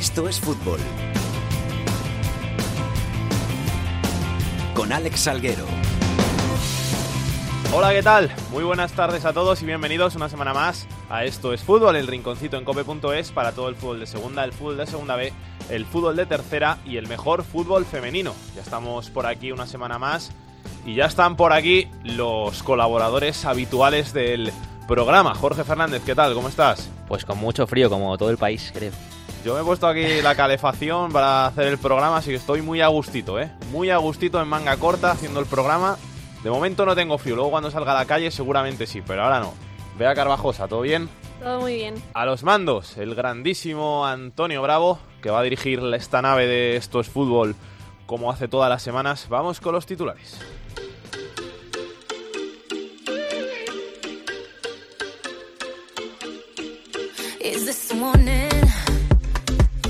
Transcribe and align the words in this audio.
Esto 0.00 0.26
es 0.30 0.40
fútbol. 0.40 0.80
Con 4.72 4.94
Alex 4.94 5.20
Salguero. 5.20 5.66
Hola, 7.74 7.92
¿qué 7.92 8.02
tal? 8.02 8.34
Muy 8.50 8.64
buenas 8.64 8.92
tardes 8.92 9.26
a 9.26 9.34
todos 9.34 9.60
y 9.60 9.66
bienvenidos 9.66 10.16
una 10.16 10.30
semana 10.30 10.54
más 10.54 10.86
a 11.10 11.26
Esto 11.26 11.52
es 11.52 11.62
Fútbol, 11.62 11.96
el 11.96 12.06
rinconcito 12.06 12.56
en 12.56 12.64
cope.es 12.64 13.30
para 13.30 13.52
todo 13.52 13.68
el 13.68 13.76
fútbol 13.76 14.00
de 14.00 14.06
segunda, 14.06 14.42
el 14.42 14.54
fútbol 14.54 14.78
de 14.78 14.86
segunda 14.86 15.16
B, 15.16 15.34
el 15.68 15.84
fútbol 15.84 16.16
de 16.16 16.24
tercera 16.24 16.78
y 16.86 16.96
el 16.96 17.06
mejor 17.06 17.44
fútbol 17.44 17.84
femenino. 17.84 18.32
Ya 18.56 18.62
estamos 18.62 19.10
por 19.10 19.26
aquí 19.26 19.52
una 19.52 19.66
semana 19.66 19.98
más 19.98 20.32
y 20.86 20.94
ya 20.94 21.04
están 21.04 21.36
por 21.36 21.52
aquí 21.52 21.90
los 22.04 22.62
colaboradores 22.62 23.44
habituales 23.44 24.14
del 24.14 24.50
programa. 24.88 25.34
Jorge 25.34 25.62
Fernández, 25.62 26.02
¿qué 26.06 26.14
tal? 26.14 26.32
¿Cómo 26.32 26.48
estás? 26.48 26.88
Pues 27.06 27.26
con 27.26 27.36
mucho 27.36 27.66
frío, 27.66 27.90
como 27.90 28.16
todo 28.16 28.30
el 28.30 28.38
país, 28.38 28.70
creo. 28.72 28.92
Yo 29.44 29.54
me 29.54 29.62
he 29.62 29.64
puesto 29.64 29.86
aquí 29.86 30.20
la 30.20 30.34
calefacción 30.34 31.10
para 31.12 31.46
hacer 31.46 31.66
el 31.66 31.78
programa, 31.78 32.18
así 32.18 32.28
que 32.28 32.36
estoy 32.36 32.60
muy 32.60 32.82
a 32.82 32.88
gustito, 32.88 33.40
¿eh? 33.40 33.50
Muy 33.72 33.88
a 33.88 33.96
gustito 33.96 34.40
en 34.40 34.46
manga 34.46 34.76
corta 34.76 35.12
haciendo 35.12 35.40
el 35.40 35.46
programa. 35.46 35.96
De 36.44 36.50
momento 36.50 36.84
no 36.84 36.94
tengo 36.94 37.16
frío, 37.16 37.36
luego 37.36 37.50
cuando 37.50 37.70
salga 37.70 37.92
a 37.92 37.94
la 37.94 38.04
calle 38.04 38.30
seguramente 38.30 38.86
sí, 38.86 39.02
pero 39.06 39.24
ahora 39.24 39.40
no. 39.40 39.54
Vea 39.98 40.14
Carvajosa, 40.14 40.68
¿todo 40.68 40.82
bien? 40.82 41.08
Todo 41.42 41.60
muy 41.60 41.74
bien. 41.74 41.94
A 42.12 42.26
los 42.26 42.42
mandos, 42.42 42.98
el 42.98 43.14
grandísimo 43.14 44.06
Antonio 44.06 44.60
Bravo, 44.60 44.98
que 45.22 45.30
va 45.30 45.40
a 45.40 45.42
dirigir 45.42 45.80
esta 45.94 46.20
nave 46.20 46.46
de 46.46 46.76
Estos 46.76 47.08
Fútbol 47.08 47.54
como 48.04 48.30
hace 48.30 48.46
todas 48.46 48.68
las 48.68 48.82
semanas. 48.82 49.26
Vamos 49.30 49.60
con 49.60 49.72
los 49.72 49.86
titulares. 49.86 50.38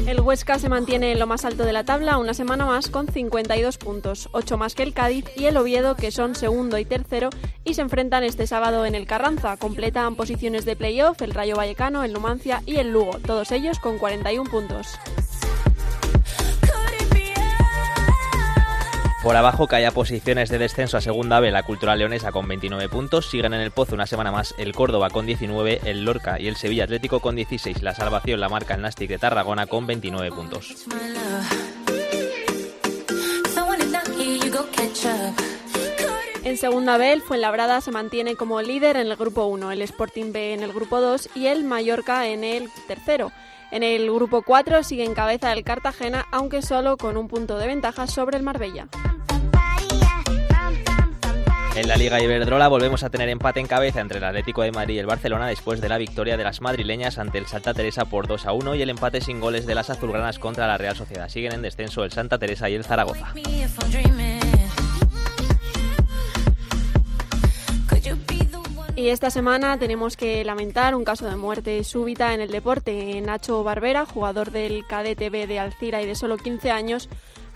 El 0.06 0.20
Huesca 0.20 0.58
se 0.58 0.68
mantiene 0.68 1.12
en 1.12 1.18
lo 1.18 1.26
más 1.26 1.44
alto 1.44 1.64
de 1.64 1.72
la 1.72 1.84
tabla 1.84 2.18
una 2.18 2.34
semana 2.34 2.66
más 2.66 2.88
con 2.90 3.06
52 3.06 3.78
puntos, 3.78 4.28
8 4.32 4.56
más 4.56 4.74
que 4.74 4.82
el 4.82 4.92
Cádiz 4.92 5.26
y 5.36 5.44
el 5.44 5.56
Oviedo 5.56 5.94
que 5.94 6.10
son 6.10 6.34
segundo 6.34 6.78
y 6.78 6.84
tercero 6.84 7.30
y 7.64 7.74
se 7.74 7.82
enfrentan 7.82 8.24
este 8.24 8.46
sábado 8.46 8.86
en 8.86 8.94
el 8.94 9.06
Carranza. 9.06 9.56
Completan 9.56 10.16
posiciones 10.16 10.64
de 10.64 10.76
playoff 10.76 11.22
el 11.22 11.32
Rayo 11.32 11.56
Vallecano, 11.56 12.02
el 12.04 12.12
Numancia 12.12 12.62
y 12.66 12.76
el 12.76 12.92
Lugo, 12.92 13.18
todos 13.24 13.52
ellos 13.52 13.78
con 13.78 13.98
41 13.98 14.50
puntos. 14.50 14.98
Por 19.22 19.36
abajo 19.36 19.66
cae 19.66 19.90
posiciones 19.92 20.48
de 20.48 20.56
descenso 20.56 20.96
a 20.96 21.02
segunda 21.02 21.40
B 21.40 21.50
la 21.50 21.62
Cultural 21.62 21.98
Leonesa 21.98 22.32
con 22.32 22.48
29 22.48 22.88
puntos, 22.88 23.28
siguen 23.28 23.52
en 23.52 23.60
el 23.60 23.70
pozo 23.70 23.94
una 23.94 24.06
semana 24.06 24.32
más 24.32 24.54
el 24.56 24.72
Córdoba 24.72 25.10
con 25.10 25.26
19, 25.26 25.82
el 25.84 26.06
Lorca 26.06 26.40
y 26.40 26.48
el 26.48 26.56
Sevilla 26.56 26.84
Atlético 26.84 27.20
con 27.20 27.36
16, 27.36 27.82
la 27.82 27.94
salvación 27.94 28.40
la 28.40 28.48
marca 28.48 28.74
el 28.74 28.80
Nastic 28.80 29.10
de 29.10 29.18
Tarragona 29.18 29.66
con 29.66 29.86
29 29.86 30.32
puntos. 30.32 30.86
En 36.42 36.56
segunda 36.56 36.96
B, 36.96 37.12
el 37.12 37.20
Fuenlabrada 37.20 37.82
se 37.82 37.90
mantiene 37.90 38.36
como 38.36 38.62
líder 38.62 38.96
en 38.96 39.06
el 39.06 39.16
grupo 39.16 39.44
1, 39.44 39.70
el 39.70 39.82
Sporting 39.82 40.32
B 40.32 40.54
en 40.54 40.62
el 40.62 40.72
grupo 40.72 40.98
2 40.98 41.28
y 41.34 41.48
el 41.48 41.64
Mallorca 41.64 42.26
en 42.26 42.42
el 42.42 42.70
tercero. 42.88 43.32
En 43.70 43.82
el 43.82 44.10
grupo 44.10 44.42
4 44.42 44.82
sigue 44.82 45.04
en 45.04 45.14
cabeza 45.14 45.52
el 45.52 45.62
Cartagena, 45.62 46.26
aunque 46.32 46.62
solo 46.62 46.96
con 46.96 47.16
un 47.16 47.28
punto 47.28 47.58
de 47.58 47.66
ventaja 47.66 48.06
sobre 48.06 48.36
el 48.36 48.42
Marbella. 48.42 48.88
En 51.80 51.88
la 51.88 51.96
Liga 51.96 52.20
Iberdrola 52.20 52.68
volvemos 52.68 53.02
a 53.04 53.08
tener 53.08 53.30
empate 53.30 53.58
en 53.58 53.66
cabeza 53.66 54.02
entre 54.02 54.18
el 54.18 54.24
Atlético 54.24 54.60
de 54.60 54.70
Madrid 54.70 54.96
y 54.96 54.98
el 54.98 55.06
Barcelona 55.06 55.46
después 55.46 55.80
de 55.80 55.88
la 55.88 55.96
victoria 55.96 56.36
de 56.36 56.44
las 56.44 56.60
madrileñas 56.60 57.16
ante 57.16 57.38
el 57.38 57.46
Santa 57.46 57.72
Teresa 57.72 58.04
por 58.04 58.26
2 58.26 58.44
a 58.44 58.52
1 58.52 58.74
y 58.74 58.82
el 58.82 58.90
empate 58.90 59.22
sin 59.22 59.40
goles 59.40 59.64
de 59.64 59.74
las 59.74 59.88
azulgranas 59.88 60.38
contra 60.38 60.66
la 60.66 60.76
Real 60.76 60.94
Sociedad. 60.94 61.30
Siguen 61.30 61.54
en 61.54 61.62
descenso 61.62 62.04
el 62.04 62.12
Santa 62.12 62.38
Teresa 62.38 62.68
y 62.68 62.74
el 62.74 62.84
Zaragoza. 62.84 63.32
Y 68.94 69.08
esta 69.08 69.30
semana 69.30 69.78
tenemos 69.78 70.18
que 70.18 70.44
lamentar 70.44 70.94
un 70.94 71.04
caso 71.04 71.30
de 71.30 71.36
muerte 71.36 71.82
súbita 71.84 72.34
en 72.34 72.42
el 72.42 72.50
deporte. 72.50 73.18
Nacho 73.22 73.64
Barbera, 73.64 74.04
jugador 74.04 74.50
del 74.50 74.84
KDTB 74.86 75.46
de 75.48 75.58
Alcira 75.58 76.02
y 76.02 76.06
de 76.06 76.14
solo 76.14 76.36
15 76.36 76.70
años, 76.70 77.08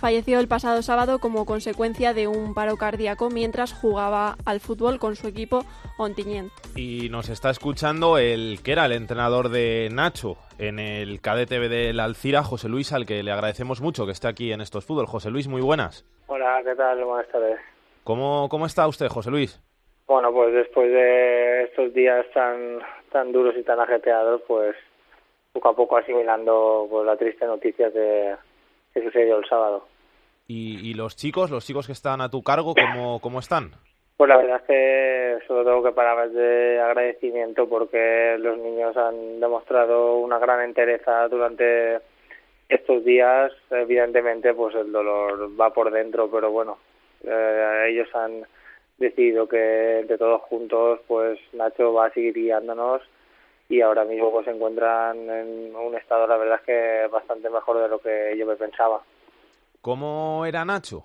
falleció 0.04 0.38
el 0.38 0.48
pasado 0.48 0.82
sábado 0.82 1.18
como 1.18 1.46
consecuencia 1.46 2.12
de 2.12 2.28
un 2.28 2.52
paro 2.52 2.76
cardíaco 2.76 3.30
mientras 3.30 3.72
jugaba 3.72 4.34
al 4.44 4.60
fútbol 4.60 4.98
con 4.98 5.16
su 5.16 5.28
equipo 5.28 5.64
Ontiñent. 5.96 6.52
Y 6.76 7.08
nos 7.08 7.30
está 7.30 7.48
escuchando 7.48 8.18
el 8.18 8.58
que 8.62 8.72
era 8.72 8.84
el 8.84 8.92
entrenador 8.92 9.48
de 9.48 9.88
Nacho 9.90 10.36
en 10.58 10.78
el 10.78 11.22
KDTB 11.22 11.70
de 11.70 11.98
Alcira, 11.98 12.42
José 12.42 12.68
Luis, 12.68 12.92
al 12.92 13.06
que 13.06 13.22
le 13.22 13.32
agradecemos 13.32 13.80
mucho 13.80 14.04
que 14.04 14.12
esté 14.12 14.28
aquí 14.28 14.52
en 14.52 14.60
estos 14.60 14.84
fútbol. 14.84 15.06
José 15.06 15.30
Luis, 15.30 15.48
muy 15.48 15.62
buenas. 15.62 16.04
Hola, 16.26 16.60
¿qué 16.62 16.74
tal? 16.74 17.02
Buenas 17.02 17.32
tardes. 17.32 17.58
¿Cómo, 18.02 18.50
cómo 18.50 18.66
está 18.66 18.86
usted, 18.86 19.08
José 19.08 19.30
Luis? 19.30 19.58
Bueno, 20.06 20.34
pues 20.34 20.52
después 20.52 20.92
de 20.92 21.62
estos 21.62 21.94
días 21.94 22.26
tan 22.34 22.80
tan 23.10 23.32
duros 23.32 23.54
y 23.56 23.62
tan 23.62 23.80
ajetreados, 23.80 24.42
pues 24.46 24.76
poco 25.54 25.68
a 25.70 25.74
poco 25.74 25.96
asimilando 25.96 26.86
pues, 26.90 27.06
la 27.06 27.16
triste 27.16 27.46
noticia 27.46 27.90
que, 27.90 28.34
que 28.92 29.02
sucedió 29.02 29.38
el 29.38 29.48
sábado. 29.48 29.93
¿Y, 30.46 30.90
¿Y, 30.90 30.94
los 30.94 31.16
chicos, 31.16 31.50
los 31.50 31.66
chicos 31.66 31.86
que 31.86 31.92
están 31.92 32.20
a 32.20 32.30
tu 32.30 32.42
cargo, 32.42 32.74
cómo, 32.74 33.20
cómo 33.20 33.38
están? 33.38 33.72
Pues 34.16 34.28
la 34.28 34.36
verdad 34.36 34.60
es 34.60 34.66
que 34.66 35.46
solo 35.46 35.64
tengo 35.64 35.82
que 35.82 35.92
parar 35.92 36.30
de 36.30 36.80
agradecimiento 36.80 37.68
porque 37.68 38.36
los 38.38 38.58
niños 38.58 38.96
han 38.96 39.40
demostrado 39.40 40.16
una 40.16 40.38
gran 40.38 40.60
entereza 40.60 41.26
durante 41.28 41.98
estos 42.68 43.04
días. 43.04 43.52
Evidentemente, 43.70 44.54
pues 44.54 44.74
el 44.74 44.92
dolor 44.92 45.50
va 45.60 45.72
por 45.72 45.90
dentro, 45.90 46.30
pero 46.30 46.52
bueno, 46.52 46.78
eh, 47.24 47.86
ellos 47.88 48.08
han 48.14 48.46
decidido 48.98 49.48
que 49.48 50.00
entre 50.00 50.18
todos 50.18 50.42
juntos 50.42 51.00
pues 51.08 51.38
Nacho 51.52 51.92
va 51.92 52.06
a 52.06 52.10
seguir 52.12 52.34
guiándonos 52.34 53.02
y 53.68 53.80
ahora 53.80 54.04
mismo 54.04 54.30
pues 54.30 54.44
se 54.44 54.52
encuentran 54.52 55.18
en 55.28 55.74
un 55.74 55.96
estado 55.96 56.28
la 56.28 56.36
verdad 56.36 56.60
es 56.60 56.66
que 56.66 57.08
bastante 57.10 57.50
mejor 57.50 57.82
de 57.82 57.88
lo 57.88 57.98
que 57.98 58.36
yo 58.38 58.46
me 58.46 58.56
pensaba. 58.56 59.02
¿Cómo 59.84 60.46
era 60.46 60.64
Nacho? 60.64 61.04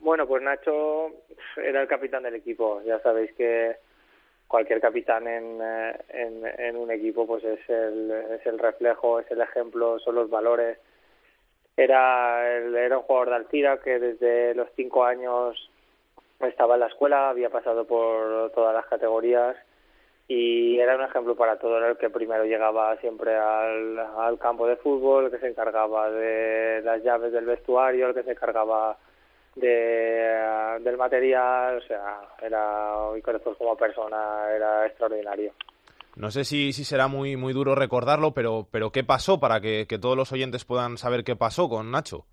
Bueno, 0.00 0.26
pues 0.26 0.42
Nacho 0.42 1.12
era 1.56 1.82
el 1.82 1.86
capitán 1.86 2.24
del 2.24 2.34
equipo. 2.34 2.82
Ya 2.82 2.98
sabéis 2.98 3.32
que 3.34 3.76
cualquier 4.48 4.80
capitán 4.80 5.28
en, 5.28 5.62
en, 6.08 6.44
en 6.44 6.76
un 6.76 6.90
equipo 6.90 7.28
pues 7.28 7.44
es 7.44 7.60
el, 7.70 8.10
es 8.10 8.44
el 8.44 8.58
reflejo, 8.58 9.20
es 9.20 9.30
el 9.30 9.40
ejemplo, 9.40 10.00
son 10.00 10.16
los 10.16 10.28
valores. 10.28 10.78
Era, 11.76 12.56
era 12.56 12.98
un 12.98 13.04
jugador 13.04 13.28
de 13.28 13.36
Alcira 13.36 13.78
que 13.78 14.00
desde 14.00 14.56
los 14.56 14.68
cinco 14.74 15.04
años 15.04 15.70
estaba 16.40 16.74
en 16.74 16.80
la 16.80 16.88
escuela, 16.88 17.28
había 17.28 17.50
pasado 17.50 17.86
por 17.86 18.50
todas 18.50 18.74
las 18.74 18.86
categorías 18.86 19.56
y 20.28 20.78
era 20.78 20.94
un 20.94 21.04
ejemplo 21.04 21.34
para 21.34 21.58
todo, 21.58 21.78
era 21.78 21.88
el 21.88 21.96
que 21.96 22.10
primero 22.10 22.44
llegaba 22.44 22.94
siempre 22.98 23.34
al, 23.34 23.98
al 23.98 24.38
campo 24.38 24.66
de 24.66 24.76
fútbol, 24.76 25.24
el 25.24 25.30
que 25.30 25.38
se 25.38 25.48
encargaba 25.48 26.10
de 26.10 26.82
las 26.84 27.02
llaves 27.02 27.32
del 27.32 27.46
vestuario, 27.46 28.08
el 28.08 28.14
que 28.14 28.22
se 28.22 28.32
encargaba 28.32 28.98
de, 29.54 30.78
del 30.80 30.96
material, 30.98 31.78
o 31.78 31.80
sea, 31.80 32.20
era, 32.42 32.94
y 33.16 33.32
después 33.32 33.56
como 33.56 33.74
persona 33.74 34.54
era 34.54 34.86
extraordinario. 34.86 35.52
No 36.16 36.30
sé 36.30 36.44
si, 36.44 36.72
si 36.72 36.84
será 36.84 37.08
muy, 37.08 37.36
muy 37.36 37.54
duro 37.54 37.74
recordarlo, 37.74 38.32
pero, 38.34 38.66
pero 38.70 38.90
¿qué 38.90 39.04
pasó 39.04 39.40
para 39.40 39.60
que, 39.60 39.86
que 39.88 39.98
todos 39.98 40.16
los 40.16 40.30
oyentes 40.32 40.66
puedan 40.66 40.98
saber 40.98 41.24
qué 41.24 41.36
pasó 41.36 41.70
con 41.70 41.90
Nacho? 41.90 42.26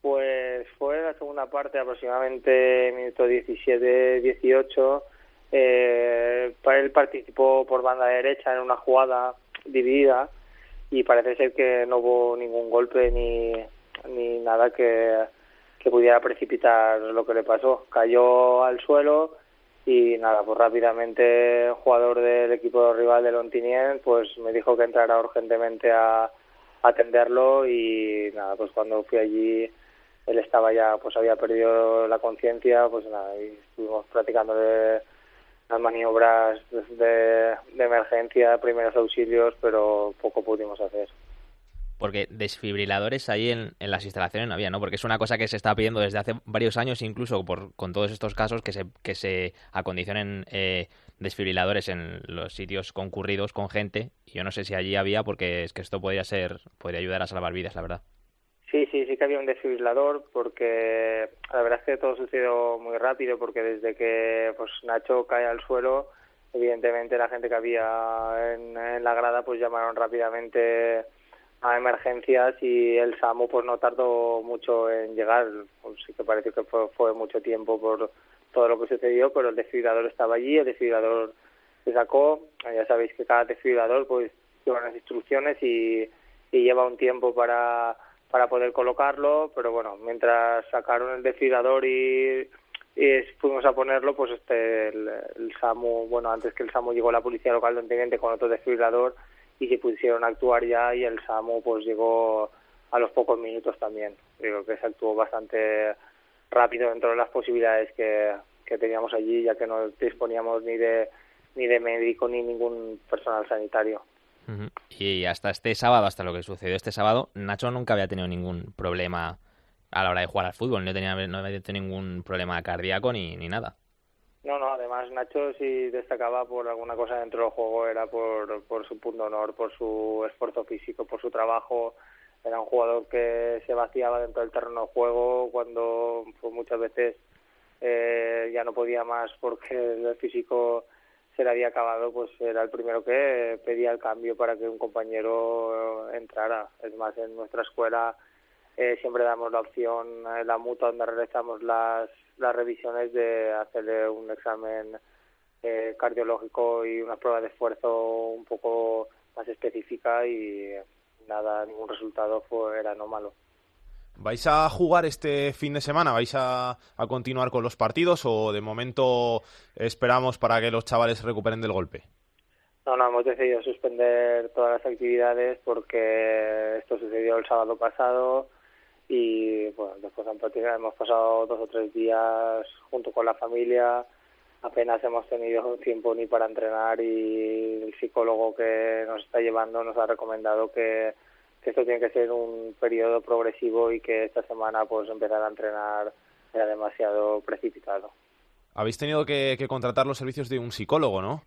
Pues 0.00 0.66
fue 0.78 1.00
la 1.00 1.12
segunda 1.14 1.46
parte, 1.46 1.78
aproximadamente 1.78 2.92
minuto 2.96 3.26
17-18. 3.26 5.02
Eh, 5.52 6.54
él 6.62 6.90
participó 6.90 7.66
por 7.66 7.82
banda 7.82 8.06
derecha 8.06 8.52
en 8.54 8.60
una 8.60 8.76
jugada 8.76 9.34
dividida 9.64 10.28
y 10.90 11.02
parece 11.02 11.36
ser 11.36 11.52
que 11.54 11.86
no 11.86 11.98
hubo 11.98 12.36
ningún 12.36 12.70
golpe 12.70 13.10
ni, 13.10 13.52
ni 14.08 14.38
nada 14.40 14.70
que, 14.70 15.24
que 15.78 15.90
pudiera 15.90 16.20
precipitar 16.20 17.00
lo 17.00 17.24
que 17.26 17.34
le 17.34 17.42
pasó. 17.42 17.86
Cayó 17.90 18.64
al 18.64 18.80
suelo 18.80 19.36
y 19.86 20.18
nada, 20.18 20.42
pues 20.42 20.58
rápidamente 20.58 21.66
el 21.66 21.72
jugador 21.74 22.20
del 22.20 22.52
equipo 22.52 22.92
rival 22.92 23.24
de 23.24 23.32
Lontinien 23.32 24.00
pues 24.04 24.36
me 24.38 24.52
dijo 24.52 24.76
que 24.76 24.84
entrara 24.84 25.18
urgentemente 25.18 25.90
a 25.90 26.30
atenderlo 26.82 27.66
y 27.66 28.30
nada, 28.34 28.56
pues 28.56 28.70
cuando 28.72 29.02
fui 29.04 29.18
allí 29.18 29.70
él 30.26 30.38
estaba 30.38 30.72
ya, 30.72 30.98
pues 30.98 31.16
había 31.16 31.36
perdido 31.36 32.06
la 32.06 32.18
conciencia, 32.18 32.86
pues 32.88 33.06
nada, 33.06 33.34
y 33.40 33.58
estuvimos 33.70 34.04
practicando 34.12 34.54
de 34.54 35.00
las 35.68 35.80
maniobras 35.80 36.60
de, 36.70 37.54
de 37.74 37.84
emergencia, 37.84 38.58
primeros 38.58 38.96
auxilios, 38.96 39.54
pero 39.60 40.14
poco 40.20 40.42
pudimos 40.42 40.80
hacer. 40.80 41.08
Porque 41.98 42.28
desfibriladores 42.30 43.28
ahí 43.28 43.50
en, 43.50 43.74
las 43.80 44.04
instalaciones 44.04 44.48
no 44.48 44.54
había, 44.54 44.70
¿no? 44.70 44.78
Porque 44.78 44.94
es 44.94 45.04
una 45.04 45.18
cosa 45.18 45.36
que 45.36 45.48
se 45.48 45.56
está 45.56 45.74
pidiendo 45.74 45.98
desde 45.98 46.18
hace 46.18 46.34
varios 46.44 46.76
años, 46.76 47.02
incluso 47.02 47.44
por, 47.44 47.74
con 47.74 47.92
todos 47.92 48.12
estos 48.12 48.34
casos, 48.34 48.62
que 48.62 48.72
se, 48.72 48.86
que 49.02 49.16
se 49.16 49.52
acondicionen 49.72 50.44
eh, 50.50 50.88
desfibriladores 51.18 51.88
en 51.88 52.20
los 52.26 52.54
sitios 52.54 52.92
concurridos 52.92 53.52
con 53.52 53.68
gente. 53.68 54.10
Y 54.24 54.32
yo 54.32 54.44
no 54.44 54.52
sé 54.52 54.64
si 54.64 54.74
allí 54.74 54.94
había, 54.94 55.24
porque 55.24 55.64
es 55.64 55.72
que 55.72 55.82
esto 55.82 56.00
podría 56.00 56.22
ser, 56.22 56.60
podría 56.78 57.00
ayudar 57.00 57.22
a 57.22 57.26
salvar 57.26 57.52
vidas, 57.52 57.74
la 57.74 57.82
verdad. 57.82 58.02
Sí, 58.70 58.86
sí, 58.90 59.06
sí 59.06 59.16
que 59.16 59.24
había 59.24 59.38
un 59.38 59.46
desfibrilador 59.46 60.24
porque 60.32 61.30
la 61.52 61.62
verdad 61.62 61.78
es 61.78 61.84
que 61.86 61.96
todo 61.96 62.16
sucedió 62.16 62.78
muy 62.78 62.98
rápido 62.98 63.38
porque 63.38 63.62
desde 63.62 63.94
que 63.94 64.52
pues 64.58 64.70
Nacho 64.82 65.26
cae 65.26 65.46
al 65.46 65.60
suelo, 65.62 66.08
evidentemente 66.52 67.16
la 67.16 67.30
gente 67.30 67.48
que 67.48 67.54
había 67.54 68.54
en, 68.54 68.74
la 69.02 69.14
grada 69.14 69.42
pues 69.42 69.58
llamaron 69.58 69.96
rápidamente 69.96 71.02
a 71.62 71.78
emergencias 71.78 72.62
y 72.62 72.98
el 72.98 73.18
SAMU 73.18 73.48
pues 73.48 73.64
no 73.64 73.78
tardó 73.78 74.42
mucho 74.42 74.90
en 74.90 75.16
llegar, 75.16 75.46
pues 75.80 75.96
sí 76.06 76.12
que 76.12 76.22
parece 76.22 76.52
que 76.52 76.62
fue, 76.64 76.88
fue 76.90 77.14
mucho 77.14 77.40
tiempo 77.40 77.80
por 77.80 78.10
todo 78.52 78.68
lo 78.68 78.78
que 78.80 78.88
sucedió, 78.88 79.32
pero 79.32 79.48
el 79.48 79.56
desfibrilador 79.56 80.04
estaba 80.06 80.34
allí, 80.34 80.58
el 80.58 80.66
desfibrilador 80.66 81.32
se 81.84 81.92
sacó, 81.94 82.42
ya 82.62 82.86
sabéis 82.86 83.14
que 83.14 83.24
cada 83.24 83.46
desfibrilador 83.46 84.06
pues 84.06 84.30
lleva 84.66 84.80
unas 84.80 84.94
instrucciones 84.94 85.56
y, 85.62 86.10
y 86.52 86.64
lleva 86.64 86.86
un 86.86 86.98
tiempo 86.98 87.34
para 87.34 87.96
para 88.30 88.48
poder 88.48 88.72
colocarlo, 88.72 89.52
pero 89.54 89.72
bueno, 89.72 89.96
mientras 89.96 90.64
sacaron 90.70 91.16
el 91.16 91.22
desfibrilador 91.22 91.84
y, 91.84 92.48
y 92.96 93.22
fuimos 93.38 93.64
a 93.64 93.72
ponerlo, 93.72 94.14
pues 94.14 94.32
este 94.32 94.88
el, 94.88 95.52
SAMU, 95.60 96.08
bueno, 96.08 96.30
antes 96.30 96.52
que 96.54 96.62
el 96.62 96.70
SAMU 96.70 96.92
llegó 96.92 97.10
la 97.10 97.22
policía 97.22 97.52
local 97.52 97.74
de 97.74 97.82
Teniente 97.82 98.18
con 98.18 98.32
otro 98.32 98.48
desfibrilador 98.48 99.14
y 99.58 99.68
se 99.68 99.78
pusieron 99.78 100.24
a 100.24 100.28
actuar 100.28 100.64
ya 100.64 100.94
y 100.94 101.04
el 101.04 101.20
SAMU 101.24 101.62
pues 101.62 101.84
llegó 101.84 102.50
a 102.90 102.98
los 102.98 103.10
pocos 103.12 103.38
minutos 103.38 103.78
también. 103.78 104.14
Creo 104.38 104.64
que 104.64 104.76
se 104.76 104.86
actuó 104.86 105.14
bastante 105.14 105.94
rápido 106.50 106.90
dentro 106.90 107.10
de 107.10 107.16
las 107.16 107.28
posibilidades 107.30 107.92
que, 107.92 108.34
que 108.64 108.78
teníamos 108.78 109.12
allí, 109.14 109.42
ya 109.42 109.54
que 109.54 109.66
no 109.66 109.88
disponíamos 109.88 110.62
ni 110.62 110.76
de 110.76 111.08
ni 111.54 111.66
de 111.66 111.80
médico 111.80 112.28
ni 112.28 112.42
ningún 112.42 113.00
personal 113.10 113.46
sanitario. 113.48 114.02
Y 114.88 115.24
hasta 115.26 115.50
este 115.50 115.74
sábado, 115.74 116.06
hasta 116.06 116.24
lo 116.24 116.32
que 116.32 116.42
sucedió 116.42 116.74
este 116.74 116.92
sábado, 116.92 117.30
Nacho 117.34 117.70
nunca 117.70 117.94
había 117.94 118.08
tenido 118.08 118.28
ningún 118.28 118.72
problema 118.76 119.38
a 119.90 120.02
la 120.02 120.10
hora 120.10 120.20
de 120.20 120.26
jugar 120.26 120.46
al 120.46 120.54
fútbol, 120.54 120.84
no, 120.84 120.92
tenía, 120.92 121.14
no 121.26 121.38
había 121.38 121.60
tenido 121.60 121.84
ningún 121.84 122.22
problema 122.22 122.62
cardíaco 122.62 123.12
ni, 123.12 123.36
ni 123.36 123.48
nada. 123.48 123.76
No, 124.44 124.58
no, 124.58 124.72
además 124.72 125.10
Nacho 125.10 125.52
si 125.54 125.90
destacaba 125.90 126.44
por 126.44 126.68
alguna 126.68 126.94
cosa 126.94 127.18
dentro 127.18 127.42
del 127.42 127.50
juego 127.50 127.86
era 127.86 128.06
por, 128.06 128.62
por 128.64 128.86
su 128.86 128.98
punto 128.98 129.24
honor, 129.24 129.54
por 129.54 129.72
su 129.76 130.24
esfuerzo 130.26 130.64
físico, 130.64 131.04
por 131.04 131.20
su 131.20 131.30
trabajo. 131.30 131.94
Era 132.44 132.60
un 132.60 132.66
jugador 132.66 133.08
que 133.08 133.62
se 133.66 133.74
vaciaba 133.74 134.20
dentro 134.20 134.42
del 134.42 134.52
terreno 134.52 134.82
de 134.82 134.86
juego 134.88 135.50
cuando 135.50 136.24
pues, 136.40 136.52
muchas 136.52 136.78
veces 136.78 137.16
eh, 137.80 138.50
ya 138.54 138.64
no 138.64 138.72
podía 138.72 139.04
más 139.04 139.30
porque 139.40 139.74
el 139.74 140.16
físico 140.16 140.84
se 141.38 141.44
le 141.44 141.50
había 141.50 141.68
acabado, 141.68 142.10
pues 142.10 142.32
era 142.40 142.64
el 142.64 142.68
primero 142.68 143.04
que 143.04 143.60
pedía 143.64 143.92
el 143.92 144.00
cambio 144.00 144.36
para 144.36 144.56
que 144.56 144.68
un 144.68 144.76
compañero 144.76 146.12
entrara. 146.12 146.68
Es 146.82 146.92
más, 146.96 147.16
en 147.16 147.36
nuestra 147.36 147.62
escuela 147.62 148.16
eh, 148.76 148.98
siempre 149.00 149.22
damos 149.22 149.52
la 149.52 149.60
opción, 149.60 150.24
en 150.36 150.46
la 150.48 150.58
mutua 150.58 150.88
donde 150.88 151.06
realizamos 151.06 151.62
las, 151.62 152.10
las 152.38 152.56
revisiones 152.56 153.12
de 153.12 153.52
hacerle 153.52 154.08
un 154.08 154.28
examen 154.32 154.98
eh, 155.62 155.94
cardiológico 155.96 156.84
y 156.84 157.02
una 157.02 157.14
prueba 157.14 157.40
de 157.40 157.46
esfuerzo 157.46 158.30
un 158.30 158.44
poco 158.44 159.06
más 159.36 159.46
específica 159.46 160.26
y 160.26 160.74
nada, 161.28 161.64
ningún 161.66 161.88
resultado 161.88 162.40
fue, 162.48 162.80
era 162.80 162.90
anómalo. 162.90 163.32
¿Vais 164.20 164.44
a 164.48 164.68
jugar 164.68 165.04
este 165.04 165.52
fin 165.52 165.74
de 165.74 165.80
semana? 165.80 166.12
¿Vais 166.12 166.34
a, 166.34 166.76
continuar 167.08 167.50
con 167.50 167.62
los 167.62 167.76
partidos 167.76 168.26
o 168.26 168.52
de 168.52 168.60
momento 168.60 169.42
esperamos 169.76 170.38
para 170.38 170.60
que 170.60 170.72
los 170.72 170.84
chavales 170.84 171.22
recuperen 171.22 171.60
del 171.60 171.70
golpe? 171.70 172.02
No, 172.84 172.96
no, 172.96 173.08
hemos 173.08 173.24
decidido 173.24 173.62
suspender 173.62 174.48
todas 174.48 174.82
las 174.82 174.92
actividades 174.92 175.60
porque 175.64 176.78
esto 176.78 176.98
sucedió 176.98 177.38
el 177.38 177.46
sábado 177.46 177.76
pasado 177.76 178.48
y 179.08 179.70
bueno, 179.70 179.94
después 180.02 180.26
hemos 180.26 180.94
pasado 180.94 181.46
dos 181.46 181.60
o 181.60 181.66
tres 181.68 181.94
días 181.94 182.66
junto 182.90 183.12
con 183.12 183.24
la 183.24 183.34
familia, 183.34 184.04
apenas 184.62 185.02
hemos 185.04 185.28
tenido 185.28 185.76
tiempo 185.76 186.12
ni 186.16 186.26
para 186.26 186.46
entrenar 186.46 187.00
y 187.00 187.82
el 187.84 187.94
psicólogo 188.00 188.56
que 188.56 189.04
nos 189.06 189.22
está 189.24 189.38
llevando 189.38 189.84
nos 189.84 189.96
ha 189.96 190.06
recomendado 190.06 190.72
que 190.72 191.14
que 191.68 191.72
esto 191.72 191.84
tiene 191.84 192.00
que 192.00 192.10
ser 192.10 192.32
un 192.32 192.74
periodo 192.80 193.20
progresivo 193.20 193.92
y 193.92 194.00
que 194.00 194.24
esta 194.24 194.42
semana 194.44 194.86
pues 194.86 195.08
empezar 195.10 195.42
a 195.42 195.48
entrenar 195.48 196.12
era 196.54 196.64
demasiado 196.64 197.42
precipitado. 197.42 198.10
Habéis 198.74 198.96
tenido 198.96 199.26
que, 199.26 199.58
contratar 199.68 200.06
los 200.06 200.16
servicios 200.16 200.48
de 200.48 200.58
un 200.58 200.72
psicólogo, 200.72 201.20
¿no? 201.20 201.42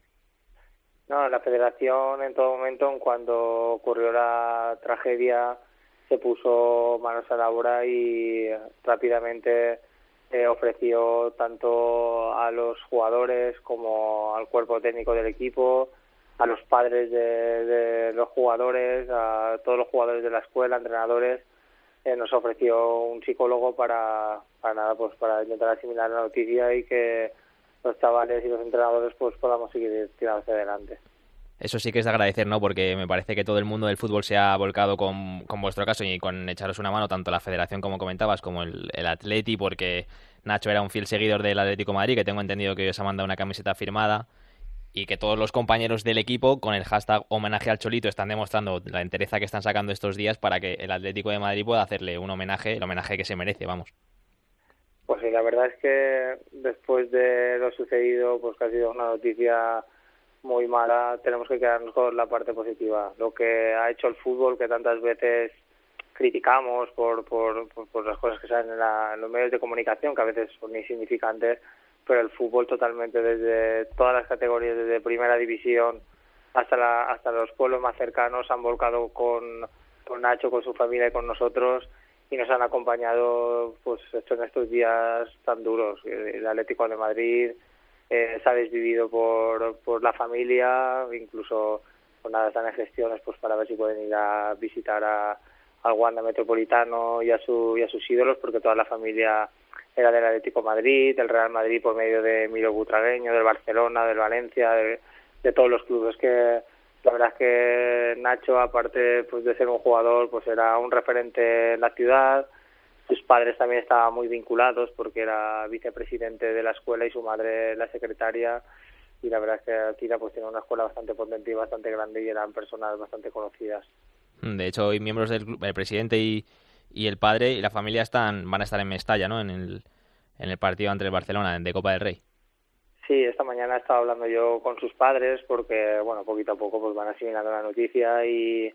No, 1.09 1.27
la 1.27 1.39
federación 1.39 2.21
en 2.21 2.35
todo 2.35 2.55
momento, 2.55 2.91
en 2.91 2.99
cuando 2.99 3.71
ocurrió 3.71 4.11
la 4.11 4.77
tragedia, 4.83 5.57
se 6.07 6.19
puso 6.19 6.99
manos 7.01 7.25
a 7.31 7.35
la 7.35 7.49
obra 7.49 7.83
y 7.85 8.47
rápidamente 8.83 9.79
eh, 10.29 10.45
ofreció 10.45 11.33
tanto 11.35 12.33
a 12.37 12.51
los 12.51 12.77
jugadores 12.83 13.59
como 13.61 14.35
al 14.35 14.47
cuerpo 14.47 14.79
técnico 14.79 15.13
del 15.13 15.25
equipo 15.25 15.89
a 16.41 16.47
los 16.47 16.59
padres 16.63 17.11
de, 17.11 18.13
los 18.15 18.27
jugadores, 18.29 19.07
a 19.11 19.59
todos 19.63 19.77
los 19.77 19.87
jugadores 19.89 20.23
de 20.23 20.31
la 20.31 20.39
escuela, 20.39 20.77
entrenadores, 20.77 21.41
eh, 22.03 22.15
nos 22.15 22.33
ofreció 22.33 23.03
un 23.03 23.21
psicólogo 23.21 23.75
para, 23.75 24.39
para 24.59 24.73
nada, 24.73 24.95
pues 24.95 25.13
para 25.17 25.43
intentar 25.43 25.69
asimilar 25.69 26.09
la 26.09 26.21
noticia 26.21 26.73
y 26.73 26.83
que 26.83 27.31
los 27.83 27.99
chavales 27.99 28.43
y 28.43 28.47
los 28.47 28.59
entrenadores 28.59 29.13
pues 29.19 29.37
podamos 29.37 29.71
seguir 29.71 30.09
tirando 30.17 30.41
hacia 30.41 30.55
adelante. 30.55 30.97
Eso 31.59 31.77
sí 31.77 31.91
que 31.91 31.99
es 31.99 32.05
de 32.05 32.11
agradecer, 32.11 32.47
¿no? 32.47 32.59
Porque 32.59 32.95
me 32.95 33.07
parece 33.07 33.35
que 33.35 33.43
todo 33.43 33.59
el 33.59 33.65
mundo 33.65 33.85
del 33.85 33.97
fútbol 33.97 34.23
se 34.23 34.35
ha 34.35 34.57
volcado 34.57 34.97
con, 34.97 35.45
con 35.45 35.61
vuestro 35.61 35.85
caso 35.85 36.03
y 36.03 36.17
con 36.17 36.49
echaros 36.49 36.79
una 36.79 36.89
mano, 36.89 37.07
tanto 37.07 37.29
la 37.29 37.39
federación 37.39 37.81
como 37.81 37.99
comentabas, 37.99 38.41
como 38.41 38.63
el, 38.63 38.89
el 38.93 39.05
Atleti, 39.05 39.57
porque 39.57 40.07
Nacho 40.43 40.71
era 40.71 40.81
un 40.81 40.89
fiel 40.89 41.05
seguidor 41.05 41.43
del 41.43 41.59
Atlético 41.59 41.93
Madrid, 41.93 42.15
que 42.15 42.25
tengo 42.25 42.41
entendido 42.41 42.75
que 42.75 42.89
os 42.89 42.99
ha 42.99 43.03
mandado 43.03 43.25
una 43.25 43.35
camiseta 43.35 43.75
firmada 43.75 44.25
y 44.93 45.05
que 45.05 45.17
todos 45.17 45.37
los 45.37 45.51
compañeros 45.51 46.03
del 46.03 46.17
equipo 46.17 46.59
con 46.59 46.73
el 46.73 46.83
hashtag 46.83 47.23
homenaje 47.29 47.69
al 47.69 47.77
Cholito 47.77 48.09
están 48.09 48.29
demostrando 48.29 48.81
la 48.85 49.01
entereza 49.01 49.39
que 49.39 49.45
están 49.45 49.61
sacando 49.61 49.91
estos 49.91 50.17
días 50.17 50.37
para 50.37 50.59
que 50.59 50.73
el 50.73 50.91
Atlético 50.91 51.29
de 51.29 51.39
Madrid 51.39 51.65
pueda 51.65 51.81
hacerle 51.81 52.17
un 52.17 52.29
homenaje, 52.29 52.73
el 52.73 52.83
homenaje 52.83 53.17
que 53.17 53.25
se 53.25 53.35
merece, 53.35 53.65
vamos. 53.65 53.93
Pues 55.05 55.21
sí, 55.21 55.31
la 55.31 55.41
verdad 55.41 55.67
es 55.67 55.75
que 55.81 56.37
después 56.51 57.11
de 57.11 57.57
lo 57.59 57.71
sucedido, 57.71 58.39
pues 58.39 58.57
que 58.57 58.65
ha 58.65 58.69
sido 58.69 58.91
una 58.91 59.05
noticia 59.05 59.83
muy 60.43 60.67
mala, 60.67 61.19
tenemos 61.23 61.47
que 61.47 61.59
quedarnos 61.59 61.93
con 61.93 62.15
la 62.15 62.25
parte 62.25 62.53
positiva. 62.53 63.13
Lo 63.17 63.33
que 63.33 63.73
ha 63.73 63.89
hecho 63.89 64.07
el 64.07 64.15
fútbol, 64.15 64.57
que 64.57 64.67
tantas 64.67 65.01
veces 65.01 65.51
criticamos 66.13 66.89
por, 66.91 67.25
por, 67.25 67.67
por, 67.69 68.05
las 68.05 68.17
cosas 68.17 68.39
que 68.39 68.47
salen 68.47 68.71
en, 68.71 69.21
los 69.21 69.29
medios 69.29 69.51
de 69.51 69.59
comunicación, 69.59 70.15
que 70.15 70.21
a 70.21 70.25
veces 70.25 70.51
son 70.59 70.75
insignificantes, 70.75 71.59
pero 72.05 72.21
el 72.21 72.29
fútbol 72.31 72.67
totalmente 72.67 73.21
desde 73.21 73.85
todas 73.95 74.13
las 74.13 74.27
categorías, 74.27 74.75
desde 74.75 75.01
primera 75.01 75.37
división 75.37 76.01
hasta 76.53 76.75
la, 76.77 77.03
hasta 77.03 77.31
los 77.31 77.51
pueblos 77.51 77.81
más 77.81 77.95
cercanos, 77.97 78.49
han 78.51 78.61
volcado 78.61 79.09
con, 79.09 79.43
con 80.05 80.21
Nacho, 80.21 80.51
con 80.51 80.63
su 80.63 80.73
familia 80.73 81.07
y 81.07 81.11
con 81.11 81.27
nosotros 81.27 81.87
y 82.31 82.37
nos 82.37 82.49
han 82.49 82.61
acompañado 82.61 83.75
pues 83.83 84.01
en 84.13 84.43
estos 84.43 84.69
días 84.69 85.27
tan 85.43 85.63
duros. 85.63 85.99
El 86.05 86.47
Atlético 86.47 86.87
de 86.87 86.95
Madrid 86.95 87.51
eh, 88.09 88.39
se 88.41 88.49
ha 88.49 88.53
desvivido 88.53 89.09
por, 89.09 89.77
por 89.79 90.01
la 90.01 90.13
familia, 90.13 91.05
incluso 91.13 91.81
pues 92.21 92.31
nada, 92.31 92.47
están 92.47 92.67
en 92.67 92.73
gestiones 92.73 93.21
pues 93.25 93.37
para 93.39 93.55
ver 93.55 93.67
si 93.67 93.75
pueden 93.75 94.07
ir 94.07 94.13
a 94.15 94.53
visitar 94.55 95.03
a, 95.03 95.37
al 95.83 95.93
Wanda 95.93 96.21
Metropolitano 96.21 97.21
y 97.21 97.31
a, 97.31 97.37
su, 97.39 97.77
y 97.77 97.83
a 97.83 97.89
sus 97.89 98.09
ídolos, 98.09 98.37
porque 98.37 98.61
toda 98.61 98.75
la 98.75 98.85
familia 98.85 99.49
era 99.95 100.11
del 100.11 100.25
Atlético 100.25 100.61
Madrid, 100.61 101.15
del 101.15 101.29
Real 101.29 101.49
Madrid 101.49 101.81
por 101.81 101.95
medio 101.95 102.21
de 102.21 102.47
Miro 102.47 102.71
Butragueño, 102.71 103.33
del 103.33 103.43
Barcelona, 103.43 104.05
del 104.05 104.17
Valencia, 104.17 104.71
de, 104.71 104.99
todos 105.53 105.69
los 105.69 105.83
clubes 105.83 106.15
que 106.17 106.61
la 107.03 107.11
verdad 107.11 107.29
es 107.29 107.33
que 107.33 108.21
Nacho 108.21 108.59
aparte 108.59 109.23
pues 109.23 109.43
de 109.43 109.55
ser 109.55 109.67
un 109.67 109.79
jugador 109.79 110.29
pues 110.29 110.45
era 110.47 110.77
un 110.77 110.91
referente 110.91 111.73
en 111.73 111.81
la 111.81 111.89
ciudad. 111.91 112.47
Sus 113.07 113.21
padres 113.23 113.57
también 113.57 113.81
estaban 113.81 114.13
muy 114.13 114.27
vinculados 114.27 114.91
porque 114.95 115.21
era 115.21 115.67
vicepresidente 115.67 116.53
de 116.53 116.63
la 116.63 116.71
escuela 116.71 117.05
y 117.05 117.11
su 117.11 117.21
madre 117.21 117.75
la 117.75 117.87
secretaria. 117.87 118.61
Y 119.23 119.29
la 119.29 119.39
verdad 119.39 119.57
es 119.57 119.61
que 119.63 119.99
Tira 119.99 120.19
pues 120.19 120.33
tiene 120.33 120.47
una 120.47 120.59
escuela 120.59 120.83
bastante 120.83 121.15
potente 121.15 121.51
y 121.51 121.55
bastante 121.55 121.91
grande 121.91 122.23
y 122.23 122.29
eran 122.29 122.53
personas 122.53 122.97
bastante 122.97 123.31
conocidas. 123.31 123.85
De 124.41 124.67
hecho 124.67 124.87
hoy 124.87 124.99
miembros 124.99 125.29
del 125.29 125.57
el 125.61 125.73
presidente 125.73 126.17
y 126.17 126.45
y 126.93 127.07
el 127.07 127.17
padre 127.17 127.51
y 127.51 127.61
la 127.61 127.69
familia 127.69 128.01
están 128.01 128.49
van 128.49 128.61
a 128.61 128.63
estar 128.63 128.79
en 128.79 128.89
Mestalla, 128.89 129.27
¿no? 129.27 129.39
En 129.39 129.49
el, 129.49 129.83
en 130.39 130.49
el 130.49 130.57
partido 130.57 130.91
ante 130.91 131.05
el 131.05 131.11
Barcelona 131.11 131.57
de 131.59 131.73
Copa 131.73 131.91
del 131.91 132.01
Rey. 132.01 132.21
Sí, 133.07 133.23
esta 133.23 133.43
mañana 133.43 133.75
he 133.75 133.79
estado 133.79 133.99
hablando 133.99 134.27
yo 134.27 134.61
con 134.61 134.79
sus 134.79 134.93
padres 134.93 135.41
porque, 135.47 135.99
bueno, 136.03 136.23
poquito 136.23 136.53
a 136.53 136.57
poco 136.57 136.79
pues 136.79 136.95
van 136.95 137.09
asimilando 137.09 137.51
la 137.51 137.61
noticia 137.61 138.25
y, 138.25 138.73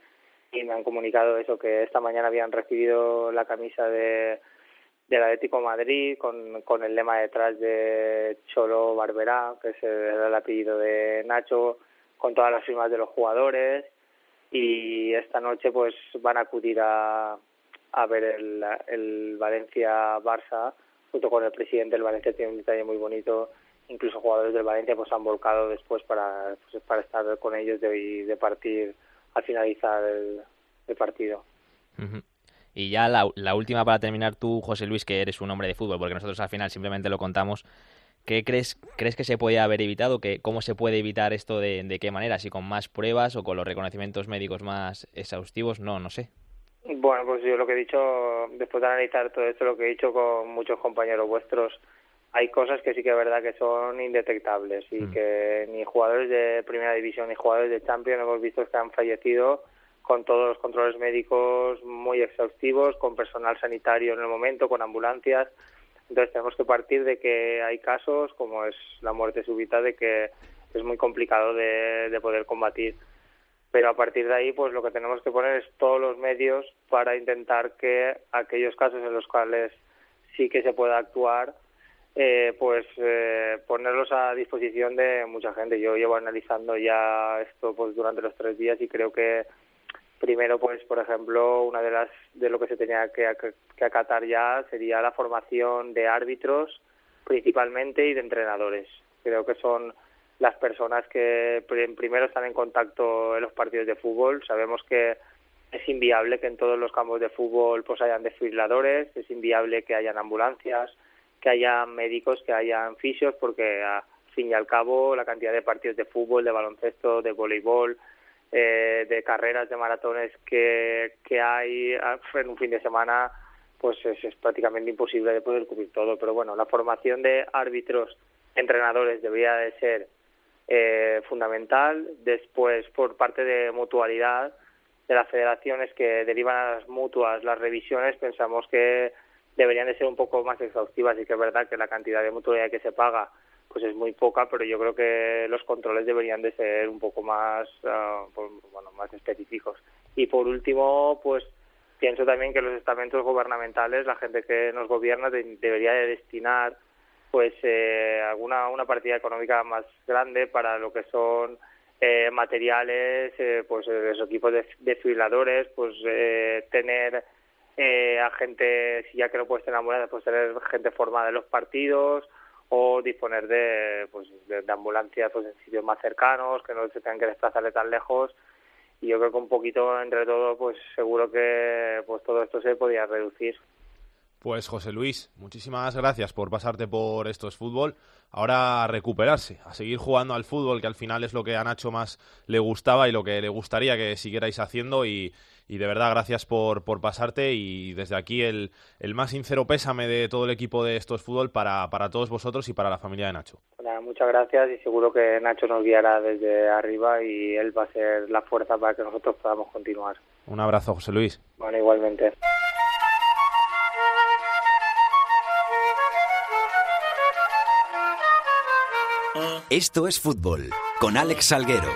y 0.53 0.65
me 0.65 0.75
han 0.75 0.85
comunicado 0.85 1.39
eso, 1.39 1.59
que 1.59 1.85
esta 1.85 2.01
mañana 2.01 2.29
habían 2.29 2.53
recibido 2.53 3.33
la 3.33 3.45
camisa 3.45 3.89
de 3.89 4.41
del 5.09 5.23
Atlético 5.23 5.61
Madrid 5.61 6.19
con, 6.19 6.63
con 6.63 6.83
el 6.83 6.95
lema 6.95 7.19
detrás 7.19 7.59
de 7.61 8.39
Cholo 8.47 8.95
Barberá, 8.97 9.55
que 9.63 9.69
es 9.69 9.83
el, 9.83 10.35
apellido 10.35 10.79
de 10.79 11.23
Nacho, 11.25 11.79
con 12.19 12.35
todas 12.35 12.51
las 12.51 12.65
firmas 12.65 12.91
de 12.91 12.99
los 12.99 13.09
jugadores 13.11 13.85
y 14.51 15.13
esta 15.15 15.41
noche 15.41 15.71
pues 15.71 15.95
van 16.21 16.37
a 16.37 16.41
acudir 16.41 16.79
a, 16.81 17.37
a 17.97 18.07
ver 18.07 18.25
el, 18.25 18.65
el 18.89 19.37
Valencia-Barça 19.39 20.75
junto 21.11 21.31
con 21.31 21.43
el 21.45 21.51
presidente 21.51 21.97
del 21.97 22.03
Valencia 22.03 22.35
tiene 22.35 22.53
un 22.53 22.59
detalle 22.59 22.85
muy 22.85 22.99
bonito 22.99 23.51
incluso 23.89 24.21
jugadores 24.21 24.53
del 24.53 24.65
Valencia 24.65 24.95
pues 24.95 25.11
han 25.13 25.25
volcado 25.25 25.71
después 25.71 26.03
para 26.03 26.57
pues, 26.71 26.83
para 26.85 27.01
estar 27.01 27.39
con 27.39 27.57
ellos 27.57 27.81
de, 27.81 28.27
de 28.27 28.37
partir 28.37 28.95
al 29.35 29.43
finalizar 29.45 30.05
el, 30.05 30.43
partido 30.97 31.43
y 32.75 32.91
ya 32.91 33.09
la, 33.09 33.29
la, 33.35 33.55
última 33.55 33.85
para 33.85 33.99
terminar 33.99 34.37
tú, 34.37 34.61
José 34.61 34.87
Luis, 34.87 35.05
que 35.05 35.23
eres 35.23 35.41
un 35.41 35.51
hombre 35.51 35.67
de 35.67 35.75
fútbol, 35.75 35.99
porque 35.99 36.15
nosotros 36.15 36.39
al 36.41 36.51
final 36.51 36.71
simplemente 36.71 37.09
lo 37.09 37.19
contamos. 37.19 37.65
¿Qué 38.27 38.45
crees, 38.45 38.79
crees 38.97 39.17
que 39.17 39.25
se 39.25 39.39
puede 39.39 39.59
haber 39.59 39.81
evitado? 39.81 40.21
¿Qué, 40.21 40.41
¿Cómo 40.41 40.61
se 40.61 40.75
puede 40.75 40.99
evitar 40.99 41.33
esto? 41.33 41.59
De, 41.59 41.83
¿De 41.85 41.99
qué 41.99 42.11
manera? 42.11 42.39
¿Si 42.39 42.51
con 42.51 42.65
más 42.65 42.89
pruebas 42.89 43.35
o 43.35 43.45
con 43.45 43.57
los 43.57 43.67
reconocimientos 43.67 44.29
médicos 44.29 44.63
más 44.63 45.09
exhaustivos? 45.15 45.81
No, 45.81 45.99
no 46.01 46.11
sé. 46.11 46.31
Bueno, 46.89 47.25
pues 47.25 47.43
yo 47.43 47.57
lo 47.57 47.67
que 47.67 47.73
he 47.73 47.77
dicho, 47.77 48.49
después 48.53 48.81
de 48.81 48.87
analizar 48.87 49.31
todo 49.33 49.45
esto, 49.45 49.65
lo 49.65 49.77
que 49.77 49.87
he 49.87 49.91
dicho 49.91 50.13
con 50.13 50.49
muchos 50.49 50.79
compañeros 50.79 51.29
vuestros, 51.29 51.81
hay 52.33 52.49
cosas 52.51 52.81
que 52.83 52.95
sí 52.95 53.03
que 53.03 53.11
es 53.11 53.17
verdad 53.17 53.43
que 53.43 53.55
son 53.55 54.01
indetectables 54.01 54.85
y 54.93 55.01
mm. 55.01 55.11
que 55.13 55.69
ni 55.73 55.85
jugadores 55.85 56.29
de 56.29 56.63
primera 56.65 56.93
división 56.95 57.29
ni 57.29 57.35
jugadores 57.35 57.71
de 57.71 57.83
Champions 57.85 58.23
hemos 58.23 58.41
visto 58.41 58.69
que 58.69 58.77
han 58.77 58.91
fallecido 58.91 59.65
con 60.03 60.25
todos 60.25 60.49
los 60.49 60.59
controles 60.59 60.97
médicos 60.99 61.83
muy 61.83 62.23
exhaustivos, 62.23 62.97
con 62.99 63.17
personal 63.17 63.59
sanitario 63.59 64.15
en 64.15 64.21
el 64.21 64.29
momento, 64.29 64.69
con 64.69 64.81
ambulancias. 64.81 65.49
Entonces 66.09 66.33
tenemos 66.33 66.55
que 66.55 66.65
partir 66.65 67.03
de 67.03 67.19
que 67.19 67.61
hay 67.63 67.79
casos, 67.79 68.33
como 68.35 68.65
es 68.65 68.77
la 69.01 69.13
muerte 69.13 69.43
súbita, 69.43 69.83
de 69.83 69.97
que 69.97 70.31
es 70.75 70.83
muy 70.85 70.97
complicado 70.97 71.55
de, 71.55 72.09
de 72.11 72.21
poder 72.21 72.47
combatir. 72.47 72.95
Pero 73.77 73.91
a 73.91 73.95
partir 73.95 74.27
de 74.27 74.33
ahí, 74.33 74.53
pues 74.55 74.73
lo 74.73 74.83
que 74.83 74.91
tenemos 74.91 75.21
que 75.21 75.31
poner 75.31 75.57
es 75.57 75.71
todos 75.77 76.01
los 76.01 76.17
medios 76.17 76.65
para 76.89 77.15
intentar 77.15 77.77
que 77.77 78.17
aquellos 78.33 78.75
casos 78.75 79.03
en 79.03 79.13
los 79.13 79.27
cuales 79.27 79.71
sí 80.35 80.49
que 80.49 80.63
se 80.63 80.73
pueda 80.73 80.97
actuar, 80.97 81.53
eh, 82.15 82.57
pues 82.59 82.87
eh, 82.97 83.59
ponerlos 83.67 84.11
a 84.13 84.35
disposición 84.35 84.97
de 84.97 85.27
mucha 85.27 85.53
gente. 85.53 85.79
Yo 85.79 85.95
llevo 85.95 86.17
analizando 86.17 86.79
ya 86.79 87.43
esto 87.43 87.77
pues 87.77 87.95
durante 87.95 88.23
los 88.23 88.35
tres 88.35 88.57
días 88.57 88.81
y 88.81 88.89
creo 88.89 89.13
que 89.13 89.45
Primero, 90.19 90.59
pues, 90.59 90.83
por 90.85 90.99
ejemplo, 90.99 91.65
una 91.65 91.83
de 91.83 91.91
las 91.91 92.09
de 92.33 92.49
lo 92.49 92.59
que 92.59 92.69
se 92.69 92.79
tenía 92.79 93.13
que, 93.13 93.31
que 93.77 93.85
acatar 93.85 94.25
ya 94.25 94.65
sería 94.71 95.03
la 95.03 95.13
formación 95.13 95.93
de 95.93 96.09
árbitros, 96.09 96.81
principalmente, 97.25 98.07
y 98.07 98.15
de 98.15 98.21
entrenadores. 98.21 98.89
Creo 99.23 99.45
que 99.45 99.55
son 99.57 99.93
las 100.39 100.55
personas 100.57 101.07
que 101.09 101.65
primero 101.97 102.27
están 102.27 102.45
en 102.45 102.53
contacto 102.53 103.37
en 103.37 103.43
los 103.43 103.53
partidos 103.53 103.87
de 103.87 103.97
fútbol. 103.97 104.43
Sabemos 104.47 104.83
que 104.89 105.17
es 105.73 105.89
inviable 105.89 106.39
que 106.39 106.47
en 106.47 106.57
todos 106.57 106.79
los 106.79 106.93
campos 106.93 107.21
de 107.21 107.29
fútbol 107.29 107.85
pues 107.85 108.01
hayan 108.01 108.23
desfibriladores, 108.23 109.15
es 109.17 109.31
inviable 109.31 109.83
que 109.83 109.95
hayan 109.95 110.19
ambulancias, 110.19 110.91
que 111.41 111.51
haya 111.51 111.87
médicos, 111.87 112.43
que 112.45 112.53
hayan 112.53 112.97
fisios, 112.97 113.35
porque 113.37 113.83
a 113.83 114.05
fin 114.35 114.49
y 114.49 114.55
al 114.55 114.67
cabo 114.67 115.17
la 115.17 115.25
cantidad 115.25 115.53
de 115.53 115.63
partidos 115.63 115.97
de 115.97 116.05
fútbol, 116.05 116.45
de 116.45 116.51
baloncesto, 116.51 117.23
de 117.23 117.33
voleibol, 117.33 117.97
eh, 118.53 119.07
de 119.09 119.23
carreras, 119.23 119.69
de 119.69 119.77
maratones 119.77 120.33
que, 120.47 121.15
que 121.25 121.41
hay 121.41 121.95
ah, 121.95 122.19
en 122.35 122.49
un 122.49 122.57
fin 122.57 122.71
de 122.71 122.81
semana, 122.81 123.31
pues 123.79 123.99
es, 124.05 124.35
prácticamente 124.37 124.91
imposible 124.91 125.33
de 125.33 125.41
poder 125.41 125.67
cubrir 125.67 125.91
todo. 125.93 126.17
Pero 126.17 126.33
bueno, 126.35 126.55
la 126.55 126.67
formación 126.67 127.23
de 127.23 127.45
árbitros, 127.53 128.17
entrenadores 128.55 129.21
debería 129.21 129.55
de 129.55 129.73
ser 129.73 130.09
eh, 130.69 131.23
fundamental. 131.29 132.07
Después, 132.25 132.89
por 132.91 133.17
parte 133.17 133.45
de 133.45 133.71
mutualidad 133.73 134.53
de 135.09 135.15
las 135.15 135.29
federaciones 135.29 135.93
que 135.95 136.25
derivan 136.25 136.57
a 136.57 136.71
las 136.77 136.89
mutuas 136.89 137.45
las 137.45 137.59
revisiones, 137.59 138.17
pensamos 138.17 138.67
que 138.69 139.13
deberían 139.57 139.87
de 139.87 139.97
ser 139.97 140.07
un 140.07 140.17
poco 140.17 140.45
más 140.45 140.61
exhaustivas 140.61 141.19
y 141.19 141.25
que 141.25 141.33
es 141.33 141.39
verdad 141.39 141.69
que 141.69 141.77
la 141.77 141.89
cantidad 141.89 142.23
de 142.23 142.31
mutualidad 142.31 142.71
que 142.71 142.81
se 142.81 142.93
paga 142.93 143.31
pues 143.69 143.85
es 143.85 143.95
muy 143.95 144.13
poca, 144.13 144.49
pero 144.49 144.65
yo 144.65 144.79
creo 144.79 144.95
que 144.95 145.47
los 145.51 145.63
controles 145.65 146.07
deberían 146.07 146.41
de 146.41 146.53
ser 146.53 146.89
un 146.89 146.99
poco 146.99 147.23
más, 147.23 147.69
pues, 147.83 148.51
bueno, 148.73 148.93
más 148.93 149.13
específicos. 149.13 149.79
Y 150.15 150.27
por 150.29 150.47
último, 150.47 151.21
pues 151.23 151.45
pienso 151.99 152.25
también 152.25 152.53
que 152.53 152.63
los 152.63 152.75
estamentos 152.75 153.23
gubernamentales, 153.23 154.07
la 154.07 154.17
gente 154.17 154.43
que 154.45 154.73
nos 154.73 154.89
gobierna, 154.89 155.31
debería 155.31 155.93
de 155.93 156.07
destinar 156.07 156.77
pues 157.31 157.53
eh, 157.63 158.23
alguna 158.29 158.69
una 158.69 158.85
partida 158.85 159.17
económica 159.17 159.63
más 159.65 159.85
grande 160.07 160.47
para 160.47 160.79
lo 160.79 160.93
que 160.93 161.05
son 161.05 161.59
eh, 162.01 162.31
materiales, 162.31 163.33
eh, 163.39 163.65
pues 163.67 163.87
los 163.87 164.29
equipos 164.29 164.53
de 164.53 164.67
desfibriladores, 164.81 165.69
pues 165.75 165.95
tener 166.71 167.25
a 167.79 168.31
gente, 168.39 169.07
si 169.11 169.19
ya 169.19 169.29
que 169.29 169.39
no 169.39 169.47
puedes 169.47 169.65
tener 169.65 169.79
ambulancias, 169.79 170.11
pues 170.11 170.25
tener 170.25 170.59
gente 170.71 170.91
formada 170.91 171.29
en 171.29 171.35
los 171.35 171.45
partidos, 171.45 172.27
o 172.69 173.01
disponer 173.03 173.47
de, 173.47 174.09
pues, 174.11 174.29
de, 174.49 174.65
ambulancias 174.73 175.31
pues, 175.33 175.47
en 175.47 175.65
sitios 175.65 175.85
más 175.85 176.01
cercanos, 176.01 176.63
que 176.63 176.75
no 176.75 176.89
se 176.89 177.01
tengan 177.01 177.19
que 177.19 177.27
desplazarle 177.27 177.73
tan 177.73 177.91
lejos. 177.91 178.35
Y 179.01 179.09
yo 179.09 179.19
creo 179.19 179.31
que 179.31 179.37
un 179.37 179.49
poquito 179.49 180.01
entre 180.01 180.25
todo, 180.25 180.57
pues 180.57 180.77
seguro 180.95 181.31
que 181.31 182.03
pues 182.07 182.23
todo 182.23 182.43
esto 182.43 182.61
se 182.63 182.77
podía 182.77 183.07
reducir. 183.07 183.57
Pues 184.47 184.69
José 184.69 184.93
Luis, 184.93 185.29
muchísimas 185.35 185.97
gracias 185.97 186.33
por 186.33 186.51
pasarte 186.51 186.87
por 186.87 187.27
estos 187.27 187.57
fútbol. 187.57 187.97
Ahora 188.31 188.85
a 188.85 188.87
recuperarse, 188.87 189.59
a 189.65 189.75
seguir 189.75 189.99
jugando 189.99 190.35
al 190.35 190.45
fútbol, 190.45 190.81
que 190.81 190.87
al 190.87 190.95
final 190.95 191.25
es 191.25 191.35
lo 191.35 191.43
que 191.43 191.57
a 191.57 191.65
Nacho 191.65 191.91
más 191.91 192.21
le 192.47 192.61
gustaba 192.61 193.09
y 193.09 193.13
lo 193.13 193.25
que 193.25 193.41
le 193.41 193.49
gustaría 193.49 193.97
que 193.97 194.17
siguierais 194.17 194.61
haciendo. 194.61 195.05
Y, 195.05 195.35
y 195.67 195.79
de 195.79 195.87
verdad 195.89 196.13
gracias 196.13 196.47
por, 196.47 196.85
por 196.85 197.01
pasarte 197.01 197.55
y 197.55 197.95
desde 197.95 198.15
aquí 198.15 198.45
el, 198.45 198.71
el, 199.01 199.17
más 199.17 199.31
sincero 199.31 199.67
pésame 199.67 200.07
de 200.07 200.29
todo 200.29 200.45
el 200.45 200.53
equipo 200.53 200.85
de 200.85 200.97
estos 200.97 201.25
fútbol 201.25 201.51
para, 201.51 201.91
para 201.91 202.09
todos 202.09 202.31
vosotros 202.31 202.69
y 202.69 202.73
para 202.73 202.89
la 202.89 202.99
familia 202.99 203.27
de 203.27 203.33
Nacho. 203.33 203.59
muchas 204.01 204.29
gracias 204.29 204.71
y 204.71 204.79
seguro 204.85 205.13
que 205.13 205.41
Nacho 205.43 205.67
nos 205.67 205.83
guiará 205.83 206.21
desde 206.21 206.69
arriba 206.69 207.21
y 207.21 207.57
él 207.57 207.77
va 207.77 207.83
a 207.83 207.93
ser 207.93 208.31
la 208.31 208.43
fuerza 208.43 208.79
para 208.79 208.95
que 208.95 209.03
nosotros 209.03 209.35
podamos 209.43 209.73
continuar. 209.73 210.19
Un 210.47 210.61
abrazo, 210.61 210.95
José 210.95 211.11
Luis. 211.11 211.41
Bueno, 211.59 211.79
igualmente. 211.79 212.33
Esto 219.69 220.07
es 220.07 220.21
fútbol 220.21 220.71
con 221.01 221.17
Alex 221.17 221.47
Salguero. 221.47 221.91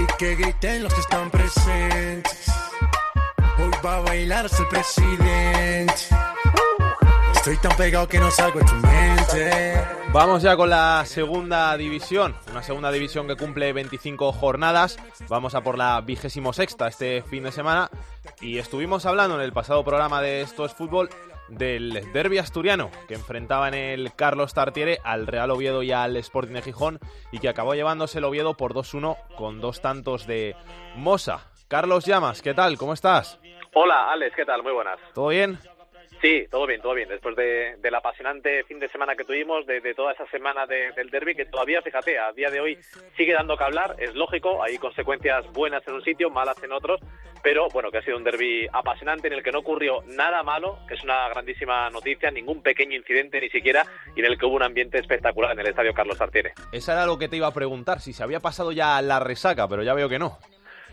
Y 0.00 0.06
que 0.16 0.36
griten 0.36 0.84
los 0.84 0.94
que 0.94 1.00
están 1.00 1.30
presentes 1.30 2.50
va 3.84 3.96
a 3.96 4.00
bailar 4.00 4.46
el 4.46 4.66
presidente. 4.68 5.94
Estoy 7.34 7.58
tan 7.58 7.76
pegado 7.76 8.08
que 8.08 8.18
no 8.18 8.30
salgo 8.30 8.60
de 8.60 8.64
tu 8.64 8.74
mente. 8.76 9.74
Vamos 10.14 10.40
ya 10.40 10.56
con 10.56 10.70
la 10.70 11.04
segunda 11.04 11.76
división, 11.76 12.34
una 12.50 12.62
segunda 12.62 12.90
división 12.90 13.28
que 13.28 13.36
cumple 13.36 13.74
25 13.74 14.32
jornadas. 14.32 14.96
Vamos 15.28 15.54
a 15.54 15.60
por 15.60 15.76
la 15.76 16.00
vigésimo 16.00 16.54
sexta 16.54 16.88
este 16.88 17.20
fin 17.20 17.42
de 17.42 17.52
semana 17.52 17.90
y 18.40 18.56
estuvimos 18.56 19.04
hablando 19.04 19.36
en 19.36 19.42
el 19.42 19.52
pasado 19.52 19.84
programa 19.84 20.22
de 20.22 20.40
Esto 20.40 20.64
es 20.64 20.72
Fútbol 20.72 21.10
del 21.48 22.12
derby 22.12 22.38
asturiano 22.38 22.90
que 23.06 23.14
enfrentaba 23.14 23.68
en 23.68 23.74
el 23.74 24.14
Carlos 24.14 24.54
Tartiere 24.54 24.98
al 25.04 25.26
Real 25.26 25.50
Oviedo 25.50 25.82
y 25.82 25.92
al 25.92 26.16
Sporting 26.16 26.54
de 26.54 26.62
Gijón 26.62 26.98
y 27.32 27.38
que 27.38 27.48
acabó 27.48 27.74
llevándose 27.74 28.18
el 28.18 28.24
Oviedo 28.24 28.54
por 28.56 28.74
2-1 28.74 29.16
con 29.36 29.60
dos 29.60 29.80
tantos 29.80 30.26
de 30.26 30.56
Mosa. 30.96 31.50
Carlos 31.68 32.04
Llamas, 32.04 32.42
¿qué 32.42 32.54
tal? 32.54 32.78
¿Cómo 32.78 32.92
estás? 32.92 33.38
Hola, 33.74 34.10
Alex, 34.10 34.34
¿qué 34.34 34.44
tal? 34.44 34.62
Muy 34.62 34.72
buenas. 34.72 34.98
¿Todo 35.14 35.28
bien? 35.28 35.58
Sí, 36.20 36.46
todo 36.50 36.66
bien, 36.66 36.80
todo 36.80 36.94
bien. 36.94 37.08
Después 37.08 37.36
de, 37.36 37.76
del 37.80 37.94
apasionante 37.94 38.64
fin 38.64 38.80
de 38.80 38.88
semana 38.88 39.14
que 39.14 39.24
tuvimos, 39.24 39.66
de, 39.66 39.80
toda 39.94 40.12
esa 40.12 40.26
semana 40.26 40.66
del 40.66 41.10
derby, 41.10 41.34
que 41.34 41.46
todavía, 41.46 41.80
fíjate, 41.82 42.18
a 42.18 42.32
día 42.32 42.50
de 42.50 42.60
hoy 42.60 42.78
sigue 43.16 43.32
dando 43.32 43.56
que 43.56 43.64
hablar, 43.64 43.96
es 43.98 44.14
lógico, 44.14 44.62
hay 44.62 44.78
consecuencias 44.78 45.50
buenas 45.52 45.86
en 45.86 45.94
un 45.94 46.02
sitio, 46.02 46.30
malas 46.30 46.60
en 46.62 46.72
otros, 46.72 47.00
pero 47.42 47.68
bueno, 47.72 47.90
que 47.90 47.98
ha 47.98 48.02
sido 48.02 48.16
un 48.16 48.24
derby 48.24 48.66
apasionante 48.72 49.28
en 49.28 49.34
el 49.34 49.42
que 49.42 49.52
no 49.52 49.60
ocurrió 49.60 50.02
nada 50.06 50.42
malo, 50.42 50.78
que 50.88 50.94
es 50.94 51.04
una 51.04 51.28
grandísima 51.28 51.88
noticia, 51.90 52.30
ningún 52.30 52.62
pequeño 52.62 52.96
incidente 52.96 53.40
ni 53.40 53.48
siquiera, 53.50 53.86
y 54.16 54.20
en 54.20 54.26
el 54.26 54.38
que 54.38 54.46
hubo 54.46 54.56
un 54.56 54.62
ambiente 54.64 54.98
espectacular 54.98 55.52
en 55.52 55.60
el 55.60 55.68
estadio 55.68 55.94
Carlos 55.94 56.20
Artiere. 56.20 56.52
Esa 56.72 56.94
era 56.94 57.06
lo 57.06 57.18
que 57.18 57.28
te 57.28 57.36
iba 57.36 57.46
a 57.46 57.54
preguntar, 57.54 58.00
si 58.00 58.12
se 58.12 58.22
había 58.22 58.40
pasado 58.40 58.72
ya 58.72 59.00
la 59.02 59.20
resaca, 59.20 59.68
pero 59.68 59.82
ya 59.84 59.94
veo 59.94 60.08
que 60.08 60.18
no. 60.18 60.38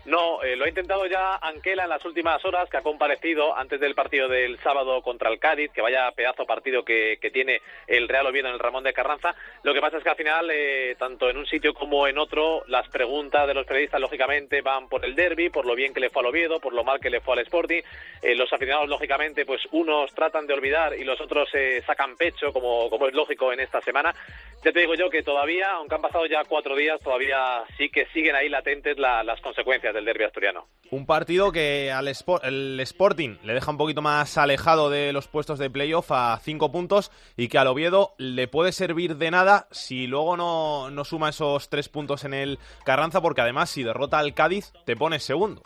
No, 0.06 0.40
eh, 0.44 0.54
lo 0.54 0.64
ha 0.64 0.68
intentado 0.68 1.04
ya 1.06 1.34
Anquela 1.36 1.82
en 1.82 1.88
las 1.88 2.04
últimas 2.04 2.44
horas, 2.44 2.70
que 2.70 2.76
ha 2.76 2.82
comparecido 2.82 3.56
antes 3.56 3.80
del 3.80 3.96
partido 3.96 4.28
del 4.28 4.56
sábado 4.60 5.02
contra 5.02 5.30
el 5.30 5.40
Cádiz, 5.40 5.72
que 5.72 5.82
vaya 5.82 6.08
pedazo 6.12 6.46
partido 6.46 6.84
que, 6.84 7.18
que 7.20 7.30
tiene 7.32 7.60
el 7.88 8.06
Real 8.08 8.26
Oviedo 8.28 8.46
en 8.46 8.54
el 8.54 8.60
Ramón 8.60 8.84
de 8.84 8.92
Carranza. 8.92 9.34
Lo 9.64 9.74
que 9.74 9.80
pasa 9.80 9.96
es 9.98 10.04
que 10.04 10.10
al 10.10 10.16
final, 10.16 10.48
eh, 10.52 10.94
tanto 10.96 11.28
en 11.28 11.36
un 11.36 11.44
sitio 11.46 11.74
como 11.74 12.06
en 12.06 12.18
otro, 12.18 12.62
las 12.68 12.88
preguntas 12.88 13.48
de 13.48 13.54
los 13.54 13.66
periodistas, 13.66 14.00
lógicamente, 14.00 14.60
van 14.62 14.88
por 14.88 15.04
el 15.04 15.16
derby, 15.16 15.50
por 15.50 15.66
lo 15.66 15.74
bien 15.74 15.92
que 15.92 15.98
le 15.98 16.10
fue 16.10 16.20
al 16.22 16.26
Oviedo, 16.26 16.60
por 16.60 16.72
lo 16.72 16.84
mal 16.84 17.00
que 17.00 17.10
le 17.10 17.20
fue 17.20 17.34
al 17.34 17.40
Sporting. 17.40 17.82
Eh, 18.22 18.36
los 18.36 18.52
aficionados, 18.52 18.88
lógicamente, 18.88 19.44
pues 19.44 19.62
unos 19.72 20.14
tratan 20.14 20.46
de 20.46 20.54
olvidar 20.54 20.94
y 20.96 21.02
los 21.02 21.20
otros 21.20 21.48
eh, 21.54 21.82
sacan 21.84 22.16
pecho, 22.16 22.52
como, 22.52 22.88
como 22.90 23.08
es 23.08 23.14
lógico 23.14 23.52
en 23.52 23.58
esta 23.58 23.80
semana. 23.80 24.14
Ya 24.62 24.70
te 24.70 24.78
digo 24.80 24.94
yo 24.94 25.10
que 25.10 25.24
todavía, 25.24 25.72
aunque 25.72 25.96
han 25.96 26.02
pasado 26.02 26.26
ya 26.26 26.44
cuatro 26.44 26.76
días, 26.76 27.00
todavía 27.00 27.64
sí 27.76 27.88
que 27.88 28.06
siguen 28.14 28.36
ahí 28.36 28.48
latentes 28.48 28.96
la- 28.98 29.24
las 29.24 29.40
consecuencias 29.40 29.95
del 30.04 30.24
asturiano. 30.24 30.66
Un 30.90 31.06
partido 31.06 31.52
que 31.52 31.90
al 31.90 32.08
el 32.08 32.80
Sporting 32.80 33.36
le 33.42 33.54
deja 33.54 33.70
un 33.70 33.78
poquito 33.78 34.02
más 34.02 34.38
alejado 34.38 34.90
de 34.90 35.12
los 35.12 35.28
puestos 35.28 35.58
de 35.58 35.70
playoff 35.70 36.12
a 36.12 36.38
cinco 36.42 36.70
puntos 36.70 37.10
y 37.36 37.48
que 37.48 37.58
al 37.58 37.66
Oviedo 37.66 38.14
le 38.18 38.48
puede 38.48 38.72
servir 38.72 39.16
de 39.16 39.30
nada 39.30 39.66
si 39.70 40.06
luego 40.06 40.36
no, 40.36 40.90
no 40.90 41.04
suma 41.04 41.30
esos 41.30 41.68
tres 41.68 41.88
puntos 41.88 42.24
en 42.24 42.34
el 42.34 42.58
Carranza, 42.84 43.20
porque 43.20 43.40
además 43.40 43.70
si 43.70 43.82
derrota 43.82 44.18
al 44.18 44.34
Cádiz 44.34 44.72
te 44.84 44.96
pones 44.96 45.24
segundo. 45.24 45.62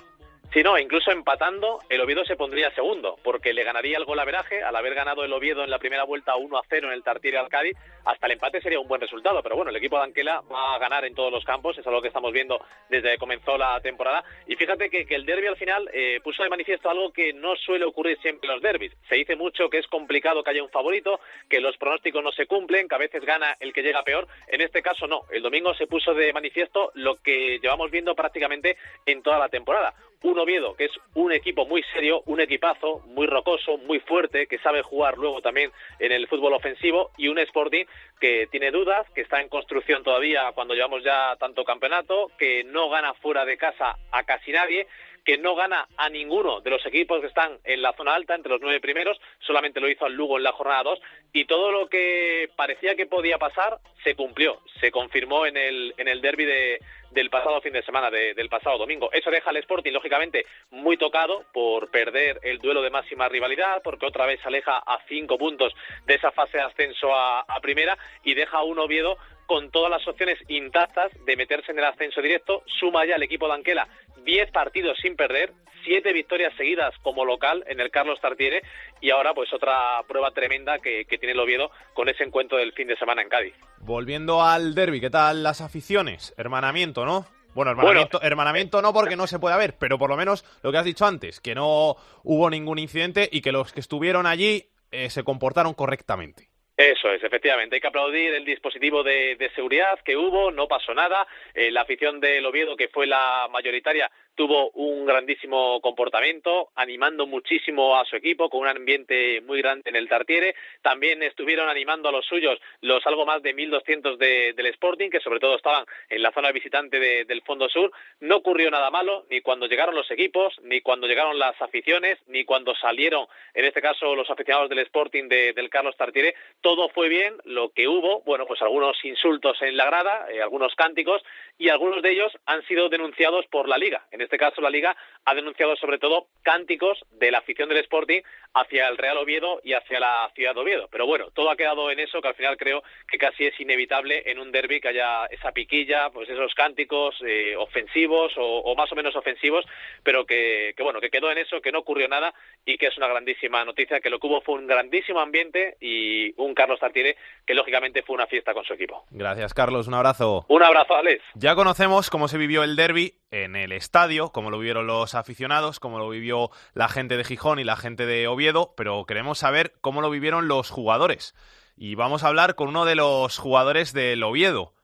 Si 0.52 0.64
no, 0.64 0.76
incluso 0.76 1.12
empatando, 1.12 1.78
el 1.88 2.00
Oviedo 2.00 2.25
se 2.25 2.35
pondría 2.35 2.75
segundo, 2.75 3.16
porque 3.23 3.52
le 3.52 3.62
ganaría 3.62 3.97
el 3.97 4.04
golaveraje 4.04 4.64
al 4.64 4.75
haber 4.75 4.97
ganado 4.97 5.23
el 5.23 5.33
Oviedo 5.33 5.62
en 5.62 5.71
la 5.71 5.78
primera 5.78 6.02
vuelta 6.02 6.35
1 6.35 6.59
a 6.59 6.62
0 6.69 6.88
en 6.88 6.92
el 6.92 7.04
Tartiere 7.04 7.38
al 7.38 7.49
Cádiz. 7.49 7.76
Hasta 8.04 8.26
el 8.26 8.33
empate 8.33 8.61
sería 8.61 8.80
un 8.80 8.88
buen 8.88 9.00
resultado, 9.00 9.45
pero 9.45 9.54
bueno, 9.54 9.71
el 9.71 9.76
equipo 9.76 9.97
de 9.97 10.02
Anquela 10.02 10.42
va 10.52 10.75
a 10.75 10.78
ganar 10.80 11.04
en 11.04 11.14
todos 11.14 11.30
los 11.30 11.45
campos, 11.45 11.78
es 11.78 11.87
algo 11.87 12.02
que 12.02 12.09
estamos 12.09 12.33
viendo 12.33 12.61
desde 12.88 13.12
que 13.12 13.19
comenzó 13.19 13.57
la 13.57 13.80
temporada. 13.80 14.25
Y 14.49 14.57
fíjate 14.57 14.90
que, 14.90 15.07
el 15.14 15.25
derby 15.25 15.47
al 15.47 15.57
final 15.57 15.88
eh, 15.92 16.19
puso 16.25 16.42
de 16.42 16.49
manifiesto 16.49 16.90
algo 16.90 17.12
que 17.12 17.33
no 17.33 17.54
suele 17.54 17.85
ocurrir 17.85 18.19
siempre 18.21 18.49
en 18.49 18.54
los 18.54 18.62
derbis. 18.62 18.92
Se 19.09 19.14
dice 19.14 19.37
mucho 19.37 19.71
que 19.71 19.78
es 19.78 19.87
complicado 19.87 20.42
que 20.42 20.50
haya 20.50 20.64
un 20.64 20.71
favorito, 20.71 21.21
que 21.49 21.61
los 21.61 21.76
pronósticos 21.76 22.25
no 22.25 22.33
se 22.33 22.47
cumplen, 22.47 22.88
que 22.88 22.97
a 22.97 22.99
veces 22.99 23.25
gana 23.25 23.57
el 23.61 23.73
que 23.73 23.85
llega 23.85 24.02
peor. 24.02 24.26
En 24.49 24.61
este 24.61 24.83
caso 24.83 25.07
no. 25.07 25.26
El 25.30 25.42
domingo 25.42 25.75
se 25.75 25.87
puso 25.87 26.12
de 26.12 26.33
manifiesto 26.33 26.90
lo 26.95 27.23
que 27.23 27.61
llevamos 27.61 27.92
viendo 27.92 28.16
prácticamente 28.16 28.76
en 29.07 29.23
toda 29.23 29.38
la 29.38 29.49
temporada 29.49 29.95
un 30.23 30.39
Oviedo, 30.39 30.75
que 30.75 30.85
es 30.85 30.93
un 31.15 31.33
equipo 31.33 31.67
muy 31.67 31.83
serio, 31.95 32.23
un 32.27 32.41
equipazo, 32.41 33.00
muy 33.07 33.27
rocoso, 33.27 33.79
muy 33.79 34.00
fuerte, 34.00 34.47
que 34.47 34.59
sabe 34.59 34.83
jugar 34.83 35.17
luego 35.17 35.41
también 35.41 35.73
en 35.99 36.12
el 36.12 36.29
fútbol 36.29 36.53
ofensivo, 36.53 37.11
y 37.17 37.29
un 37.29 37.39
Sporting 37.39 37.85
que 38.21 38.47
tiene 38.50 38.71
dudas, 38.71 39.07
que 39.15 39.23
está 39.23 39.41
en 39.41 39.49
construcción 39.49 40.03
todavía 40.03 40.53
cuando 40.55 40.75
llevamos 40.75 41.03
ya 41.03 41.37
tanto 41.37 41.65
campeonato, 41.65 42.31
que 42.39 42.65
no 42.65 42.91
gana 42.91 43.15
fuera 43.15 43.45
de 43.45 43.57
casa 43.57 43.97
a 44.12 44.25
casi 44.25 44.53
nadie, 44.53 44.87
que 45.25 45.39
no 45.39 45.55
gana 45.55 45.87
a 45.97 46.09
ninguno 46.09 46.61
de 46.61 46.71
los 46.71 46.85
equipos 46.87 47.21
que 47.21 47.27
están 47.29 47.59
en 47.65 47.83
la 47.83 47.93
zona 47.95 48.15
alta, 48.15 48.35
entre 48.35 48.53
los 48.53 48.61
nueve 48.61 48.81
primeros, 48.81 49.21
solamente 49.41 49.81
lo 49.81 49.89
hizo 49.89 50.05
al 50.07 50.15
Lugo 50.15 50.37
en 50.39 50.45
la 50.45 50.53
jornada 50.53 50.83
2, 50.85 51.00
y 51.33 51.45
todo 51.45 51.71
lo 51.73 51.89
que 51.89 52.50
parecía 52.57 52.95
que 52.97 53.07
podía 53.07 53.39
pasar 53.39 53.79
se 54.03 54.15
cumplió, 54.15 54.61
se 54.81 54.91
confirmó 54.91 55.47
en 55.47 55.57
el, 55.57 55.95
en 55.99 56.09
el 56.09 56.21
derby 56.21 56.45
de, 56.45 56.81
del 57.11 57.31
pasado 57.31 57.61
fin 57.61 57.73
de 57.73 57.83
semana, 57.83 58.11
de- 58.11 58.35
del 58.35 58.49
pasado 58.49 58.79
domingo. 58.79 59.11
Eso 59.12 59.31
deja 59.31 59.50
al 59.50 59.57
Sporting, 59.59 59.93
lógicamente, 59.93 60.47
muy 60.71 60.97
tocado 60.97 61.45
por 61.53 61.91
perder 61.91 62.41
el 62.43 62.59
duelo 62.59 62.83
de 62.83 62.91
máxima 62.91 63.29
rivalidad, 63.29 63.83
porque 63.83 64.07
otra 64.07 64.27
vez 64.27 64.41
se 64.41 64.49
aleja 64.49 64.79
a 64.79 64.99
cinco 65.09 65.37
puntos 65.39 65.75
de 66.07 66.15
esa 66.15 66.33
fase 66.33 66.57
de 66.59 66.65
ascenso 66.65 67.15
a, 67.15 67.41
a 67.41 67.61
primera 67.61 67.97
y 68.25 68.35
deja 68.35 68.59
a 68.59 68.62
un 68.62 68.79
Oviedo 68.79 69.19
con 69.50 69.73
todas 69.73 69.90
las 69.90 70.07
opciones 70.07 70.38
intactas 70.47 71.11
de 71.26 71.37
meterse 71.37 71.73
en 71.73 71.80
el 71.80 71.85
ascenso 71.85 72.23
directo. 72.23 72.62
Suma 72.78 73.04
ya 73.04 73.16
el 73.16 73.25
equipo 73.25 73.49
de 73.49 73.54
Anquela 73.54 73.88
10 74.25 74.52
partidos 74.52 74.97
sin 75.02 75.16
perder, 75.16 75.52
siete 75.85 76.12
victorias 76.12 76.52
seguidas 76.57 76.95
como 77.02 77.25
local 77.25 77.64
en 77.66 77.80
el 77.80 77.90
Carlos 77.90 78.21
Tartiere 78.21 78.62
y 79.00 79.11
ahora 79.11 79.35
pues 79.35 79.52
otra 79.52 80.04
prueba 80.07 80.30
tremenda 80.30 80.78
que, 80.78 81.04
que 81.04 81.19
tiene 81.19 81.33
el 81.33 81.40
Oviedo 81.40 81.73
con 81.95 82.09
ese 82.09 82.23
encuentro 82.23 82.59
del 82.59 82.73
fin 82.75 82.87
de 82.87 82.97
semana 82.97 83.23
en 83.23 83.28
Cádiz. 83.28 83.54
Volviendo 83.80 84.40
al 84.40 84.73
derby, 84.76 85.00
¿qué 85.00 85.11
tal 85.11 85.42
las 85.42 85.61
aficiones? 85.62 86.33
Hermanamiento, 86.37 87.04
¿no? 87.04 87.26
Bueno, 87.52 87.73
hermanamiento, 87.73 88.23
hermanamiento 88.23 88.83
no 88.83 88.92
porque 88.92 89.16
no 89.16 89.26
se 89.26 89.40
puede 89.40 89.57
ver, 89.57 89.75
pero 89.80 89.99
por 89.99 90.11
lo 90.11 90.16
menos 90.16 90.45
lo 90.62 90.70
que 90.70 90.79
has 90.79 90.85
dicho 90.85 91.07
antes, 91.07 91.40
que 91.40 91.57
no 91.57 91.96
hubo 92.22 92.51
ningún 92.51 92.79
incidente 92.79 93.29
y 93.33 93.40
que 93.40 93.51
los 93.51 93.72
que 93.72 93.81
estuvieron 93.81 94.27
allí 94.27 94.68
eh, 94.92 95.11
se 95.11 95.25
comportaron 95.25 95.75
correctamente. 95.75 96.50
Eso 96.81 97.12
es, 97.12 97.23
efectivamente. 97.23 97.75
Hay 97.75 97.81
que 97.83 97.88
aplaudir 97.88 98.33
el 98.33 98.43
dispositivo 98.43 99.03
de, 99.03 99.37
de 99.37 99.51
seguridad 99.51 100.01
que 100.03 100.16
hubo, 100.16 100.51
no 100.51 100.66
pasó 100.66 100.95
nada. 100.95 101.27
Eh, 101.53 101.71
la 101.71 101.83
afición 101.83 102.21
del 102.21 102.47
Oviedo, 102.47 102.75
que 102.75 102.88
fue 102.88 103.07
la 103.07 103.49
mayoritaria, 103.51 104.11
tuvo 104.40 104.70
un 104.70 105.05
grandísimo 105.05 105.83
comportamiento, 105.83 106.70
animando 106.74 107.26
muchísimo 107.26 107.94
a 107.98 108.07
su 108.07 108.16
equipo, 108.16 108.48
con 108.48 108.62
un 108.62 108.68
ambiente 108.68 109.42
muy 109.42 109.61
grande 109.61 109.90
en 109.90 109.96
el 109.96 110.09
Tartiere. 110.09 110.55
También 110.81 111.22
estuvieron 111.22 111.68
animando 111.68 112.09
a 112.09 112.12
los 112.12 112.24
suyos 112.24 112.59
los 112.81 113.07
algo 113.07 113.26
más 113.26 113.42
de 113.42 113.55
1.200 113.55 114.16
de, 114.16 114.55
del 114.55 114.64
Sporting, 114.68 115.11
que 115.11 115.20
sobre 115.20 115.40
todo 115.40 115.57
estaban 115.57 115.85
en 116.09 116.22
la 116.22 116.33
zona 116.33 116.53
visitante 116.53 116.98
de- 116.98 117.26
del 117.26 117.42
Fondo 117.42 117.68
Sur. 117.68 117.92
No 118.20 118.37
ocurrió 118.37 118.70
nada 118.70 118.90
malo, 118.90 119.26
ni 119.29 119.42
cuando 119.42 119.66
llegaron 119.66 119.94
los 119.94 120.11
equipos, 120.11 120.59
ni 120.62 120.81
cuando 120.81 121.07
llegaron 121.07 121.38
las 121.38 121.61
aficiones, 121.61 122.16
ni 122.26 122.46
cuando 122.46 122.74
salieron, 122.76 123.26
en 123.53 123.66
este 123.66 123.83
caso, 123.83 124.14
los 124.16 124.31
aficionados 124.31 124.70
del 124.70 124.79
Sporting 124.79 125.29
de- 125.29 125.53
del 125.53 125.68
Carlos 125.68 125.98
Tartiere. 125.98 126.35
Todo 126.62 126.88
fue 126.88 127.11
bien, 127.11 127.37
lo 127.44 127.72
que 127.74 127.88
hubo, 127.88 128.22
bueno, 128.22 128.46
pues 128.46 128.62
algunos 128.62 128.96
insultos 129.05 129.61
en 129.61 129.76
la 129.76 129.85
grada, 129.85 130.29
eh, 130.33 130.40
algunos 130.40 130.74
cánticos, 130.76 131.22
y 131.59 131.68
algunos 131.68 132.00
de 132.00 132.12
ellos 132.12 132.33
han 132.46 132.62
sido 132.66 132.88
denunciados 132.88 133.44
por 133.48 133.68
la 133.68 133.76
Liga. 133.76 134.07
En 134.12 134.22
este 134.31 134.38
caso, 134.38 134.61
la 134.61 134.71
Liga 134.71 134.97
ha 135.25 135.35
denunciado 135.35 135.75
sobre 135.75 135.99
todo 135.99 136.29
cánticos 136.43 137.01
de 137.11 137.33
la 137.33 137.38
afición 137.38 137.69
del 137.69 137.79
Sporting 137.79 138.23
hacia 138.55 138.87
el 138.87 138.97
Real 138.97 139.19
Oviedo 139.19 139.61
y 139.64 139.73
hacia 139.73 139.99
la 139.99 140.31
ciudad 140.37 140.55
de 140.55 140.61
Oviedo. 140.61 140.88
Pero 140.90 141.05
bueno, 141.05 141.31
todo 141.35 141.51
ha 141.51 141.57
quedado 141.57 141.90
en 141.90 141.99
eso, 141.99 142.23
que 142.23 142.29
al 142.29 142.37
final 142.37 142.57
creo 142.57 142.85
que 143.11 143.19
casi 143.19 143.47
es 143.47 143.59
inevitable 143.59 144.23
en 144.27 144.38
un 144.38 144.53
derby 144.53 144.81
que 144.81 144.88
haya 144.88 145.27
esa 145.27 145.51
piquilla, 145.51 146.11
pues 146.11 146.29
esos 146.29 146.55
cánticos 146.55 147.16
eh, 147.27 147.57
ofensivos 147.57 148.33
o, 148.37 148.61
o 148.61 148.77
más 148.77 148.93
o 148.93 148.95
menos 148.95 149.16
ofensivos, 149.16 149.64
pero 150.05 150.25
que, 150.25 150.75
que 150.77 150.83
bueno, 150.85 151.01
que 151.01 151.11
quedó 151.11 151.33
en 151.33 151.38
eso, 151.38 151.61
que 151.61 151.73
no 151.73 151.81
ocurrió 151.81 152.07
nada 152.07 152.33
y 152.64 152.79
que 152.79 152.87
es 152.87 152.97
una 152.97 153.09
grandísima 153.09 153.64
noticia, 153.64 154.01
que 154.01 154.11
lo 154.11 154.21
que 154.21 154.29
hubo 154.29 154.43
fue 154.43 154.55
un 154.55 154.69
grandísimo 154.69 155.19
ambiente 155.19 155.77
y 155.81 156.33
un 156.40 156.55
Carlos 156.55 156.79
Tartiere 156.79 157.16
que 157.45 157.55
lógicamente 157.55 158.03
fue 158.03 158.14
una 158.14 158.29
fiesta 158.29 158.55
con 158.55 158.64
su 158.64 158.75
equipo. 158.75 159.05
Gracias, 159.11 159.55
Carlos. 159.55 159.88
Un 159.88 159.95
abrazo. 159.95 160.45
Un 160.47 160.62
abrazo, 160.62 160.95
Alex. 160.95 161.25
Ya 161.35 161.57
conocemos 161.57 162.11
cómo 162.11 162.29
se 162.29 162.38
vivió 162.38 162.62
el 162.62 162.77
derby 162.77 163.14
en 163.31 163.57
el 163.57 163.73
estadio, 163.73 164.31
cómo 164.31 164.51
lo 164.51 164.59
vivieron 164.59 164.87
los 164.87 165.14
aficionados, 165.14 165.81
cómo 165.81 165.99
lo 165.99 166.09
vivió 166.09 166.51
la 166.75 166.88
gente 166.88 167.16
de 167.16 167.25
Gijón 167.25 167.59
y 167.59 167.64
la 167.64 167.77
gente 167.77 168.07
de 168.07 168.27
Oviedo, 168.29 168.75
pero 168.77 169.05
queremos 169.07 169.38
saber 169.38 169.75
cómo 169.81 170.01
lo 170.01 170.11
vivieron 170.11 170.49
los 170.49 170.71
jugadores. 170.71 171.35
Y 171.77 171.95
vamos 171.95 172.25
a 172.25 172.29
hablar 172.29 172.57
con 172.57 172.69
uno 172.69 172.85
de 172.85 172.97
los 172.97 173.38
jugadores 173.38 173.93
del 173.93 174.23
Oviedo. 174.23 174.75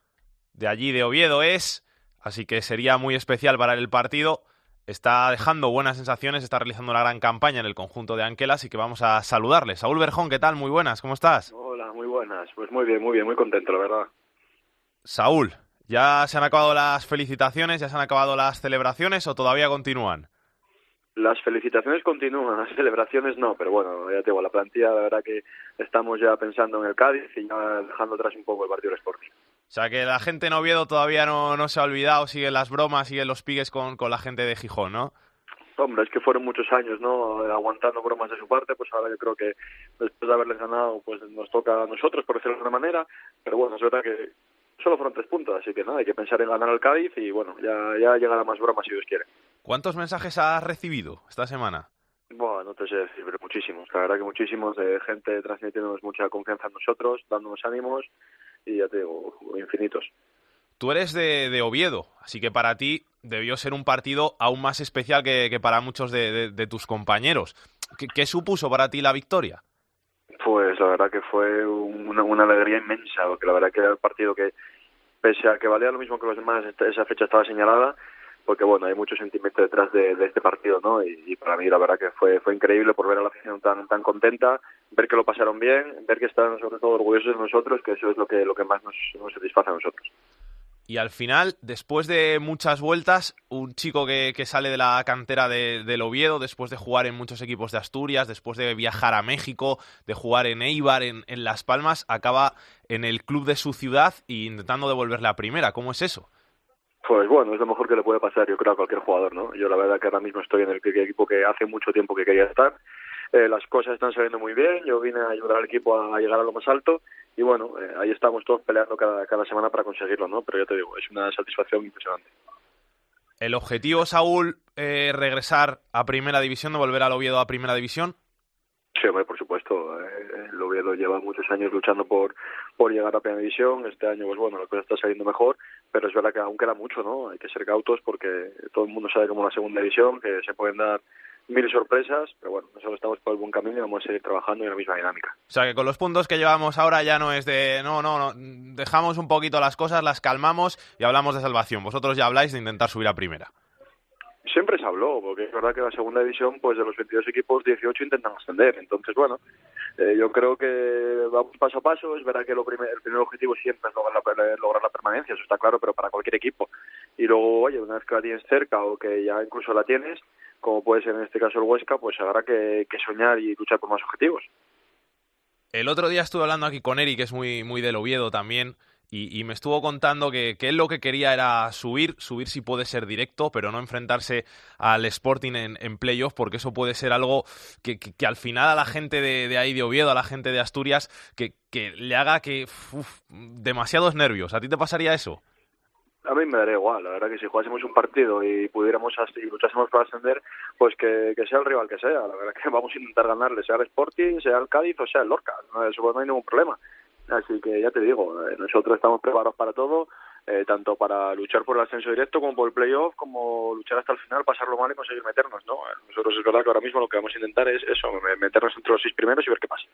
De 0.55 0.69
allí 0.69 0.93
de 0.93 1.05
Oviedo 1.05 1.43
es, 1.43 1.85
así 2.21 2.47
que 2.47 2.63
sería 2.63 2.97
muy 2.99 3.15
especial 3.15 3.59
para 3.59 3.75
el 3.75 3.89
partido. 3.89 4.43
Está 4.87 5.31
dejando 5.33 5.71
buenas 5.71 5.97
sensaciones, 5.97 6.45
está 6.45 6.61
realizando 6.61 6.93
una 6.93 7.01
gran 7.01 7.19
campaña 7.19 7.59
en 7.59 7.67
el 7.67 7.75
conjunto 7.75 8.15
de 8.15 8.23
Anquela, 8.23 8.55
así 8.55 8.71
que 8.71 8.77
vamos 8.77 9.03
a 9.03 9.21
saludarle. 9.25 9.75
Saúl 9.75 9.99
Berjón, 9.99 10.31
¿qué 10.31 10.39
tal? 10.39 10.55
Muy 10.55 10.71
buenas, 10.71 11.03
¿cómo 11.03 11.15
estás? 11.15 11.53
Hola, 11.53 11.93
muy 11.93 12.07
buenas. 12.07 12.49
Pues 12.55 12.71
muy 12.71 12.85
bien, 12.85 13.03
muy 13.03 13.15
bien, 13.15 13.27
muy 13.27 13.35
contento, 13.35 13.73
la 13.73 13.79
verdad. 13.79 14.07
Saúl, 15.03 15.57
¿ya 15.89 16.27
se 16.27 16.39
han 16.39 16.45
acabado 16.45 16.75
las 16.75 17.07
felicitaciones, 17.07 17.81
ya 17.81 17.89
se 17.89 17.97
han 17.97 18.03
acabado 18.03 18.37
las 18.37 18.61
celebraciones 18.61 19.27
o 19.27 19.35
todavía 19.35 19.69
continúan? 19.69 20.29
Las 21.15 21.41
felicitaciones 21.43 22.03
continúan, 22.03 22.59
las 22.59 22.77
celebraciones 22.77 23.39
no, 23.39 23.55
pero 23.55 23.71
bueno, 23.71 24.11
ya 24.11 24.19
te 24.19 24.31
digo, 24.31 24.43
la 24.43 24.51
plantilla, 24.51 24.91
la 24.91 25.01
verdad 25.03 25.25
que 25.25 25.45
estamos 25.79 26.21
ya 26.21 26.37
pensando 26.37 26.83
en 26.83 26.91
el 26.91 26.95
Cádiz 26.95 27.25
y 27.37 27.49
ya 27.49 27.57
dejando 27.83 28.17
atrás 28.17 28.35
un 28.37 28.45
poco 28.45 28.65
el 28.65 28.71
partido 28.71 28.91
del 28.91 28.99
Sporting. 28.99 29.31
O 29.31 29.71
sea 29.71 29.89
que 29.89 30.05
la 30.05 30.19
gente 30.19 30.47
en 30.47 30.53
Oviedo 30.53 30.87
todavía 30.87 31.25
no, 31.25 31.57
no 31.57 31.69
se 31.69 31.81
ha 31.81 31.85
olvidado, 31.85 32.27
siguen 32.27 32.53
las 32.53 32.69
bromas, 32.71 33.09
siguen 33.09 33.29
los 33.29 33.43
pigues 33.43 33.71
con, 33.71 33.97
con 33.97 34.11
la 34.11 34.19
gente 34.19 34.43
de 34.43 34.57
Gijón, 34.57 34.93
¿no? 34.93 35.13
Hombre, 35.79 36.05
es 36.05 36.11
que 36.11 36.21
fueron 36.21 36.45
muchos 36.45 36.67
años, 36.73 37.01
¿no? 37.01 37.41
Aguantando 37.53 38.03
bromas 38.03 38.31
de 38.31 38.39
su 38.39 38.49
parte, 38.49 38.75
pues 38.77 38.89
ahora 38.95 39.11
yo 39.11 39.19
creo 39.19 39.37
que 39.37 39.53
después 39.99 40.29
de 40.29 40.33
haberles 40.33 40.59
ganado, 40.59 41.03
pues 41.05 41.21
nos 41.31 41.51
toca 41.51 41.83
a 41.83 41.87
nosotros, 41.87 42.25
por 42.25 42.37
decirlo 42.37 42.57
de 42.57 42.63
alguna 42.63 42.79
manera, 42.79 43.07
pero 43.45 43.59
bueno, 43.59 43.77
es 43.77 43.83
verdad 43.83 44.03
que 44.03 44.31
solo 44.83 44.97
fueron 44.97 45.13
tres 45.15 45.27
puntos, 45.27 45.57
así 45.61 45.73
que 45.75 45.85
nada, 45.85 45.99
hay 45.99 46.05
que 46.05 46.15
pensar 46.15 46.41
en 46.41 46.49
ganar 46.49 46.69
al 46.69 46.81
Cádiz 46.81 47.13
y 47.17 47.31
bueno, 47.31 47.57
ya, 47.63 47.99
ya 48.01 48.17
llegará 48.17 48.45
más 48.45 48.59
bromas 48.59 48.85
si 48.85 48.93
Dios 48.93 49.05
quiere. 49.09 49.25
¿Cuántos 49.63 49.97
mensajes 49.97 50.39
has 50.39 50.63
recibido 50.63 51.23
esta 51.29 51.47
semana? 51.47 51.89
Bueno, 52.31 52.65
no 52.65 52.75
te 52.75 52.87
sé 52.89 52.97
decir, 52.97 53.25
pero 53.25 53.39
muchísimos. 53.41 53.89
La 53.95 54.01
verdad 54.01 54.17
que 54.17 54.23
muchísimos 54.25 54.77
de 54.77 54.99
gente 55.07 55.41
transmitiéndonos 55.43 56.03
mucha 56.03 56.29
confianza 56.29 56.67
en 56.67 56.73
nosotros, 56.73 57.23
dándonos 57.31 57.61
ánimos 57.65 58.05
y 58.65 58.79
ya 58.79 58.89
te 58.89 58.99
digo, 58.99 59.39
infinitos. 59.57 60.05
Tú 60.79 60.91
eres 60.91 61.13
de, 61.13 61.49
de 61.51 61.63
Oviedo, 61.63 62.07
así 62.21 62.41
que 62.41 62.51
para 62.51 62.77
ti 62.77 63.05
debió 63.23 63.57
ser 63.57 63.73
un 63.73 63.85
partido 63.85 64.37
aún 64.39 64.61
más 64.61 64.81
especial 64.81 65.23
que, 65.23 65.49
que 65.51 65.59
para 65.61 65.81
muchos 65.81 66.11
de, 66.11 66.31
de- 66.33 66.51
de 66.51 66.67
tus 66.67 66.87
compañeros. 66.87 67.57
¿Qué, 67.97 68.07
qué 68.13 68.27
supuso 68.27 68.69
para 68.69 68.91
ti 68.91 69.01
la 69.01 69.13
victoria? 69.13 69.63
Pues 70.47 70.79
la 70.79 70.87
verdad 70.87 71.11
que 71.11 71.23
fue 71.23 71.67
una, 71.67 72.45
alegría 72.45 72.79
inmensa, 72.79 73.27
porque 73.27 73.49
la 73.49 73.53
verdad 73.53 73.73
que 73.73 73.81
era 73.81 73.91
el 73.91 73.97
partido 73.97 74.33
que, 74.33 74.55
pese 75.21 75.49
a 75.49 75.59
que 75.59 75.67
valía 75.67 75.91
lo 75.91 75.99
mismo 75.99 76.21
que 76.21 76.27
los 76.29 76.37
demás, 76.37 76.65
esa 76.89 77.05
fecha 77.05 77.25
estaba 77.25 77.45
señalada, 77.45 77.97
porque 78.45 78.63
bueno, 78.63 78.87
hay 78.87 78.95
mucho 78.95 79.17
sentimiento 79.17 79.61
detrás 79.61 79.91
de, 79.91 80.13
este 80.25 80.41
partido, 80.41 80.79
¿no? 80.81 81.03
Y, 81.03 81.35
para 81.35 81.57
mí 81.57 81.69
la 81.69 81.79
verdad 81.79 81.99
que 81.99 82.13
fue 82.13 82.39
fue 82.39 82.55
increíble 82.55 82.95
por 82.95 83.09
ver 83.09 83.19
a 83.19 83.23
la 83.23 83.27
afición 83.27 83.61
tan 83.61 83.89
tan 83.89 84.05
contenta, 84.05 84.61
ver 84.93 85.09
que 85.09 85.17
lo 85.17 85.25
pasaron 85.25 85.59
bien, 85.59 86.07
ver 86.07 86.21
que 86.21 86.27
están 86.27 86.61
sobre 86.61 86.79
todo 86.79 86.93
orgullosos 86.93 87.35
de 87.35 87.43
nosotros, 87.43 87.83
que 87.83 87.93
eso 87.95 88.09
es 88.09 88.17
lo 88.17 88.27
que 88.27 88.45
lo 88.45 88.55
que 88.55 88.63
más 88.63 88.85
nos, 88.85 88.95
nos 89.21 89.33
satisface 89.33 89.71
a 89.71 89.73
nosotros. 89.73 90.13
Y 90.89 90.99
al 90.99 91.11
final, 91.11 91.57
después 91.63 92.07
de 92.07 92.39
muchas 92.41 92.81
vueltas, 92.81 93.35
un 93.49 93.75
chico 93.75 94.07
que, 94.07 94.33
que 94.37 94.47
sale 94.47 94.69
de 94.69 94.77
la 94.77 95.03
cantera 95.05 95.49
de, 95.49 95.83
del 95.85 96.03
Oviedo, 96.03 96.39
después 96.39 96.71
de 96.71 96.77
jugar 96.77 97.07
en 97.07 97.17
muchos 97.17 97.43
equipos 97.43 97.73
de 97.73 97.79
Asturias, 97.79 98.29
después 98.29 98.57
de 98.57 98.75
viajar 98.75 99.13
a 99.15 99.23
México, 99.23 99.79
de 100.07 100.15
jugar 100.15 100.47
en 100.47 100.63
Eibar, 100.63 101.03
en, 101.03 101.25
en 101.27 101.43
Las 101.43 101.65
Palmas, 101.65 102.05
acaba 102.09 102.55
en 102.89 103.05
el 103.05 103.25
club 103.25 103.47
de 103.47 103.57
su 103.57 103.73
ciudad 103.73 104.15
e 104.29 104.45
intentando 104.45 104.89
devolverle 104.89 105.27
a 105.27 105.35
primera. 105.35 105.73
¿Cómo 105.73 105.91
es 105.91 106.03
eso? 106.03 106.31
Pues 107.07 107.29
bueno, 107.29 107.55
es 107.55 107.61
lo 107.61 107.67
mejor 107.67 107.89
que 107.89 107.97
le 107.97 108.03
puede 108.03 108.19
pasar, 108.19 108.49
yo 108.49 108.57
creo, 108.57 108.73
a 108.73 108.77
cualquier 108.77 109.01
jugador, 109.01 109.33
¿no? 109.33 109.55
Yo 109.55 109.69
la 109.69 109.77
verdad 109.77 110.01
que 110.01 110.09
ahora 110.09 110.21
mismo 110.21 110.41
estoy 110.41 110.63
en 110.63 110.71
el 110.71 110.77
equipo 110.77 111.27
que 111.27 111.45
hace 111.45 111.67
mucho 111.67 111.93
tiempo 111.93 112.15
que 112.15 112.25
quería 112.25 112.45
estar. 112.45 112.75
Eh, 113.33 113.49
las 113.49 113.67
cosas 113.67 113.95
están 113.95 114.13
saliendo 114.13 114.39
muy 114.39 114.55
bien, 114.55 114.85
yo 114.85 115.01
vine 115.01 115.21
a 115.21 115.31
ayudar 115.31 115.59
al 115.59 115.65
equipo 115.65 116.01
a, 116.01 116.19
llegar 116.21 116.41
a 116.41 116.45
lo 116.45 116.53
más 116.53 116.67
alto 116.69 117.03
y 117.37 117.43
bueno, 117.43 117.75
eh, 117.81 117.95
ahí 117.99 118.11
estamos 118.11 118.45
todos 118.45 118.63
peleando 118.63 118.97
cada, 118.97 119.27
cada 119.27 119.45
semana 119.45 119.69
para 119.69 119.85
conseguirlo, 119.85 120.29
¿no? 120.29 120.43
Pero 120.43 120.59
ya 120.59 120.67
te 120.67 120.77
digo, 120.77 120.97
es 120.97 121.11
una 121.11 121.31
satisfacción 121.33 121.85
impresionante. 121.85 122.31
¿El 123.39 123.55
objetivo, 123.55 124.07
Saúl, 124.07 124.57
eh, 124.77 125.13
regresar 125.15 125.81
a 125.93 126.07
Primera 126.07 126.41
División, 126.41 126.73
de 126.73 126.79
volver 126.79 127.03
al 127.03 127.13
Oviedo 127.13 127.39
a 127.39 127.47
Primera 127.47 127.75
División? 127.75 128.15
Sí, 128.95 129.09
por 129.09 129.37
supuesto. 129.37 130.01
Eh, 130.01 130.49
el 130.53 130.63
Oviedo 130.63 130.95
lleva 130.95 131.21
muchos 131.21 131.45
años 131.51 131.71
luchando 131.71 132.07
por, 132.07 132.35
por 132.79 132.93
llegar 132.93 133.15
a 133.15 133.21
Primera 133.21 133.43
División. 133.43 133.87
Este 133.87 134.07
año, 134.07 134.25
pues 134.25 134.39
bueno, 134.39 134.59
la 134.59 134.67
cosa 134.67 134.81
está 134.81 134.97
saliendo 134.97 135.25
mejor, 135.25 135.59
pero 135.93 136.09
es 136.09 136.15
verdad 136.15 136.33
que 136.33 136.39
aún 136.39 136.57
queda 136.57 136.73
mucho, 136.73 137.03
¿no? 137.03 137.29
Hay 137.29 137.37
que 137.39 137.51
ser 137.51 137.67
cautos 137.67 138.01
porque 138.03 138.53
todo 138.73 138.87
el 138.87 138.91
mundo 138.91 139.11
sabe 139.13 139.29
como 139.29 139.45
la 139.45 139.51
Segunda 139.51 139.83
División, 139.83 140.19
que 140.19 140.41
se 140.47 140.55
pueden 140.55 140.79
dar 140.79 141.03
mil 141.49 141.71
sorpresas, 141.71 142.31
pero 142.41 142.53
bueno, 142.53 142.69
nosotros 142.75 142.95
estamos 142.95 143.21
por 143.21 143.33
el 143.35 143.39
buen 143.39 143.51
camino 143.51 143.79
y 143.79 143.81
vamos 143.81 144.03
a 144.03 144.07
seguir 144.07 144.23
trabajando 144.23 144.65
en 144.65 144.71
la 144.71 144.77
misma 144.77 144.97
dinámica. 144.97 145.37
O 145.49 145.53
sea 145.53 145.65
que 145.65 145.75
con 145.75 145.87
los 145.87 145.99
puntos 145.99 146.27
que 146.27 146.39
llevamos 146.39 146.79
ahora 146.79 147.03
ya 147.03 147.19
no 147.19 147.33
es 147.33 147.45
de, 147.45 147.83
no, 147.85 148.03
no, 148.03 148.19
no, 148.19 148.33
dejamos 148.75 149.19
un 149.19 149.29
poquito 149.29 149.61
las 149.61 149.77
cosas, 149.77 150.03
las 150.03 150.21
calmamos 150.21 150.79
y 150.99 151.05
hablamos 151.05 151.35
de 151.35 151.41
salvación. 151.41 151.85
Vosotros 151.85 152.17
ya 152.17 152.27
habláis 152.27 152.53
de 152.53 152.59
intentar 152.59 152.89
subir 152.89 153.09
a 153.09 153.15
primera 153.15 153.51
siempre 154.57 154.79
se 154.79 154.87
habló, 154.87 155.21
porque 155.21 155.45
es 155.45 155.53
verdad 155.53 155.75
que 155.75 155.83
la 155.83 155.91
segunda 155.91 156.23
división, 156.23 156.59
pues 156.63 156.79
de 156.79 156.85
los 156.85 156.97
22 156.97 157.29
equipos, 157.29 157.63
18 157.63 158.05
intentan 158.05 158.33
ascender. 158.33 158.79
Entonces, 158.79 159.15
bueno, 159.15 159.39
eh, 159.99 160.17
yo 160.19 160.33
creo 160.33 160.57
que 160.57 161.29
vamos 161.31 161.53
paso 161.59 161.77
a 161.77 161.83
paso. 161.83 162.17
Es 162.17 162.25
verdad 162.25 162.47
que 162.47 162.55
lo 162.55 162.65
primer, 162.65 162.89
el 162.89 163.03
primer 163.03 163.21
objetivo 163.21 163.55
siempre 163.55 163.91
es 163.91 163.95
lograr 163.95 164.15
la, 164.15 164.57
lograr 164.57 164.83
la 164.83 164.89
permanencia, 164.89 165.35
eso 165.35 165.43
está 165.43 165.59
claro, 165.59 165.79
pero 165.79 165.93
para 165.93 166.09
cualquier 166.09 166.37
equipo. 166.37 166.71
Y 167.19 167.27
luego, 167.27 167.65
oye, 167.65 167.79
una 167.79 167.97
vez 167.97 168.05
que 168.07 168.15
la 168.15 168.23
tienes 168.23 168.43
cerca 168.49 168.83
o 168.83 168.97
que 168.97 169.25
ya 169.25 169.43
incluso 169.43 169.75
la 169.75 169.85
tienes, 169.85 170.19
como 170.61 170.83
puede 170.83 171.03
ser 171.03 171.15
en 171.15 171.23
este 171.23 171.39
caso 171.39 171.59
el 171.59 171.65
Huesca, 171.65 171.99
pues 171.99 172.17
habrá 172.21 172.43
que, 172.43 172.87
soñar 173.05 173.39
y 173.39 173.55
luchar 173.55 173.79
por 173.79 173.91
más 173.91 174.03
objetivos. 174.03 174.43
El 175.73 175.89
otro 175.89 176.09
día 176.09 176.23
estuve 176.23 176.43
hablando 176.43 176.67
aquí 176.67 176.81
con 176.81 176.99
Eric, 176.99 177.19
que 177.19 177.23
es 177.25 177.33
muy, 177.33 177.65
muy 177.65 177.81
del 177.81 177.97
Oviedo 177.97 178.31
también, 178.31 178.77
y, 179.09 179.45
me 179.45 179.53
estuvo 179.53 179.81
contando 179.81 180.33
que, 180.33 180.57
él 180.61 180.77
lo 180.77 180.89
que 180.89 180.99
quería 180.99 181.33
era 181.33 181.71
subir, 181.71 182.17
subir 182.19 182.49
si 182.49 182.61
puede 182.61 182.85
ser 182.85 183.07
directo, 183.07 183.53
pero 183.53 183.71
no 183.71 183.79
enfrentarse 183.79 184.45
al 184.79 185.05
Sporting 185.05 185.55
en, 185.55 185.79
en 185.81 185.97
playoff, 185.97 186.35
porque 186.35 186.57
eso 186.57 186.73
puede 186.73 186.95
ser 186.95 187.13
algo 187.13 187.45
que, 187.83 188.01
al 188.27 188.35
final 188.35 188.69
a 188.69 188.75
la 188.75 188.85
gente 188.85 189.21
de, 189.21 189.57
ahí 189.59 189.75
de 189.75 189.85
Oviedo, 189.85 190.11
a 190.11 190.15
la 190.15 190.25
gente 190.25 190.51
de 190.51 190.59
Asturias, 190.59 191.09
que, 191.37 191.55
le 191.73 192.17
haga 192.17 192.41
que 192.41 192.67
demasiados 193.29 194.17
nervios. 194.17 194.55
¿A 194.55 194.61
ti 194.61 194.69
te 194.69 194.77
pasaría 194.77 195.15
eso? 195.15 195.41
A 196.27 196.35
mí 196.35 196.45
me 196.45 196.59
daría 196.59 196.75
igual, 196.75 197.05
la 197.05 197.11
verdad 197.11 197.31
que 197.31 197.39
si 197.39 197.47
jugásemos 197.47 197.83
un 197.85 197.95
partido 197.95 198.43
y 198.43 198.69
pudiéramos 198.69 199.15
y 199.37 199.43
luchásemos 199.43 199.89
para 199.91 200.05
ascender, 200.05 200.43
pues 200.77 200.97
que, 200.97 201.35
sea 201.49 201.61
el 201.61 201.65
rival 201.65 201.89
que 201.89 201.99
sea, 201.99 202.27
la 202.27 202.35
verdad 202.35 202.55
que 202.61 202.69
vamos 202.71 202.93
a 202.95 202.99
intentar 202.99 203.29
ganarle, 203.29 203.63
sea 203.63 203.77
el 203.77 203.83
Sporting, 203.83 204.41
sea 204.41 204.59
el 204.59 204.69
Cádiz 204.69 204.99
o 204.99 205.07
sea 205.07 205.23
el 205.23 205.29
Lorca, 205.29 205.55
eso 205.89 206.13
no 206.13 206.19
hay 206.19 206.27
ningún 206.27 206.43
problema. 206.43 206.79
Así 207.29 207.61
que 207.61 207.81
ya 207.81 207.91
te 207.91 208.01
digo, 208.01 208.49
eh, 208.49 208.57
nosotros 208.59 208.97
estamos 208.97 209.21
preparados 209.21 209.55
para 209.57 209.73
todo, 209.73 210.09
eh, 210.47 210.65
tanto 210.65 210.95
para 210.95 211.35
luchar 211.35 211.65
por 211.65 211.77
el 211.77 211.83
ascenso 211.83 212.11
directo 212.11 212.41
como 212.41 212.55
por 212.55 212.69
el 212.69 212.75
playoff, 212.75 213.17
como 213.17 213.75
luchar 213.75 213.99
hasta 213.99 214.13
el 214.13 214.19
final, 214.19 214.45
pasarlo 214.45 214.77
mal 214.77 214.93
y 214.93 214.95
conseguir 214.95 215.25
meternos, 215.25 215.65
¿no? 215.67 215.79
Nosotros 216.09 216.35
es 216.39 216.45
verdad 216.45 216.63
que 216.63 216.71
ahora 216.71 216.81
mismo 216.81 217.01
lo 217.01 217.09
que 217.09 217.17
vamos 217.17 217.33
a 217.35 217.39
intentar 217.39 217.69
es 217.69 217.83
eso, 217.83 218.09
meternos 218.39 218.73
entre 218.77 218.93
los 218.93 219.03
seis 219.03 219.15
primeros 219.15 219.45
y 219.45 219.51
ver 219.51 219.59
qué 219.59 219.67
pasa. 219.67 219.87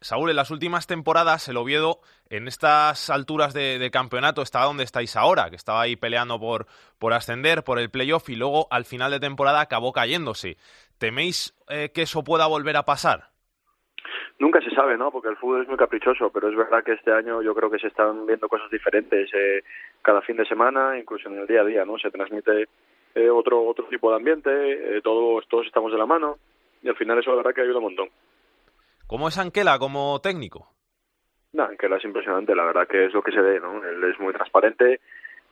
Saúl, 0.00 0.30
en 0.30 0.36
las 0.36 0.50
últimas 0.50 0.86
temporadas 0.86 1.46
el 1.48 1.56
Oviedo 1.58 2.00
en 2.30 2.48
estas 2.48 3.10
alturas 3.10 3.52
de, 3.52 3.90
campeonato 3.92 4.40
estaba 4.40 4.64
donde 4.64 4.84
estáis 4.84 5.14
ahora, 5.16 5.50
que 5.50 5.56
estaba 5.56 5.82
ahí 5.82 5.96
peleando 5.96 6.40
por, 6.40 6.66
por 6.98 7.12
ascender, 7.12 7.64
por 7.64 7.78
el 7.78 7.90
playoff 7.90 8.28
y 8.30 8.36
luego 8.36 8.66
al 8.70 8.84
final 8.84 9.10
de 9.10 9.20
temporada 9.20 9.60
acabó 9.60 9.92
cayéndose. 9.92 10.56
¿Teméis 10.98 11.54
eh, 11.68 11.90
que 11.92 12.02
eso 12.02 12.24
pueda 12.24 12.46
volver 12.46 12.76
a 12.76 12.84
pasar? 12.84 13.30
Nunca 14.38 14.62
se 14.62 14.70
sabe, 14.70 14.96
¿no? 14.96 15.10
Porque 15.10 15.28
el 15.28 15.36
fútbol 15.36 15.60
es 15.60 15.68
muy 15.68 15.76
caprichoso, 15.76 16.30
pero 16.30 16.48
es 16.48 16.56
verdad 16.56 16.82
que 16.82 16.92
este 16.92 17.12
año 17.12 17.42
yo 17.42 17.54
creo 17.54 17.70
que 17.70 17.78
se 17.78 17.88
están 17.88 18.24
viendo 18.24 18.48
cosas 18.48 18.70
diferentes 18.70 19.28
eh, 19.34 19.62
cada 20.00 20.22
fin 20.22 20.38
de 20.38 20.46
semana, 20.46 20.98
incluso 20.98 21.28
en 21.28 21.40
el 21.40 21.46
día 21.46 21.60
a 21.60 21.64
día, 21.64 21.84
¿no? 21.84 21.98
Se 21.98 22.10
transmite 22.10 22.66
eh, 23.14 23.28
otro 23.28 23.62
otro 23.66 23.84
tipo 23.84 24.08
de 24.08 24.16
ambiente, 24.16 24.50
eh, 24.96 25.02
todos 25.02 25.46
todos 25.46 25.66
estamos 25.66 25.92
de 25.92 25.98
la 25.98 26.06
mano 26.06 26.38
y 26.82 26.88
al 26.88 26.96
final 26.96 27.18
eso 27.18 27.30
la 27.30 27.36
verdad 27.36 27.54
que 27.54 27.60
ayuda 27.60 27.78
un 27.78 27.84
montón. 27.84 28.08
¿Cómo 29.10 29.26
es 29.26 29.36
Anquela 29.38 29.76
como 29.80 30.20
técnico? 30.20 30.68
No, 31.52 31.64
Anquela 31.64 31.96
es 31.96 32.04
impresionante, 32.04 32.54
la 32.54 32.62
verdad 32.62 32.86
que 32.86 33.06
es 33.06 33.12
lo 33.12 33.22
que 33.22 33.32
se 33.32 33.40
ve, 33.40 33.58
¿no? 33.58 33.84
Él 33.84 34.04
es 34.04 34.20
muy 34.20 34.32
transparente, 34.32 35.00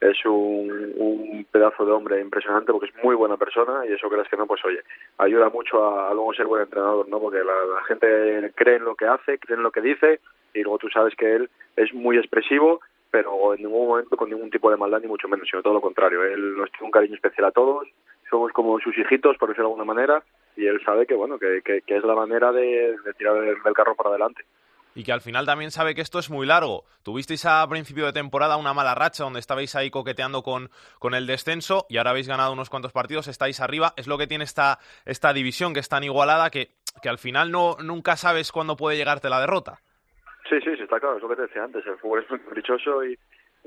es 0.01 0.17
un, 0.27 1.45
pedazo 1.51 1.85
de 1.85 1.91
hombre 1.91 2.21
impresionante 2.21 2.71
porque 2.71 2.87
es 2.87 3.03
muy 3.03 3.17
buena 3.17 3.37
persona 3.37 3.85
y 3.85 3.93
eso 3.93 4.09
crees 4.09 4.29
que 4.29 4.37
no, 4.37 4.47
pues 4.47 4.65
oye, 4.65 4.79
ayuda 5.19 5.49
mucho 5.49 5.85
a, 5.85 6.15
luego 6.15 6.35
ser 6.35 6.47
buen 6.47 6.63
entrenador, 6.63 7.09
¿no? 7.09 7.19
Porque 7.19 7.39
la, 7.39 7.83
gente 7.89 8.53
cree 8.55 8.77
en 8.77 8.85
lo 8.85 8.95
que 8.95 9.07
hace, 9.07 9.41
cree 9.41 9.57
en 9.57 9.65
lo 9.65 9.73
que 9.73 9.81
dice 9.81 10.21
y 10.55 10.63
luego 10.63 10.79
tú 10.79 10.89
sabes 10.91 11.17
que 11.17 11.35
él 11.35 11.51
es 11.75 11.93
muy 11.93 12.17
expresivo, 12.17 12.81
pero 13.11 13.55
en 13.55 13.65
ningún 13.65 13.89
momento 13.89 14.17
con 14.17 14.31
ningún 14.31 14.51
tipo 14.51 14.71
de 14.71 14.77
maldad 14.77 15.01
ni 15.01 15.09
mucho 15.09 15.27
menos, 15.27 15.49
sino 15.51 15.65
todo 15.65 15.75
lo 15.75 15.81
contrario. 15.81 16.23
Él 16.23 16.57
nos 16.57 16.71
tiene 16.71 16.87
un 16.87 16.93
cariño 16.93 17.17
especial 17.17 17.47
a 17.47 17.51
todos, 17.51 17.89
somos 18.31 18.53
como 18.53 18.79
sus 18.79 18.97
hijitos, 18.97 19.37
por 19.37 19.49
decirlo 19.49 19.71
de 19.71 19.73
alguna 19.73 19.95
manera, 19.95 20.23
y 20.59 20.67
él 20.67 20.81
sabe 20.85 21.07
que, 21.07 21.15
bueno, 21.15 21.39
que, 21.39 21.63
que, 21.63 21.83
es 21.87 22.05
la 22.05 22.15
manera 22.15 22.51
de, 22.53 22.97
de 23.05 23.15
tirar 23.17 23.41
del 23.41 23.75
carro 23.75 23.95
para 23.95 24.11
adelante 24.11 24.43
y 24.99 25.05
que 25.05 25.13
al 25.13 25.21
final 25.21 25.47
también 25.47 25.71
sabe 25.71 25.95
que 25.95 26.01
esto 26.01 26.19
es 26.19 26.29
muy 26.29 26.45
largo. 26.45 26.83
Tuvisteis 27.05 27.47
a 27.47 27.65
principio 27.69 28.05
de 28.07 28.13
temporada 28.13 28.57
una 28.57 28.75
mala 28.75 28.97
racha 28.97 29.23
donde 29.23 29.39
estabais 29.39 29.77
ahí 29.77 29.91
coqueteando 29.91 30.43
con, 30.43 30.71
con 30.99 31.15
el 31.15 31.25
descenso 31.25 31.87
y 31.89 31.99
ahora 31.99 32.11
habéis 32.11 32.27
ganado 32.27 32.53
unos 32.53 32.69
cuantos 32.69 32.91
partidos, 32.91 33.29
estáis 33.29 33.61
arriba. 33.61 33.93
Es 33.97 34.09
lo 34.09 34.19
que 34.19 34.27
tiene 34.27 34.43
esta, 34.43 34.79
esta 35.07 35.33
división 35.33 35.73
que 35.73 35.79
es 35.79 35.89
tan 35.89 36.03
igualada 36.03 36.51
que, 36.51 36.71
que 37.01 37.09
al 37.09 37.19
final 37.19 37.53
no 37.53 37.77
nunca 37.81 38.17
sabes 38.17 38.51
cuándo 38.51 38.77
puede 38.77 38.97
llegarte 38.97 39.29
la 39.29 39.41
derrota. 39.41 39.79
Sí, 40.49 40.57
sí, 40.65 40.75
sí, 40.77 40.83
está 40.83 40.99
claro, 40.99 41.17
es 41.17 41.23
lo 41.23 41.29
que 41.29 41.37
te 41.37 41.43
decía 41.43 41.63
antes. 41.63 41.87
El 41.87 41.99
fútbol 41.99 42.25
es 42.25 42.31
muy 42.31 42.41
caprichoso 42.41 43.05
y 43.05 43.17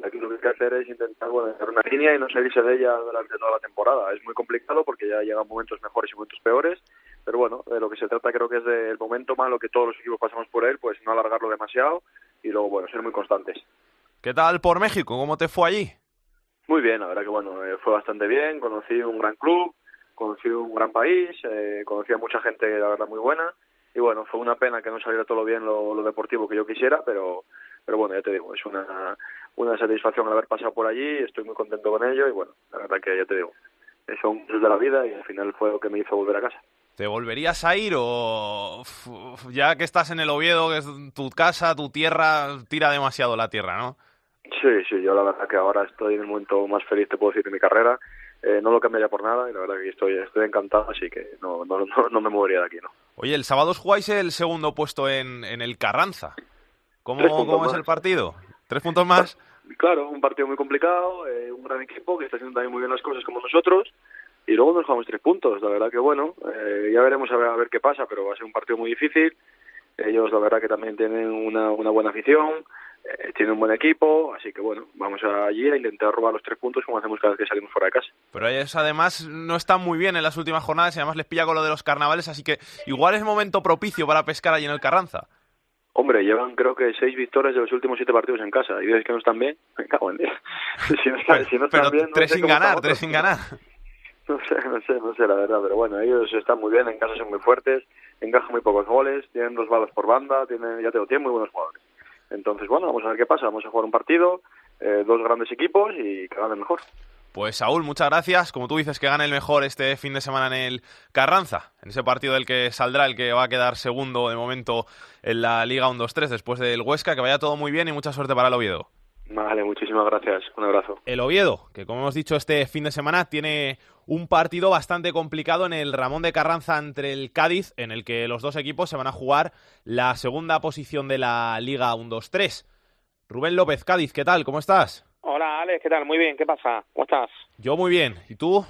aquí 0.03 0.19
lo 0.19 0.29
que 0.29 0.35
hay 0.35 0.41
que 0.41 0.47
hacer 0.47 0.73
es 0.73 0.87
intentar 0.87 1.29
bueno, 1.29 1.53
hacer 1.53 1.69
una 1.69 1.81
línea 1.89 2.15
y 2.15 2.19
no 2.19 2.29
salirse 2.29 2.61
de 2.61 2.75
ella 2.75 2.93
durante 2.97 3.37
toda 3.37 3.51
la 3.51 3.59
temporada. 3.59 4.13
Es 4.13 4.23
muy 4.23 4.33
complicado 4.33 4.83
porque 4.83 5.07
ya 5.07 5.21
llegan 5.21 5.47
momentos 5.47 5.81
mejores 5.81 6.11
y 6.11 6.15
momentos 6.15 6.39
peores 6.43 6.81
pero 7.23 7.37
bueno, 7.37 7.63
de 7.67 7.79
lo 7.79 7.89
que 7.89 7.97
se 7.97 8.07
trata 8.07 8.31
creo 8.31 8.49
que 8.49 8.57
es 8.57 8.65
del 8.65 8.97
momento 8.97 9.35
malo 9.35 9.59
que 9.59 9.69
todos 9.69 9.87
los 9.87 9.99
equipos 9.99 10.19
pasamos 10.19 10.47
por 10.47 10.65
él, 10.65 10.77
pues 10.79 10.97
no 11.05 11.11
alargarlo 11.11 11.49
demasiado 11.49 12.03
y 12.43 12.49
luego, 12.49 12.69
bueno, 12.69 12.87
ser 12.87 13.01
muy 13.01 13.11
constantes. 13.11 13.57
¿Qué 14.21 14.33
tal 14.33 14.59
por 14.61 14.79
México? 14.79 15.17
¿Cómo 15.17 15.37
te 15.37 15.47
fue 15.47 15.69
allí? 15.69 15.91
Muy 16.67 16.81
bien, 16.81 17.01
la 17.01 17.07
verdad 17.07 17.23
que 17.23 17.29
bueno, 17.29 17.63
eh, 17.63 17.77
fue 17.83 17.93
bastante 17.93 18.27
bien, 18.27 18.59
conocí 18.59 19.01
un 19.01 19.19
gran 19.19 19.35
club, 19.35 19.73
conocí 20.15 20.47
un 20.47 20.73
gran 20.73 20.91
país, 20.91 21.29
eh, 21.43 21.83
conocí 21.85 22.13
a 22.13 22.17
mucha 22.17 22.39
gente, 22.39 22.67
la 22.79 22.89
verdad, 22.89 23.07
muy 23.07 23.19
buena, 23.19 23.53
y 23.93 23.99
bueno, 23.99 24.25
fue 24.25 24.39
una 24.39 24.55
pena 24.55 24.81
que 24.81 24.89
no 24.89 24.99
saliera 24.99 25.25
todo 25.25 25.43
bien 25.43 25.65
lo, 25.65 25.93
lo 25.93 26.03
deportivo 26.03 26.47
que 26.47 26.55
yo 26.55 26.65
quisiera, 26.65 27.01
pero 27.05 27.43
pero 27.85 27.97
bueno, 27.97 28.15
ya 28.15 28.21
te 28.21 28.31
digo, 28.31 28.53
es 28.53 28.65
una, 28.65 29.17
una 29.55 29.77
satisfacción 29.77 30.27
haber 30.27 30.47
pasado 30.47 30.73
por 30.73 30.87
allí, 30.87 31.17
estoy 31.19 31.43
muy 31.43 31.55
contento 31.55 31.89
con 31.91 32.03
ello 32.09 32.27
y 32.27 32.31
bueno, 32.31 32.53
la 32.71 32.79
verdad 32.79 33.01
que 33.01 33.17
ya 33.17 33.25
te 33.25 33.35
digo, 33.35 33.51
son 34.21 34.45
de 34.47 34.69
la 34.69 34.77
vida 34.77 35.05
y 35.05 35.13
al 35.13 35.23
final 35.23 35.53
fue 35.53 35.71
lo 35.71 35.79
que 35.79 35.89
me 35.89 35.99
hizo 35.99 36.15
volver 36.15 36.37
a 36.37 36.41
casa. 36.41 36.61
¿Te 36.95 37.07
volverías 37.07 37.63
a 37.63 37.75
ir 37.77 37.93
o 37.95 38.83
ya 39.51 39.75
que 39.75 39.83
estás 39.83 40.11
en 40.11 40.19
el 40.19 40.29
Oviedo, 40.29 40.69
que 40.69 40.77
es 40.77 40.87
tu 41.15 41.29
casa, 41.29 41.75
tu 41.75 41.89
tierra, 41.89 42.47
tira 42.67 42.91
demasiado 42.91 43.35
la 43.35 43.49
tierra, 43.49 43.77
no? 43.77 43.97
Sí, 44.43 44.83
sí, 44.89 45.01
yo 45.01 45.15
la 45.15 45.23
verdad 45.23 45.47
que 45.47 45.55
ahora 45.55 45.83
estoy 45.83 46.15
en 46.15 46.21
el 46.21 46.27
momento 46.27 46.67
más 46.67 46.83
feliz, 46.83 47.07
te 47.07 47.17
puedo 47.17 47.31
decir, 47.31 47.43
de 47.43 47.51
mi 47.51 47.59
carrera. 47.59 47.97
Eh, 48.43 48.59
no 48.61 48.71
lo 48.71 48.79
cambiaría 48.79 49.07
por 49.07 49.23
nada 49.23 49.49
y 49.49 49.53
la 49.53 49.59
verdad 49.61 49.75
que 49.75 49.89
estoy, 49.89 50.17
estoy 50.17 50.45
encantado, 50.45 50.89
así 50.89 51.09
que 51.09 51.37
no, 51.41 51.63
no, 51.63 51.85
no, 52.11 52.21
me 52.21 52.29
movería 52.29 52.59
de 52.59 52.65
aquí, 52.65 52.77
¿no? 52.81 52.89
Oye, 53.15 53.35
el 53.35 53.43
sábado 53.43 53.71
os 53.71 53.77
jugáis 53.77 54.09
el 54.09 54.31
segundo 54.31 54.73
puesto 54.73 55.07
en, 55.07 55.43
en 55.43 55.61
el 55.61 55.77
Carranza. 55.77 56.35
¿Cómo, 57.03 57.27
¿cómo 57.45 57.65
es 57.65 57.73
el 57.73 57.83
partido? 57.83 58.35
¿Tres 58.67 58.81
puntos 58.81 59.05
más? 59.05 59.37
Claro, 59.77 60.09
un 60.09 60.19
partido 60.21 60.47
muy 60.47 60.57
complicado, 60.57 61.27
eh, 61.27 61.51
un 61.51 61.63
gran 61.63 61.81
equipo 61.81 62.17
que 62.17 62.25
está 62.25 62.37
haciendo 62.37 62.53
también 62.53 62.71
muy 62.71 62.81
bien 62.81 62.91
las 62.91 63.01
cosas 63.01 63.23
como 63.23 63.39
nosotros 63.39 63.87
y 64.47 64.53
luego 64.53 64.73
nos 64.73 64.85
jugamos 64.85 65.05
tres 65.05 65.21
puntos. 65.21 65.61
La 65.61 65.69
verdad 65.69 65.89
que 65.89 65.99
bueno, 65.99 66.35
eh, 66.53 66.91
ya 66.93 67.01
veremos 67.01 67.31
a 67.31 67.37
ver, 67.37 67.47
a 67.47 67.55
ver, 67.55 67.69
qué 67.69 67.79
pasa, 67.79 68.05
pero 68.05 68.25
va 68.25 68.33
a 68.33 68.35
ser 68.35 68.45
un 68.45 68.51
partido 68.51 68.77
muy 68.77 68.89
difícil. 68.89 69.35
Ellos 69.97 70.31
la 70.31 70.39
verdad 70.39 70.59
que 70.59 70.67
también 70.67 70.97
tienen 70.97 71.29
una, 71.29 71.71
una 71.71 71.89
buena 71.89 72.09
afición, 72.09 72.65
eh, 73.03 73.31
tiene 73.35 73.51
un 73.51 73.59
buen 73.59 73.71
equipo, 73.71 74.33
así 74.33 74.51
que 74.51 74.61
bueno, 74.61 74.87
vamos 74.95 75.21
allí 75.23 75.69
a 75.69 75.77
intentar 75.77 76.13
robar 76.13 76.33
los 76.33 76.43
tres 76.43 76.57
puntos 76.57 76.83
como 76.85 76.97
hacemos 76.97 77.19
cada 77.19 77.33
vez 77.33 77.39
que 77.39 77.47
salimos 77.47 77.71
fuera 77.71 77.85
de 77.85 77.91
casa. 77.91 78.07
Pero 78.31 78.47
ellos 78.47 78.75
además 78.75 79.27
no 79.27 79.55
están 79.55 79.81
muy 79.81 79.97
bien 79.97 80.15
en 80.15 80.23
las 80.23 80.37
últimas 80.37 80.63
jornadas 80.63 80.95
y 80.95 80.99
además 80.99 81.17
les 81.17 81.27
pilla 81.27 81.45
con 81.45 81.55
lo 81.55 81.63
de 81.63 81.69
los 81.69 81.83
carnavales, 81.83 82.27
así 82.27 82.43
que 82.43 82.57
igual 82.87 83.15
es 83.15 83.23
momento 83.23 83.61
propicio 83.61 84.07
para 84.07 84.25
pescar 84.25 84.53
allí 84.53 84.65
en 84.65 84.71
el 84.71 84.79
Carranza. 84.79 85.27
Hombre, 85.93 86.23
llevan 86.23 86.55
creo 86.55 86.73
que 86.73 86.93
seis 86.99 87.15
victorias 87.15 87.53
de 87.53 87.61
los 87.61 87.71
últimos 87.71 87.97
siete 87.97 88.13
partidos 88.13 88.39
en 88.41 88.51
casa 88.51 88.81
y 88.81 88.87
dices 88.87 89.03
que 89.03 89.11
no 89.11 89.19
están 89.19 89.37
bien, 89.37 89.57
me 89.77 89.85
cago 89.87 90.11
en 90.11 90.17
Dios. 90.17 90.31
Si 90.87 91.09
no, 91.09 91.17
Pero, 91.27 91.45
si 91.45 91.57
no 91.57 91.69
pero 91.69 91.83
están 91.83 91.91
bien, 91.91 92.05
no 92.05 92.13
tres 92.13 92.31
sin 92.31 92.47
ganar, 92.47 92.81
tres 92.81 92.97
sin 92.97 93.11
ganar. 93.11 93.37
No 94.27 94.37
sé, 94.47 94.55
no 94.63 94.79
sé, 94.81 94.93
no 94.93 95.13
sé 95.15 95.27
la 95.27 95.33
verdad, 95.33 95.59
pero 95.61 95.75
bueno, 95.75 95.99
ellos 95.99 96.31
están 96.31 96.59
muy 96.59 96.71
bien, 96.71 96.87
en 96.87 96.97
casa 96.99 97.15
son 97.17 97.29
muy 97.29 97.39
fuertes, 97.39 97.83
encajan 98.21 98.51
muy 98.51 98.61
pocos 98.61 98.85
goles, 98.85 99.25
tienen 99.33 99.55
dos 99.55 99.67
balas 99.67 99.89
por 99.91 100.05
banda, 100.05 100.45
tienen, 100.45 100.79
ya 100.79 100.89
te 100.89 100.99
digo, 100.99 101.07
tienen 101.07 101.23
muy 101.23 101.31
buenos 101.31 101.49
jugadores. 101.49 101.81
Entonces, 102.29 102.67
bueno, 102.69 102.87
vamos 102.87 103.03
a 103.03 103.09
ver 103.09 103.17
qué 103.17 103.25
pasa, 103.25 103.47
vamos 103.47 103.65
a 103.65 103.69
jugar 103.69 103.83
un 103.83 103.91
partido, 103.91 104.41
eh, 104.79 105.03
dos 105.05 105.21
grandes 105.21 105.51
equipos 105.51 105.91
y 105.97 106.29
que 106.29 106.39
gane 106.39 106.53
el 106.53 106.59
mejor. 106.59 106.79
Pues 107.31 107.55
Saúl, 107.55 107.83
muchas 107.83 108.09
gracias. 108.09 108.51
Como 108.51 108.67
tú 108.67 108.77
dices, 108.77 108.99
que 108.99 109.07
gane 109.07 109.23
el 109.23 109.31
mejor 109.31 109.63
este 109.63 109.95
fin 109.95 110.13
de 110.13 110.19
semana 110.19 110.47
en 110.47 110.53
el 110.53 110.81
Carranza, 111.13 111.71
en 111.81 111.89
ese 111.89 112.03
partido 112.03 112.33
del 112.33 112.45
que 112.45 112.71
saldrá 112.71 113.05
el 113.05 113.15
que 113.15 113.31
va 113.31 113.43
a 113.43 113.47
quedar 113.47 113.77
segundo 113.77 114.29
de 114.29 114.35
momento 114.35 114.85
en 115.23 115.41
la 115.41 115.65
Liga 115.65 115.87
1-2-3 115.87 116.27
después 116.27 116.59
del 116.59 116.81
Huesca. 116.81 117.15
Que 117.15 117.21
vaya 117.21 117.39
todo 117.39 117.55
muy 117.55 117.71
bien 117.71 117.87
y 117.87 117.93
mucha 117.93 118.11
suerte 118.11 118.35
para 118.35 118.49
el 118.49 118.53
Oviedo. 118.53 118.89
Vale, 119.29 119.63
muchísimas 119.63 120.05
gracias, 120.05 120.43
un 120.57 120.65
abrazo. 120.65 120.99
El 121.05 121.21
Oviedo, 121.21 121.69
que 121.73 121.85
como 121.85 122.01
hemos 122.01 122.15
dicho 122.15 122.35
este 122.35 122.65
fin 122.67 122.83
de 122.83 122.91
semana, 122.91 123.25
tiene 123.25 123.79
un 124.05 124.27
partido 124.27 124.69
bastante 124.69 125.13
complicado 125.13 125.65
en 125.65 125.71
el 125.71 125.93
Ramón 125.93 126.21
de 126.21 126.33
Carranza 126.33 126.77
entre 126.77 127.13
el 127.13 127.31
Cádiz, 127.31 127.73
en 127.77 127.91
el 127.91 128.03
que 128.03 128.27
los 128.27 128.41
dos 128.41 128.57
equipos 128.57 128.89
se 128.89 128.97
van 128.97 129.07
a 129.07 129.13
jugar 129.13 129.53
la 129.85 130.17
segunda 130.17 130.59
posición 130.59 131.07
de 131.07 131.17
la 131.17 131.57
Liga 131.61 131.93
1-2-3. 131.95 132.65
Rubén 133.29 133.55
López, 133.55 133.85
Cádiz, 133.85 134.11
¿qué 134.11 134.25
tal? 134.25 134.43
¿Cómo 134.43 134.59
estás? 134.59 135.05
Hola 135.23 135.61
Alex, 135.61 135.83
¿qué 135.83 135.89
tal? 135.89 136.05
Muy 136.05 136.17
bien, 136.17 136.35
¿qué 136.35 136.45
pasa? 136.45 136.83
¿Cómo 136.93 137.03
estás? 137.03 137.29
Yo 137.59 137.77
muy 137.77 137.91
bien. 137.91 138.15
¿Y 138.27 138.35
tú? 138.35 138.65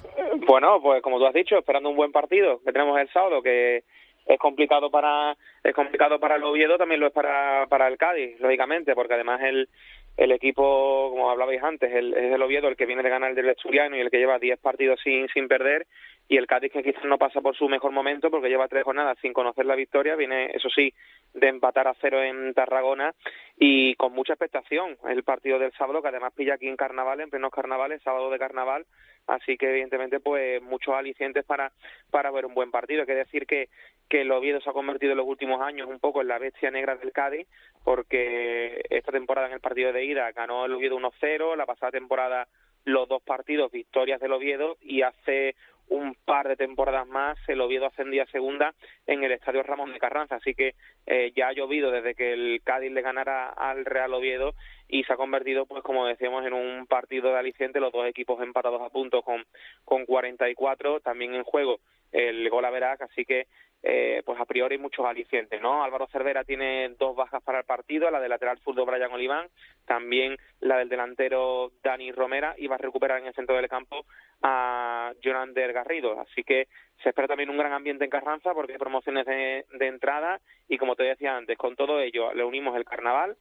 Bueno, 0.46 0.80
pues 0.82 1.02
como 1.02 1.18
tú 1.18 1.26
has 1.26 1.32
dicho, 1.32 1.56
esperando 1.56 1.88
un 1.88 1.96
buen 1.96 2.12
partido 2.12 2.60
que 2.64 2.72
tenemos 2.72 2.98
el 3.00 3.08
sábado, 3.10 3.42
que 3.42 3.84
es 4.26 4.38
complicado 4.38 4.90
para 4.90 5.36
es 5.64 5.74
complicado 5.74 6.20
para 6.20 6.36
el 6.36 6.44
Oviedo, 6.44 6.76
también 6.76 7.00
lo 7.00 7.06
es 7.06 7.12
para, 7.12 7.66
para 7.68 7.88
el 7.88 7.96
Cádiz, 7.96 8.38
lógicamente, 8.40 8.94
porque 8.94 9.14
además 9.14 9.40
el, 9.42 9.68
el 10.16 10.32
equipo, 10.32 11.10
como 11.10 11.30
hablabais 11.30 11.62
antes, 11.62 11.92
el, 11.92 12.12
es 12.14 12.34
el 12.34 12.42
Oviedo 12.42 12.68
el 12.68 12.76
que 12.76 12.86
viene 12.86 13.02
de 13.02 13.10
ganar 13.10 13.30
el 13.30 13.36
del 13.36 13.50
Asturiano 13.50 13.96
y 13.96 14.00
el 14.00 14.10
que 14.10 14.18
lleva 14.18 14.38
10 14.38 14.58
partidos 14.58 15.00
sin, 15.02 15.28
sin 15.28 15.48
perder, 15.48 15.86
y 16.28 16.36
el 16.36 16.46
Cádiz 16.46 16.72
que 16.72 16.82
quizás 16.82 17.04
no 17.04 17.18
pasa 17.18 17.40
por 17.40 17.56
su 17.56 17.68
mejor 17.68 17.92
momento 17.92 18.30
porque 18.30 18.48
lleva 18.48 18.68
tres 18.68 18.84
jornadas 18.84 19.18
sin 19.20 19.32
conocer 19.32 19.66
la 19.66 19.74
victoria, 19.74 20.16
viene, 20.16 20.50
eso 20.54 20.68
sí, 20.70 20.94
de 21.34 21.48
empatar 21.48 21.88
a 21.88 21.94
cero 22.00 22.22
en 22.22 22.54
Tarragona 22.54 23.14
y 23.58 23.94
con 23.96 24.12
mucha 24.12 24.32
expectación 24.32 24.96
el 25.08 25.24
partido 25.24 25.58
del 25.58 25.72
sábado, 25.72 26.00
que 26.00 26.08
además 26.08 26.32
pilla 26.34 26.54
aquí 26.54 26.68
en 26.68 26.76
carnaval, 26.76 27.20
en 27.20 27.30
plenos 27.30 27.50
carnavales, 27.50 28.02
sábado 28.02 28.30
de 28.30 28.38
carnaval, 28.38 28.86
así 29.26 29.56
que 29.56 29.70
evidentemente 29.70 30.20
pues 30.20 30.62
muchos 30.62 30.94
alicientes 30.94 31.44
para, 31.44 31.72
para 32.10 32.30
ver 32.30 32.46
un 32.46 32.54
buen 32.54 32.70
partido. 32.70 33.02
Hay 33.02 33.06
que 33.06 33.14
decir 33.14 33.46
que, 33.46 33.68
que 34.08 34.22
el 34.22 34.32
Oviedo 34.32 34.60
se 34.60 34.70
ha 34.70 34.74
convertido 34.74 35.12
en 35.12 35.18
los 35.18 35.26
últimos 35.26 35.60
años 35.60 35.88
un 35.88 35.98
poco 35.98 36.22
en 36.22 36.28
la 36.28 36.38
bestia 36.38 36.70
negra 36.70 36.96
del 36.96 37.12
Cádiz, 37.12 37.46
porque 37.84 38.82
esta 38.90 39.12
temporada 39.12 39.48
en 39.48 39.54
el 39.54 39.60
partido 39.60 39.92
de 39.92 40.04
ida 40.04 40.30
ganó 40.32 40.64
el 40.64 40.72
Oviedo 40.72 40.98
1-0, 40.98 41.56
la 41.56 41.66
pasada 41.66 41.92
temporada 41.92 42.48
los 42.84 43.08
dos 43.08 43.22
partidos 43.22 43.70
victorias 43.70 44.20
del 44.20 44.32
Oviedo 44.32 44.76
y 44.80 45.02
hace 45.02 45.54
un 45.88 46.14
par 46.24 46.48
de 46.48 46.56
temporadas 46.56 47.06
más 47.06 47.38
el 47.48 47.60
Oviedo 47.60 47.86
ascendía 47.86 48.24
a 48.24 48.26
segunda 48.26 48.74
en 49.06 49.22
el 49.24 49.32
Estadio 49.32 49.62
Ramón 49.62 49.92
de 49.92 49.98
Carranza, 49.98 50.36
así 50.36 50.54
que 50.54 50.74
eh, 51.06 51.32
ya 51.36 51.48
ha 51.48 51.52
llovido 51.52 51.90
desde 51.90 52.14
que 52.14 52.32
el 52.32 52.60
Cádiz 52.64 52.92
le 52.92 53.02
ganara 53.02 53.50
al 53.50 53.84
Real 53.84 54.14
Oviedo 54.14 54.54
y 54.88 55.04
se 55.04 55.12
ha 55.12 55.16
convertido, 55.16 55.66
pues 55.66 55.82
como 55.82 56.06
decíamos, 56.06 56.44
en 56.46 56.52
un 56.52 56.86
partido 56.86 57.30
de 57.30 57.38
aliciente, 57.38 57.80
los 57.80 57.92
dos 57.92 58.06
equipos 58.06 58.42
empatados 58.42 58.80
a 58.82 58.90
punto 58.90 59.22
con, 59.22 59.44
con 59.84 60.06
44, 60.06 61.00
también 61.00 61.34
en 61.34 61.44
juego 61.44 61.80
el 62.12 62.48
gol 62.50 62.64
a 62.64 62.70
Verac, 62.70 63.00
así 63.02 63.24
que 63.24 63.46
eh, 63.84 64.22
pues 64.24 64.38
a 64.38 64.44
priori 64.44 64.78
muchos 64.78 65.04
alicientes, 65.04 65.60
¿no? 65.60 65.82
Álvaro 65.82 66.06
Cervera 66.06 66.44
tiene 66.44 66.90
dos 67.00 67.16
bajas 67.16 67.42
para 67.42 67.58
el 67.58 67.64
partido, 67.64 68.08
la 68.10 68.20
del 68.20 68.30
lateral 68.30 68.58
zurdo 68.60 68.86
Brian 68.86 69.10
Oliván, 69.10 69.48
también 69.86 70.36
la 70.60 70.78
del 70.78 70.88
delantero 70.88 71.72
Dani 71.82 72.12
Romera 72.12 72.54
y 72.56 72.68
va 72.68 72.76
a 72.76 72.78
recuperar 72.78 73.18
en 73.18 73.26
el 73.26 73.34
centro 73.34 73.56
del 73.56 73.68
campo 73.68 74.04
a 74.40 74.91
Jonander 75.22 75.72
Garrido, 75.72 76.20
así 76.20 76.42
que 76.42 76.68
se 77.02 77.08
espera 77.08 77.28
también 77.28 77.50
un 77.50 77.58
gran 77.58 77.72
ambiente 77.72 78.04
en 78.04 78.10
Carranza 78.10 78.54
porque 78.54 78.72
hay 78.72 78.78
promociones 78.78 79.26
de, 79.26 79.66
de 79.72 79.86
entrada 79.86 80.40
y 80.68 80.78
como 80.78 80.94
te 80.94 81.04
decía 81.04 81.36
antes, 81.36 81.58
con 81.58 81.76
todo 81.76 82.00
ello 82.00 82.32
le 82.34 82.44
unimos 82.44 82.76
el 82.76 82.84
carnaval, 82.84 83.36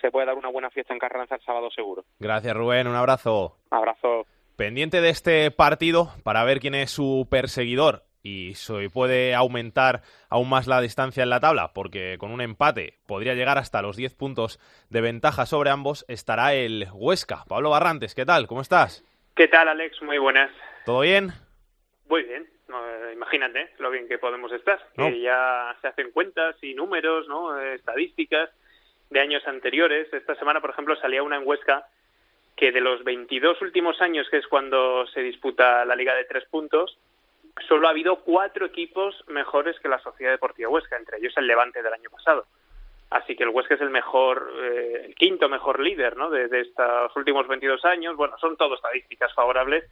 se 0.00 0.10
puede 0.10 0.26
dar 0.26 0.36
una 0.36 0.50
buena 0.50 0.70
fiesta 0.70 0.92
en 0.92 0.98
Carranza 0.98 1.36
el 1.36 1.42
sábado 1.42 1.70
seguro. 1.70 2.04
Gracias, 2.18 2.54
Rubén. 2.54 2.86
Un 2.86 2.94
abrazo. 2.94 3.56
Abrazo. 3.70 4.26
Pendiente 4.56 5.00
de 5.00 5.10
este 5.10 5.50
partido 5.50 6.10
para 6.22 6.44
ver 6.44 6.60
quién 6.60 6.74
es 6.74 6.90
su 6.90 7.26
perseguidor 7.30 8.04
y 8.26 8.54
si 8.54 8.88
puede 8.88 9.34
aumentar 9.34 10.02
aún 10.28 10.48
más 10.48 10.66
la 10.66 10.80
distancia 10.80 11.22
en 11.22 11.30
la 11.30 11.38
tabla, 11.38 11.72
porque 11.72 12.16
con 12.18 12.32
un 12.32 12.40
empate 12.40 12.94
podría 13.06 13.34
llegar 13.34 13.56
hasta 13.56 13.82
los 13.82 13.96
10 13.96 14.14
puntos 14.14 14.58
de 14.90 15.00
ventaja 15.00 15.46
sobre 15.46 15.70
ambos, 15.70 16.04
estará 16.08 16.54
el 16.54 16.88
Huesca. 16.92 17.44
Pablo 17.48 17.70
Barrantes, 17.70 18.16
¿qué 18.16 18.24
tal? 18.24 18.48
¿Cómo 18.48 18.62
estás? 18.62 19.04
¿Qué 19.36 19.46
tal, 19.46 19.68
Alex? 19.68 20.02
Muy 20.02 20.18
buenas. 20.18 20.50
¿Todo 20.86 21.00
bien? 21.00 21.32
Muy 22.08 22.22
bien. 22.22 22.48
No, 22.68 22.78
eh, 22.88 23.12
imagínate 23.12 23.70
lo 23.78 23.90
bien 23.90 24.06
que 24.06 24.18
podemos 24.18 24.52
estar. 24.52 24.78
No. 24.96 25.08
Que 25.08 25.20
ya 25.20 25.76
se 25.80 25.88
hacen 25.88 26.12
cuentas 26.12 26.54
y 26.62 26.74
números, 26.74 27.26
¿no? 27.26 27.58
Eh, 27.58 27.74
estadísticas 27.74 28.50
de 29.10 29.18
años 29.18 29.42
anteriores. 29.48 30.06
Esta 30.12 30.36
semana, 30.36 30.60
por 30.60 30.70
ejemplo, 30.70 30.94
salía 30.94 31.24
una 31.24 31.38
en 31.38 31.42
Huesca 31.46 31.88
que 32.54 32.70
de 32.70 32.80
los 32.80 33.02
22 33.02 33.60
últimos 33.62 34.00
años, 34.00 34.28
que 34.30 34.36
es 34.36 34.46
cuando 34.46 35.08
se 35.08 35.22
disputa 35.22 35.84
la 35.84 35.96
Liga 35.96 36.14
de 36.14 36.24
Tres 36.24 36.44
Puntos, 36.44 36.96
solo 37.66 37.88
ha 37.88 37.90
habido 37.90 38.20
cuatro 38.20 38.64
equipos 38.64 39.24
mejores 39.26 39.78
que 39.80 39.88
la 39.88 39.98
Sociedad 39.98 40.30
Deportiva 40.30 40.70
Huesca, 40.70 40.96
entre 40.96 41.18
ellos 41.18 41.34
el 41.36 41.48
Levante 41.48 41.82
del 41.82 41.92
año 41.92 42.10
pasado. 42.10 42.46
Así 43.10 43.34
que 43.34 43.42
el 43.42 43.50
Huesca 43.50 43.74
es 43.74 43.80
el 43.80 43.90
mejor, 43.90 44.52
eh, 44.62 45.02
el 45.06 45.14
quinto 45.16 45.48
mejor 45.48 45.80
líder 45.80 46.16
¿no? 46.16 46.30
de, 46.30 46.46
de 46.46 46.60
estos 46.60 47.14
últimos 47.16 47.48
22 47.48 47.84
años. 47.84 48.16
Bueno, 48.16 48.38
son 48.38 48.56
todo 48.56 48.76
estadísticas 48.76 49.34
favorables, 49.34 49.84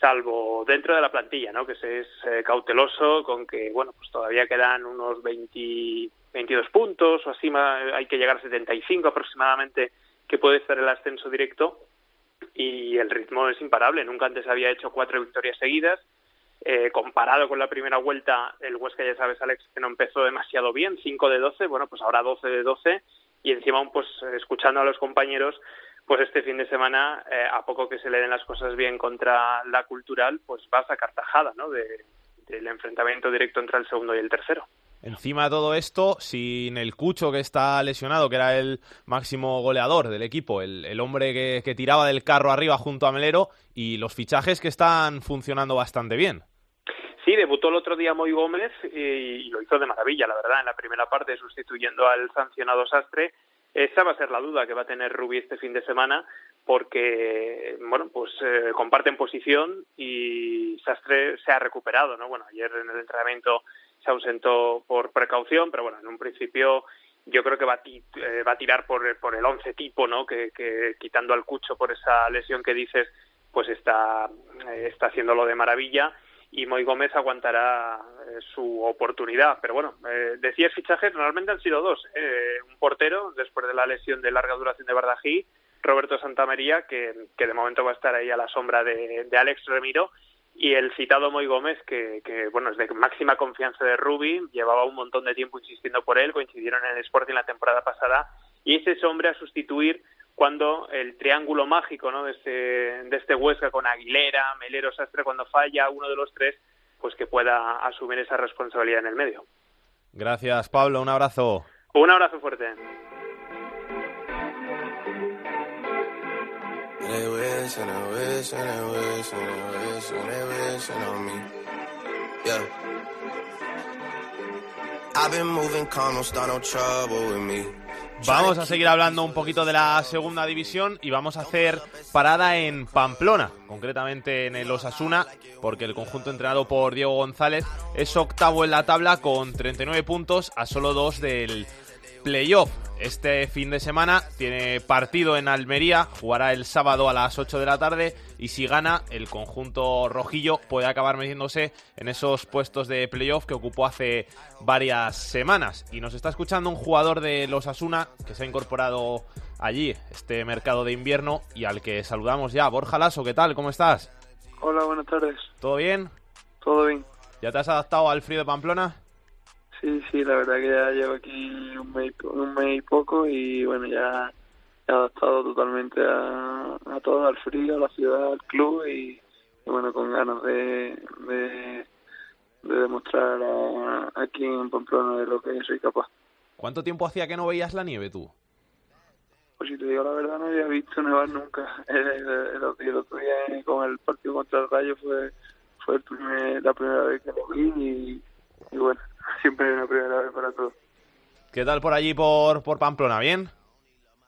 salvo 0.00 0.64
dentro 0.66 0.94
de 0.94 1.00
la 1.00 1.10
plantilla, 1.10 1.52
¿no? 1.52 1.66
que 1.66 1.74
se 1.74 2.00
es 2.00 2.08
eh, 2.24 2.42
cauteloso 2.44 3.22
con 3.24 3.46
que 3.46 3.70
bueno 3.72 3.92
pues 3.92 4.10
todavía 4.10 4.46
quedan 4.46 4.84
unos 4.86 5.22
20, 5.22 6.10
22 6.32 6.70
puntos 6.70 7.26
o 7.26 7.30
así, 7.30 7.50
hay 7.54 8.06
que 8.06 8.18
llegar 8.18 8.36
a 8.36 8.42
75 8.42 9.08
aproximadamente 9.08 9.92
que 10.26 10.38
puede 10.38 10.64
ser 10.66 10.78
el 10.78 10.88
ascenso 10.88 11.30
directo 11.30 11.78
y 12.54 12.98
el 12.98 13.10
ritmo 13.10 13.48
es 13.48 13.60
imparable. 13.60 14.04
Nunca 14.04 14.26
antes 14.26 14.46
había 14.46 14.70
hecho 14.70 14.90
cuatro 14.90 15.20
victorias 15.20 15.56
seguidas. 15.58 16.00
Eh, 16.60 16.90
comparado 16.90 17.48
con 17.48 17.58
la 17.58 17.68
primera 17.68 17.98
vuelta, 17.98 18.56
el 18.60 18.76
Huesca, 18.76 19.04
ya 19.04 19.14
sabes, 19.14 19.40
Alex, 19.40 19.64
que 19.72 19.80
no 19.80 19.86
empezó 19.86 20.24
demasiado 20.24 20.72
bien, 20.72 20.98
5 21.00 21.28
de 21.30 21.38
12, 21.38 21.66
bueno, 21.68 21.86
pues 21.86 22.02
ahora 22.02 22.20
12 22.20 22.48
de 22.48 22.62
12, 22.64 23.02
y 23.44 23.52
encima, 23.52 23.88
pues 23.92 24.06
escuchando 24.34 24.80
a 24.80 24.84
los 24.84 24.98
compañeros, 24.98 25.54
pues 26.08 26.22
este 26.22 26.42
fin 26.42 26.56
de 26.56 26.66
semana, 26.68 27.22
eh, 27.30 27.44
a 27.52 27.64
poco 27.66 27.88
que 27.88 27.98
se 27.98 28.08
le 28.08 28.18
den 28.18 28.30
las 28.30 28.44
cosas 28.44 28.74
bien 28.74 28.96
contra 28.96 29.62
la 29.66 29.84
cultural, 29.84 30.40
pues 30.44 30.66
va 30.74 30.80
a 30.80 30.86
sacar 30.86 31.12
tajada, 31.12 31.52
¿no?, 31.54 31.68
de, 31.68 31.84
del 32.48 32.66
enfrentamiento 32.66 33.30
directo 33.30 33.60
entre 33.60 33.78
el 33.78 33.86
segundo 33.86 34.16
y 34.16 34.18
el 34.18 34.30
tercero. 34.30 34.64
Encima 35.02 35.44
de 35.44 35.50
todo 35.50 35.74
esto, 35.74 36.16
sin 36.18 36.78
el 36.78 36.96
Cucho 36.96 37.30
que 37.30 37.40
está 37.40 37.80
lesionado, 37.82 38.30
que 38.30 38.36
era 38.36 38.58
el 38.58 38.80
máximo 39.06 39.60
goleador 39.60 40.08
del 40.08 40.22
equipo, 40.22 40.62
el, 40.62 40.86
el 40.86 40.98
hombre 40.98 41.32
que, 41.34 41.62
que 41.62 41.74
tiraba 41.74 42.06
del 42.06 42.24
carro 42.24 42.50
arriba 42.50 42.78
junto 42.78 43.06
a 43.06 43.12
Melero, 43.12 43.50
y 43.74 43.98
los 43.98 44.14
fichajes 44.14 44.60
que 44.60 44.68
están 44.68 45.20
funcionando 45.20 45.76
bastante 45.76 46.16
bien. 46.16 46.40
Sí, 47.24 47.36
debutó 47.36 47.68
el 47.68 47.76
otro 47.76 47.94
día 47.94 48.14
Moy 48.14 48.32
Gómez 48.32 48.72
y 48.90 49.50
lo 49.50 49.60
hizo 49.60 49.78
de 49.78 49.84
maravilla, 49.84 50.26
la 50.26 50.34
verdad, 50.34 50.60
en 50.60 50.66
la 50.66 50.74
primera 50.74 51.04
parte, 51.06 51.36
sustituyendo 51.36 52.08
al 52.08 52.30
sancionado 52.32 52.86
Sastre. 52.86 53.34
Esa 53.74 54.02
va 54.02 54.12
a 54.12 54.16
ser 54.16 54.30
la 54.30 54.40
duda 54.40 54.66
que 54.66 54.74
va 54.74 54.82
a 54.82 54.86
tener 54.86 55.12
Rubí 55.12 55.38
este 55.38 55.56
fin 55.58 55.72
de 55.72 55.82
semana, 55.82 56.24
porque, 56.64 57.76
bueno, 57.80 58.08
pues 58.12 58.30
eh, 58.42 58.70
comparten 58.72 59.16
posición 59.16 59.84
y 59.96 60.78
Sastre 60.84 61.38
se 61.38 61.52
ha 61.52 61.58
recuperado, 61.58 62.16
¿no? 62.16 62.28
Bueno, 62.28 62.44
ayer 62.50 62.70
en 62.82 62.90
el 62.90 63.00
entrenamiento 63.00 63.62
se 64.04 64.10
ausentó 64.10 64.84
por 64.86 65.12
precaución, 65.12 65.70
pero 65.70 65.82
bueno, 65.82 65.98
en 66.00 66.06
un 66.06 66.18
principio 66.18 66.84
yo 67.26 67.42
creo 67.42 67.58
que 67.58 67.64
va 67.64 67.74
a, 67.74 67.82
ti- 67.82 68.02
eh, 68.16 68.42
va 68.46 68.52
a 68.52 68.58
tirar 68.58 68.86
por, 68.86 69.16
por 69.18 69.34
el 69.34 69.44
once 69.44 69.74
tipo, 69.74 70.06
¿no? 70.06 70.24
Que, 70.26 70.50
que 70.54 70.96
quitando 70.98 71.34
al 71.34 71.44
Cucho 71.44 71.76
por 71.76 71.92
esa 71.92 72.28
lesión 72.30 72.62
que 72.62 72.74
dices, 72.74 73.08
pues 73.52 73.68
está, 73.68 74.28
eh, 74.70 74.88
está 74.92 75.06
haciéndolo 75.06 75.46
de 75.46 75.54
maravilla 75.54 76.12
y 76.50 76.66
Moy 76.66 76.84
Gómez 76.84 77.14
aguantará 77.14 78.00
eh, 78.26 78.38
su 78.54 78.82
oportunidad. 78.84 79.58
Pero 79.60 79.74
bueno, 79.74 79.94
eh, 80.10 80.36
decías 80.38 80.72
fichajes, 80.72 81.12
normalmente 81.12 81.52
han 81.52 81.60
sido 81.60 81.82
dos. 81.82 82.04
eh, 82.14 82.58
un 82.68 82.78
portero, 82.78 83.32
después 83.36 83.66
de 83.66 83.74
la 83.74 83.86
lesión 83.86 84.22
de 84.22 84.30
larga 84.30 84.54
duración 84.54 84.86
de 84.86 84.94
Bardají, 84.94 85.46
Roberto 85.82 86.18
Santamaría, 86.18 86.82
que, 86.82 87.14
que 87.36 87.46
de 87.46 87.54
momento 87.54 87.84
va 87.84 87.92
a 87.92 87.94
estar 87.94 88.14
ahí 88.14 88.30
a 88.30 88.36
la 88.36 88.48
sombra 88.48 88.82
de, 88.82 89.24
de 89.24 89.38
Alex 89.38 89.64
Remiro, 89.66 90.10
y 90.54 90.74
el 90.74 90.92
citado 90.96 91.30
Moy 91.30 91.46
Gómez, 91.46 91.78
que, 91.86 92.20
que 92.24 92.48
bueno, 92.48 92.70
es 92.70 92.76
de 92.76 92.88
máxima 92.88 93.36
confianza 93.36 93.84
de 93.84 93.96
Rubi, 93.96 94.42
llevaba 94.52 94.84
un 94.84 94.96
montón 94.96 95.24
de 95.24 95.34
tiempo 95.34 95.60
insistiendo 95.60 96.02
por 96.02 96.18
él, 96.18 96.32
coincidieron 96.32 96.84
en 96.84 96.96
el 96.96 97.04
Sporting 97.04 97.34
la 97.34 97.46
temporada 97.46 97.82
pasada 97.84 98.28
y 98.64 98.74
es 98.74 98.86
ese 98.86 99.06
hombre 99.06 99.28
a 99.28 99.34
sustituir 99.34 100.02
cuando 100.38 100.88
el 100.92 101.18
triángulo 101.18 101.66
mágico 101.66 102.12
¿no? 102.12 102.22
de, 102.22 102.30
este, 102.30 102.50
de 102.50 103.16
este 103.16 103.34
Huesca 103.34 103.72
con 103.72 103.88
Aguilera, 103.88 104.54
Melero, 104.60 104.92
Sastre, 104.92 105.24
cuando 105.24 105.44
falla 105.46 105.90
uno 105.90 106.08
de 106.08 106.14
los 106.14 106.32
tres, 106.32 106.54
pues 107.00 107.16
que 107.16 107.26
pueda 107.26 107.78
asumir 107.78 108.20
esa 108.20 108.36
responsabilidad 108.36 109.00
en 109.00 109.08
el 109.08 109.16
medio. 109.16 109.44
Gracias, 110.12 110.68
Pablo. 110.68 111.02
Un 111.02 111.08
abrazo. 111.08 111.64
Un 111.92 112.08
abrazo 112.08 112.38
fuerte. 112.38 112.66
Vamos 128.26 128.58
a 128.58 128.66
seguir 128.66 128.88
hablando 128.88 129.22
un 129.22 129.32
poquito 129.32 129.64
de 129.64 129.72
la 129.72 130.02
segunda 130.02 130.44
división 130.44 130.98
y 131.02 131.10
vamos 131.10 131.36
a 131.36 131.42
hacer 131.42 131.80
parada 132.12 132.56
en 132.58 132.86
Pamplona, 132.86 133.50
concretamente 133.66 134.46
en 134.46 134.56
el 134.56 134.70
Osasuna, 134.70 135.26
porque 135.62 135.84
el 135.84 135.94
conjunto 135.94 136.30
entrenado 136.30 136.66
por 136.66 136.94
Diego 136.94 137.14
González 137.14 137.64
es 137.94 138.16
octavo 138.16 138.64
en 138.64 138.72
la 138.72 138.84
tabla 138.84 139.18
con 139.18 139.52
39 139.52 140.02
puntos 140.02 140.50
a 140.56 140.66
solo 140.66 140.94
dos 140.94 141.20
del 141.20 141.66
playoff. 142.28 142.68
Este 143.00 143.46
fin 143.46 143.70
de 143.70 143.80
semana 143.80 144.22
tiene 144.36 144.82
partido 144.82 145.38
en 145.38 145.48
Almería, 145.48 146.04
jugará 146.20 146.52
el 146.52 146.66
sábado 146.66 147.08
a 147.08 147.14
las 147.14 147.38
8 147.38 147.58
de 147.58 147.64
la 147.64 147.78
tarde 147.78 148.14
y 148.36 148.48
si 148.48 148.66
gana 148.66 149.00
el 149.08 149.30
conjunto 149.30 150.10
rojillo 150.10 150.58
puede 150.68 150.86
acabar 150.86 151.16
metiéndose 151.16 151.72
en 151.96 152.06
esos 152.06 152.44
puestos 152.44 152.86
de 152.86 153.08
playoff 153.08 153.46
que 153.46 153.54
ocupó 153.54 153.86
hace 153.86 154.26
varias 154.60 155.16
semanas. 155.16 155.86
Y 155.90 156.02
nos 156.02 156.12
está 156.12 156.28
escuchando 156.28 156.68
un 156.68 156.76
jugador 156.76 157.22
de 157.22 157.46
los 157.46 157.66
Asuna 157.66 158.08
que 158.26 158.34
se 158.34 158.42
ha 158.42 158.46
incorporado 158.46 159.24
allí, 159.58 159.96
este 160.10 160.44
mercado 160.44 160.84
de 160.84 160.92
invierno 160.92 161.40
y 161.54 161.64
al 161.64 161.80
que 161.80 162.04
saludamos 162.04 162.52
ya. 162.52 162.68
Borja 162.68 162.98
Lasso, 162.98 163.24
¿qué 163.24 163.32
tal? 163.32 163.54
¿Cómo 163.54 163.70
estás? 163.70 164.12
Hola, 164.60 164.84
buenas 164.84 165.06
tardes. 165.06 165.36
¿Todo 165.60 165.76
bien? 165.76 166.10
Todo 166.62 166.84
bien. 166.84 167.06
¿Ya 167.40 167.50
te 167.50 167.58
has 167.58 167.68
adaptado 167.70 168.10
al 168.10 168.20
frío 168.20 168.40
de 168.40 168.44
Pamplona? 168.44 168.96
Sí, 169.80 170.02
sí, 170.10 170.24
la 170.24 170.36
verdad 170.36 170.56
que 170.56 170.68
ya 170.68 170.90
llevo 170.90 171.14
aquí 171.14 171.76
un 171.76 171.92
mes, 171.92 172.12
un 172.24 172.54
mes 172.54 172.78
y 172.78 172.82
poco 172.82 173.26
y 173.26 173.64
bueno, 173.64 173.86
ya 173.86 174.32
he 174.88 174.92
adaptado 174.92 175.44
totalmente 175.44 176.00
a, 176.00 176.78
a 176.86 177.00
todo, 177.00 177.26
al 177.26 177.36
frío, 177.38 177.76
a 177.76 177.80
la 177.80 177.88
ciudad, 177.90 178.32
al 178.32 178.42
club 178.44 178.84
y, 178.86 179.20
bueno, 179.66 179.92
con 179.92 180.10
ganas 180.10 180.42
de, 180.42 181.00
de, 181.28 181.86
demostrar 182.62 183.40
aquí 184.16 184.44
en 184.44 184.68
Pamplona 184.68 185.18
de 185.18 185.26
lo 185.26 185.40
que 185.40 185.60
soy 185.62 185.78
capaz. 185.78 186.06
¿Cuánto 186.56 186.82
tiempo 186.82 187.06
hacía 187.06 187.28
que 187.28 187.36
no 187.36 187.46
veías 187.46 187.72
la 187.72 187.84
nieve 187.84 188.10
tú? 188.10 188.28
Pues 189.58 189.70
si 189.70 189.78
te 189.78 189.84
digo 189.84 190.02
la 190.02 190.10
verdad, 190.10 190.38
no 190.38 190.46
había 190.46 190.66
visto 190.66 191.02
nevar 191.02 191.28
nunca. 191.28 191.84
El, 191.88 192.06
el, 192.06 192.96
otro 192.96 193.18
día 193.18 193.64
con 193.64 193.88
el 193.88 193.98
partido 193.98 194.34
contra 194.34 194.60
el 194.60 194.70
Rayo 194.70 194.96
fue, 194.96 195.32
fue 195.84 195.96
el 195.96 196.02
primer, 196.02 196.62
la 196.64 196.74
primera 196.74 197.02
vez 197.04 197.22
que 197.22 197.32
lo 197.32 197.46
vi 197.48 197.72
y, 197.76 198.22
y 198.72 198.76
bueno, 198.76 199.00
siempre 199.42 199.66
hay 199.66 199.72
una 199.72 199.86
primera 199.86 200.22
vez 200.22 200.32
para 200.32 200.52
todo. 200.52 200.72
¿Qué 201.52 201.64
tal 201.64 201.80
por 201.80 201.92
allí, 201.92 202.14
por, 202.14 202.62
por 202.62 202.78
Pamplona? 202.78 203.18
¿Bien? 203.20 203.48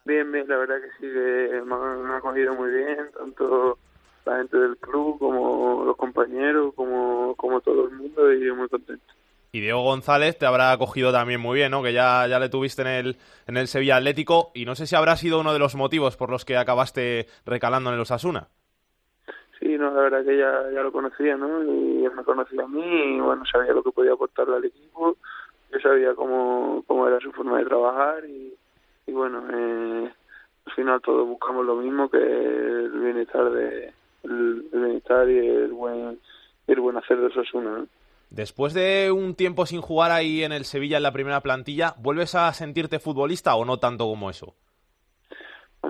Bien, 0.04 0.30
bien, 0.32 0.48
la 0.48 0.56
verdad 0.56 0.76
que 0.80 0.90
sí, 0.98 1.12
que 1.12 1.62
me 1.64 1.74
han 1.74 2.10
acogido 2.12 2.54
muy 2.54 2.70
bien, 2.70 3.10
tanto 3.16 3.78
la 4.24 4.38
gente 4.38 4.56
del 4.56 4.76
club 4.78 5.18
como 5.18 5.84
los 5.84 5.96
compañeros, 5.96 6.72
como, 6.74 7.34
como 7.36 7.60
todo 7.60 7.88
el 7.88 7.96
mundo, 7.96 8.32
y 8.32 8.50
muy 8.52 8.68
contento. 8.68 9.04
Y 9.52 9.60
Diego 9.60 9.82
González 9.82 10.38
te 10.38 10.46
habrá 10.46 10.72
acogido 10.72 11.12
también 11.12 11.40
muy 11.40 11.56
bien, 11.56 11.72
¿no? 11.72 11.82
Que 11.82 11.92
ya, 11.92 12.26
ya 12.28 12.38
le 12.38 12.48
tuviste 12.48 12.82
en 12.82 12.88
el, 12.88 13.16
en 13.46 13.56
el 13.56 13.66
Sevilla 13.66 13.96
Atlético, 13.96 14.52
y 14.54 14.64
no 14.64 14.74
sé 14.74 14.86
si 14.86 14.96
habrá 14.96 15.16
sido 15.16 15.40
uno 15.40 15.52
de 15.52 15.58
los 15.58 15.74
motivos 15.74 16.16
por 16.16 16.30
los 16.30 16.44
que 16.44 16.56
acabaste 16.56 17.26
recalando 17.44 17.90
en 17.90 17.96
el 17.96 18.02
Osasuna. 18.02 18.48
Sí, 19.60 19.76
no, 19.76 19.90
la 19.94 20.00
verdad 20.00 20.24
que 20.24 20.38
ya, 20.38 20.70
ya 20.72 20.82
lo 20.82 20.90
conocía, 20.90 21.36
¿no? 21.36 21.62
Y 21.62 22.04
él 22.04 22.12
me 22.16 22.24
conocía 22.24 22.64
a 22.64 22.68
mí 22.68 23.16
y, 23.16 23.20
bueno, 23.20 23.44
sabía 23.44 23.72
lo 23.72 23.82
que 23.82 23.92
podía 23.92 24.14
aportarle 24.14 24.56
al 24.56 24.64
equipo. 24.64 25.18
Yo 25.70 25.78
sabía 25.80 26.14
cómo, 26.14 26.82
cómo 26.86 27.06
era 27.06 27.20
su 27.20 27.30
forma 27.32 27.58
de 27.58 27.66
trabajar 27.66 28.24
y, 28.24 28.54
y 29.06 29.12
bueno, 29.12 29.44
eh, 29.52 30.10
al 30.66 30.72
final 30.72 31.00
todos 31.02 31.28
buscamos 31.28 31.66
lo 31.66 31.76
mismo 31.76 32.08
que 32.08 32.18
el 32.18 32.90
bienestar 32.90 33.50
de 33.50 33.92
el, 34.24 34.68
bienestar 34.72 35.28
y 35.28 35.38
el 35.38 35.72
buen 35.72 36.18
el 36.66 36.80
buen 36.80 36.96
hacer 36.96 37.18
de 37.18 37.26
Osasuna, 37.26 37.78
¿no? 37.78 37.86
Después 38.30 38.72
de 38.74 39.10
un 39.10 39.34
tiempo 39.34 39.66
sin 39.66 39.80
jugar 39.80 40.12
ahí 40.12 40.44
en 40.44 40.52
el 40.52 40.64
Sevilla 40.64 40.98
en 40.98 41.02
la 41.02 41.12
primera 41.12 41.40
plantilla, 41.40 41.94
¿vuelves 41.98 42.36
a 42.36 42.52
sentirte 42.52 43.00
futbolista 43.00 43.56
o 43.56 43.64
no 43.64 43.78
tanto 43.78 44.04
como 44.04 44.30
eso? 44.30 44.54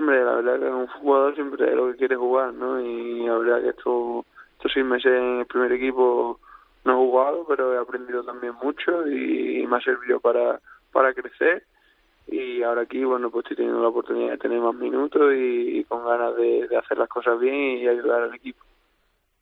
Hombre, 0.01 0.25
la 0.25 0.33
verdad 0.33 0.59
que 0.59 0.65
un 0.65 0.87
jugador 0.87 1.35
siempre 1.35 1.69
es 1.69 1.75
lo 1.75 1.91
que 1.91 1.97
quiere 1.97 2.15
jugar, 2.15 2.55
¿no? 2.55 2.81
Y 2.81 3.23
la 3.27 3.37
verdad 3.37 3.61
que 3.61 3.69
estos, 3.69 4.25
estos 4.53 4.71
seis 4.73 4.83
meses 4.83 5.11
en 5.11 5.41
el 5.41 5.45
primer 5.45 5.71
equipo 5.73 6.39
no 6.83 6.93
he 6.93 6.95
jugado, 6.95 7.45
pero 7.47 7.75
he 7.75 7.77
aprendido 7.77 8.23
también 8.23 8.55
mucho 8.63 9.07
y 9.07 9.63
me 9.67 9.77
ha 9.77 9.81
servido 9.81 10.19
para, 10.19 10.59
para 10.91 11.13
crecer. 11.13 11.65
Y 12.25 12.63
ahora 12.63 12.81
aquí, 12.81 13.03
bueno, 13.03 13.29
pues 13.29 13.45
estoy 13.45 13.57
teniendo 13.57 13.79
la 13.79 13.89
oportunidad 13.89 14.31
de 14.31 14.37
tener 14.39 14.59
más 14.59 14.73
minutos 14.73 15.35
y, 15.35 15.83
con 15.83 16.03
ganas 16.03 16.35
de 16.35 16.75
hacer 16.75 16.97
las 16.97 17.07
cosas 17.07 17.39
bien 17.39 17.77
y 17.77 17.87
ayudar 17.87 18.23
al 18.23 18.33
equipo. 18.33 18.65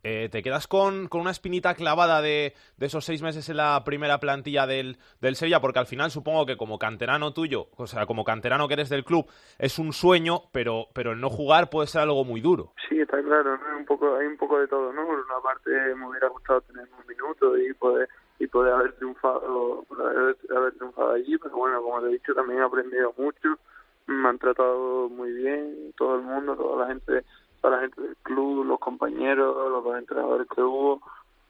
Eh, 0.04 0.30
¿Te 0.32 0.42
quedas 0.42 0.68
con, 0.68 1.08
con, 1.10 1.22
una 1.22 1.32
espinita 1.32 1.74
clavada 1.74 2.22
de, 2.22 2.54
de, 2.78 2.86
esos 2.86 3.04
seis 3.04 3.22
meses 3.22 3.50
en 3.50 3.58
la 3.58 3.84
primera 3.84 4.20
plantilla 4.20 4.66
del, 4.66 4.98
del, 5.20 5.36
Sevilla? 5.36 5.60
Porque 5.60 5.80
al 5.80 5.88
final 5.88 6.10
supongo 6.10 6.46
que 6.46 6.56
como 6.56 6.80
canterano 6.80 7.34
tuyo, 7.34 7.68
o 7.76 7.86
sea, 7.86 8.06
como 8.06 8.24
canterano 8.24 8.68
que 8.68 8.76
eres 8.76 8.88
del 8.90 9.04
club, 9.04 9.26
es 9.58 9.78
un 9.78 9.92
sueño, 9.92 10.44
pero, 10.54 10.88
pero 10.94 11.12
el 11.12 11.20
no 11.20 11.30
jugar 11.30 11.70
puede 11.70 11.88
ser 11.88 12.02
algo 12.02 12.24
muy 12.24 12.40
duro. 12.40 12.72
Sí, 12.88 13.02
está 13.02 13.22
claro, 13.22 13.60
un 13.78 13.86
poco, 13.86 14.16
hay 14.16 14.28
un 14.28 14.38
poco 14.38 14.60
de 14.60 14.68
todo, 14.68 14.94
¿no? 14.94 15.06
Por 15.06 15.20
una 15.20 15.42
parte 15.44 15.70
me 15.96 16.08
hubiera 16.08 16.30
gustado 16.30 16.62
tener 16.62 16.88
un 16.98 17.06
minuto 17.06 17.58
y 17.58 17.74
poder 17.74 18.08
y 18.40 18.48
poder 18.48 18.74
haber 18.74 18.94
triunfado, 18.94 19.84
haber, 19.92 20.38
haber 20.56 20.74
triunfado 20.76 21.12
allí, 21.12 21.38
pero 21.38 21.58
bueno, 21.58 21.82
como 21.84 22.02
te 22.02 22.08
he 22.08 22.14
dicho, 22.14 22.34
también 22.34 22.62
he 22.62 22.64
aprendido 22.64 23.14
mucho, 23.18 23.60
me 24.08 24.30
han 24.30 24.40
tratado 24.40 25.10
muy 25.10 25.34
bien, 25.34 25.94
todo 25.98 26.16
el 26.16 26.22
mundo, 26.22 26.56
toda 26.56 26.86
la 26.86 26.94
gente 26.94 27.26
a 27.68 27.72
la 27.72 27.80
gente 27.80 28.02
del 28.02 28.16
club, 28.18 28.66
los 28.66 28.80
compañeros, 28.80 29.56
los 29.70 29.84
dos 29.84 29.98
entrenadores 29.98 30.48
que 30.48 30.62
hubo, 30.62 31.02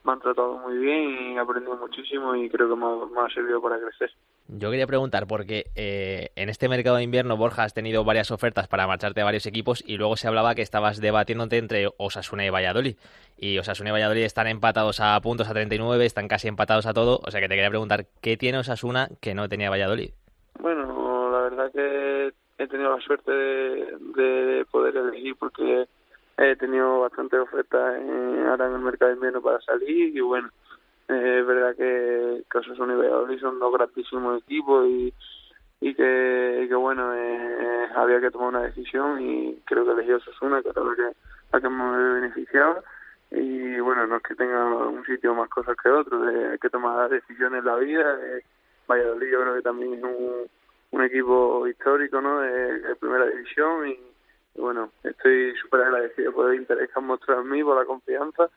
me 0.03 0.13
han 0.13 0.19
tratado 0.19 0.57
muy 0.59 0.77
bien 0.77 1.09
y 1.09 1.35
he 1.35 1.39
aprendido 1.39 1.75
muchísimo 1.75 2.35
y 2.35 2.49
creo 2.49 2.69
que 2.69 2.75
me 2.75 3.21
ha, 3.21 3.29
servido 3.29 3.61
para 3.61 3.77
crecer. 3.79 4.11
Yo 4.47 4.71
quería 4.71 4.87
preguntar, 4.87 5.27
porque 5.27 5.65
eh, 5.75 6.29
en 6.35 6.49
este 6.49 6.69
mercado 6.69 6.97
de 6.97 7.03
invierno, 7.03 7.37
Borja, 7.37 7.63
has 7.63 7.73
tenido 7.73 8.03
varias 8.03 8.31
ofertas 8.31 8.67
para 8.67 8.87
marcharte 8.87 9.21
a 9.21 9.25
varios 9.25 9.45
equipos 9.45 9.83
y 9.85 9.97
luego 9.97 10.15
se 10.17 10.27
hablaba 10.27 10.55
que 10.55 10.61
estabas 10.61 10.99
debatiéndote 11.01 11.57
entre 11.57 11.89
Osasuna 11.97 12.45
y 12.45 12.49
Valladolid. 12.49 12.95
Y 13.37 13.57
Osasuna 13.59 13.89
y 13.89 13.93
Valladolid 13.93 14.23
están 14.23 14.47
empatados 14.47 14.99
a 15.01 15.19
puntos 15.21 15.49
a 15.49 15.53
39, 15.53 16.05
están 16.05 16.27
casi 16.27 16.47
empatados 16.47 16.85
a 16.85 16.93
todo. 16.93 17.19
O 17.25 17.31
sea 17.31 17.41
que 17.41 17.49
te 17.49 17.55
quería 17.55 17.69
preguntar, 17.69 18.05
¿qué 18.21 18.37
tiene 18.37 18.57
Osasuna 18.57 19.09
que 19.21 19.35
no 19.35 19.49
tenía 19.49 19.69
Valladolid? 19.69 20.11
Bueno, 20.59 21.29
la 21.31 21.41
verdad 21.41 21.71
que 21.71 22.33
he 22.57 22.67
tenido 22.67 22.95
la 22.95 23.01
suerte 23.03 23.31
de, 23.31 23.97
de 24.15 24.65
poder 24.65 24.95
elegir 24.97 25.35
porque 25.37 25.87
he 26.39 26.55
tenido 26.55 27.01
bastante 27.01 27.37
ofertas 27.37 27.95
ahora 28.47 28.67
en 28.67 28.73
el 28.73 28.79
mercado 28.79 29.09
de 29.09 29.15
invierno 29.15 29.41
para 29.41 29.59
salir 29.61 30.15
y 30.15 30.21
bueno, 30.21 30.49
eh, 31.09 31.39
es 31.41 31.45
verdad 31.45 31.75
que, 31.75 32.43
que 32.49 32.57
Osasuna 32.57 32.93
y 32.93 32.97
Valladolid 32.97 33.39
son 33.39 33.59
dos 33.59 33.73
grandísimos 33.73 34.41
equipos 34.43 34.87
y, 34.87 35.13
y 35.81 35.93
que, 35.93 36.65
que 36.69 36.75
bueno, 36.75 37.13
eh, 37.13 37.89
había 37.95 38.21
que 38.21 38.31
tomar 38.31 38.49
una 38.49 38.61
decisión 38.61 39.21
y 39.21 39.59
creo 39.65 39.83
que 39.85 39.91
elegí 39.91 40.11
Osasuna, 40.11 40.61
que 40.61 40.69
era 40.69 40.83
la 40.83 40.95
que, 40.95 41.15
la 41.51 41.61
que 41.61 41.69
me 41.69 42.13
beneficiaba 42.21 42.81
y 43.31 43.79
bueno, 43.79 44.07
no 44.07 44.17
es 44.17 44.23
que 44.23 44.35
tenga 44.35 44.65
un 44.65 45.05
sitio 45.05 45.35
más 45.35 45.49
cosas 45.49 45.75
que 45.81 45.89
otro, 45.89 46.23
hay 46.23 46.57
que 46.57 46.69
tomar 46.69 47.09
decisiones 47.09 47.59
en 47.59 47.65
la 47.65 47.75
vida. 47.75 48.17
Eh, 48.23 48.43
Valladolid 48.87 49.29
yo 49.29 49.41
creo 49.41 49.55
que 49.55 49.61
también 49.61 49.93
es 49.93 50.03
un, 50.03 50.47
un 50.91 51.03
equipo 51.03 51.67
histórico 51.67 52.21
¿no? 52.21 52.39
de, 52.39 52.79
de 52.79 52.95
primera 52.95 53.25
división 53.25 53.87
y 53.87 54.08
bueno, 54.55 54.91
estoy 55.03 55.55
súper 55.61 55.81
agradecido 55.81 56.33
por 56.33 56.51
el 56.51 56.61
interés 56.61 56.89
que 56.89 56.99
han 56.99 57.05
mostrado 57.05 57.41
en 57.41 57.49
mí, 57.49 57.63
por 57.63 57.77
la 57.77 57.85
confianza, 57.85 58.49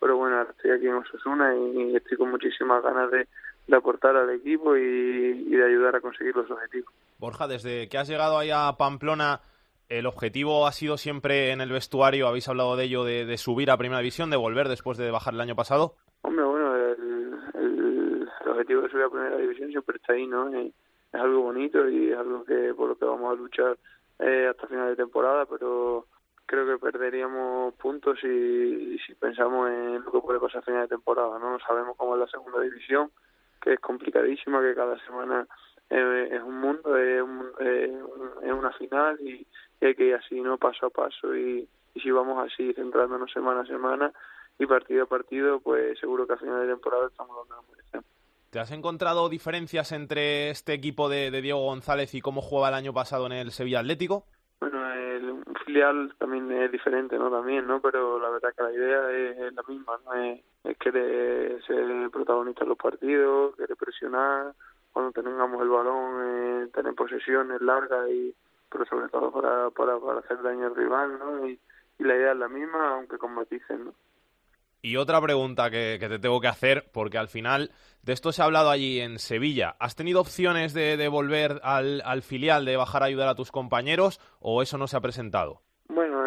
pero 0.00 0.16
bueno, 0.16 0.36
ahora 0.36 0.50
estoy 0.50 0.72
aquí 0.72 0.86
en 0.86 0.94
Osasuna 0.94 1.54
y 1.56 1.96
estoy 1.96 2.16
con 2.16 2.30
muchísimas 2.30 2.82
ganas 2.82 3.10
de, 3.10 3.26
aportar 3.74 4.16
al 4.16 4.30
equipo 4.30 4.76
y, 4.76 5.44
de 5.44 5.64
ayudar 5.64 5.96
a 5.96 6.00
conseguir 6.00 6.36
los 6.36 6.50
objetivos. 6.50 6.92
Borja, 7.18 7.48
desde 7.48 7.88
que 7.88 7.98
has 7.98 8.08
llegado 8.08 8.38
ahí 8.38 8.50
a 8.52 8.74
Pamplona, 8.78 9.40
¿el 9.88 10.06
objetivo 10.06 10.66
ha 10.66 10.72
sido 10.72 10.96
siempre 10.96 11.50
en 11.50 11.60
el 11.60 11.70
vestuario, 11.70 12.28
habéis 12.28 12.48
hablado 12.48 12.76
de 12.76 12.84
ello, 12.84 13.04
de, 13.04 13.36
subir 13.38 13.70
a 13.70 13.76
Primera 13.76 14.00
División, 14.00 14.30
de 14.30 14.36
volver 14.36 14.68
después 14.68 14.98
de 14.98 15.10
bajar 15.10 15.34
el 15.34 15.40
año 15.40 15.56
pasado? 15.56 15.94
Hombre, 16.22 16.44
bueno, 16.44 16.76
el, 16.76 18.28
objetivo 18.46 18.82
de 18.82 18.90
subir 18.90 19.04
a 19.04 19.10
Primera 19.10 19.36
División 19.36 19.70
siempre 19.70 19.96
está 19.96 20.12
ahí, 20.12 20.26
¿no? 20.26 20.48
Es, 20.48 20.72
es 21.12 21.20
algo 21.20 21.42
bonito 21.42 21.88
y 21.88 22.10
es 22.10 22.18
algo 22.18 22.44
que 22.44 22.74
por 22.74 22.90
lo 22.90 22.98
que 22.98 23.04
vamos 23.04 23.32
a 23.32 23.36
luchar 23.36 23.76
eh, 24.18 24.48
hasta 24.50 24.66
final 24.66 24.88
de 24.88 24.96
temporada, 24.96 25.46
pero 25.46 26.06
creo 26.46 26.66
que 26.66 26.78
perderíamos 26.78 27.74
puntos 27.74 28.18
si, 28.20 28.98
si 28.98 29.14
pensamos 29.14 29.68
en 29.70 30.02
lo 30.02 30.12
que 30.12 30.20
puede 30.20 30.40
pasar 30.40 30.62
a 30.62 30.64
final 30.64 30.82
de 30.82 30.88
temporada. 30.88 31.38
no 31.38 31.58
Sabemos 31.60 31.96
cómo 31.96 32.14
es 32.14 32.20
la 32.20 32.28
segunda 32.28 32.60
división, 32.60 33.10
que 33.60 33.74
es 33.74 33.80
complicadísima, 33.80 34.60
que 34.62 34.74
cada 34.74 34.98
semana 35.04 35.46
es 35.88 36.42
un 36.42 36.60
mundo, 36.60 36.96
es, 36.96 37.22
es 37.60 38.52
una 38.52 38.72
final 38.72 39.20
y, 39.20 39.46
hay 39.80 39.94
que 39.94 40.06
ir 40.06 40.14
así, 40.14 40.40
¿no? 40.40 40.56
Paso 40.56 40.86
a 40.86 40.90
paso 40.90 41.36
y, 41.36 41.68
y 41.94 42.00
si 42.00 42.10
vamos 42.10 42.44
así 42.44 42.72
centrándonos 42.72 43.30
semana 43.30 43.60
a 43.60 43.66
semana 43.66 44.12
y 44.58 44.66
partido 44.66 45.04
a 45.04 45.06
partido, 45.06 45.60
pues 45.60 45.98
seguro 45.98 46.26
que 46.26 46.32
a 46.32 46.38
final 46.38 46.60
de 46.62 46.72
temporada 46.72 47.08
estamos 47.08 47.36
donde 47.36 47.54
nos 47.54 47.68
merecemos. 47.68 48.15
¿Te 48.56 48.60
has 48.60 48.72
encontrado 48.72 49.28
diferencias 49.28 49.92
entre 49.92 50.48
este 50.48 50.72
equipo 50.72 51.10
de, 51.10 51.30
Diego 51.42 51.66
González 51.66 52.14
y 52.14 52.22
cómo 52.22 52.40
jugaba 52.40 52.70
el 52.70 52.74
año 52.82 52.94
pasado 52.94 53.26
en 53.26 53.32
el 53.32 53.50
Sevilla 53.50 53.80
Atlético? 53.80 54.24
Bueno, 54.60 54.90
el 54.94 55.44
filial 55.66 56.14
también 56.18 56.50
es 56.50 56.72
diferente, 56.72 57.18
¿no? 57.18 57.30
También, 57.30 57.66
¿no? 57.66 57.82
Pero 57.82 58.18
la 58.18 58.30
verdad 58.30 58.54
que 58.56 58.62
la 58.62 58.72
idea 58.72 59.10
es, 59.10 59.52
la 59.52 59.62
misma, 59.68 59.98
¿no? 60.06 60.14
Es, 60.14 60.78
querer 60.78 61.62
ser 61.66 62.10
protagonista 62.10 62.62
en 62.62 62.70
los 62.70 62.78
partidos, 62.78 63.54
querer 63.56 63.76
presionar, 63.76 64.54
cuando 64.90 65.12
tengamos 65.12 65.60
el 65.60 65.68
balón, 65.68 66.14
eh, 66.24 66.68
tener 66.72 66.94
posesiones 66.94 67.60
largas 67.60 68.08
y 68.08 68.34
pero 68.70 68.86
sobre 68.86 69.10
todo 69.10 69.30
para, 69.32 69.68
para, 69.68 70.00
para 70.00 70.20
hacer 70.20 70.40
daño 70.40 70.68
al 70.68 70.76
rival, 70.76 71.18
¿no? 71.18 71.46
Y, 71.46 71.60
y 71.98 72.04
la 72.04 72.16
idea 72.16 72.32
es 72.32 72.38
la 72.38 72.48
misma, 72.48 72.94
aunque 72.94 73.18
con 73.18 73.34
matices, 73.34 73.78
¿no? 73.78 73.92
Y 74.86 74.98
otra 74.98 75.20
pregunta 75.20 75.68
que, 75.68 75.98
te 75.98 76.20
tengo 76.20 76.40
que 76.40 76.46
hacer, 76.46 76.84
porque 76.94 77.18
al 77.18 77.26
final 77.26 77.72
de 78.04 78.12
esto 78.12 78.30
se 78.30 78.40
ha 78.40 78.44
hablado 78.44 78.70
allí 78.70 79.00
en 79.00 79.18
Sevilla. 79.18 79.74
¿Has 79.80 79.96
tenido 79.96 80.20
opciones 80.20 80.74
de, 80.74 81.08
volver 81.08 81.58
al, 81.64 82.02
al, 82.04 82.22
filial, 82.22 82.64
de 82.64 82.76
bajar 82.76 83.02
a 83.02 83.06
ayudar 83.06 83.28
a 83.28 83.34
tus 83.34 83.50
compañeros, 83.50 84.20
o 84.38 84.62
eso 84.62 84.78
no 84.78 84.86
se 84.86 84.96
ha 84.96 85.00
presentado? 85.00 85.58
Bueno, 85.88 86.24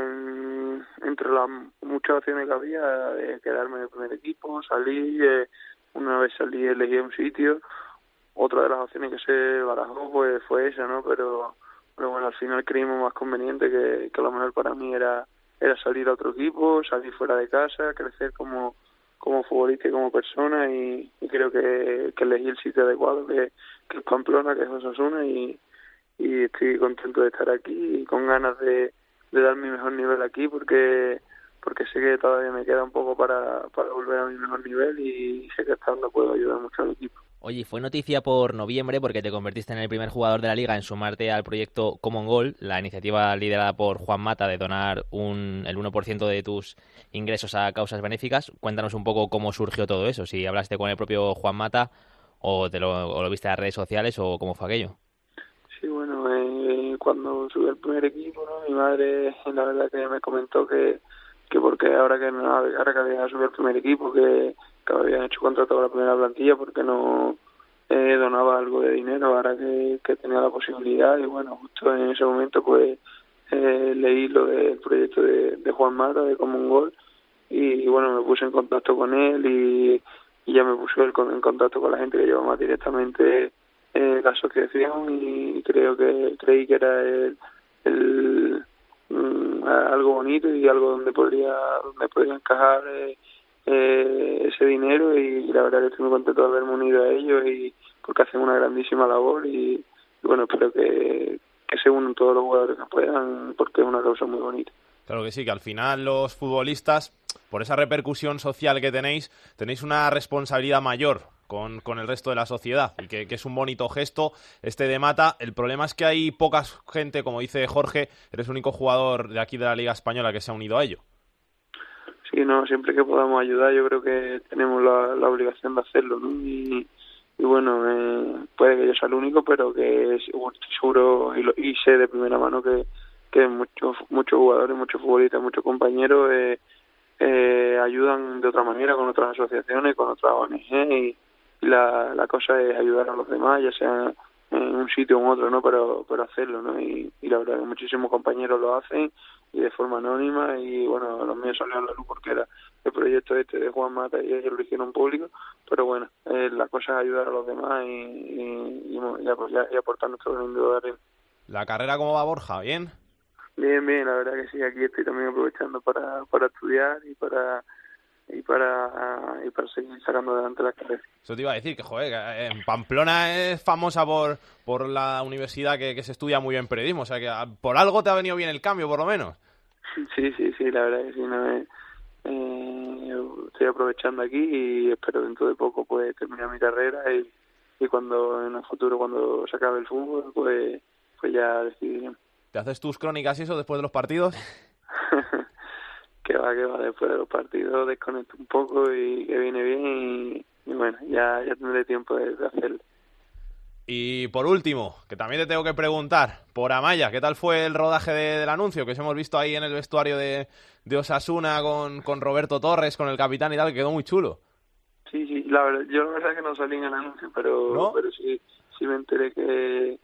entre 1.03 1.31
las 1.31 1.49
muchas 1.83 2.17
opciones 2.17 2.47
que 2.47 2.53
había, 2.53 2.81
de 2.81 3.39
quedarme 3.39 3.77
en 3.77 3.83
el 3.83 3.89
primer 3.89 4.11
equipo, 4.11 4.61
salí, 4.63 5.17
eh, 5.21 5.47
una 5.93 6.19
vez 6.19 6.33
salí 6.37 6.67
elegí 6.67 6.97
un 6.97 7.13
sitio, 7.13 7.61
otra 8.33 8.63
de 8.63 8.69
las 8.71 8.79
opciones 8.79 9.11
que 9.11 9.19
se 9.19 9.63
barajó 9.63 10.11
pues, 10.11 10.43
fue 10.49 10.67
esa, 10.67 10.85
¿no? 10.85 11.01
Pero, 11.01 11.55
pero 11.95 12.09
bueno, 12.09 12.27
al 12.27 12.33
final 12.33 12.65
creímos 12.65 13.01
más 13.01 13.13
conveniente 13.13 13.69
que, 13.71 14.11
que 14.13 14.21
lo 14.21 14.33
mejor 14.33 14.51
para 14.51 14.75
mí 14.75 14.93
era 14.93 15.25
era 15.59 15.75
salir 15.77 16.07
a 16.07 16.13
otro 16.13 16.31
equipo, 16.31 16.83
salir 16.83 17.13
fuera 17.13 17.35
de 17.35 17.49
casa, 17.49 17.93
crecer 17.93 18.33
como, 18.33 18.75
como 19.17 19.43
futbolista 19.43 19.87
y 19.87 19.91
como 19.91 20.11
persona 20.11 20.71
y, 20.71 21.11
creo 21.29 21.51
que, 21.51 22.13
que, 22.15 22.23
elegí 22.23 22.49
el 22.49 22.57
sitio 22.57 22.83
adecuado 22.83 23.27
que, 23.27 23.51
es 23.89 24.03
Pamplona, 24.03 24.55
que 24.55 24.63
es 24.63 24.69
Osasuna 24.69 25.25
y, 25.25 25.59
estoy 26.17 26.77
contento 26.77 27.21
de 27.21 27.29
estar 27.29 27.49
aquí 27.49 28.01
y 28.01 28.05
con 28.05 28.27
ganas 28.27 28.59
de, 28.59 28.93
dar 29.31 29.55
mi 29.55 29.69
mejor 29.69 29.93
nivel 29.93 30.21
aquí 30.21 30.47
porque 30.47 31.21
porque 31.61 31.85
sé 31.85 31.99
que 31.99 32.17
todavía 32.17 32.51
me 32.51 32.65
queda 32.65 32.83
un 32.83 32.91
poco 32.91 33.15
para, 33.17 33.63
para 33.75 33.91
volver 33.91 34.19
a 34.19 34.25
mi 34.27 34.35
mejor 34.35 34.65
nivel 34.65 34.97
y 34.99 35.49
sé 35.55 35.65
que 35.65 35.73
estando 35.73 36.09
puedo 36.09 36.33
ayudar 36.33 36.59
mucho 36.59 36.83
al 36.83 36.91
equipo. 36.91 37.19
Oye, 37.41 37.63
fue 37.63 37.79
noticia 37.79 38.19
por 38.19 38.53
noviembre 38.53 38.99
porque 38.99 39.21
te 39.21 39.31
convertiste 39.31 39.71
en 39.71 39.79
el 39.79 39.87
primer 39.87 40.09
jugador 40.09 40.41
de 40.41 40.49
la 40.49 40.55
liga 40.55 40.75
en 40.75 40.81
sumarte 40.81 41.31
al 41.31 41.45
proyecto 41.45 41.97
Common 42.01 42.27
Goal, 42.27 42.57
la 42.59 42.81
iniciativa 42.81 43.33
liderada 43.37 43.71
por 43.77 43.97
Juan 43.97 44.19
Mata 44.19 44.45
de 44.45 44.57
donar 44.57 45.05
un, 45.09 45.63
el 45.65 45.77
1% 45.77 46.27
de 46.27 46.43
tus 46.43 46.75
ingresos 47.13 47.55
a 47.55 47.71
causas 47.71 48.01
benéficas. 48.01 48.51
Cuéntanos 48.59 48.93
un 48.93 49.05
poco 49.05 49.29
cómo 49.29 49.53
surgió 49.53 49.87
todo 49.87 50.07
eso, 50.07 50.25
si 50.25 50.45
hablaste 50.45 50.77
con 50.77 50.89
el 50.89 50.97
propio 50.97 51.33
Juan 51.33 51.55
Mata 51.55 51.91
o, 52.41 52.69
te 52.69 52.81
lo, 52.81 53.23
lo 53.23 53.29
viste 53.29 53.47
en 53.47 53.51
las 53.53 53.59
redes 53.59 53.75
sociales 53.75 54.19
o 54.19 54.37
cómo 54.37 54.53
fue 54.53 54.67
aquello. 54.67 54.97
Sí, 55.79 55.87
bueno, 55.87 56.25
eh, 56.35 56.97
cuando 56.99 57.49
subí 57.51 57.69
al 57.69 57.77
primer 57.77 58.03
equipo, 58.03 58.43
¿no? 58.45 58.67
mi 58.67 58.75
madre 58.75 59.33
la 59.45 59.63
verdad 59.63 59.89
que 59.89 60.09
me 60.09 60.19
comentó 60.19 60.67
que, 60.67 60.99
que 61.49 61.57
porque 61.61 61.95
ahora 61.95 62.19
que, 62.19 62.25
ahora 62.25 62.91
que 62.91 62.99
había 62.99 63.29
subido 63.29 63.45
al 63.45 63.53
primer 63.53 63.77
equipo, 63.77 64.11
que 64.11 64.55
que 64.85 64.93
habían 64.93 65.23
hecho 65.23 65.41
contrato 65.41 65.75
con 65.75 65.83
la 65.83 65.89
primera 65.89 66.15
plantilla 66.15 66.55
porque 66.55 66.83
no 66.83 67.37
eh, 67.89 68.15
donaba 68.17 68.59
algo 68.59 68.81
de 68.81 68.91
dinero 68.91 69.27
ahora 69.27 69.55
que, 69.57 70.15
tenía 70.21 70.41
la 70.41 70.49
posibilidad 70.49 71.17
y 71.17 71.25
bueno 71.25 71.55
justo 71.55 71.95
en 71.95 72.11
ese 72.11 72.23
momento 72.23 72.63
pues 72.63 72.99
eh, 73.51 73.93
leí 73.95 74.27
lo 74.27 74.45
del 74.45 74.77
proyecto 74.77 75.23
de, 75.23 75.71
Juan 75.71 75.95
Mata 75.95 76.21
de 76.23 76.35
como 76.35 76.57
un 76.59 76.69
gol 76.69 76.93
y, 77.49 77.87
bueno 77.87 78.15
me 78.15 78.23
puse 78.23 78.45
en 78.45 78.51
contacto 78.51 78.95
con 78.95 79.13
él 79.13 79.45
y, 79.45 80.01
ya 80.51 80.63
me 80.63 80.75
puse 80.75 81.01
en 81.01 81.41
contacto 81.41 81.79
con 81.79 81.91
la 81.91 81.97
gente 81.99 82.17
que 82.17 82.25
lleva 82.25 82.41
más 82.41 82.59
directamente 82.59 83.51
eh, 83.93 84.21
la 84.23 84.31
asociación 84.31 85.19
y 85.21 85.61
creo 85.63 85.95
que 85.97 86.35
creí 86.39 86.67
que 86.67 86.75
era 86.75 87.01
el, 87.01 87.37
el 87.85 88.63
mm, 89.09 89.63
algo 89.67 90.13
bonito 90.13 90.53
y 90.53 90.67
algo 90.67 90.91
donde 90.91 91.11
podría 91.11 91.53
donde 91.83 92.07
podría 92.09 92.35
encajar 92.35 92.83
eh, 92.87 93.17
eh, 93.65 94.49
ese 94.53 94.65
dinero 94.65 95.17
y 95.17 95.43
la 95.53 95.63
verdad 95.63 95.81
que 95.81 95.87
estoy 95.87 96.03
muy 96.05 96.11
contento 96.11 96.41
de 96.41 96.47
haberme 96.47 96.73
unido 96.73 97.03
a 97.03 97.09
ellos 97.09 97.45
y 97.45 97.73
porque 98.05 98.23
hacen 98.23 98.41
una 98.41 98.55
grandísima 98.55 99.07
labor 99.07 99.45
y, 99.45 99.83
bueno, 100.23 100.43
espero 100.43 100.71
que, 100.71 101.39
que 101.67 101.77
se 101.77 101.89
unan 101.89 102.15
todos 102.15 102.33
los 102.33 102.43
jugadores 102.43 102.77
que 102.77 102.85
puedan 102.85 103.53
porque 103.57 103.81
es 103.81 103.87
una 103.87 104.01
causa 104.01 104.25
muy 104.25 104.39
bonita. 104.39 104.71
Claro 105.05 105.23
que 105.23 105.31
sí, 105.31 105.43
que 105.43 105.51
al 105.51 105.59
final 105.59 106.05
los 106.05 106.35
futbolistas, 106.35 107.11
por 107.49 107.61
esa 107.61 107.75
repercusión 107.75 108.39
social 108.39 108.79
que 108.79 108.91
tenéis, 108.91 109.31
tenéis 109.55 109.81
una 109.83 110.09
responsabilidad 110.09 110.81
mayor 110.81 111.21
con, 111.47 111.79
con 111.81 111.97
el 111.97 112.07
resto 112.07 112.29
de 112.29 112.35
la 112.35 112.45
sociedad 112.45 112.93
y 112.99 113.07
que, 113.07 113.27
que, 113.27 113.35
es 113.35 113.45
un 113.45 113.55
bonito 113.55 113.89
gesto 113.89 114.33
este 114.61 114.87
de 114.87 114.99
Mata. 114.99 115.35
El 115.39 115.53
problema 115.53 115.85
es 115.85 115.95
que 115.95 116.05
hay 116.05 116.29
poca 116.29 116.63
gente, 116.91 117.23
como 117.23 117.39
dice 117.39 117.65
Jorge, 117.65 118.09
eres 118.31 118.47
el 118.47 118.51
único 118.51 118.71
jugador 118.71 119.29
de 119.29 119.39
aquí 119.39 119.57
de 119.57 119.65
la 119.65 119.75
Liga 119.75 119.91
Española 119.91 120.31
que 120.31 120.41
se 120.41 120.51
ha 120.51 120.53
unido 120.53 120.77
a 120.77 120.83
ello 120.83 120.99
sí, 122.31 122.45
no, 122.45 122.65
siempre 122.65 122.93
que 122.93 123.03
podamos 123.03 123.41
ayudar 123.41 123.73
yo 123.73 123.85
creo 123.87 124.01
que 124.01 124.41
tenemos 124.49 124.81
la, 124.83 125.15
la 125.15 125.29
obligación 125.29 125.75
de 125.75 125.81
hacerlo, 125.81 126.19
¿no? 126.19 126.29
Y, 126.29 126.87
bueno, 127.37 127.89
eh, 127.89 128.45
puede 128.57 128.75
que 128.75 128.87
yo 128.87 128.93
sea 128.93 129.07
el 129.07 129.13
único, 129.13 129.43
pero 129.43 129.73
que 129.73 130.19
seguro 130.75 131.33
y, 131.37 131.43
lo, 131.43 131.53
y 131.55 131.73
sé 131.75 131.97
de 131.97 132.07
primera 132.09 132.37
mano 132.37 132.61
que, 132.61 133.47
muchos 133.47 133.95
muchos 134.09 134.37
jugadores, 134.37 134.75
muchos 134.75 135.01
futbolistas, 135.01 135.41
muchos 135.41 135.63
compañeros 135.63 136.29
eh, 136.33 136.59
eh, 137.19 137.79
ayudan 137.81 138.41
de 138.41 138.47
otra 138.49 138.63
manera 138.63 138.95
con 138.95 139.07
otras 139.07 139.31
asociaciones, 139.31 139.95
con 139.95 140.09
otras 140.09 140.33
ONG 140.33 140.91
y, 140.91 141.17
la, 141.61 142.13
la 142.15 142.25
cosa 142.27 142.61
es 142.61 142.75
ayudar 142.77 143.09
a 143.09 143.15
los 143.15 143.29
demás, 143.29 143.61
ya 143.61 143.71
sea 143.73 144.13
en 144.51 144.75
un 144.75 144.87
sitio 144.89 145.19
u 145.19 145.29
otro, 145.29 145.49
¿no? 145.49 145.61
Pero, 145.61 146.05
pero 146.07 146.23
hacerlo, 146.23 146.61
¿no? 146.61 146.79
Y, 146.79 147.11
y 147.21 147.29
la 147.29 147.37
verdad 147.39 147.59
que 147.59 147.65
muchísimos 147.65 148.09
compañeros 148.09 148.59
lo 148.59 148.75
hacen 148.75 149.11
y 149.53 149.61
de 149.61 149.71
forma 149.71 149.97
anónima 149.97 150.57
y 150.57 150.85
bueno, 150.85 151.25
los 151.25 151.37
míos 151.37 151.57
salieron 151.57 151.83
a 151.83 151.87
la 151.87 151.93
luz 151.93 152.05
porque 152.07 152.31
era 152.31 152.47
el 152.83 152.91
proyecto 152.91 153.35
este 153.35 153.59
de 153.59 153.69
Juan 153.69 153.93
Mata 153.93 154.21
y 154.21 154.33
ellos 154.33 154.53
lo 154.53 154.61
hicieron 154.61 154.93
público, 154.93 155.29
pero 155.69 155.85
bueno, 155.85 156.09
eh, 156.25 156.49
la 156.51 156.67
cosa 156.67 156.93
es 156.93 156.99
ayudar 156.99 157.27
a 157.27 157.31
los 157.31 157.47
demás 157.47 157.83
y, 157.85 157.89
y, 157.89 158.99
y, 158.99 159.77
aportar 159.77 160.09
nuestro 160.09 160.33
granito 160.33 160.79
de 160.81 160.93
¿La 161.47 161.65
carrera 161.65 161.97
cómo 161.97 162.13
va 162.13 162.23
Borja? 162.23 162.61
¿Bien? 162.61 162.89
Bien, 163.57 163.85
bien, 163.85 164.05
la 164.05 164.13
verdad 164.13 164.33
que 164.33 164.47
sí, 164.49 164.61
aquí 164.61 164.83
estoy 164.83 165.03
también 165.03 165.29
aprovechando 165.29 165.81
para, 165.81 166.23
para 166.25 166.45
estudiar 166.45 166.99
y 167.05 167.15
para 167.15 167.63
y 168.29 168.41
para 168.41 169.41
y 169.45 169.49
para 169.49 169.67
seguir 169.69 169.99
sacando 170.01 170.33
adelante 170.33 170.63
la 170.63 170.73
carrera. 170.73 171.01
Eso 171.23 171.35
te 171.35 171.41
iba 171.41 171.51
a 171.51 171.55
decir 171.55 171.75
que 171.75 171.83
joder, 171.83 172.13
en 172.51 172.63
Pamplona 172.63 173.35
es 173.35 173.63
famosa 173.63 174.05
por 174.05 174.37
por 174.65 174.87
la 174.87 175.21
universidad 175.23 175.77
que, 175.77 175.95
que 175.95 176.03
se 176.03 176.11
estudia 176.11 176.39
muy 176.39 176.55
bien 176.55 176.67
periodismo, 176.67 177.01
o 177.01 177.05
sea 177.05 177.19
que 177.19 177.29
por 177.61 177.77
algo 177.77 178.03
te 178.03 178.09
ha 178.09 178.15
venido 178.15 178.35
bien 178.35 178.49
el 178.49 178.61
cambio 178.61 178.87
por 178.87 178.99
lo 178.99 179.05
menos. 179.05 179.35
Sí, 180.15 180.31
sí, 180.37 180.53
sí, 180.57 180.71
la 180.71 180.81
verdad 180.81 181.05
que 181.05 181.13
sí, 181.13 181.21
no 181.21 181.57
eh, 181.57 181.67
estoy 183.47 183.67
aprovechando 183.67 184.21
aquí 184.21 184.37
y 184.37 184.91
espero 184.91 185.23
dentro 185.23 185.47
de 185.47 185.55
poco 185.55 185.83
pues 185.85 186.15
terminar 186.15 186.51
mi 186.51 186.59
carrera 186.59 186.99
y, 187.11 187.29
y 187.79 187.87
cuando 187.87 188.45
en 188.45 188.55
el 188.55 188.63
futuro 188.65 188.97
cuando 188.97 189.45
se 189.47 189.57
acabe 189.57 189.79
el 189.79 189.87
fútbol 189.87 190.31
pues 190.33 190.81
pues 191.19 191.33
ya 191.33 191.63
decidiré. 191.63 192.11
¿Te 192.51 192.59
haces 192.59 192.79
tus 192.79 192.97
crónicas 192.97 193.39
y 193.39 193.43
eso 193.43 193.57
después 193.57 193.77
de 193.77 193.83
los 193.83 193.91
partidos? 193.91 194.35
que 196.29 196.37
va, 196.37 196.53
que 196.53 196.63
va, 196.63 196.77
después 196.77 197.09
de 197.09 197.17
los 197.17 197.27
partidos 197.27 197.87
desconecto 197.87 198.35
un 198.37 198.45
poco 198.45 198.93
y 198.93 199.25
que 199.25 199.35
viene 199.35 199.63
bien 199.63 200.45
y, 200.67 200.73
bueno, 200.73 200.95
ya, 201.07 201.43
ya 201.43 201.55
tendré 201.55 201.83
tiempo 201.85 202.15
de, 202.15 202.35
hacerlo. 202.45 202.77
Y 203.87 204.27
por 204.27 204.45
último, 204.45 204.97
que 205.09 205.15
también 205.15 205.41
te 205.41 205.47
tengo 205.47 205.63
que 205.63 205.73
preguntar, 205.73 206.43
por 206.53 206.71
Amaya, 206.71 207.09
¿qué 207.09 207.19
tal 207.19 207.35
fue 207.35 207.65
el 207.65 207.73
rodaje 207.73 208.11
del 208.11 208.47
anuncio 208.47 208.85
que 208.85 208.91
os 208.91 208.99
hemos 208.99 209.15
visto 209.15 209.39
ahí 209.39 209.55
en 209.55 209.63
el 209.63 209.73
vestuario 209.73 210.17
de, 210.17 210.47
de 210.85 210.97
Osasuna 210.97 211.63
con, 211.63 212.03
con 212.03 212.21
Roberto 212.21 212.59
Torres, 212.59 212.95
con 212.95 213.09
el 213.09 213.17
capitán 213.17 213.51
y 213.51 213.57
tal, 213.57 213.69
que 213.69 213.79
quedó 213.79 213.89
muy 213.89 214.03
chulo? 214.03 214.37
Sí, 215.09 215.25
sí, 215.25 215.45
la 215.45 215.63
verdad, 215.63 215.87
yo 215.89 216.03
la 216.03 216.11
verdad 216.11 216.35
que 216.35 216.43
no 216.43 216.55
salí 216.55 216.75
en 216.75 216.83
el 216.83 216.93
anuncio, 216.93 217.31
pero, 217.33 217.91
pero 217.95 218.11
sí, 218.11 218.39
sí 218.77 218.85
me 218.85 218.97
enteré 218.97 219.31
que, 219.31 219.97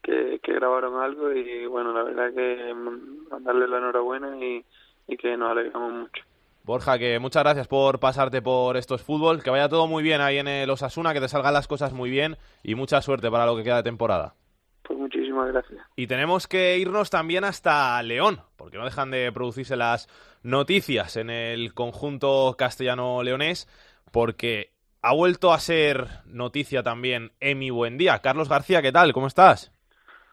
que, 0.00 0.38
que 0.40 0.52
grabaron 0.52 1.02
algo 1.02 1.32
y 1.32 1.66
bueno, 1.66 1.92
la 1.92 2.04
verdad 2.04 2.32
que 2.32 2.72
mandarle 3.32 3.66
la 3.66 3.78
enhorabuena 3.78 4.38
y, 4.38 4.64
y 5.12 5.16
que 5.16 5.36
nos 5.36 5.50
alegramos 5.50 5.92
mucho. 5.92 6.24
Borja, 6.64 6.98
que 6.98 7.18
muchas 7.18 7.42
gracias 7.42 7.66
por 7.66 7.98
pasarte 7.98 8.40
por 8.40 8.76
estos 8.76 9.02
fútbol, 9.02 9.42
que 9.42 9.50
vaya 9.50 9.68
todo 9.68 9.88
muy 9.88 10.02
bien 10.02 10.20
ahí 10.20 10.38
en 10.38 10.46
el 10.46 10.70
Osasuna, 10.70 11.12
que 11.12 11.20
te 11.20 11.28
salgan 11.28 11.54
las 11.54 11.66
cosas 11.66 11.92
muy 11.92 12.08
bien 12.08 12.36
y 12.62 12.76
mucha 12.76 13.02
suerte 13.02 13.30
para 13.30 13.46
lo 13.46 13.56
que 13.56 13.64
queda 13.64 13.76
de 13.76 13.82
temporada. 13.82 14.34
Pues 14.84 14.98
muchísimas 14.98 15.48
gracias. 15.52 15.80
Y 15.96 16.06
tenemos 16.06 16.46
que 16.46 16.78
irnos 16.78 17.10
también 17.10 17.42
hasta 17.44 18.00
León, 18.02 18.40
porque 18.56 18.78
no 18.78 18.84
dejan 18.84 19.10
de 19.10 19.32
producirse 19.32 19.76
las 19.76 20.08
noticias 20.42 21.16
en 21.16 21.30
el 21.30 21.74
conjunto 21.74 22.54
castellano-leonés, 22.56 23.68
porque 24.12 24.72
ha 25.00 25.12
vuelto 25.14 25.52
a 25.52 25.58
ser 25.58 26.06
noticia 26.26 26.84
también 26.84 27.32
Emi 27.40 27.70
Buendía. 27.70 28.20
Carlos 28.20 28.48
García, 28.48 28.82
¿qué 28.82 28.92
tal? 28.92 29.12
¿Cómo 29.12 29.26
estás? 29.26 29.72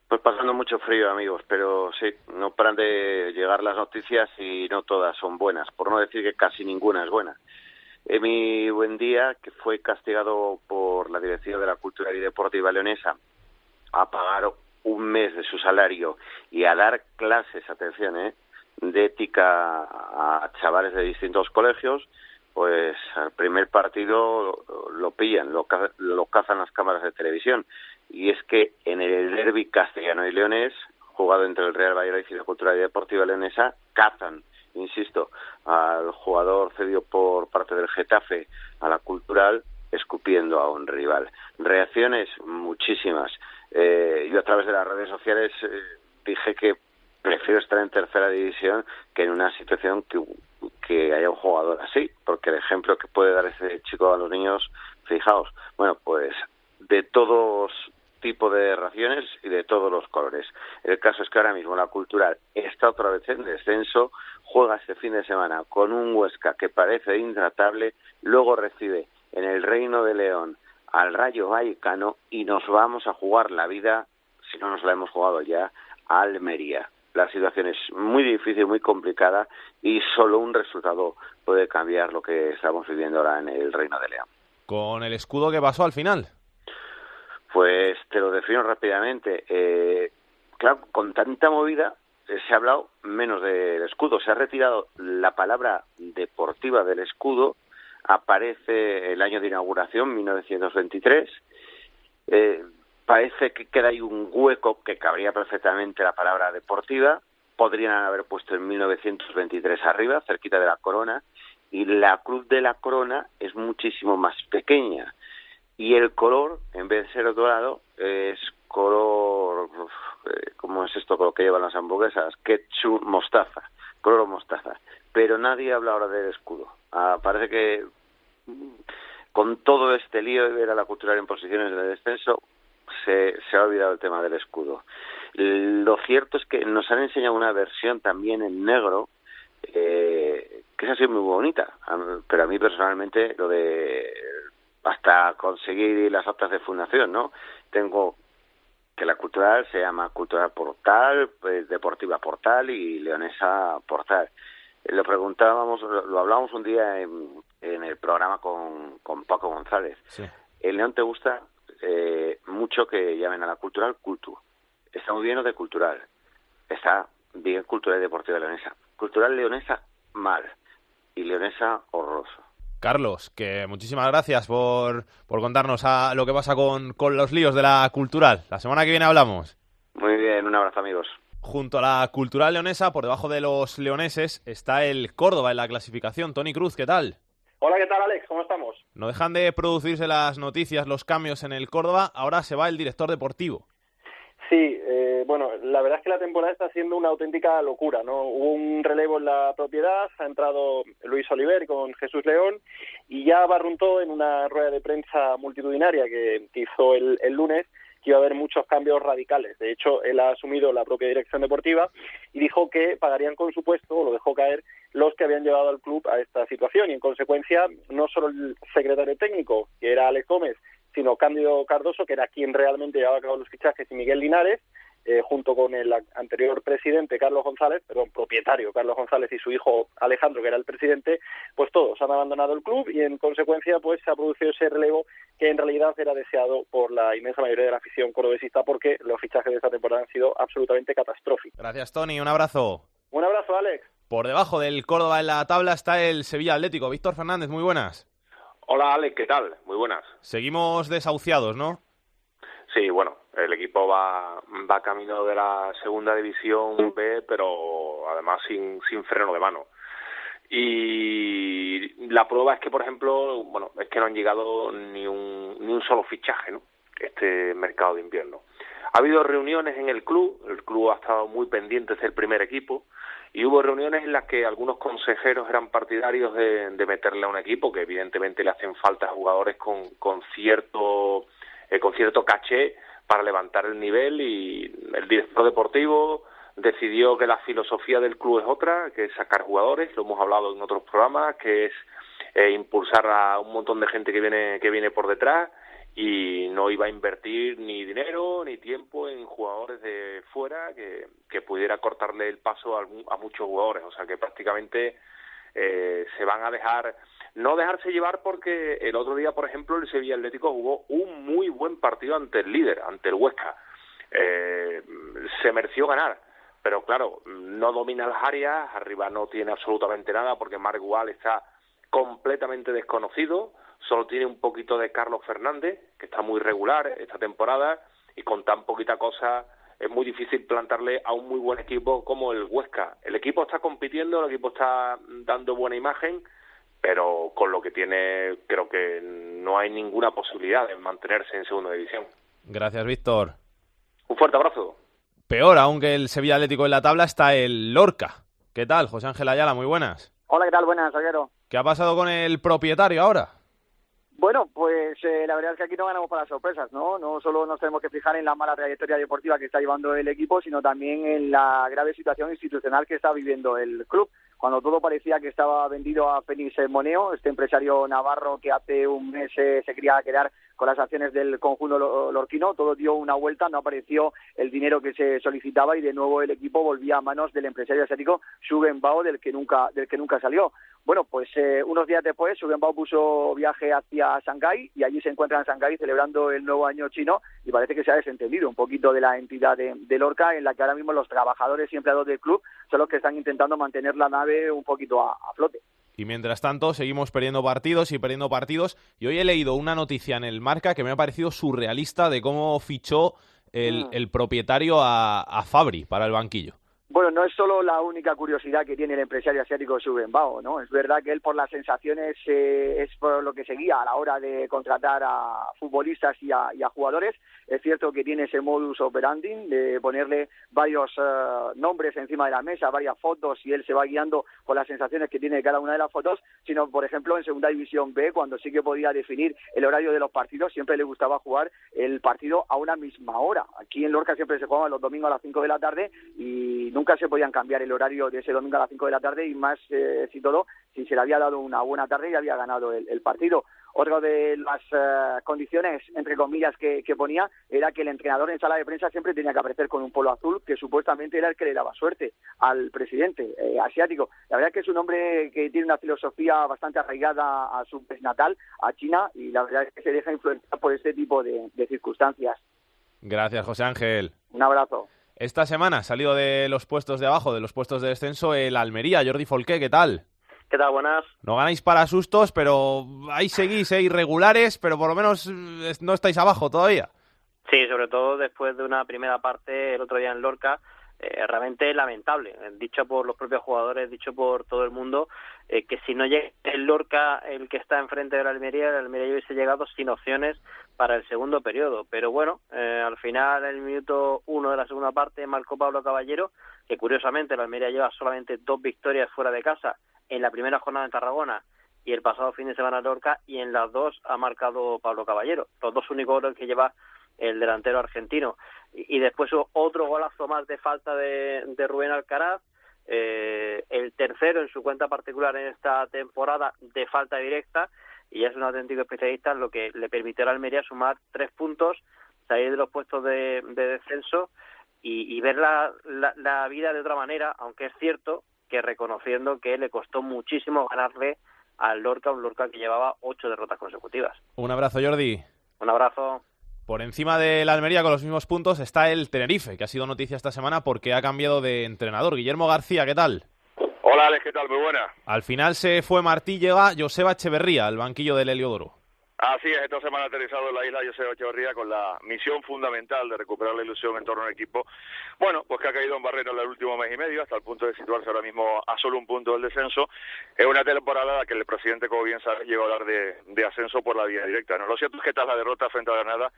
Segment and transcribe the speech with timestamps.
[0.09, 4.81] Pues pasando mucho frío, amigos, pero sí, no paran de llegar las noticias y no
[4.81, 7.37] todas son buenas, por no decir que casi ninguna es buena.
[8.05, 13.17] Emi Buendía, que fue castigado por la Dirección de la Cultura y Deportiva Leonesa
[13.93, 14.49] a pagar
[14.85, 16.17] un mes de su salario
[16.49, 18.33] y a dar clases, atención, ¿eh?
[18.81, 22.09] de ética a chavales de distintos colegios,
[22.55, 27.63] pues al primer partido lo, pillan, lo cazan las cámaras de televisión.
[28.09, 32.33] Y es que en el derby castellano y leonés, jugado entre el Real Valladolid y
[32.33, 34.43] la Cultura Deportiva Leonesa, cazan,
[34.73, 35.29] insisto,
[35.65, 38.47] al jugador cedido por parte del Getafe
[38.79, 41.29] a la Cultural, escupiendo a un rival.
[41.57, 43.31] Reacciones muchísimas.
[43.71, 45.81] Eh, yo a través de las redes sociales eh,
[46.25, 46.75] dije que
[47.21, 50.19] prefiero estar en tercera división que en una situación que,
[50.87, 54.29] que haya un jugador así, porque el ejemplo que puede dar ese chico a los
[54.29, 54.69] niños,
[55.05, 56.33] fijaos, bueno, pues
[56.79, 57.71] de todos
[58.19, 60.45] tipo de raciones y de todos los colores.
[60.83, 64.11] El caso es que ahora mismo la cultural está otra vez en descenso,
[64.43, 69.63] juega este fin de semana con un Huesca que parece intratable, luego recibe en el
[69.63, 70.57] Reino de León
[70.91, 74.07] al Rayo Vallecano y nos vamos a jugar la vida,
[74.51, 75.71] si no nos la hemos jugado ya,
[76.07, 79.47] a Almería la situación es muy difícil, muy complicada
[79.81, 84.09] y solo un resultado puede cambiar lo que estamos viviendo ahora en el Reino de
[84.09, 84.27] León.
[84.65, 86.27] ¿Con el escudo que pasó al final?
[87.51, 89.43] Pues te lo defino rápidamente.
[89.49, 90.11] Eh,
[90.57, 91.95] claro, con tanta movida
[92.27, 94.19] eh, se ha hablado menos del escudo.
[94.19, 97.55] Se ha retirado la palabra deportiva del escudo.
[98.03, 101.29] Aparece el año de inauguración, 1923.
[102.27, 102.63] Eh,
[103.05, 107.19] parece que queda ahí un hueco que cabría perfectamente la palabra deportiva.
[107.55, 111.23] Podrían haber puesto en 1923 arriba, cerquita de la corona,
[111.71, 115.13] y la cruz de la corona es muchísimo más pequeña.
[115.79, 119.69] Y el color, en vez de ser dorado, es color,
[120.25, 122.35] eh, ¿cómo es esto con lo que llevan las hamburguesas?
[122.43, 123.61] Ketchup mostaza,
[124.01, 124.77] color mostaza.
[125.13, 126.67] Pero nadie habla ahora del escudo.
[126.91, 127.85] Ah, parece que
[128.47, 128.71] mm,
[129.31, 132.41] con todo este lío de ver a la cultural en posiciones de descenso,
[133.05, 134.83] se, se ha olvidado el tema del escudo.
[135.35, 139.07] Lo cierto es que nos han enseñado una versión también en negro,
[139.63, 141.71] eh, que es así muy bonita,
[142.27, 144.11] pero a mí personalmente lo de
[144.83, 147.31] hasta conseguir las actas de fundación, ¿no?
[147.69, 148.15] Tengo
[148.95, 154.29] que la cultural se llama Cultural Portal, pues, Deportiva Portal y Leonesa Portal.
[154.85, 159.97] Lo preguntábamos, lo, hablábamos un día en, en el programa con, con Paco González.
[160.59, 161.41] ¿El León te gusta?
[161.81, 164.37] eh, mucho que llamen a la cultural cultu.
[164.91, 166.01] Está muy bien de cultural.
[166.67, 168.75] Está bien cultural y deportiva leonesa.
[168.95, 169.81] Cultural leonesa,
[170.13, 170.43] mal.
[171.15, 172.43] Y leonesa, horroroso.
[172.79, 177.53] Carlos, que muchísimas gracias por, por contarnos a lo que pasa con, con los líos
[177.55, 178.43] de la cultural.
[178.49, 179.57] La semana que viene hablamos.
[179.95, 181.07] Muy bien, un abrazo amigos.
[181.41, 185.67] Junto a la cultural leonesa, por debajo de los leoneses, está el Córdoba en la
[185.67, 186.33] clasificación.
[186.33, 187.17] Tony Cruz, ¿qué tal?
[187.59, 188.25] Hola, ¿qué tal Alex?
[188.27, 188.75] ¿Cómo estamos?
[188.93, 192.11] No dejan de producirse las noticias, los cambios en el Córdoba.
[192.13, 193.67] Ahora se va el director deportivo.
[194.49, 198.23] Sí, eh, bueno, la verdad es que la temporada está siendo una auténtica locura, ¿no?
[198.23, 202.59] Hubo un relevo en la propiedad, ha entrado Luis Oliver con Jesús León
[203.07, 207.67] y ya barruntó en una rueda de prensa multitudinaria que, hizo el lunes
[208.01, 209.57] que iba a haber muchos cambios radicales.
[209.59, 211.89] De hecho, él ha asumido la propia dirección deportiva
[212.33, 215.69] y dijo que pagarían con su puesto, o lo dejó caer, los que habían llevado
[215.69, 216.89] al club a esta situación.
[216.89, 220.57] Y en consecuencia, no solo el secretario técnico, que era Alex Gómez,
[220.93, 224.59] sino Cándido Cardoso, que era quien realmente llevaba a cabo los fichajes, y Miguel Linares,
[225.05, 229.87] eh, junto con el anterior presidente Carlos González, perdón, propietario Carlos González y su hijo
[229.99, 231.19] Alejandro, que era el presidente,
[231.55, 235.05] pues todos han abandonado el club y en consecuencia pues se ha producido ese relevo
[235.39, 239.19] que en realidad era deseado por la inmensa mayoría de la afición cordobesista porque los
[239.19, 241.57] fichajes de esta temporada han sido absolutamente catastróficos.
[241.57, 242.83] Gracias Tony, un abrazo.
[243.11, 243.83] Un abrazo Alex.
[244.09, 246.89] Por debajo del Córdoba en la tabla está el Sevilla Atlético.
[246.89, 248.05] Víctor Fernández, muy buenas.
[248.71, 249.55] Hola Alex, ¿qué tal?
[249.65, 250.05] Muy buenas.
[250.21, 251.79] Seguimos desahuciados, ¿no?
[252.71, 258.79] Sí, bueno, el equipo va, va camino de la segunda división B, pero además sin,
[258.87, 259.65] sin freno de mano.
[260.51, 265.57] Y la prueba es que, por ejemplo, bueno, es que no han llegado ni un,
[265.61, 266.61] ni un solo fichaje, ¿no?
[266.99, 268.43] Este mercado de invierno.
[268.93, 272.83] Ha habido reuniones en el club, el club ha estado muy pendiente del primer equipo,
[273.33, 277.37] y hubo reuniones en las que algunos consejeros eran partidarios de, de meterle a un
[277.37, 281.27] equipo que evidentemente le hacen falta jugadores con, con cierto
[281.69, 282.75] eh, con cierto caché
[283.05, 284.19] para levantar el nivel.
[284.21, 286.23] Y el director deportivo
[286.55, 290.55] decidió que la filosofía del club es otra, que es sacar jugadores, lo hemos hablado
[290.55, 291.73] en otros programas, que es
[292.33, 295.49] eh, impulsar a un montón de gente que viene que viene por detrás
[295.95, 301.41] y no iba a invertir ni dinero ni tiempo en jugadores de fuera que, que
[301.41, 303.83] pudiera cortarle el paso a, a muchos jugadores.
[303.83, 304.97] O sea que prácticamente
[305.55, 306.95] eh, se van a dejar
[307.35, 311.49] no dejarse llevar porque el otro día, por ejemplo, el Sevilla Atlético jugó un muy
[311.49, 313.55] buen partido ante el líder, ante el Huesca.
[314.11, 314.81] Eh,
[315.41, 316.19] se mereció ganar,
[316.63, 321.43] pero claro, no domina las áreas, arriba no tiene absolutamente nada porque Marc Gual está
[321.89, 323.53] completamente desconocido,
[323.87, 327.79] solo tiene un poquito de Carlos Fernández, que está muy regular esta temporada,
[328.15, 329.45] y con tan poquita cosa
[329.79, 332.97] es muy difícil plantarle a un muy buen equipo como el Huesca.
[333.01, 336.21] El equipo está compitiendo, el equipo está dando buena imagen,
[336.81, 341.71] pero con lo que tiene creo que no hay ninguna posibilidad de mantenerse en segunda
[341.71, 342.05] división.
[342.43, 343.33] Gracias, Víctor.
[344.07, 344.75] Un fuerte abrazo.
[345.27, 348.23] Peor aún que el Sevilla Atlético en la tabla está el Lorca.
[348.53, 349.53] ¿Qué tal, José Ángel Ayala?
[349.53, 350.11] Muy buenas.
[350.27, 350.65] Hola, ¿qué tal?
[350.65, 351.29] Buenas, Aguero.
[351.47, 353.38] ¿Qué ha pasado con el propietario ahora?
[354.19, 356.99] Bueno, pues eh, la verdad es que aquí no ganamos para sorpresas, ¿no?
[356.99, 360.09] No solo nos tenemos que fijar en la mala trayectoria deportiva que está llevando el
[360.09, 364.09] equipo, sino también en la grave situación institucional que está viviendo el club.
[364.37, 369.09] Cuando todo parecía que estaba vendido a Félix Moneo, este empresario navarro que hace un
[369.09, 370.29] mes eh, se quería quedar
[370.59, 374.93] con las acciones del conjunto lorquino, todo dio una vuelta, no apareció el dinero que
[374.93, 378.19] se solicitaba y de nuevo el equipo volvía a manos del empresario asiático
[378.81, 380.51] Bao, del que nunca del que nunca salió.
[380.83, 385.39] Bueno, pues eh, unos días después Bao puso viaje hacia Shanghái y allí se encuentra
[385.39, 388.91] en Shanghái celebrando el nuevo año chino y parece que se ha desentendido un poquito
[388.91, 392.19] de la entidad de, Lorca en la que ahora mismo los trabajadores y empleados del
[392.19, 395.61] club son los que están intentando mantener la nave un poquito a flote.
[395.99, 398.77] Y mientras tanto, seguimos perdiendo partidos y perdiendo partidos.
[399.01, 402.21] Y hoy he leído una noticia en el Marca que me ha parecido surrealista de
[402.21, 403.15] cómo fichó
[403.51, 406.53] el, el propietario a, a Fabri para el banquillo.
[406.91, 410.59] Bueno, no es solo la única curiosidad que tiene el empresario asiático Subenbao, ¿no?
[410.59, 413.93] Es verdad que él por las sensaciones eh, es por lo que seguía a la
[413.93, 417.15] hora de contratar a futbolistas y a, jugadores.
[417.45, 422.41] Es cierto que tiene ese modus operandi de ponerle varios eh, nombres encima de la
[422.41, 425.73] mesa, varias fotos y él se va guiando por las sensaciones que tiene cada una
[425.73, 429.35] de las fotos, sino por ejemplo en Segunda División B, cuando sí que podía definir
[429.55, 433.45] el horario de los partidos, siempre le gustaba jugar el partido a una misma hora.
[433.59, 436.71] Aquí en Lorca siempre se jugaba los domingos a las 5 de la tarde y
[436.79, 439.27] nunca se podían cambiar el horario de ese domingo a las 5 de la tarde
[439.27, 442.37] y más eh, si todo si se le había dado una buena tarde y había
[442.37, 443.43] ganado el, partido.
[443.73, 448.55] Otra de las eh, condiciones, entre comillas, que, ponía era que el entrenador en sala
[448.55, 451.45] de prensa siempre tenía que aparecer con un polo azul, que supuestamente era el que
[451.45, 454.09] le daba suerte al presidente eh, asiático.
[454.29, 457.85] La verdad es que es un hombre que tiene una filosofía bastante arraigada a su
[457.85, 461.21] país natal, a China, y la verdad es que se deja influenciar por este tipo
[461.23, 462.37] de circunstancias.
[463.01, 464.11] Gracias, José Ángel.
[464.31, 464.87] Un abrazo.
[465.19, 468.55] Esta semana ha salido de los puestos de abajo, de los puestos de descenso, el
[468.55, 469.03] Almería.
[469.05, 470.05] Jordi Folqué, ¿qué tal?
[470.49, 470.71] ¿Qué tal?
[470.71, 471.03] Buenas.
[471.23, 473.81] No ganáis para sustos, pero ahí seguís, ¿eh?
[473.81, 476.87] irregulares, pero por lo menos eh, no estáis abajo todavía.
[477.51, 480.61] Sí, sobre todo después de una primera parte el otro día en Lorca,
[481.01, 485.09] eh, realmente lamentable, dicho por los propios jugadores, dicho por todo el mundo,
[485.49, 488.75] eh, que si no llega el Lorca, el que está enfrente de la Almería, el
[488.75, 490.37] Almería hubiese llegado sin opciones
[490.79, 491.85] para el segundo periodo.
[491.89, 496.31] Pero bueno, eh, al final, el minuto uno de la segunda parte, marcó Pablo Caballero,
[496.69, 499.75] que curiosamente la Almería lleva solamente dos victorias fuera de casa
[500.07, 501.43] en la primera jornada en Tarragona
[501.83, 505.03] y el pasado fin de semana en Lorca, y en las dos ha marcado Pablo
[505.03, 506.71] Caballero, los dos únicos goles que lleva
[507.17, 508.37] el delantero argentino.
[508.71, 512.41] Y, después otro golazo más de falta de, de Rubén Alcaraz,
[512.87, 517.69] eh, el tercero en su cuenta particular en esta temporada de falta directa,
[518.11, 521.77] y es un auténtico especialista, lo que le permitió a Almería sumar tres puntos,
[522.27, 524.29] salir de los puestos de, descenso
[524.81, 525.73] y, ver la,
[526.15, 531.17] la, vida de otra manera, aunque es cierto que reconociendo que le costó muchísimo ganarle
[531.57, 534.17] al Lorca, un Lorca que llevaba ocho derrotas consecutivas.
[534.35, 535.21] Un abrazo, Jordi.
[535.59, 536.23] Un abrazo.
[536.65, 539.85] Por encima de la Almería con los mismos puntos está el Tenerife, que ha sido
[539.85, 542.15] noticia esta semana porque ha cambiado de entrenador.
[542.15, 543.25] Guillermo García, ¿qué tal?
[543.81, 544.47] Hola Alex, ¿qué tal?
[544.49, 544.79] Muy buena.
[545.05, 548.78] Al final se fue Martí, llega Joseba Echeverría al banquillo del Heliodoro.
[549.21, 553.17] Así es, esta semana aterrizado en la isla José Echeverría con la misión fundamental de
[553.17, 554.65] recuperar la ilusión en torno al equipo.
[555.19, 557.41] Bueno, pues que ha caído en barreno en el último mes y medio, hasta el
[557.41, 559.89] punto de situarse ahora mismo a solo un punto del descenso.
[560.37, 563.81] Es una temporada la que el presidente, como bien sabe, llegó a hablar de, ascenso
[563.81, 564.57] por la vía directa.
[564.57, 564.67] ¿no?
[564.67, 566.31] Lo cierto es que tras la derrota frente a Granada,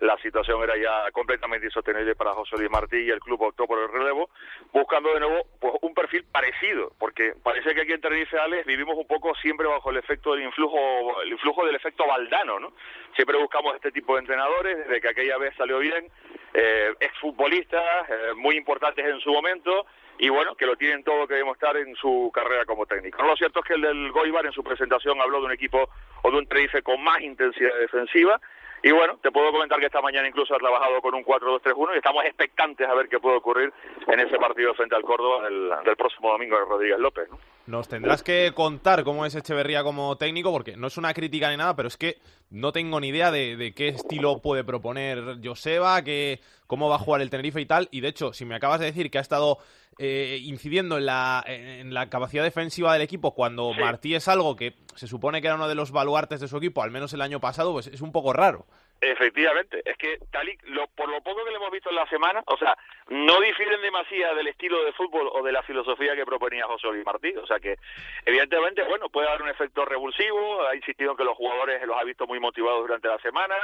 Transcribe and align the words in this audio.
la 0.00 0.16
situación 0.18 0.62
era 0.62 0.76
ya 0.76 1.10
completamente 1.10 1.66
insostenible 1.66 2.14
para 2.14 2.32
José 2.32 2.56
Luis 2.56 2.70
Martí 2.70 2.98
y 2.98 3.10
el 3.10 3.18
club 3.18 3.42
optó 3.42 3.66
por 3.66 3.80
el 3.80 3.90
relevo, 3.90 4.30
buscando 4.72 5.12
de 5.12 5.20
nuevo 5.20 5.42
pues, 5.58 5.74
un 5.82 5.92
perfil 5.92 6.24
parecido, 6.30 6.92
porque 7.00 7.34
parece 7.42 7.74
que 7.74 7.80
aquí 7.80 7.92
en 7.92 8.00
Tenerife, 8.00 8.38
Alex, 8.38 8.64
vivimos 8.64 8.96
un 8.96 9.06
poco 9.08 9.34
siempre 9.36 9.66
bajo 9.66 9.90
el 9.90 9.96
efecto 9.96 10.34
del 10.34 10.44
influjo, 10.44 11.20
el 11.22 11.32
influjo 11.32 11.66
del 11.66 11.74
efecto 11.74 12.06
Valdano, 12.28 12.60
¿no? 12.60 12.72
Siempre 13.14 13.38
buscamos 13.38 13.74
este 13.74 13.90
tipo 13.90 14.14
de 14.14 14.20
entrenadores, 14.20 14.76
desde 14.78 15.00
que 15.00 15.08
aquella 15.08 15.38
vez 15.38 15.54
salió 15.56 15.78
bien, 15.78 16.06
eh, 16.52 16.94
exfutbolistas, 17.00 18.08
eh, 18.10 18.34
muy 18.36 18.56
importantes 18.56 19.04
en 19.04 19.18
su 19.20 19.32
momento, 19.32 19.86
y 20.18 20.28
bueno, 20.28 20.54
que 20.54 20.66
lo 20.66 20.76
tienen 20.76 21.04
todo 21.04 21.26
que 21.26 21.34
demostrar 21.34 21.76
en 21.78 21.94
su 21.96 22.30
carrera 22.34 22.64
como 22.66 22.86
técnico. 22.86 23.22
Lo 23.22 23.36
cierto 23.36 23.60
es 23.60 23.64
que 23.66 23.74
el 23.74 23.82
del 23.82 24.12
Goibar 24.12 24.44
en 24.44 24.52
su 24.52 24.62
presentación 24.62 25.20
habló 25.20 25.40
de 25.40 25.46
un 25.46 25.52
equipo 25.52 25.88
o 26.22 26.30
de 26.30 26.36
un 26.36 26.46
Tenerife 26.46 26.82
con 26.82 27.02
más 27.02 27.20
intensidad 27.20 27.74
defensiva 27.78 28.40
y 28.82 28.92
bueno, 28.92 29.18
te 29.22 29.32
puedo 29.32 29.50
comentar 29.50 29.80
que 29.80 29.86
esta 29.86 30.00
mañana 30.00 30.28
incluso 30.28 30.54
ha 30.54 30.58
trabajado 30.58 31.00
con 31.00 31.14
un 31.14 31.24
4-2-3-1 31.24 31.94
y 31.94 31.96
estamos 31.96 32.24
expectantes 32.24 32.88
a 32.88 32.94
ver 32.94 33.08
qué 33.08 33.18
puede 33.18 33.36
ocurrir 33.36 33.72
en 34.06 34.20
ese 34.20 34.36
partido 34.38 34.74
frente 34.74 34.94
al 34.94 35.02
Córdoba 35.02 35.44
del, 35.44 35.72
del 35.84 35.96
próximo 35.96 36.30
domingo 36.30 36.58
de 36.58 36.64
Rodríguez 36.64 36.98
López. 36.98 37.28
¿no? 37.28 37.38
Nos 37.68 37.86
tendrás 37.86 38.22
que 38.22 38.52
contar 38.54 39.04
cómo 39.04 39.26
es 39.26 39.34
Echeverría 39.34 39.82
como 39.82 40.16
técnico, 40.16 40.50
porque 40.50 40.74
no 40.78 40.86
es 40.86 40.96
una 40.96 41.12
crítica 41.12 41.50
ni 41.50 41.58
nada, 41.58 41.76
pero 41.76 41.88
es 41.88 41.98
que 41.98 42.16
no 42.48 42.72
tengo 42.72 42.98
ni 42.98 43.08
idea 43.08 43.30
de, 43.30 43.74
qué 43.76 43.88
estilo 43.88 44.40
puede 44.40 44.64
proponer 44.64 45.38
Joseba, 45.44 46.00
que, 46.02 46.40
cómo 46.66 46.88
va 46.88 46.94
a 46.94 46.98
jugar 46.98 47.20
el 47.20 47.28
Tenerife 47.28 47.60
y 47.60 47.66
tal. 47.66 47.86
Y 47.90 48.00
de 48.00 48.08
hecho, 48.08 48.32
si 48.32 48.46
me 48.46 48.54
acabas 48.54 48.80
de 48.80 48.86
decir 48.86 49.10
que 49.10 49.18
ha 49.18 49.20
estado 49.20 49.58
eh, 49.98 50.40
incidiendo 50.44 50.96
en 50.96 51.04
la, 51.04 51.44
en 51.46 51.92
la 51.92 52.08
capacidad 52.08 52.42
defensiva 52.42 52.94
del 52.94 53.02
equipo 53.02 53.34
cuando 53.34 53.74
Martí 53.74 54.14
es 54.14 54.28
algo 54.28 54.56
que 54.56 54.74
se 54.94 55.06
supone 55.06 55.42
que 55.42 55.48
era 55.48 55.56
uno 55.56 55.68
de 55.68 55.74
los 55.74 55.90
baluartes 55.90 56.40
de 56.40 56.48
su 56.48 56.56
equipo, 56.56 56.82
al 56.82 56.90
menos 56.90 57.12
el 57.12 57.20
año 57.20 57.38
pasado, 57.38 57.72
pues 57.72 57.88
es 57.88 58.00
un 58.00 58.12
poco 58.12 58.32
raro. 58.32 58.64
Efectivamente, 59.00 59.80
es 59.84 59.96
que 59.96 60.18
tal 60.32 60.50
lo, 60.64 60.88
por 60.88 61.08
lo 61.08 61.20
poco 61.20 61.44
que 61.44 61.50
le 61.50 61.56
hemos 61.56 61.70
visto 61.70 61.88
en 61.88 61.94
la 61.94 62.08
semana, 62.08 62.42
o 62.46 62.56
sea, 62.56 62.76
no 63.08 63.40
difieren 63.40 63.80
demasiado 63.80 64.34
del 64.34 64.48
estilo 64.48 64.82
de 64.84 64.92
fútbol 64.92 65.28
o 65.32 65.42
de 65.44 65.52
la 65.52 65.62
filosofía 65.62 66.16
que 66.16 66.26
proponía 66.26 66.66
José 66.66 66.88
Luis 66.88 67.06
Martí, 67.06 67.32
o 67.36 67.46
sea 67.46 67.60
que 67.60 67.76
evidentemente, 68.24 68.82
bueno, 68.82 69.08
puede 69.08 69.28
haber 69.28 69.42
un 69.42 69.50
efecto 69.50 69.84
revulsivo, 69.84 70.66
ha 70.66 70.74
insistido 70.74 71.12
en 71.12 71.16
que 71.16 71.22
los 71.22 71.36
jugadores 71.36 71.86
los 71.86 71.96
ha 71.96 72.02
visto 72.02 72.26
muy 72.26 72.40
motivados 72.40 72.80
durante 72.80 73.06
la 73.06 73.18
semana, 73.18 73.54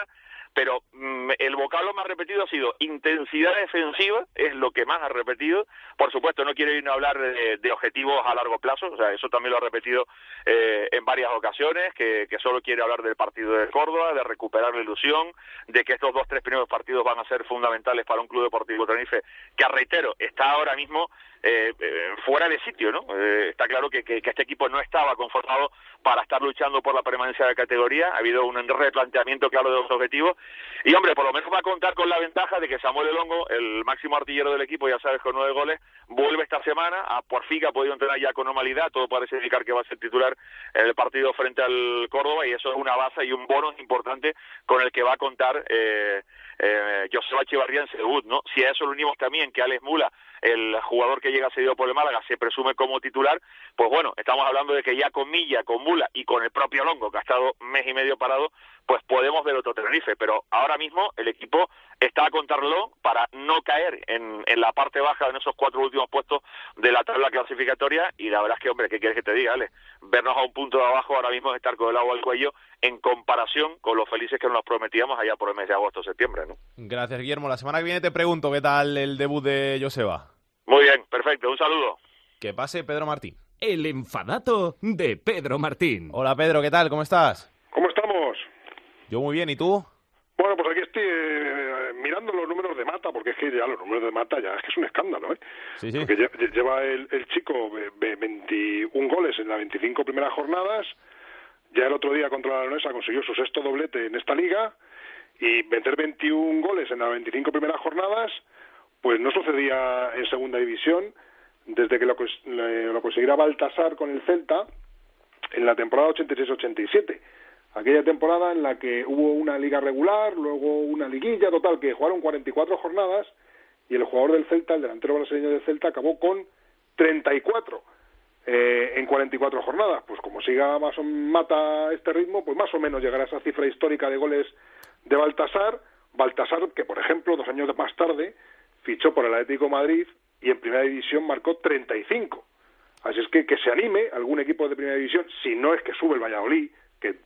pero 0.55 0.83
mm, 0.93 1.31
el 1.39 1.57
vocablo 1.57 1.93
más 1.95 2.07
repetido 2.07 2.45
ha 2.45 2.49
sido 2.49 2.75
intensidad 2.79 3.55
defensiva, 3.57 4.25
es 4.35 4.55
lo 4.55 4.71
que 4.71 4.87
más 4.87 5.03
ha 5.03 5.09
repetido. 5.09 5.67
Por 5.97 6.13
supuesto, 6.13 6.45
no 6.45 6.55
quiero 6.55 6.73
ir 6.73 6.89
a 6.89 6.93
hablar 6.93 7.19
de, 7.19 7.73
objetivos 7.73 8.23
a 8.25 8.35
largo 8.35 8.59
plazo, 8.59 8.87
o 8.87 8.97
sea, 8.97 9.13
eso 9.13 9.29
también 9.29 9.51
lo 9.51 9.57
ha 9.57 9.61
repetido 9.61 10.07
eh, 10.47 10.89
en 10.93 11.05
varias 11.05 11.31
ocasiones, 11.33 11.93
que, 11.95 12.29
solo 12.41 12.61
quiere 12.61 12.83
hablar 12.83 13.03
del 13.03 13.17
partido 13.17 13.53
de 13.53 13.71
Córdoba, 13.71 14.13
de 14.13 14.23
recuperar 14.23 14.75
la 14.75 14.83
ilusión, 14.83 15.33
de 15.67 15.83
que 15.83 15.95
estos 15.95 16.13
dos, 16.13 16.29
tres 16.29 16.43
primeros 16.43 16.69
partidos 16.69 17.05
van 17.05 17.19
a 17.19 17.25
ser 17.25 17.45
fundamentales 17.45 18.05
para 18.05 18.21
un 18.21 18.29
club 18.29 18.45
deportivo 18.45 18.87
Tenerife, 18.87 19.23
que, 19.57 19.65
reitero, 19.69 20.15
está 20.19 20.51
ahora 20.53 20.77
mismo 20.77 21.09
eh, 21.47 21.75
eh, 21.79 22.15
fuera 22.25 22.49
de 22.49 22.59
sitio, 22.61 22.91
¿no? 22.91 23.05
Eh, 23.15 23.51
está 23.51 23.67
claro 23.67 23.91
que, 23.91 24.03
que, 24.03 24.23
este 24.25 24.45
equipo 24.45 24.67
no 24.71 24.81
estaba 24.81 25.15
conformado 25.15 25.73
para 26.03 26.23
estar 26.23 26.41
luchando 26.41 26.81
por 26.81 26.95
la 26.95 27.03
permanencia 27.03 27.45
de 27.45 27.55
categoría, 27.55 28.09
ha 28.15 28.17
habido 28.17 28.47
un 28.47 28.57
replanteamiento 28.67 29.51
claro 29.51 29.71
de 29.71 29.83
los 29.83 29.91
objetivos, 29.91 30.39
y 30.87 30.95
hombre, 30.95 31.15
por 31.15 31.25
lo 31.25 31.33
menos 31.33 31.51
va 31.51 31.61
a 31.61 31.63
contar 31.63 31.95
con 31.95 32.11
la 32.11 32.19
ventaja 32.19 32.61
de 32.61 32.69
que 32.69 32.79
Samuel 32.79 33.09
Elongo, 33.09 33.49
el 33.49 33.83
máximo 33.85 34.19
artillero 34.19 34.53
del 34.53 34.61
equipo, 34.61 34.87
ya 34.87 34.99
sabes, 34.99 35.23
con 35.23 35.35
nueve 35.35 35.53
goles, 35.53 35.81
vuelve 36.09 36.43
esta 36.43 36.63
semana, 36.63 37.01
a, 37.09 37.23
por 37.23 37.43
fin 37.47 37.65
ha 37.65 37.73
podido 37.73 37.95
entrenar 37.95 38.21
ya 38.21 38.35
con 38.35 38.45
normalidad, 38.45 38.91
todo 38.93 39.09
parece 39.09 39.37
indicar 39.37 39.65
que 39.65 39.73
va 39.73 39.81
a 39.81 39.85
ser 39.85 39.99
titular 39.99 40.37
en 40.75 40.85
el 40.85 40.95
partido 40.95 41.33
frente 41.33 41.63
al 41.63 42.07
Córdoba, 42.11 42.47
y 42.47 42.53
eso 42.53 42.71
es 42.71 42.77
una 42.77 42.97
base 42.97 43.25
y 43.25 43.33
un 43.33 43.47
bono 43.47 43.73
importante 43.79 44.35
con 44.67 44.83
el 44.83 44.93
que 44.93 45.03
va 45.03 45.15
a 45.15 45.17
contar 45.17 45.65
eh, 45.71 46.23
eh, 46.59 47.09
Joseba 47.13 47.43
Echevarría 47.43 47.83
en 47.83 48.29
¿no? 48.29 48.43
Si 48.55 48.63
a 48.63 48.71
eso 48.71 48.85
lo 48.85 48.93
unimos 48.93 49.17
también 49.17 49.53
que 49.53 49.63
Alex 49.63 49.83
Mula 49.83 50.11
el 50.45 50.79
jugador 50.83 51.23
que 51.23 51.33
llega 51.33 51.49
cedido 51.51 51.75
por 51.75 51.89
el 51.89 51.95
Málaga 51.95 52.21
se 52.29 52.37
presume 52.37 52.75
como 52.75 53.01
titular, 53.01 53.41
pues 53.75 53.89
bueno, 53.89 54.13
estamos 54.15 54.47
hablando 54.47 54.75
de 54.75 54.83
que 54.83 54.95
ya 54.95 55.11
con 55.11 55.31
Milla, 55.31 55.65
con 55.65 55.83
Mula 55.83 56.11
y 56.13 56.25
con 56.27 56.43
el 56.45 56.51
propio 56.51 56.85
Longo, 56.85 57.11
que 57.11 57.17
ha 57.17 57.23
estado 57.23 57.57
mes 57.61 57.87
y 57.87 57.95
medio 57.95 58.19
parado, 58.19 58.53
pues 58.85 59.03
podemos 59.05 59.43
ver 59.43 59.57
otro 59.57 59.73
Tenerife, 59.73 60.17
pero 60.17 60.45
ahora 60.51 60.77
mismo 60.77 61.13
el 61.17 61.29
equipo 61.29 61.71
está 61.99 62.27
a 62.27 62.31
contarlo 62.31 62.93
para 63.01 63.27
no 63.33 63.63
caer 63.63 64.05
en, 64.07 64.45
en 64.47 64.61
la 64.61 64.73
parte 64.73 65.01
baja 65.01 65.29
en 65.29 65.37
esos 65.37 65.55
cuatro 65.57 65.81
últimos 65.81 66.11
puestos 66.11 66.43
de 66.77 66.93
la 66.93 67.05
tabla 67.05 67.31
clasificatoria 67.31 68.13
y 68.19 68.29
la 68.29 68.43
verdad 68.43 68.59
es 68.59 68.63
que, 68.63 68.69
hombre, 68.69 68.91
¿qué 68.91 69.01
quieres 69.01 69.17
que 69.17 69.23
te 69.23 69.33
diga, 69.33 69.55
Ale? 69.55 69.71
Vernos 70.03 70.37
a 70.37 70.43
un 70.43 70.53
punto 70.53 70.77
de 70.77 70.85
abajo 70.85 71.17
ahora 71.17 71.31
mismo 71.31 71.53
es 71.53 71.57
estar 71.57 71.77
con 71.77 71.89
el 71.89 71.97
agua 71.97 72.13
al 72.13 72.21
cuello 72.21 72.53
en 72.85 72.99
comparación 72.99 73.79
con 73.81 73.97
los 73.97 74.07
felices 74.11 74.39
que 74.39 74.47
nos 74.47 74.63
prometíamos 74.63 75.19
allá 75.19 75.37
por 75.37 75.49
el 75.49 75.55
mes 75.55 75.67
de 75.67 75.73
agosto 75.73 76.03
septiembre, 76.03 76.43
¿no? 76.47 76.57
Gracias, 76.77 77.19
Guillermo. 77.19 77.49
La 77.49 77.57
semana 77.57 77.79
que 77.79 77.85
viene 77.85 78.03
te 78.03 78.11
pregunto 78.11 78.53
qué 78.53 78.61
tal 78.61 78.99
el 78.99 79.17
debut 79.17 79.43
de 79.43 79.79
Joseba. 79.81 80.29
Muy 80.67 80.83
bien, 80.83 81.03
perfecto. 81.11 81.51
Un 81.51 81.57
saludo. 81.57 81.97
Que 82.39 82.53
pase 82.53 82.85
Pedro 82.85 83.07
Martín. 83.07 83.37
El 83.59 83.87
enfadato 83.87 84.77
de 84.83 85.17
Pedro 85.17 85.59
Martín. 85.59 86.11
Hola 86.13 86.37
Pedro, 86.37 86.61
¿qué 86.61 86.71
tal? 86.71 86.91
¿Cómo 86.91 87.01
estás? 87.01 87.51
¿Cómo 87.71 87.89
estamos? 87.89 88.37
Yo 89.09 89.21
muy 89.21 89.35
bien, 89.35 89.49
¿y 89.49 89.57
tú? 89.57 89.83
Bueno, 90.37 90.55
pues 90.55 90.69
aquí 90.71 90.81
estoy 90.81 91.05
eh, 91.07 91.93
mirando 92.03 92.35
los 92.35 92.47
números 92.47 92.77
de 92.77 92.85
Mata, 92.85 93.11
porque 93.13 93.31
es 93.31 93.37
que 93.37 93.51
ya 93.51 93.67
los 93.67 93.79
números 93.79 94.03
de 94.05 94.11
Mata 94.11 94.41
ya 94.43 94.57
es 94.57 94.61
que 94.61 94.69
es 94.73 94.77
un 94.77 94.85
escándalo, 94.85 95.33
¿eh? 95.33 95.39
Sí, 95.77 95.91
sí. 95.91 95.99
Porque 96.01 96.17
lleva 96.53 96.83
el, 96.83 97.09
el 97.11 97.27
chico 97.29 97.71
21 97.99 99.09
goles 99.09 99.39
en 99.39 99.49
las 99.49 99.57
25 99.57 100.05
primeras 100.05 100.35
jornadas, 100.35 100.87
ya 101.75 101.87
el 101.87 101.93
otro 101.93 102.13
día 102.13 102.31
contra 102.31 102.53
la 102.53 102.63
Leonesa 102.63 102.93
consiguió 102.93 103.23
su 103.23 103.35
sexto 103.35 103.63
doblete 103.63 104.07
en 104.07 104.15
esta 104.15 104.35
liga, 104.35 104.75
y 105.41 105.63
meter 105.65 105.97
21 105.97 106.67
goles 106.67 106.91
en 106.91 107.01
las 107.01 107.11
25 107.11 107.51
primeras 107.51 107.81
jornadas, 107.81 108.31
pues 109.01 109.21
no 109.21 109.31
sucedía 109.31 110.13
en 110.15 110.27
segunda 110.27 110.59
división. 110.59 111.13
Desde 111.67 111.99
que 111.99 112.07
lo, 112.07 112.15
lo 112.93 113.03
conseguirá 113.03 113.37
Baltasar 113.37 113.97
con 113.97 114.11
el 114.11 114.21
Celta 114.23 114.67
en 115.53 115.65
la 115.65 115.75
temporada 115.75 116.11
86-87 116.11 117.21
aquella 117.75 118.05
temporada 118.05 118.53
en 118.53 118.63
la 118.63 118.79
que 118.79 119.05
hubo 119.05 119.33
una 119.33 119.59
liga 119.59 119.81
regular, 119.81 120.35
luego 120.35 120.81
una 120.81 121.09
liguilla, 121.09 121.51
total, 121.51 121.81
que 121.81 121.93
jugaron 121.93 122.21
44 122.21 122.77
jornadas 122.79 123.27
y 123.89 123.97
el 123.97 124.05
jugador 124.05 124.33
del 124.33 124.47
Celta, 124.47 124.75
el 124.75 124.83
delantero 124.83 125.15
brasileño 125.15 125.51
del 125.51 125.61
Celta, 125.63 125.89
acabó 125.89 126.19
con 126.19 126.47
34 126.97 127.83
eh, 128.47 128.93
en 128.97 129.07
44 129.07 129.63
jornadas. 129.63 130.05
Pues 130.07 130.21
como 130.21 130.41
siga 130.41 130.79
más 130.79 130.97
o 130.99 131.03
mata 131.03 131.93
este 131.93 132.13
ritmo, 132.13 132.45
pues 132.45 132.57
más 132.57 132.73
o 132.75 132.79
menos 132.79 133.03
llegará 133.03 133.25
a 133.25 133.27
esa 133.27 133.41
cifra 133.41 133.67
histórica 133.67 134.11
de 134.11 134.17
goles 134.17 134.47
de 135.05 135.17
Baltasar. 135.17 135.81
Baltasar, 136.13 136.71
que 136.75 136.85
por 136.85 136.99
ejemplo, 136.99 137.37
dos 137.37 137.49
años 137.49 137.77
más 137.77 137.95
tarde, 137.97 138.35
fichó 138.83 139.13
por 139.13 139.25
el 139.25 139.35
Atlético 139.35 139.69
Madrid 139.69 140.07
y 140.41 140.51
en 140.51 140.61
primera 140.61 140.83
división 140.83 141.27
marcó 141.27 141.57
35. 141.57 142.45
Así 143.03 143.21
es 143.21 143.29
que 143.29 143.45
que 143.47 143.57
se 143.59 143.71
anime 143.71 144.09
algún 144.13 144.41
equipo 144.41 144.69
de 144.69 144.77
primera 144.77 144.97
división, 144.97 145.27
si 145.43 145.55
no 145.55 145.75
es 145.75 145.83
que 145.83 145.93
sube 145.93 146.15
el 146.15 146.23
Valladolid, 146.23 146.71
que 147.01 147.17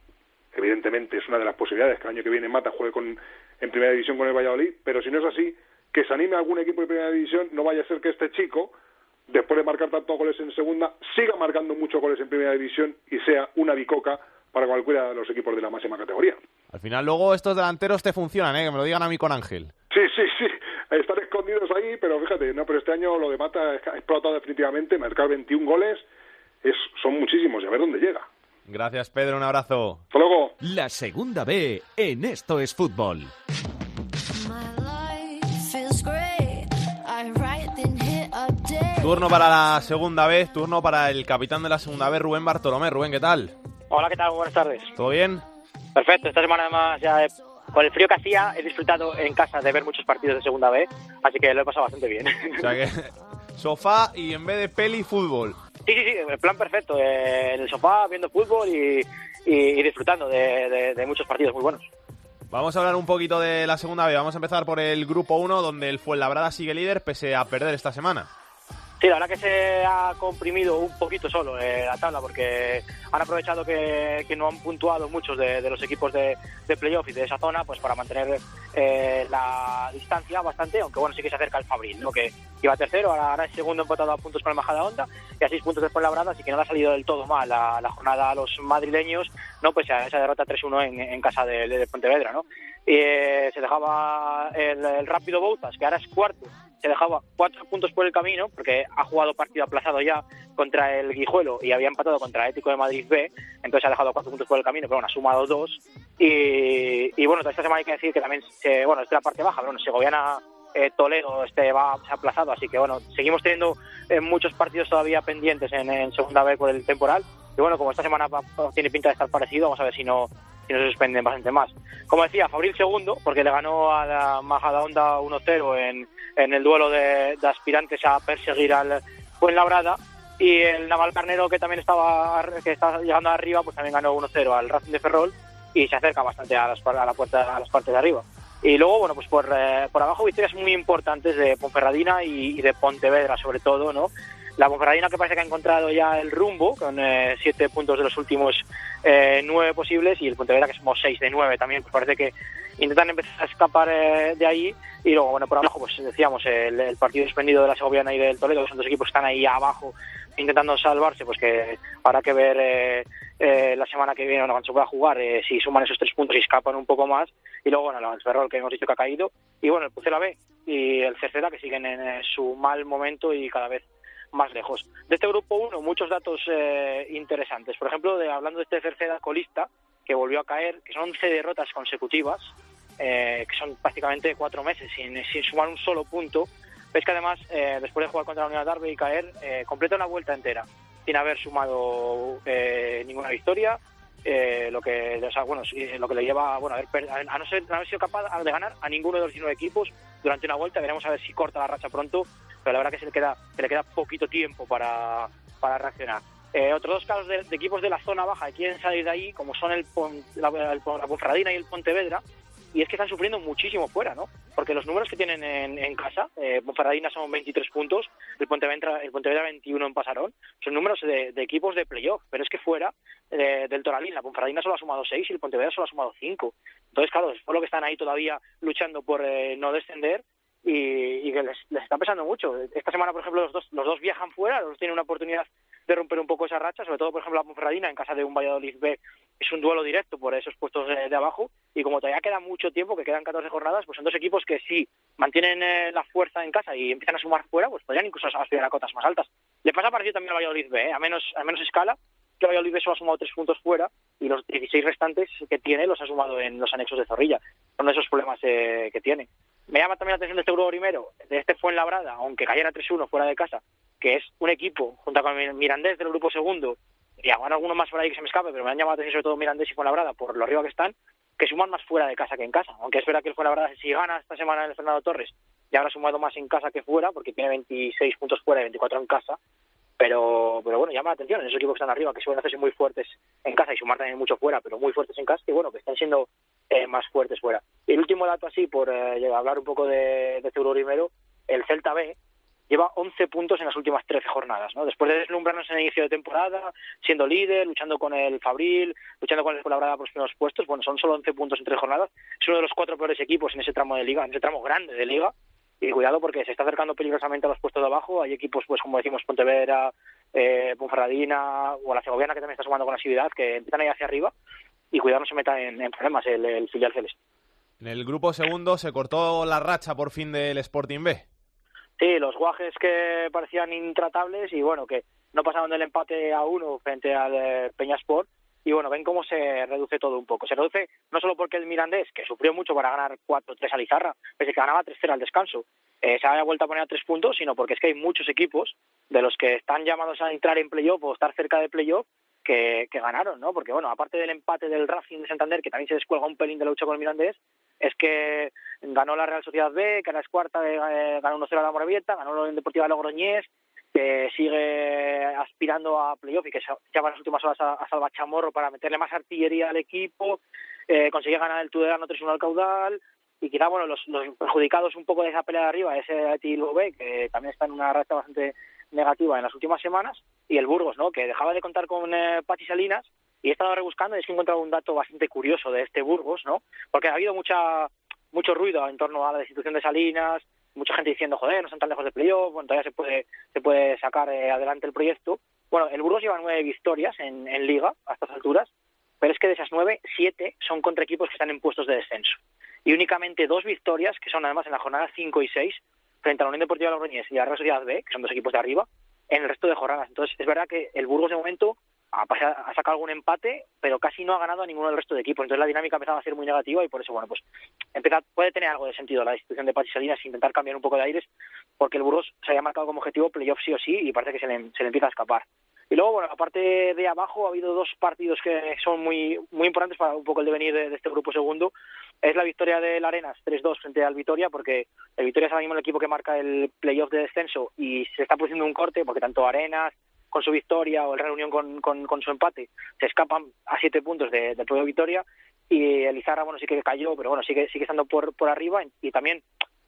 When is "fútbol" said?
32.75-33.21, 55.03-55.57, 58.29-58.69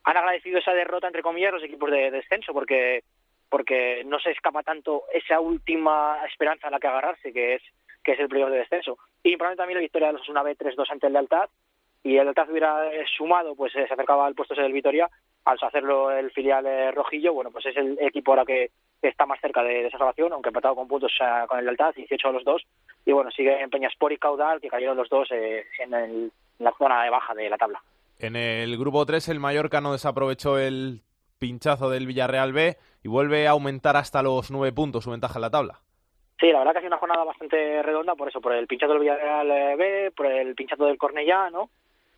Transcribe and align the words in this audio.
han 0.05 0.17
agradecido 0.17 0.59
esa 0.59 0.73
derrota, 0.73 1.07
entre 1.07 1.23
comillas, 1.23 1.53
los 1.53 1.63
equipos 1.63 1.91
de, 1.91 2.11
de 2.11 2.11
descenso, 2.11 2.53
porque 2.53 3.03
porque 3.51 4.05
no 4.07 4.21
se 4.21 4.31
escapa 4.31 4.63
tanto 4.63 5.03
esa 5.13 5.41
última 5.41 6.19
esperanza 6.31 6.69
a 6.69 6.71
la 6.71 6.79
que 6.79 6.87
agarrarse, 6.87 7.33
que 7.33 7.55
es 7.55 7.63
que 8.03 8.13
es 8.13 8.21
el 8.21 8.29
playoff 8.29 8.51
de 8.51 8.59
descenso. 8.59 8.97
Y 9.23 9.37
probablemente 9.37 9.61
también 9.61 9.77
la 9.79 9.83
victoria 9.83 10.07
de 10.09 10.13
los 10.15 10.23
Osuna 10.23 10.43
B 10.43 10.57
3-2 10.57 10.91
ante 10.91 11.07
el 11.09 11.13
Lealtad, 11.13 11.51
y 12.03 12.17
el 12.17 12.25
Lealtad 12.25 12.51
hubiera 12.51 12.93
eh, 12.93 13.05
sumado, 13.17 13.55
pues 13.55 13.75
eh, 13.77 13.87
se 13.87 13.95
acercaba 13.95 14.27
al 14.27 14.35
puesto 14.35 14.55
del 14.55 14.73
Vitoria, 14.73 15.09
al 15.45 15.59
hacerlo 15.61 16.11
el 16.11 16.31
filial 16.31 16.67
eh, 16.67 16.91
rojillo, 16.93 17.33
bueno, 17.33 17.51
pues 17.51 17.67
es 17.67 17.77
el 17.77 17.99
equipo 18.01 18.33
ahora 18.33 18.45
que 18.45 18.71
está 19.03 19.27
más 19.27 19.41
cerca 19.41 19.63
de, 19.63 19.75
de 19.75 19.87
esa 19.87 19.99
salvación, 19.99 20.33
aunque 20.33 20.51
empatado 20.51 20.75
con 20.75 20.89
puntos 20.89 21.13
uh, 21.21 21.47
con 21.47 21.59
el 21.59 21.65
Lealtad, 21.65 21.95
18 21.95 22.29
a 22.29 22.33
los 22.33 22.45
dos, 22.45 22.63
y 23.05 23.13
bueno, 23.13 23.31
sigue 23.31 23.61
en 23.61 23.71
Peñaspor 23.71 24.13
y 24.13 24.19
Caudal, 24.19 24.61
que 24.61 24.69
cayeron 24.69 24.97
los 24.97 25.09
dos 25.09 25.29
eh, 25.31 25.67
en, 25.79 25.95
el, 25.95 26.11
en 26.59 26.65
la 26.65 26.73
zona 26.77 27.03
de 27.05 27.11
baja 27.11 27.35
de 27.35 27.49
la 27.49 27.59
tabla. 27.59 27.83
En 28.19 28.37
el 28.37 28.77
grupo 28.79 29.07
3 29.07 29.29
el 29.31 29.41
Mallorca 29.41 29.81
no 29.81 29.93
desaprovechó 29.93 30.59
el 30.59 31.01
pinchazo 31.39 31.89
del 31.89 32.07
Villarreal 32.07 32.53
B 32.53 32.77
y 33.03 33.09
vuelve 33.09 33.49
a 33.49 33.53
aumentar 33.53 33.97
hasta 33.97 34.23
los 34.23 34.51
nueve 34.51 34.73
puntos 34.75 35.05
su 35.05 35.11
ventaja 35.11 35.39
en 35.39 35.43
la 35.43 35.51
tabla. 35.51 35.81
Sí, 36.39 36.53
la 36.53 36.59
verdad 36.59 36.73
que 36.73 36.79
ha 36.79 36.83
sido 36.83 36.91
una 36.91 36.99
jornada 36.99 37.25
bastante 37.25 37.83
redonda 37.83 38.15
por 38.15 38.29
eso, 38.29 38.41
por 38.41 38.53
el 38.53 38.67
pinchazo 38.67 38.93
del 38.93 39.01
Villarreal 39.01 39.77
B, 39.77 40.13
por 40.15 40.27
el 40.27 40.55
pinchazo 40.55 40.85
del 40.85 40.99
Cornellá, 40.99 41.49
¿no? 41.51 41.71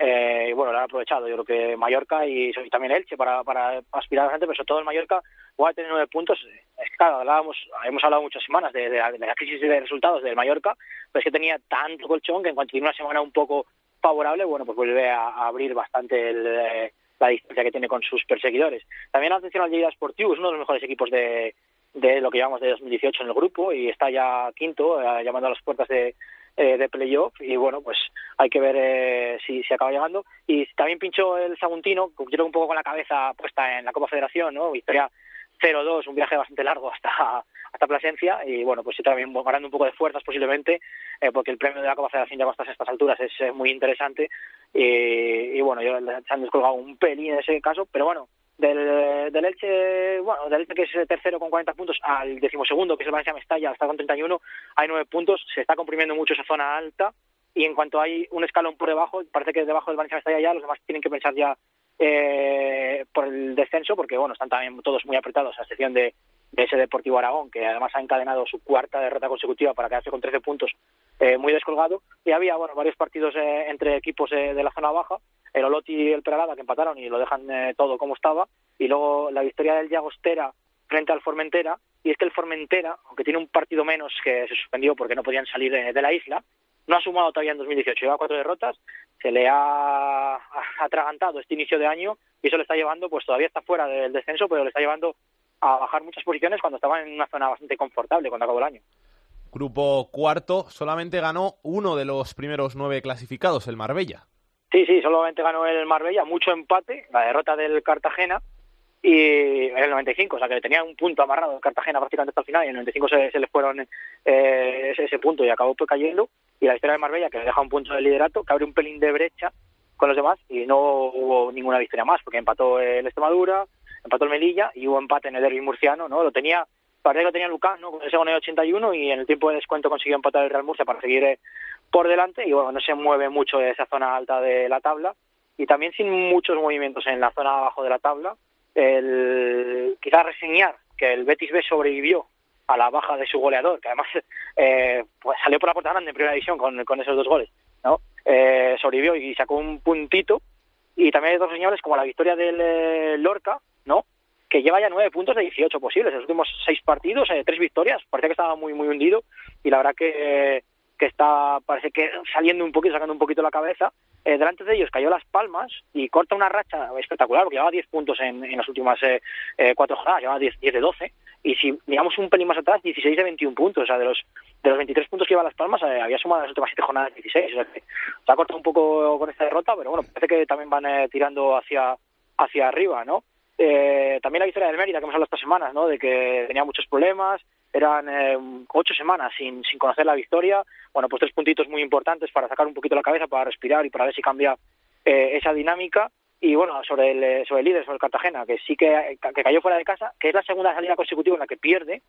Eh, 0.05 0.48
y 0.50 0.53
bueno, 0.53 0.72
lo 0.72 0.78
han 0.78 0.84
aprovechado. 0.84 1.28
Yo 1.28 1.34
creo 1.34 1.44
que 1.44 1.76
Mallorca 1.76 2.26
y, 2.26 2.50
y 2.50 2.70
también 2.70 2.92
Elche 2.92 3.16
para, 3.16 3.44
para 3.44 3.80
aspirar 3.92 4.26
a 4.26 4.30
gente, 4.30 4.46
pero 4.46 4.57
sobre 4.57 4.66
todo 4.66 4.78
el 4.80 4.84
Mallorca 4.84 5.22
va 5.61 5.70
a 5.70 5.72
tener 5.72 5.92
nueve 5.92 6.09
puntos. 6.09 6.44
Es 6.76 6.90
que, 6.90 6.96
claro, 6.96 7.18
hablábamos, 7.18 7.57
hemos 7.84 8.03
hablado 8.03 8.22
muchas 8.22 8.42
semanas 8.42 8.72
de, 8.72 8.88
la, 8.88 9.12
de, 9.12 9.18
la, 9.18 9.34
crisis 9.36 9.61
de 9.61 9.78
resultados 9.78 10.24
del 10.24 10.34
Mallorca, 10.34 10.74
pero 11.12 11.20
es 11.20 11.24
que 11.24 11.30
tenía 11.30 11.57
tanto 11.68 12.09
colchón 12.09 12.42
que 12.42 12.48
en 12.48 12.57
cuanto 12.57 12.72
tiene 12.72 12.88
una 12.88 12.96
semana 12.96 13.20
un 13.20 13.30
poco 13.30 13.66
favorable, 14.00 14.44
bueno, 14.44 14.66
pues 14.66 14.74
vuelve 14.74 15.09
a, 15.09 15.28
a 15.28 15.46
abrir 15.46 15.72
bastante 15.72 16.30
el, 16.30 16.46
eh, 16.48 16.92
la 17.20 17.28
distancia 17.28 17.62
que 17.62 17.70
tiene 17.70 17.86
con 17.86 18.03
sus 18.03 18.24
perseguidores. 18.24 18.82
También 19.12 19.32
atención 19.32 19.62
al 19.62 19.70
Lleida 19.70 19.92
Sportivo, 19.92 20.32
es 20.32 20.40
uno 20.40 20.48
de 20.48 20.55
los 20.55 20.62
mejores 20.62 20.82
equipos 20.82 21.11
de, 21.11 21.55
de 21.94 22.20
lo 22.20 22.28
que 22.32 22.38
llevamos 22.38 22.61
de 22.61 22.70
2018 22.70 23.22
en 23.22 23.28
el 23.28 23.34
grupo 23.34 23.72
y 23.72 23.88
está 23.88 24.11
ya 24.11 24.50
quinto, 24.57 25.00
eh, 25.00 25.22
llamando 25.22 25.46
a 25.46 25.50
las 25.50 25.62
puertas 25.62 25.86
de, 25.86 26.16
eh, 26.57 26.76
de 26.76 26.88
playoff 26.88 27.34
y 27.40 27.57
bueno, 27.57 27.80
pues 27.80 27.98
hay 28.38 28.50
que 28.50 28.61
ver 28.61 28.76
eh, 28.78 29.38
si, 29.46 29.62
si 29.62 29.74
acaba 29.74 29.90
llegando. 29.90 30.24
Y 30.46 30.66
también 30.74 30.98
pinchó 30.98 31.38
el 31.38 31.59
Saguntino, 31.59 32.11
yo 32.30 32.44
un 32.44 32.53
poco 32.53 32.68
con 32.68 32.76
la 32.76 32.82
cabeza 32.82 33.32
puesta 33.36 33.78
en 33.78 33.84
la 33.84 33.92
Copa 33.92 34.09
Federación, 34.09 34.55
¿no? 34.55 34.70
Victoria 34.72 35.11
0-2, 35.61 36.07
un 36.09 36.14
viaje 36.14 36.36
bastante 36.36 36.64
largo 36.64 36.92
hasta 36.92 37.44
hasta 37.72 37.86
Plasencia 37.86 38.40
y 38.46 38.62
bueno, 38.64 38.82
pues 38.82 38.96
sí 38.96 39.03
también 39.03 39.32
ganando 39.32 39.68
un 39.68 39.72
poco 39.72 39.86
de 39.86 39.92
fuerzas 39.92 40.22
posiblemente, 40.22 40.80
eh, 41.20 41.32
porque 41.32 41.50
el 41.50 41.59
premio 41.59 41.80
de 41.80 41.88
la 41.88 41.96
Copa 41.96 42.11
Federación 42.11 42.38
ya 42.38 42.46
a 42.46 42.70
estas 42.70 42.88
alturas 42.88 43.18
es, 43.18 43.32
es 43.40 43.55
muy 43.55 43.70
interesante 43.70 44.28
y, 44.74 45.59
y 45.59 45.61
bueno, 45.62 45.82
yo, 45.82 45.98
se 46.00 46.34
han 46.34 46.42
descolgado 46.42 46.74
un 46.74 46.96
pelín 46.96 47.32
en 47.32 47.38
ese 47.38 47.61
caso, 47.61 47.86
pero 47.90 48.05
bueno, 48.05 48.28
del, 48.63 49.33
del 49.33 49.45
Elche, 49.45 50.21
bueno, 50.21 50.49
del 50.49 50.61
Elche 50.61 50.75
que 50.75 50.83
es 50.83 50.95
el 50.95 51.09
tercero 51.09 51.41
con 51.41 51.51
40 51.51 51.75
puntos 51.75 51.99
al 52.03 52.39
decimosegundo, 52.39 52.97
que 52.97 53.03
es 53.03 53.09
el 53.09 53.13
Valencia 53.13 53.35
Mestalla, 53.35 53.73
está 53.73 53.87
con 53.87 53.97
31, 53.97 54.41
hay 54.77 54.89
nueve 54.89 55.05
puntos, 55.05 55.45
se 55.53 55.63
está 55.63 55.75
comprimiendo 55.75 56.15
mucho 56.15 56.33
esa 56.33 56.45
zona 56.45 56.77
alta. 56.77 57.13
Y 57.55 57.65
en 57.65 57.75
cuanto 57.75 58.01
hay 58.01 58.27
un 58.31 58.45
escalón 58.45 58.77
por 58.77 58.89
debajo, 58.89 59.21
parece 59.31 59.53
que 59.53 59.67
debajo 59.67 59.91
del 59.91 59.97
Valencia 59.97 60.17
Mestalla 60.17 60.41
ya, 60.41 60.55
los 60.55 60.63
demás 60.63 60.79
tienen 60.87 61.03
que 61.03 61.11
pensar 61.11 61.35
ya 61.35 61.57
eh, 61.99 63.05
por 63.13 63.27
el 63.27 63.55
descenso, 63.55 63.97
porque 63.97 64.17
bueno, 64.17 64.33
están 64.33 64.49
también 64.49 64.81
todos 64.83 65.05
muy 65.05 65.17
apretados, 65.17 65.59
a 65.59 65.63
excepción 65.63 65.93
de, 65.93 66.15
de 66.53 66.64
ese 66.64 66.76
Deportivo 66.76 67.18
Aragón, 67.18 67.50
que 67.50 67.66
además 67.66 67.92
ha 67.94 68.00
encadenado 68.00 68.46
su 68.46 68.62
cuarta 68.62 69.00
derrota 69.00 69.28
consecutiva 69.28 69.72
para 69.72 69.88
quedarse 69.88 70.11
con 70.11 70.20
13 70.20 70.40
puntos, 70.40 70.70
eh, 71.18 71.38
muy 71.38 71.53
descolgado. 71.53 72.03
Y 72.24 72.32
había 72.32 72.57
bueno 72.57 72.74
varios 72.74 72.94
partidos 72.96 73.34
eh, 73.36 73.66
entre 73.68 73.96
equipos 73.96 74.30
eh, 74.32 74.53
de 74.55 74.62
la 74.62 74.70
zona 74.72 74.90
baja, 74.90 75.16
el 75.55 75.64
Oloti 75.64 75.94
y 75.94 76.12
el 76.12 76.22
Peralada, 76.22 76.55
que 76.55 76.61
empataron 76.61 76.98
y 76.98 77.09
lo 77.09 77.18
dejan 77.18 77.50
eh, 77.50 77.74
todo 77.76 77.96
como 77.96 78.14
estaba. 78.14 78.46
Y 78.78 78.86
luego 78.86 79.30
la 79.30 79.42
victoria 79.42 79.76
del 79.76 79.88
Llagostera 79.88 80.53
frente 80.88 81.12
al 81.12 81.22
Formentera. 81.22 81.78
Y 82.05 82.11
es 82.11 82.18
que 82.18 82.26
el 82.26 82.32
Formentera, 82.32 82.96
aunque 83.07 83.24
tiene 83.24 83.38
un 83.38 83.48
partido 83.48 83.84
menos 83.84 84.12
que 84.22 84.46
se 84.48 84.55
suspendió 84.55 84.94
porque 84.94 85.14
no 85.14 85.22
podían 85.22 85.46
salir 85.46 85.72
de, 85.72 85.92
de 85.92 86.03
la 86.03 86.12
isla, 86.12 86.42
no 86.86 86.96
ha 86.96 87.00
sumado 87.00 87.32
todavía 87.32 87.53
en 87.53 87.59
2018, 87.59 88.05
lleva 88.05 88.18
cuatro 88.18 88.36
derrotas, 88.36 88.76
se 89.20 89.30
le 89.30 89.48
ha 89.48 90.38
atragantado 90.80 91.38
este 91.38 91.55
inicio 91.55 91.78
de 91.78 91.86
año 91.86 92.18
y 92.42 92.48
eso 92.48 92.57
le 92.57 92.62
está 92.62 92.74
llevando, 92.74 93.09
pues 93.09 93.24
todavía 93.24 93.46
está 93.46 93.62
fuera 93.62 93.86
del 93.86 94.12
descenso, 94.12 94.48
pero 94.48 94.64
le 94.64 94.68
está 94.68 94.80
llevando 94.80 95.14
a 95.63 95.77
bajar 95.79 96.03
muchas 96.03 96.25
posiciones 96.25 96.61
cuando 96.61 96.77
estaba 96.77 97.01
en 97.01 97.15
una 97.15 97.27
zona 97.29 97.49
bastante 97.49 97.77
confortable 97.77 98.29
cuando 98.29 98.45
acabó 98.45 98.59
el 98.59 98.65
año. 98.65 98.81
Grupo 99.53 100.11
cuarto, 100.11 100.69
solamente 100.69 101.21
ganó 101.21 101.55
uno 101.63 101.95
de 101.95 102.05
los 102.05 102.35
primeros 102.35 102.75
nueve 102.75 103.01
clasificados, 103.01 103.69
el 103.69 103.77
Marbella. 103.77 104.27
Sí, 104.73 104.85
sí, 104.87 105.01
solamente 105.03 105.43
ganó 105.43 105.65
el 105.67 105.87
Marbella, 105.87 106.25
mucho 106.25 106.51
empate, 106.51 107.07
la 107.13 107.27
derrota 107.27 107.55
del 107.55 107.83
Cartagena 107.83 108.43
y 109.03 109.67
en 109.67 109.79
el 109.79 109.91
95, 109.91 110.37
o 110.37 110.39
sea 110.39 110.49
que 110.49 110.61
tenía 110.61 110.83
un 110.83 110.97
punto 110.97 111.23
amarrado 111.23 111.55
el 111.55 111.61
Cartagena 111.61 111.99
prácticamente 111.99 112.31
hasta 112.31 112.41
el 112.41 112.47
final 112.47 112.65
y 112.65 112.69
en 112.69 112.71
el 112.71 112.85
95 112.85 113.09
se, 113.09 113.31
se 113.31 113.41
le 113.41 113.47
fueron 113.49 113.81
eh, 113.81 114.91
ese, 114.93 115.05
ese, 115.05 115.19
punto 115.19 115.45
y 115.45 115.51
acabó 115.51 115.75
pues 115.75 115.89
cayendo 115.89 116.29
y 116.61 116.67
la 116.67 116.73
victoria 116.73 116.93
del 116.93 117.01
Marbella 117.01 117.31
que 117.31 117.39
le 117.39 117.45
deja 117.45 117.61
un 117.61 117.69
punto 117.69 117.95
de 117.95 118.01
liderato, 118.01 118.43
que 118.43 118.53
abre 118.53 118.65
un 118.65 118.73
pelín 118.73 119.01
de 119.01 119.13
brecha 119.13 119.53
con 119.97 120.09
los 120.09 120.17
demás 120.17 120.39
y 120.49 120.67
no 120.67 120.79
hubo 120.79 121.53
ninguna 121.53 121.79
victoria 121.79 122.05
más 122.05 122.21
porque 122.25 122.39
empató 122.39 122.81
el 122.81 123.05
Extremadura, 123.07 123.67
empató 124.05 124.24
el 124.24 124.30
Melilla 124.30 124.70
y 124.74 124.86
hubo 124.86 124.98
empate 124.98 125.28
en 125.28 125.36
el 125.36 125.42
derby 125.42 125.61
murciano, 125.61 126.09
¿no? 126.09 126.22
Lo 126.22 126.32
tenía, 126.32 126.66
parece 127.03 127.20
que 127.20 127.26
lo 127.26 127.32
tenía 127.32 127.48
Lucas, 127.48 127.78
¿no? 127.80 127.90
Con 127.90 128.03
ese 128.03 128.16
gol 128.16 128.26
de 128.26 128.34
81 128.34 128.94
y 128.94 129.11
en 129.11 129.20
el 129.20 129.26
tiempo 129.26 129.50
de 129.50 129.57
descuento 129.57 129.90
consiguió 129.90 130.16
empatar 130.16 130.44
el 130.44 130.50
Real 130.50 130.64
Murcia 130.64 130.84
para 130.84 131.00
seguir 131.00 131.24
eh, 131.24 131.38
por 131.90 132.09
delante 132.09 132.46
y 132.46 132.53
bueno, 132.53 132.72
no 132.72 132.80
se 132.80 132.94
mueve 132.94 133.28
mucho 133.28 133.59
de 133.59 133.70
esa 133.70 133.86
zona 133.86 134.16
alta 134.16 134.40
de 134.40 134.68
la 134.68 134.80
tabla 134.80 135.14
y 135.57 135.66
también 135.66 135.92
sin 135.92 136.11
muchos 136.11 136.57
movimientos 136.57 137.07
en 137.07 137.20
la 137.20 137.30
zona 137.32 137.59
abajo 137.59 137.82
de 137.82 137.90
la 137.90 137.98
tabla. 137.98 138.34
El, 138.74 139.98
quizás 140.00 140.24
reseñar 140.24 140.76
que 140.96 141.12
el 141.12 141.24
Betis 141.24 141.53
B 141.53 141.62
sobrevivió 141.62 142.26
a 142.66 142.76
la 142.76 142.90
baja 142.90 143.16
de 143.16 143.26
su 143.26 143.38
goleador, 143.38 143.80
que 143.80 143.88
además 143.88 144.07
eh, 144.57 145.05
pues 145.20 145.38
salió 145.42 145.59
por 145.59 145.68
la 145.68 145.74
puerta 145.74 145.90
grande 145.90 146.11
en 146.11 146.14
primera 146.14 146.32
división 146.32 146.59
con, 146.59 147.00
esos 147.00 147.16
dos 147.16 147.26
goles, 147.26 147.50
¿no? 147.84 148.00
Eh, 148.24 148.76
sobrevivió 148.80 149.14
y 149.16 149.34
sacó 149.34 149.57
un 149.57 149.80
puntito. 149.80 150.40
Y 150.94 151.11
también 151.11 151.32
hay 151.32 151.36
otros 151.36 151.53
señales 151.53 151.80
como 151.80 151.96
la 151.96 152.05
victoria 152.05 152.36
del 152.36 152.61
eh, 152.61 153.16
Lorca, 153.18 153.59
¿no? 153.85 154.05
Que 154.49 154.62
lleva 154.62 154.80
ya 154.80 154.89
nueve 154.91 155.11
puntos 155.11 155.35
de 155.35 155.43
18 155.43 155.80
posibles. 155.80 156.12
En 156.12 156.18
los 156.20 156.24
últimos 156.24 156.49
seis 156.64 156.80
partidos, 156.83 157.30
eh, 157.30 157.43
tres 157.45 157.59
victorias. 157.59 158.03
Parecía 158.11 158.28
que 158.28 158.33
estaba 158.33 158.57
muy, 158.57 158.74
muy 158.74 158.89
hundido. 158.89 159.24
Y 159.64 159.70
la 159.70 159.78
verdad 159.78 159.95
que, 159.97 160.62
que 160.99 161.07
está, 161.07 161.59
parece 161.64 161.91
que 161.91 162.11
saliendo 162.33 162.64
un 162.64 162.72
poquito, 162.72 162.95
sacando 162.95 163.12
un 163.12 163.18
poquito 163.18 163.43
la 163.43 163.51
cabeza. 163.51 163.93
Eh, 164.24 164.39
delante 164.39 164.62
de 164.62 164.76
ellos 164.76 164.91
cayó 164.91 165.11
Las 165.11 165.24
Palmas 165.24 165.72
y 165.93 166.09
corta 166.09 166.37
una 166.37 166.49
racha 166.49 166.91
espectacular, 166.99 167.43
porque 167.43 167.57
llevaba 167.57 167.72
10 167.72 167.87
puntos 167.89 168.20
en, 168.20 168.57
las 168.57 168.68
últimas 168.68 169.03
eh, 169.03 169.20
eh, 169.59 169.74
cuatro 169.74 169.97
jornadas, 169.97 170.20
llevaba 170.20 170.39
10, 170.39 170.61
10 170.61 170.74
de 170.74 170.80
12. 170.80 171.12
Y 171.45 171.57
si 171.57 171.76
miramos 171.87 172.16
un 172.18 172.30
pelín 172.30 172.47
más 172.47 172.59
atrás, 172.59 172.80
16 172.83 173.16
de 173.16 173.24
21 173.24 173.55
puntos. 173.55 173.83
O 173.83 173.87
sea, 173.87 173.99
de 173.99 174.05
los, 174.05 174.22
de 174.62 174.68
los 174.70 174.78
23 174.78 175.09
puntos 175.09 175.26
que 175.26 175.35
lleva 175.35 175.43
Las 175.43 175.55
Palmas, 175.55 175.83
eh, 175.83 176.01
había 176.01 176.18
sumado 176.18 176.43
en 176.43 176.45
las 176.45 176.51
últimas 176.51 176.70
siete 176.70 176.83
jornadas 176.83 177.14
16. 177.14 177.51
O 177.51 177.55
sea, 177.55 177.64
que 177.64 177.80
se 177.80 178.33
ha 178.33 178.37
cortado 178.37 178.59
un 178.59 178.62
poco 178.62 179.18
con 179.18 179.28
esta 179.28 179.45
derrota, 179.45 179.74
pero 179.76 179.91
bueno, 179.91 180.09
parece 180.09 180.28
que 180.28 180.47
también 180.47 180.70
van 180.70 180.87
eh, 180.87 181.09
tirando 181.11 181.57
hacia, 181.57 181.97
hacia 182.39 182.68
arriba, 182.68 183.05
¿no? 183.05 183.24
Eh, 183.59 184.18
también 184.22 184.40
la 184.40 184.46
victoria 184.46 184.68
del 184.68 184.78
Mérida, 184.78 184.98
que 184.98 185.05
hemos 185.05 185.14
hablado 185.14 185.24
estas 185.24 185.40
semanas, 185.40 185.74
¿no? 185.74 185.86
De 185.86 185.98
que 185.98 186.44
tenía 186.48 186.64
muchos 186.64 186.86
problemas, 186.86 187.40
eran 187.72 188.09
eh, 188.09 188.64
ocho 188.68 188.94
semanas 188.94 189.32
sin, 189.36 189.62
sin 189.64 189.78
conocer 189.78 190.05
la 190.05 190.14
victoria. 190.14 190.62
Bueno, 190.92 191.09
pues 191.09 191.20
tres 191.20 191.32
puntitos 191.32 191.68
muy 191.68 191.82
importantes 191.82 192.30
para 192.32 192.48
sacar 192.48 192.66
un 192.66 192.74
poquito 192.74 192.94
la 192.94 193.03
cabeza, 193.03 193.26
para 193.26 193.44
respirar 193.44 193.84
y 193.86 193.90
para 193.90 194.07
ver 194.07 194.14
si 194.14 194.22
cambia 194.22 194.57
eh, 195.05 195.30
esa 195.34 195.53
dinámica 195.53 196.11
y 196.40 196.57
bueno, 196.57 196.82
sobre 196.82 197.12
el, 197.12 197.22
eh, 197.22 197.44
sobre 197.46 197.61
el 197.61 197.66
líder, 197.66 197.84
sobre 197.84 197.94
el 197.94 198.00
Cartagena, 198.00 198.44
que 198.44 198.59
sí 198.59 198.74
que, 198.76 199.16
que 199.34 199.44
cayó 199.44 199.61
fuera 199.61 199.76
de 199.76 199.84
casa, 199.84 200.12
que 200.18 200.28
es 200.28 200.34
la 200.34 200.42
segunda 200.42 200.74
salida 200.74 200.96
consecutiva 200.96 201.36
en 201.36 201.40
la 201.40 201.46
que 201.46 201.57
pierde, 201.57 202.03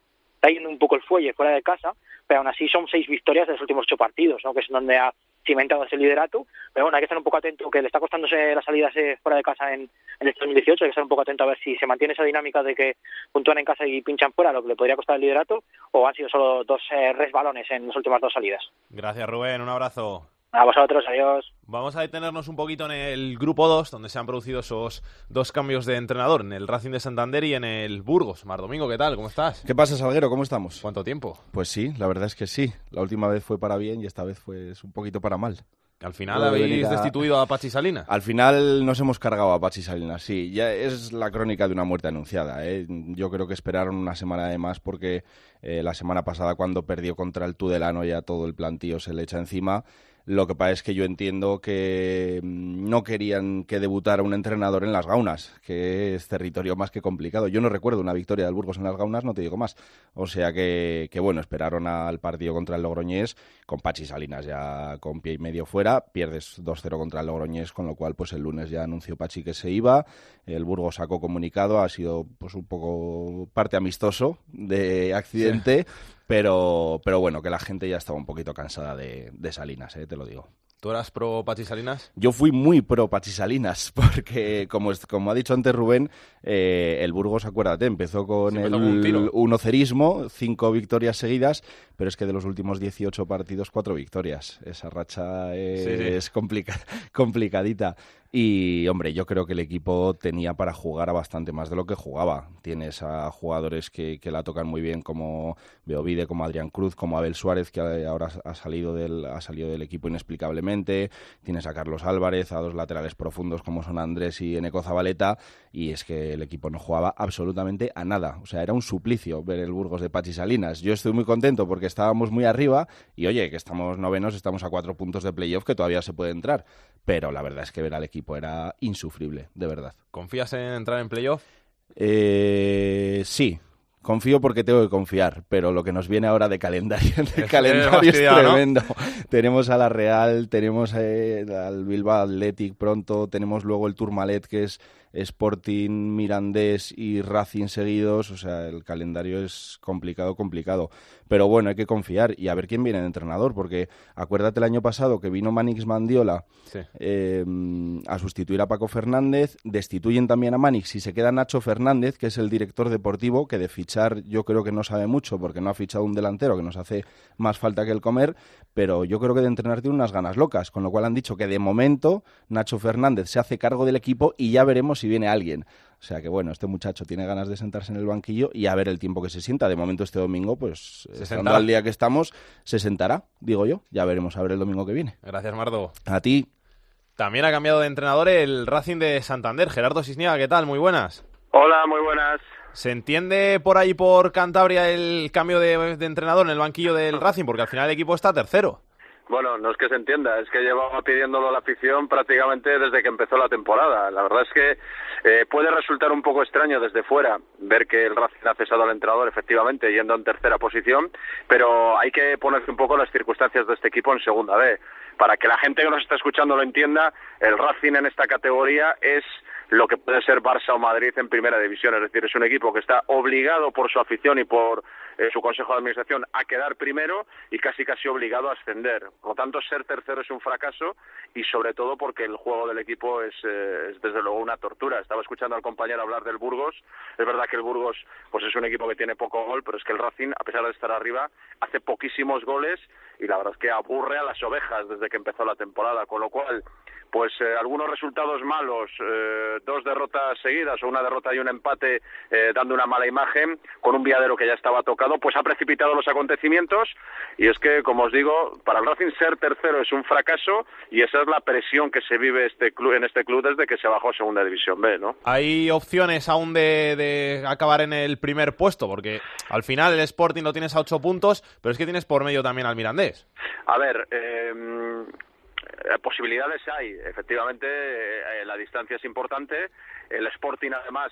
está 0.43 0.53
yendo 0.53 0.69
un 0.69 0.77
poco 0.77 0.97
el 0.97 1.01
fuelle 1.03 1.33
fuera 1.33 1.53
de 1.53 1.61
casa, 1.61 1.93
pero 2.27 2.39
aún 2.39 2.47
así 2.47 2.67
son 2.67 2.85
seis 2.87 3.07
victorias 3.07 3.47
de 3.47 3.53
los 3.53 3.61
últimos 3.61 3.83
ocho 3.83 3.95
partidos, 3.95 4.41
¿no? 4.43 4.53
que 4.53 4.59
es 4.59 4.67
donde 4.67 4.97
ha 4.97 5.13
cimentado 5.45 5.85
ese 5.85 5.95
liderato. 5.95 6.45
Pero 6.73 6.85
bueno, 6.85 6.97
hay 6.97 7.01
que 7.01 7.05
estar 7.05 7.17
un 7.17 7.23
poco 7.23 7.37
atento, 7.37 7.71
que 7.71 7.81
le 7.81 7.87
está 7.87 8.01
costándose 8.01 8.53
las 8.53 8.65
salidas 8.65 8.93
fuera 9.21 9.37
de 9.37 9.43
casa 9.43 9.73
en, 9.73 9.89
en 10.19 10.27
este 10.27 10.41
2018, 10.41 10.83
hay 10.83 10.89
que 10.89 10.91
estar 10.91 11.03
un 11.03 11.09
poco 11.09 11.21
atento 11.21 11.45
a 11.45 11.47
ver 11.47 11.59
si 11.59 11.77
se 11.77 11.87
mantiene 11.87 12.13
esa 12.13 12.25
dinámica 12.25 12.61
de 12.61 12.75
que 12.75 12.97
puntúan 13.31 13.59
en 13.59 13.65
casa 13.65 13.87
y 13.87 14.01
pinchan 14.01 14.33
fuera, 14.33 14.51
lo 14.51 14.61
que 14.61 14.67
le 14.67 14.75
podría 14.75 14.97
costar 14.97 15.15
el 15.15 15.21
liderato, 15.21 15.63
o 15.91 16.05
han 16.05 16.13
sido 16.13 16.27
solo 16.27 16.65
dos 16.65 16.81
eh, 16.91 17.13
resbalones 17.13 17.71
en 17.71 17.87
las 17.87 17.95
últimas 17.95 18.19
dos 18.19 18.33
salidas. 18.33 18.69
Gracias, 18.89 19.29
Rubén. 19.29 19.61
Un 19.61 19.69
abrazo. 19.69 20.32
A 20.55 20.65
vosotros, 20.65 21.03
adiós. 21.09 21.51
Vamos 21.65 21.95
a 21.95 22.01
detenernos 22.01 22.47
un 22.47 22.55
poquito 22.55 22.85
en 22.85 22.91
el 22.91 23.39
grupo 23.39 23.67
2, 23.67 23.89
donde 23.89 24.07
se 24.07 24.19
han 24.19 24.27
producido 24.27 24.59
esos 24.59 25.01
dos 25.27 25.51
cambios 25.51 25.87
de 25.87 25.95
entrenador, 25.95 26.41
en 26.41 26.53
el 26.53 26.67
Racing 26.67 26.91
de 26.91 26.99
Santander 26.99 27.43
y 27.43 27.55
en 27.55 27.63
el 27.63 28.03
Burgos. 28.03 28.45
Mar 28.45 28.61
Domingo, 28.61 28.87
¿qué 28.87 28.99
tal? 28.99 29.15
¿Cómo 29.15 29.29
estás? 29.29 29.63
¿Qué 29.65 29.73
pasa, 29.73 29.97
Salguero? 29.97 30.29
¿Cómo 30.29 30.43
estamos? 30.43 30.79
¿Cuánto 30.79 31.03
tiempo? 31.03 31.39
Pues 31.49 31.69
sí, 31.69 31.91
la 31.97 32.05
verdad 32.05 32.25
es 32.25 32.35
que 32.35 32.45
sí. 32.45 32.71
La 32.91 33.01
última 33.01 33.27
vez 33.27 33.43
fue 33.43 33.57
para 33.57 33.77
bien 33.77 34.01
y 34.01 34.05
esta 34.05 34.23
vez 34.23 34.37
fue 34.37 34.73
un 34.83 34.91
poquito 34.91 35.19
para 35.21 35.37
mal. 35.37 35.57
Al 36.01 36.13
final 36.13 36.43
habéis 36.43 36.87
destituido 36.87 37.39
a 37.39 37.47
Pachi 37.47 37.71
Salinas. 37.71 38.05
Al 38.07 38.21
final 38.21 38.85
nos 38.85 38.99
hemos 38.99 39.17
cargado 39.17 39.53
a 39.53 39.59
Pachi 39.59 39.81
Salinas, 39.81 40.21
sí. 40.21 40.51
Ya 40.51 40.71
es 40.71 41.13
la 41.13 41.31
crónica 41.31 41.67
de 41.67 41.73
una 41.73 41.85
muerte 41.85 42.09
anunciada. 42.09 42.63
¿eh? 42.67 42.85
Yo 42.87 43.31
creo 43.31 43.47
que 43.47 43.55
esperaron 43.55 43.95
una 43.95 44.13
semana 44.13 44.49
de 44.49 44.59
más 44.59 44.79
porque 44.79 45.23
eh, 45.63 45.81
la 45.81 45.95
semana 45.95 46.23
pasada 46.23 46.53
cuando 46.53 46.85
perdió 46.85 47.15
contra 47.15 47.45
el 47.47 47.55
Tudelano 47.55 48.03
ya 48.03 48.21
todo 48.21 48.45
el 48.45 48.53
plantío 48.53 48.99
se 48.99 49.13
le 49.13 49.23
echa 49.23 49.39
encima. 49.39 49.85
Lo 50.25 50.47
que 50.47 50.55
pasa 50.55 50.71
es 50.71 50.83
que 50.83 50.93
yo 50.93 51.03
entiendo 51.03 51.59
que 51.59 52.39
mm, 52.41 52.89
no 52.89 53.03
querían 53.03 53.65
que 53.65 53.81
debutara 53.81 54.23
un 54.23 54.33
entrenador 54.33 54.85
en 54.85 54.93
las 54.93 55.05
Gaunas, 55.05 55.53
que 55.65 56.15
es 56.15 56.29
territorio 56.29 56.77
más 56.77 56.91
que 56.91 57.01
complicado. 57.01 57.49
Yo 57.49 57.59
no 57.59 57.67
recuerdo 57.67 57.99
una 57.99 58.13
victoria 58.13 58.45
del 58.45 58.53
Burgos 58.53 58.77
en 58.77 58.85
las 58.85 58.95
Gaunas, 58.95 59.25
no 59.25 59.33
te 59.33 59.41
digo 59.41 59.57
más. 59.57 59.75
O 60.13 60.25
sea 60.25 60.53
que, 60.53 61.09
que 61.11 61.19
bueno, 61.19 61.41
esperaron 61.41 61.87
al 61.87 62.19
partido 62.19 62.53
contra 62.53 62.77
el 62.77 62.83
Logroñés 62.83 63.35
con 63.73 63.79
Pachi 63.79 64.05
Salinas 64.05 64.45
ya 64.45 64.99
con 64.99 65.19
pie 65.19 65.33
y 65.33 65.37
medio 65.39 65.65
fuera. 65.65 66.05
Pierdes 66.05 66.61
2-0 66.63 66.95
contra 66.95 67.21
el 67.21 67.25
Logroñés, 67.25 67.73
con 67.73 67.87
lo 67.87 67.95
cual 67.95 68.13
pues 68.13 68.31
el 68.33 68.43
lunes 68.43 68.69
ya 68.69 68.83
anunció 68.83 69.17
Pachi 69.17 69.43
que 69.43 69.55
se 69.55 69.71
iba. 69.71 70.05
El 70.45 70.63
Burgos 70.63 70.95
sacó 70.95 71.19
comunicado, 71.19 71.81
ha 71.81 71.89
sido 71.89 72.27
pues 72.37 72.53
un 72.53 72.65
poco 72.65 73.49
parte 73.51 73.75
amistoso 73.75 74.37
de 74.45 75.15
accidente. 75.15 75.87
Sí. 75.87 76.13
Pero, 76.27 77.01
pero 77.03 77.19
bueno, 77.19 77.41
que 77.41 77.49
la 77.49 77.57
gente 77.57 77.89
ya 77.89 77.97
estaba 77.97 78.19
un 78.19 78.27
poquito 78.27 78.53
cansada 78.53 78.95
de, 78.95 79.31
de 79.33 79.51
Salinas, 79.51 79.95
¿eh? 79.95 80.05
te 80.05 80.17
lo 80.17 80.27
digo. 80.27 80.49
¿Tú 80.83 80.89
eras 80.91 81.11
pro 81.11 81.45
Pachi 81.45 81.63
Salinas? 81.63 82.11
Yo 82.17 82.33
fui 82.33 82.51
muy 82.51 82.81
pro 82.81 83.09
Pachi 83.09 83.31
Salinas, 83.31 83.89
porque 83.95 84.67
como, 84.69 84.91
como 85.09 85.31
ha 85.31 85.33
dicho 85.33 85.53
antes 85.53 85.73
Rubén, 85.73 86.09
eh, 86.43 86.99
el 87.01 87.13
Burgos, 87.13 87.45
acuérdate, 87.45 87.85
empezó 87.85 88.27
con 88.27 88.51
Sí, 88.55 88.59
el 88.59 88.75
un 88.75 89.29
unocerismo, 89.31 90.27
cinco 90.27 90.73
victorias 90.73 91.15
seguidas, 91.15 91.63
pero 91.95 92.09
es 92.09 92.17
que 92.17 92.25
de 92.25 92.33
los 92.33 92.43
últimos 92.43 92.81
18 92.81 93.25
partidos, 93.25 93.71
cuatro 93.71 93.93
victorias. 93.95 94.59
Esa 94.65 94.89
racha 94.89 95.55
es, 95.55 95.85
Sí, 95.85 95.97
sí. 95.97 96.03
es 96.03 96.29
complica- 96.29 96.77
complicadita. 97.13 97.95
Y, 98.35 98.87
hombre, 98.87 99.13
yo 99.13 99.27
creo 99.27 99.45
que 99.45 99.53
el 99.53 99.59
equipo 99.59 100.15
tenía 100.15 100.55
para 100.55 100.73
jugar 100.73 101.07
a 101.07 101.13
bastante 101.13 101.51
más 101.51 101.69
de 101.69 101.75
lo 101.75 101.85
que 101.85 101.93
jugaba. 101.93 102.49
Tienes 102.63 103.03
a 103.03 103.29
jugadores 103.29 103.91
que, 103.91 104.19
que 104.19 104.31
la 104.31 104.41
tocan 104.41 104.65
muy 104.65 104.81
bien, 104.81 105.03
como 105.03 105.55
Beovide, 105.85 106.25
como 106.25 106.43
Adrián 106.43 106.71
Cruz, 106.71 106.95
como 106.95 107.15
Abel 107.15 107.35
Suárez, 107.35 107.69
que 107.69 107.79
ahora 107.79 108.29
ha 108.43 108.55
salido 108.55 108.95
del, 108.95 109.25
ha 109.25 109.39
salido 109.39 109.69
del 109.69 109.83
equipo 109.83 110.07
inexplicablemente. 110.07 111.11
Tienes 111.43 111.67
a 111.67 111.75
Carlos 111.75 112.05
Álvarez, 112.05 112.51
a 112.53 112.57
dos 112.57 112.73
laterales 112.73 113.13
profundos 113.13 113.61
como 113.61 113.83
son 113.83 113.99
Andrés 113.99 114.41
y 114.41 114.57
Eneco 114.57 114.81
Zabaleta. 114.81 115.37
Y 115.71 115.91
es 115.91 116.03
que 116.03 116.33
el 116.33 116.41
equipo 116.41 116.71
no 116.71 116.79
jugaba 116.79 117.13
absolutamente 117.15 117.91
a 117.93 118.03
nada. 118.03 118.39
O 118.41 118.47
sea, 118.47 118.63
era 118.63 118.73
un 118.73 118.81
suplicio 118.81 119.43
ver 119.43 119.59
el 119.59 119.71
Burgos 119.71 120.01
de 120.01 120.09
Pachi 120.09 120.33
Salinas. 120.33 120.81
Yo 120.81 120.93
estoy 120.93 121.13
muy 121.13 121.25
contento 121.25 121.67
porque 121.67 121.85
estábamos 121.85 122.31
muy 122.31 122.45
arriba 122.45 122.87
y, 123.15 123.27
oye, 123.27 123.51
que 123.51 123.57
estamos 123.57 123.99
novenos, 123.99 124.33
estamos 124.33 124.63
a 124.63 124.71
cuatro 124.71 124.97
puntos 124.97 125.21
de 125.21 125.31
playoff, 125.31 125.65
que 125.65 125.75
todavía 125.75 126.01
se 126.01 126.13
puede 126.13 126.31
entrar. 126.31 126.65
Pero 127.05 127.31
la 127.31 127.43
verdad 127.43 127.63
es 127.63 127.71
que 127.71 127.81
ver 127.81 127.93
al 127.93 128.03
equipo 128.03 128.22
era 128.23 128.75
insufrible, 128.79 129.49
de 129.55 129.67
verdad. 129.67 129.93
¿Confías 130.11 130.53
en 130.53 130.59
entrar 130.61 130.99
en 130.99 131.09
playoff? 131.09 131.43
Eh, 131.95 133.21
sí, 133.25 133.59
confío 134.01 134.41
porque 134.41 134.63
tengo 134.63 134.81
que 134.81 134.89
confiar, 134.89 135.43
pero 135.49 135.71
lo 135.71 135.83
que 135.83 135.91
nos 135.93 136.07
viene 136.07 136.27
ahora 136.27 136.49
de 136.49 136.59
calendario, 136.59 137.11
de 137.35 137.43
Es- 137.43 137.51
calendario 137.51 138.09
es 138.11 138.17
tremendo. 138.17 138.81
Tenemos 139.29 139.69
a 139.69 139.77
la 139.77 139.89
Real, 139.89 140.49
tenemos 140.49 140.93
eh, 140.95 141.45
al 141.67 141.85
Bilbao 141.85 142.23
Athletic 142.23 142.75
pronto, 142.75 143.27
tenemos 143.27 143.63
luego 143.63 143.87
el 143.87 143.95
Tourmalet 143.95 144.45
que 144.47 144.63
es 144.63 144.79
Sporting, 145.13 146.15
Mirandés 146.15 146.93
y 146.97 147.21
Racing 147.21 147.67
seguidos, 147.67 148.31
o 148.31 148.37
sea, 148.37 148.67
el 148.67 148.83
calendario 148.83 149.43
es 149.43 149.77
complicado, 149.81 150.35
complicado. 150.35 150.89
Pero 151.27 151.47
bueno, 151.47 151.69
hay 151.69 151.75
que 151.75 151.85
confiar 151.85 152.35
y 152.37 152.49
a 152.49 152.55
ver 152.55 152.67
quién 152.67 152.83
viene 152.83 152.99
de 152.99 153.05
entrenador, 153.05 153.53
porque 153.53 153.89
acuérdate 154.15 154.59
el 154.59 154.65
año 154.65 154.81
pasado 154.81 155.19
que 155.19 155.29
vino 155.29 155.51
Manix 155.51 155.85
Mandiola 155.85 156.45
Sí. 156.71 156.79
eh, 156.99 157.45
a 158.07 158.17
sustituir 158.19 158.61
a 158.61 158.67
Paco 158.67 158.87
Fernández, 158.87 159.57
destituyen 159.63 160.27
también 160.27 160.53
a 160.53 160.57
Manix 160.57 160.95
y 160.95 160.99
se 160.99 161.13
queda 161.13 161.31
Nacho 161.31 161.61
Fernández, 161.61 162.17
que 162.17 162.27
es 162.27 162.37
el 162.37 162.49
director 162.49 162.89
deportivo, 162.89 163.47
que 163.47 163.57
de 163.59 163.67
fichar 163.69 164.23
yo 164.23 164.43
creo 164.43 164.63
que 164.63 164.71
no 164.71 164.83
sabe 164.83 165.05
mucho 165.07 165.37
porque 165.39 165.61
no 165.61 165.69
ha 165.69 165.73
fichado 165.73 166.03
un 166.03 166.13
delantero 166.13 166.57
que 166.57 166.63
nos 166.63 166.77
hace 166.77 167.05
más 167.37 167.59
falta 167.59 167.85
que 167.85 167.91
el 167.91 168.01
comer, 168.01 168.35
pero 168.73 169.05
yo 169.05 169.19
creo 169.19 169.35
que 169.35 169.41
de 169.41 169.47
entrenar 169.47 169.81
tiene 169.81 169.95
unas 169.95 170.11
ganas 170.11 170.35
locas, 170.37 170.71
con 170.71 170.83
lo 170.83 170.89
cual 170.91 171.05
han 171.05 171.13
dicho 171.13 171.35
que 171.35 171.47
de 171.47 171.59
momento 171.59 172.23
Nacho 172.49 172.79
Fernández 172.79 173.29
se 173.29 173.39
hace 173.39 173.57
cargo 173.57 173.85
del 173.85 173.95
equipo 173.95 174.33
y 174.37 174.51
ya 174.51 174.63
veremos 174.63 175.02
si 175.03 175.09
viene 175.09 175.27
alguien. 175.27 175.65
O 175.99 176.05
sea 176.05 176.21
que 176.21 176.29
bueno, 176.29 176.51
este 176.51 176.65
muchacho 176.65 177.03
tiene 177.05 177.25
ganas 177.25 177.49
de 177.49 177.57
sentarse 177.57 177.91
en 177.91 177.97
el 177.97 178.05
banquillo 178.05 178.49
y 178.53 178.67
a 178.67 178.75
ver 178.75 178.87
el 178.87 178.99
tiempo 178.99 179.21
que 179.21 179.29
se 179.29 179.41
sienta. 179.41 179.67
De 179.67 179.75
momento 179.75 180.03
este 180.05 180.17
domingo, 180.19 180.55
pues 180.55 181.07
estando 181.11 181.25
sentará. 181.25 181.57
al 181.57 181.67
día 181.67 181.83
que 181.83 181.89
estamos, 181.89 182.33
se 182.63 182.79
sentará, 182.79 183.25
digo 183.41 183.65
yo. 183.65 183.81
Ya 183.91 184.05
veremos 184.05 184.37
a 184.37 184.41
ver 184.41 184.53
el 184.53 184.59
domingo 184.59 184.85
que 184.85 184.93
viene. 184.93 185.17
Gracias, 185.21 185.53
Mardo. 185.53 185.91
A 186.05 186.21
ti. 186.21 186.49
También 187.15 187.43
ha 187.45 187.51
cambiado 187.51 187.81
de 187.81 187.87
entrenador 187.87 188.29
el 188.29 188.65
Racing 188.65 188.97
de 188.97 189.21
Santander. 189.21 189.69
Gerardo 189.69 190.03
Cisniega, 190.03 190.37
¿qué 190.37 190.47
tal? 190.47 190.65
Muy 190.65 190.79
buenas. 190.79 191.25
Hola, 191.51 191.85
muy 191.87 192.01
buenas. 192.01 192.39
¿Se 192.71 192.91
entiende 192.91 193.59
por 193.59 193.77
ahí 193.77 193.93
por 193.93 194.31
Cantabria 194.31 194.89
el 194.89 195.29
cambio 195.31 195.59
de, 195.59 195.97
de 195.97 196.05
entrenador 196.05 196.45
en 196.45 196.51
el 196.51 196.59
banquillo 196.59 196.93
del 196.93 197.19
Racing? 197.21 197.45
Porque 197.45 197.61
al 197.61 197.67
final 197.67 197.85
el 197.85 197.91
equipo 197.91 198.15
está 198.15 198.33
tercero. 198.33 198.81
Bueno, 199.29 199.57
no 199.57 199.71
es 199.71 199.77
que 199.77 199.87
se 199.87 199.95
entienda, 199.95 200.37
es 200.39 200.49
que 200.49 200.61
llevaba 200.61 201.01
pidiéndolo 201.01 201.49
la 201.49 201.59
afición 201.59 202.09
prácticamente 202.09 202.77
desde 202.77 203.01
que 203.01 203.07
empezó 203.07 203.37
la 203.37 203.47
temporada. 203.47 204.11
La 204.11 204.23
verdad 204.23 204.41
es 204.41 204.53
que 204.53 204.77
eh, 205.23 205.45
puede 205.49 205.71
resultar 205.71 206.11
un 206.11 206.21
poco 206.21 206.43
extraño 206.43 206.81
desde 206.81 207.03
fuera 207.03 207.39
ver 207.59 207.87
que 207.87 208.05
el 208.05 208.15
Racing 208.15 208.45
ha 208.45 208.55
cesado 208.55 208.83
al 208.83 208.91
entrenador, 208.91 209.29
efectivamente, 209.29 209.93
yendo 209.93 210.13
en 210.13 210.25
tercera 210.25 210.57
posición, 210.57 211.09
pero 211.47 211.97
hay 211.97 212.11
que 212.11 212.37
ponerse 212.37 212.69
un 212.69 212.77
poco 212.77 212.97
las 212.97 213.09
circunstancias 213.11 213.65
de 213.65 213.73
este 213.75 213.87
equipo 213.87 214.11
en 214.11 214.19
segunda 214.19 214.57
B. 214.57 214.77
Para 215.17 215.37
que 215.37 215.47
la 215.47 215.57
gente 215.57 215.83
que 215.83 215.89
nos 215.89 216.01
está 216.01 216.15
escuchando 216.15 216.57
lo 216.57 216.63
entienda, 216.63 217.13
el 217.39 217.57
Racing 217.57 217.95
en 217.95 218.07
esta 218.07 218.27
categoría 218.27 218.97
es 218.99 219.23
lo 219.69 219.87
que 219.87 219.97
puede 219.97 220.21
ser 220.21 220.41
Barça 220.41 220.73
o 220.73 220.79
Madrid 220.79 221.13
en 221.17 221.29
primera 221.29 221.57
división. 221.59 221.95
Es 221.95 222.01
decir, 222.01 222.25
es 222.25 222.35
un 222.35 222.43
equipo 222.43 222.73
que 222.73 222.79
está 222.79 223.03
obligado 223.07 223.71
por 223.71 223.89
su 223.89 223.99
afición 223.99 224.37
y 224.39 224.43
por 224.43 224.83
eh, 225.17 225.29
su 225.31 225.41
consejo 225.41 225.73
de 225.73 225.79
administración 225.79 226.25
a 226.33 226.45
quedar 226.45 226.75
primero 226.75 227.25
y 227.51 227.59
casi 227.59 227.85
casi 227.85 228.07
obligado 228.07 228.49
a 228.49 228.53
ascender. 228.53 229.03
Por 229.21 229.31
lo 229.31 229.35
tanto, 229.35 229.61
ser 229.61 229.83
tercero 229.83 230.21
es 230.21 230.29
un 230.31 230.39
fracaso 230.39 230.95
y 231.33 231.43
sobre 231.43 231.73
todo 231.73 231.97
porque 231.97 232.25
el 232.25 232.35
juego 232.35 232.67
del 232.67 232.79
equipo 232.79 233.21
es, 233.21 233.33
eh, 233.43 233.91
es 233.91 234.01
desde 234.01 234.21
luego 234.21 234.39
una 234.39 234.57
tortura. 234.57 234.99
Estaba 234.99 235.21
escuchando 235.21 235.55
al 235.55 235.61
compañero 235.61 236.01
hablar 236.01 236.23
del 236.23 236.37
Burgos. 236.37 236.75
Es 237.17 237.25
verdad 237.25 237.45
que 237.49 237.55
el 237.55 237.61
Burgos 237.61 237.97
pues 238.31 238.43
es 238.43 238.55
un 238.55 238.65
equipo 238.65 238.87
que 238.87 238.95
tiene 238.95 239.15
poco 239.15 239.43
gol, 239.45 239.63
pero 239.63 239.77
es 239.77 239.83
que 239.83 239.93
el 239.93 239.99
Racing, 239.99 240.31
a 240.39 240.43
pesar 240.43 240.63
de 240.63 240.71
estar 240.71 240.91
arriba, 240.91 241.29
hace 241.59 241.79
poquísimos 241.79 242.43
goles 242.45 242.79
y 243.19 243.27
la 243.27 243.37
verdad 243.37 243.53
es 243.53 243.59
que 243.59 243.71
aburre 243.71 244.17
a 244.17 244.23
las 244.23 244.41
ovejas 244.43 244.87
desde 244.89 245.09
que 245.09 245.17
empezó 245.17 245.45
la 245.45 245.55
temporada. 245.55 246.05
Con 246.05 246.21
lo 246.21 246.29
cual, 246.29 246.63
pues 247.13 247.31
eh, 247.41 247.55
algunos 247.59 247.87
resultados 247.89 248.41
malos, 248.41 248.89
eh, 248.99 249.59
dos 249.63 249.83
derrotas 249.83 250.37
seguidas 250.41 250.81
o 250.81 250.87
una 250.87 251.03
derrota 251.03 251.33
y 251.33 251.37
un 251.37 251.47
empate 251.47 252.01
eh, 252.31 252.51
dando 252.55 252.73
una 252.73 252.87
mala 252.87 253.05
imagen 253.05 253.59
con 253.81 253.95
un 253.95 254.03
viadero 254.03 254.35
que 254.35 254.47
ya 254.47 254.53
estaba 254.53 254.81
tocado, 254.81 255.02
pues 255.19 255.35
ha 255.35 255.43
precipitado 255.43 255.93
los 255.93 256.07
acontecimientos 256.07 256.89
y 257.37 257.47
es 257.47 257.57
que, 257.59 257.83
como 257.83 258.03
os 258.03 258.11
digo, 258.11 258.59
para 258.63 258.79
el 258.79 258.85
Racing 258.85 259.11
ser 259.17 259.37
tercero 259.37 259.81
es 259.81 259.91
un 259.91 260.03
fracaso 260.03 260.65
y 260.91 261.01
esa 261.01 261.21
es 261.21 261.27
la 261.27 261.39
presión 261.39 261.91
que 261.91 262.01
se 262.01 262.17
vive 262.17 262.45
este 262.45 262.71
club, 262.71 262.93
en 262.93 263.03
este 263.03 263.23
club 263.23 263.43
desde 263.43 263.67
que 263.67 263.77
se 263.77 263.87
bajó 263.87 264.09
a 264.09 264.13
Segunda 264.13 264.43
División 264.43 264.79
B, 264.81 264.97
¿no? 264.99 265.15
¿Hay 265.23 265.69
opciones 265.71 266.29
aún 266.29 266.53
de, 266.53 266.95
de 266.95 267.43
acabar 267.47 267.81
en 267.81 267.93
el 267.93 268.17
primer 268.17 268.55
puesto? 268.55 268.87
Porque 268.87 269.21
al 269.49 269.63
final 269.63 269.93
el 269.93 269.99
Sporting 270.01 270.43
lo 270.43 270.53
tienes 270.53 270.75
a 270.75 270.79
ocho 270.79 270.99
puntos, 270.99 271.43
pero 271.61 271.71
es 271.71 271.77
que 271.77 271.85
tienes 271.85 272.05
por 272.05 272.23
medio 272.23 272.43
también 272.43 272.67
al 272.67 272.75
Mirandés. 272.75 273.27
A 273.65 273.77
ver, 273.77 274.07
eh, 274.11 274.53
eh, 275.83 275.99
posibilidades 275.99 276.61
hay, 276.67 276.91
efectivamente, 276.91 277.67
eh, 277.67 278.45
la 278.45 278.55
distancia 278.57 278.95
es 278.95 279.05
importante. 279.05 279.69
El 280.09 280.27
Sporting, 280.27 280.71
además, 280.71 281.11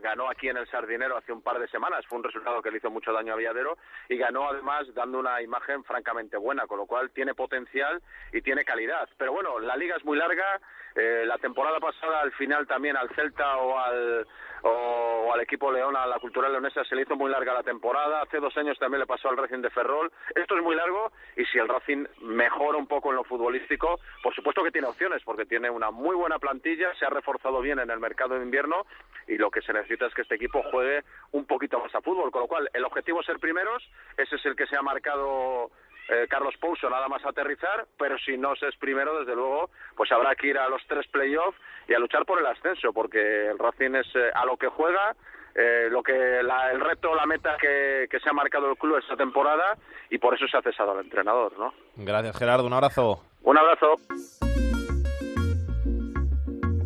ganó 0.00 0.30
aquí 0.30 0.48
en 0.48 0.56
el 0.56 0.68
Sardinero 0.68 1.16
hace 1.16 1.32
un 1.32 1.42
par 1.42 1.58
de 1.58 1.66
semanas, 1.68 2.06
fue 2.06 2.18
un 2.18 2.24
resultado 2.24 2.62
que 2.62 2.70
le 2.70 2.76
hizo 2.76 2.90
mucho 2.90 3.12
daño 3.12 3.32
a 3.32 3.36
Villadero, 3.36 3.78
y 4.08 4.16
ganó 4.16 4.48
además 4.48 4.86
dando 4.94 5.18
una 5.18 5.42
imagen 5.42 5.82
francamente 5.82 6.36
buena, 6.36 6.66
con 6.66 6.78
lo 6.78 6.86
cual 6.86 7.10
tiene 7.10 7.34
potencial 7.34 8.00
y 8.32 8.40
tiene 8.42 8.64
calidad. 8.64 9.08
Pero 9.18 9.32
bueno, 9.32 9.58
la 9.58 9.76
liga 9.76 9.96
es 9.96 10.04
muy 10.04 10.16
larga, 10.16 10.60
la 10.94 11.38
temporada 11.38 11.80
pasada 11.80 12.20
al 12.20 12.32
final 12.32 12.66
también 12.66 12.96
al 12.96 13.08
Celta 13.14 13.56
o 13.56 13.78
al, 13.78 14.26
o, 14.62 15.32
al 15.32 15.40
equipo 15.40 15.72
León, 15.72 15.96
a 15.96 16.06
la 16.06 16.18
cultural 16.18 16.52
leonesa, 16.52 16.84
se 16.84 16.94
le 16.94 17.02
hizo 17.02 17.16
muy 17.16 17.30
larga 17.30 17.54
la 17.54 17.62
temporada. 17.62 18.22
Hace 18.22 18.38
dos 18.38 18.56
años 18.56 18.78
también 18.78 19.00
le 19.00 19.06
pasó 19.06 19.28
al 19.28 19.36
Racing 19.36 19.60
de 19.60 19.70
Ferrol. 19.70 20.12
Esto 20.34 20.56
es 20.56 20.62
muy 20.62 20.76
largo 20.76 21.12
y 21.36 21.44
si 21.46 21.58
el 21.58 21.68
Racing 21.68 22.06
mejora 22.20 22.78
un 22.78 22.86
poco 22.86 23.10
en 23.10 23.16
lo 23.16 23.24
futbolístico, 23.24 24.00
por 24.22 24.34
supuesto 24.34 24.62
que 24.62 24.70
tiene 24.70 24.88
opciones 24.88 25.22
porque 25.24 25.46
tiene 25.46 25.70
una 25.70 25.90
muy 25.90 26.14
buena 26.14 26.38
plantilla, 26.38 26.94
se 26.98 27.04
ha 27.04 27.10
reforzado 27.10 27.60
bien 27.60 27.78
en 27.78 27.90
el 27.90 27.98
mercado 27.98 28.36
de 28.36 28.44
invierno 28.44 28.86
y 29.26 29.36
lo 29.36 29.50
que 29.50 29.62
se 29.62 29.72
necesita 29.72 30.06
es 30.06 30.14
que 30.14 30.22
este 30.22 30.34
equipo 30.34 30.62
juegue 30.70 31.02
un 31.32 31.46
poquito 31.46 31.78
más 31.78 31.94
a 31.94 32.00
fútbol. 32.00 32.30
Con 32.30 32.42
lo 32.42 32.48
cual, 32.48 32.68
el 32.72 32.84
objetivo 32.84 33.20
es 33.20 33.26
ser 33.26 33.38
primeros, 33.38 33.82
ese 34.16 34.36
es 34.36 34.46
el 34.46 34.56
que 34.56 34.66
se 34.66 34.76
ha 34.76 34.82
marcado 34.82 35.70
eh, 36.12 36.26
Carlos 36.28 36.54
Pouso 36.60 36.90
nada 36.90 37.08
más 37.08 37.24
aterrizar, 37.24 37.86
pero 37.98 38.18
si 38.18 38.36
no 38.36 38.54
se 38.56 38.68
es 38.68 38.76
primero, 38.76 39.18
desde 39.20 39.34
luego, 39.34 39.70
pues 39.96 40.12
habrá 40.12 40.34
que 40.34 40.48
ir 40.48 40.58
a 40.58 40.68
los 40.68 40.82
tres 40.86 41.06
playoffs 41.08 41.58
y 41.88 41.94
a 41.94 41.98
luchar 41.98 42.26
por 42.26 42.38
el 42.38 42.46
ascenso, 42.46 42.92
porque 42.92 43.48
el 43.48 43.58
Racing 43.58 43.94
es 43.94 44.06
eh, 44.14 44.30
a 44.34 44.44
lo 44.44 44.56
que 44.56 44.68
juega, 44.68 45.14
eh, 45.54 45.88
lo 45.90 46.02
que 46.02 46.12
el 46.12 46.80
reto, 46.80 47.14
la 47.14 47.26
meta 47.26 47.56
que, 47.60 48.06
que, 48.10 48.20
se 48.20 48.28
ha 48.28 48.32
marcado 48.32 48.70
el 48.70 48.76
club 48.76 48.98
esta 48.98 49.16
temporada 49.16 49.76
y 50.10 50.18
por 50.18 50.34
eso 50.34 50.46
se 50.48 50.56
ha 50.56 50.62
cesado 50.62 50.92
al 50.92 51.00
entrenador, 51.00 51.58
¿no? 51.58 51.72
Gracias, 51.96 52.38
Gerardo. 52.38 52.66
Un 52.66 52.72
abrazo. 52.72 53.22
Un 53.42 53.58
abrazo. 53.58 53.96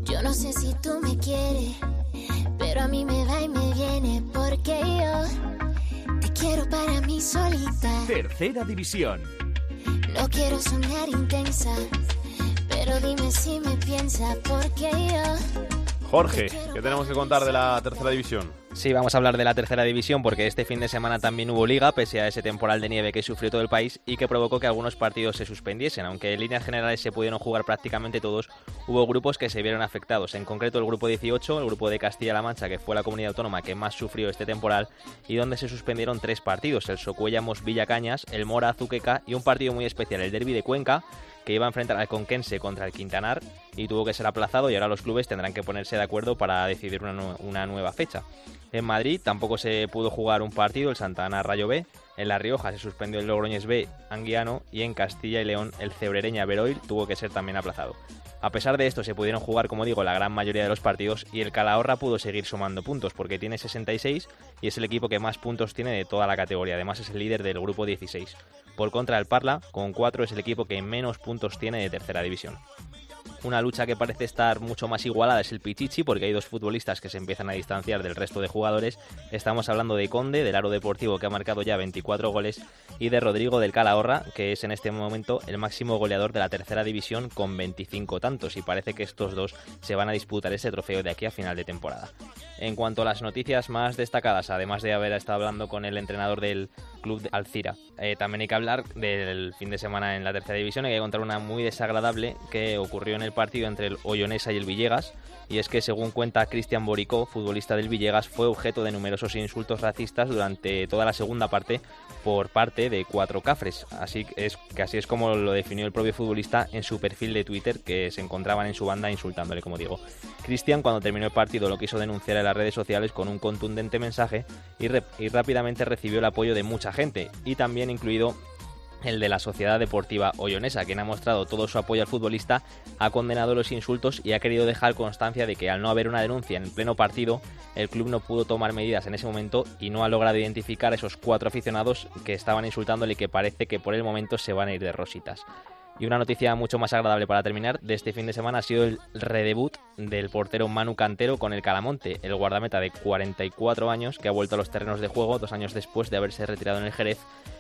Yo 0.04 0.22
no 0.22 0.32
sé 0.32 0.52
si 0.52 0.72
tú 0.80 1.00
me 1.02 1.18
quieres, 1.18 1.78
pero 2.58 2.82
a 2.82 2.88
mí 2.88 3.04
me 3.04 3.24
va 3.26 3.40
y 3.40 3.48
me 3.48 3.74
viene 3.74 4.22
porque 4.32 4.80
yo 4.80 5.65
quiero 6.38 6.68
para 6.68 7.00
mí 7.02 7.20
solita. 7.20 8.04
Tercera 8.06 8.64
división. 8.64 9.20
No 10.14 10.28
quiero 10.28 10.60
sonar 10.60 11.08
intensa, 11.08 11.74
pero 12.68 12.98
dime 13.00 13.30
si 13.30 13.60
me 13.60 13.76
piensa, 13.76 14.36
porque 14.44 14.90
yo 14.90 15.66
Jorge, 16.10 16.46
¿qué 16.72 16.80
tenemos 16.80 17.06
que 17.06 17.14
contar 17.14 17.44
de 17.44 17.52
la 17.52 17.80
tercera 17.82 18.10
división? 18.10 18.50
Sí, 18.76 18.92
vamos 18.92 19.14
a 19.14 19.16
hablar 19.16 19.38
de 19.38 19.44
la 19.44 19.54
tercera 19.54 19.84
división 19.84 20.22
porque 20.22 20.46
este 20.46 20.66
fin 20.66 20.80
de 20.80 20.88
semana 20.88 21.18
también 21.18 21.48
hubo 21.48 21.66
liga, 21.66 21.92
pese 21.92 22.20
a 22.20 22.28
ese 22.28 22.42
temporal 22.42 22.78
de 22.82 22.90
nieve 22.90 23.10
que 23.10 23.22
sufrió 23.22 23.50
todo 23.50 23.62
el 23.62 23.70
país 23.70 24.00
y 24.04 24.18
que 24.18 24.28
provocó 24.28 24.60
que 24.60 24.66
algunos 24.66 24.96
partidos 24.96 25.38
se 25.38 25.46
suspendiesen. 25.46 26.04
Aunque 26.04 26.34
en 26.34 26.40
líneas 26.40 26.62
generales 26.62 27.00
se 27.00 27.10
pudieron 27.10 27.38
jugar 27.38 27.64
prácticamente 27.64 28.20
todos, 28.20 28.50
hubo 28.86 29.06
grupos 29.06 29.38
que 29.38 29.48
se 29.48 29.62
vieron 29.62 29.80
afectados. 29.80 30.34
En 30.34 30.44
concreto, 30.44 30.78
el 30.78 30.84
grupo 30.84 31.06
18, 31.06 31.58
el 31.58 31.64
grupo 31.64 31.88
de 31.88 31.98
Castilla-La 31.98 32.42
Mancha, 32.42 32.68
que 32.68 32.78
fue 32.78 32.94
la 32.94 33.02
comunidad 33.02 33.30
autónoma 33.30 33.62
que 33.62 33.74
más 33.74 33.94
sufrió 33.94 34.28
este 34.28 34.44
temporal 34.44 34.88
y 35.26 35.36
donde 35.36 35.56
se 35.56 35.70
suspendieron 35.70 36.20
tres 36.20 36.42
partidos: 36.42 36.90
el 36.90 36.98
Socuellamos 36.98 37.64
Villacañas, 37.64 38.26
el 38.30 38.44
Mora 38.44 38.68
Azuqueca 38.68 39.22
y 39.26 39.32
un 39.32 39.42
partido 39.42 39.72
muy 39.72 39.86
especial, 39.86 40.20
el 40.20 40.30
Derby 40.30 40.52
de 40.52 40.62
Cuenca, 40.62 41.02
que 41.46 41.52
iba 41.52 41.64
a 41.64 41.68
enfrentar 41.68 41.96
al 41.96 42.08
Conquense 42.08 42.58
contra 42.58 42.84
el 42.84 42.92
Quintanar 42.92 43.40
y 43.76 43.86
tuvo 43.86 44.04
que 44.04 44.12
ser 44.12 44.26
aplazado 44.26 44.68
y 44.68 44.74
ahora 44.74 44.88
los 44.88 45.02
clubes 45.02 45.28
tendrán 45.28 45.54
que 45.54 45.62
ponerse 45.62 45.96
de 45.96 46.02
acuerdo 46.02 46.36
para 46.36 46.66
decidir 46.66 47.02
una, 47.02 47.66
nueva 47.66 47.92
fecha. 47.92 48.24
En 48.72 48.84
Madrid 48.84 49.20
tampoco 49.22 49.56
se 49.56 49.86
pudo 49.86 50.10
jugar 50.10 50.42
un 50.42 50.50
partido, 50.50 50.90
el 50.90 50.96
Santa 50.96 51.24
Ana 51.24 51.44
Rayo 51.44 51.68
B. 51.68 51.86
En 52.16 52.28
La 52.28 52.38
Rioja 52.38 52.72
se 52.72 52.78
suspendió 52.78 53.20
el 53.20 53.28
Logroñés 53.28 53.64
B 53.64 53.86
Anguiano 54.10 54.62
y 54.72 54.82
en 54.82 54.92
Castilla 54.92 55.40
y 55.40 55.44
León 55.44 55.70
el 55.78 55.92
Cebrereña 55.92 56.44
Beroil 56.46 56.80
tuvo 56.88 57.06
que 57.06 57.14
ser 57.14 57.30
también 57.30 57.56
aplazado. 57.56 57.94
A 58.40 58.50
pesar 58.50 58.76
de 58.76 58.88
esto 58.88 59.04
se 59.04 59.14
pudieron 59.14 59.40
jugar, 59.40 59.68
como 59.68 59.84
digo, 59.84 60.02
la 60.02 60.14
gran 60.14 60.32
mayoría 60.32 60.64
de 60.64 60.68
los 60.68 60.80
partidos 60.80 61.26
y 61.32 61.42
el 61.42 61.52
Calahorra 61.52 61.96
pudo 61.96 62.18
seguir 62.18 62.44
sumando 62.44 62.82
puntos 62.82 63.14
porque 63.14 63.38
tiene 63.38 63.56
66 63.56 64.28
y 64.60 64.66
es 64.66 64.76
el 64.78 64.84
equipo 64.84 65.08
que 65.08 65.20
más 65.20 65.38
puntos 65.38 65.74
tiene 65.74 65.92
de 65.92 66.04
toda 66.04 66.26
la 66.26 66.36
categoría. 66.36 66.74
Además 66.74 66.98
es 66.98 67.10
el 67.10 67.20
líder 67.20 67.44
del 67.44 67.60
grupo 67.60 67.86
16. 67.86 68.36
Por 68.76 68.90
contra, 68.90 69.18
el 69.18 69.26
Parla, 69.26 69.60
con 69.72 69.92
4, 69.92 70.24
es 70.24 70.32
el 70.32 70.38
equipo 70.38 70.66
que 70.66 70.82
menos 70.82 71.18
puntos 71.18 71.58
tiene 71.58 71.80
de 71.80 71.90
tercera 71.90 72.22
división. 72.22 72.58
Una 73.46 73.62
lucha 73.62 73.86
que 73.86 73.94
parece 73.94 74.24
estar 74.24 74.58
mucho 74.58 74.88
más 74.88 75.06
igualada 75.06 75.40
es 75.40 75.52
el 75.52 75.60
Pichichi, 75.60 76.02
porque 76.02 76.24
hay 76.24 76.32
dos 76.32 76.46
futbolistas 76.46 77.00
que 77.00 77.08
se 77.08 77.16
empiezan 77.16 77.48
a 77.48 77.52
distanciar 77.52 78.02
del 78.02 78.16
resto 78.16 78.40
de 78.40 78.48
jugadores. 78.48 78.98
Estamos 79.30 79.68
hablando 79.68 79.94
de 79.94 80.08
Conde, 80.08 80.42
del 80.42 80.56
Aro 80.56 80.68
Deportivo, 80.68 81.20
que 81.20 81.26
ha 81.26 81.30
marcado 81.30 81.62
ya 81.62 81.76
24 81.76 82.30
goles, 82.30 82.60
y 82.98 83.08
de 83.08 83.20
Rodrigo 83.20 83.60
del 83.60 83.70
Calahorra, 83.70 84.24
que 84.34 84.50
es 84.50 84.64
en 84.64 84.72
este 84.72 84.90
momento 84.90 85.40
el 85.46 85.58
máximo 85.58 85.96
goleador 85.96 86.32
de 86.32 86.40
la 86.40 86.48
tercera 86.48 86.82
división 86.82 87.28
con 87.28 87.56
25 87.56 88.18
tantos, 88.18 88.56
y 88.56 88.62
parece 88.62 88.94
que 88.94 89.04
estos 89.04 89.36
dos 89.36 89.54
se 89.80 89.94
van 89.94 90.08
a 90.08 90.12
disputar 90.12 90.52
ese 90.52 90.72
trofeo 90.72 91.04
de 91.04 91.10
aquí 91.10 91.24
a 91.24 91.30
final 91.30 91.54
de 91.54 91.62
temporada. 91.62 92.10
En 92.58 92.74
cuanto 92.74 93.02
a 93.02 93.04
las 93.04 93.22
noticias 93.22 93.68
más 93.68 93.96
destacadas, 93.96 94.50
además 94.50 94.82
de 94.82 94.92
haber 94.92 95.12
estado 95.12 95.40
hablando 95.40 95.68
con 95.68 95.84
el 95.84 95.98
entrenador 95.98 96.40
del 96.40 96.68
club 97.00 97.20
de 97.20 97.28
Alcira, 97.30 97.76
eh, 97.98 98.16
también 98.18 98.40
hay 98.40 98.48
que 98.48 98.54
hablar 98.54 98.84
del 98.94 99.54
fin 99.58 99.70
de 99.70 99.78
semana 99.78 100.16
en 100.16 100.24
la 100.24 100.32
tercera 100.32 100.58
división. 100.58 100.84
Hay 100.84 100.94
que 100.94 100.98
contar 100.98 101.20
una 101.20 101.38
muy 101.38 101.62
desagradable 101.62 102.36
que 102.50 102.78
ocurrió 102.78 103.14
en 103.14 103.22
el 103.22 103.32
partido 103.36 103.68
entre 103.68 103.86
el 103.86 103.98
Ollonesa 104.02 104.52
y 104.52 104.56
el 104.56 104.64
Villegas. 104.64 105.12
Y 105.48 105.58
es 105.58 105.68
que, 105.68 105.80
según 105.80 106.10
cuenta 106.10 106.46
Cristian 106.46 106.84
Boricó, 106.84 107.24
futbolista 107.24 107.76
del 107.76 107.88
Villegas, 107.88 108.28
fue 108.28 108.48
objeto 108.48 108.82
de 108.82 108.90
numerosos 108.90 109.36
insultos 109.36 109.80
racistas 109.80 110.28
durante 110.28 110.88
toda 110.88 111.04
la 111.04 111.12
segunda 111.12 111.46
parte 111.46 111.80
por 112.24 112.48
parte 112.48 112.90
de 112.90 113.04
cuatro 113.04 113.42
cafres. 113.42 113.86
Así 113.92 114.26
es 114.34 114.56
que 114.56 114.82
así 114.82 114.98
es 114.98 115.06
como 115.06 115.36
lo 115.36 115.52
definió 115.52 115.86
el 115.86 115.92
propio 115.92 116.12
futbolista 116.12 116.66
en 116.72 116.82
su 116.82 116.98
perfil 116.98 117.32
de 117.32 117.44
Twitter, 117.44 117.78
que 117.78 118.10
se 118.10 118.20
encontraban 118.20 118.66
en 118.66 118.74
su 118.74 118.86
banda 118.86 119.08
insultándole, 119.08 119.62
como 119.62 119.78
digo. 119.78 120.00
Cristian, 120.42 120.82
cuando 120.82 121.00
terminó 121.00 121.26
el 121.26 121.32
partido, 121.32 121.68
lo 121.68 121.78
quiso 121.78 121.96
denunciar 121.96 122.38
en 122.38 122.44
las 122.44 122.56
redes 122.56 122.74
sociales 122.74 123.12
con 123.12 123.28
un 123.28 123.38
contundente 123.38 124.00
mensaje 124.00 124.44
y, 124.80 124.86
y 125.22 125.28
rápidamente 125.28 125.84
recibió 125.84 126.18
el 126.18 126.24
apoyo 126.24 126.56
de 126.56 126.64
mucha 126.64 126.92
gente, 126.92 127.30
y 127.44 127.54
también 127.54 127.90
incluido 127.90 128.34
el 129.06 129.20
de 129.20 129.28
la 129.28 129.38
Sociedad 129.38 129.78
Deportiva 129.78 130.32
Ollonesa, 130.36 130.84
quien 130.84 130.98
ha 130.98 131.04
mostrado 131.04 131.46
todo 131.46 131.68
su 131.68 131.78
apoyo 131.78 132.02
al 132.02 132.08
futbolista, 132.08 132.62
ha 132.98 133.10
condenado 133.10 133.54
los 133.54 133.72
insultos 133.72 134.20
y 134.24 134.32
ha 134.32 134.40
querido 134.40 134.66
dejar 134.66 134.94
constancia 134.94 135.46
de 135.46 135.56
que 135.56 135.70
al 135.70 135.80
no 135.80 135.90
haber 135.90 136.08
una 136.08 136.20
denuncia 136.20 136.56
en 136.56 136.70
pleno 136.70 136.94
partido, 136.94 137.40
el 137.74 137.88
club 137.88 138.08
no 138.08 138.20
pudo 138.20 138.44
tomar 138.44 138.72
medidas 138.72 139.06
en 139.06 139.14
ese 139.14 139.26
momento 139.26 139.64
y 139.80 139.90
no 139.90 140.04
ha 140.04 140.08
logrado 140.08 140.38
identificar 140.38 140.92
a 140.92 140.96
esos 140.96 141.16
cuatro 141.16 141.48
aficionados 141.48 142.08
que 142.24 142.34
estaban 142.34 142.64
insultándole 142.64 143.14
y 143.14 143.16
que 143.16 143.28
parece 143.28 143.66
que 143.66 143.80
por 143.80 143.94
el 143.94 144.04
momento 144.04 144.38
se 144.38 144.52
van 144.52 144.68
a 144.68 144.74
ir 144.74 144.80
de 144.80 144.92
rositas. 144.92 145.44
Y 145.98 146.06
una 146.06 146.18
noticia 146.18 146.54
mucho 146.54 146.78
más 146.78 146.92
agradable 146.92 147.26
para 147.26 147.42
terminar 147.42 147.80
de 147.80 147.94
este 147.94 148.12
fin 148.12 148.26
de 148.26 148.32
semana 148.32 148.58
ha 148.58 148.62
sido 148.62 148.84
el 148.84 148.98
redebut 149.14 149.76
del 149.96 150.30
portero 150.30 150.68
Manu 150.68 150.94
Cantero 150.94 151.38
con 151.38 151.52
el 151.52 151.62
Calamonte, 151.62 152.18
el 152.22 152.34
guardameta 152.34 152.80
de 152.80 152.90
44 152.90 153.90
años 153.90 154.18
que 154.18 154.28
ha 154.28 154.32
vuelto 154.32 154.54
a 154.54 154.58
los 154.58 154.70
terrenos 154.70 155.00
de 155.00 155.08
juego 155.08 155.38
dos 155.38 155.52
años 155.52 155.72
después 155.74 156.10
de 156.10 156.16
haberse 156.16 156.46
retirado 156.46 156.78
en 156.78 156.84
el 156.84 156.92
Jerez 156.92 157.18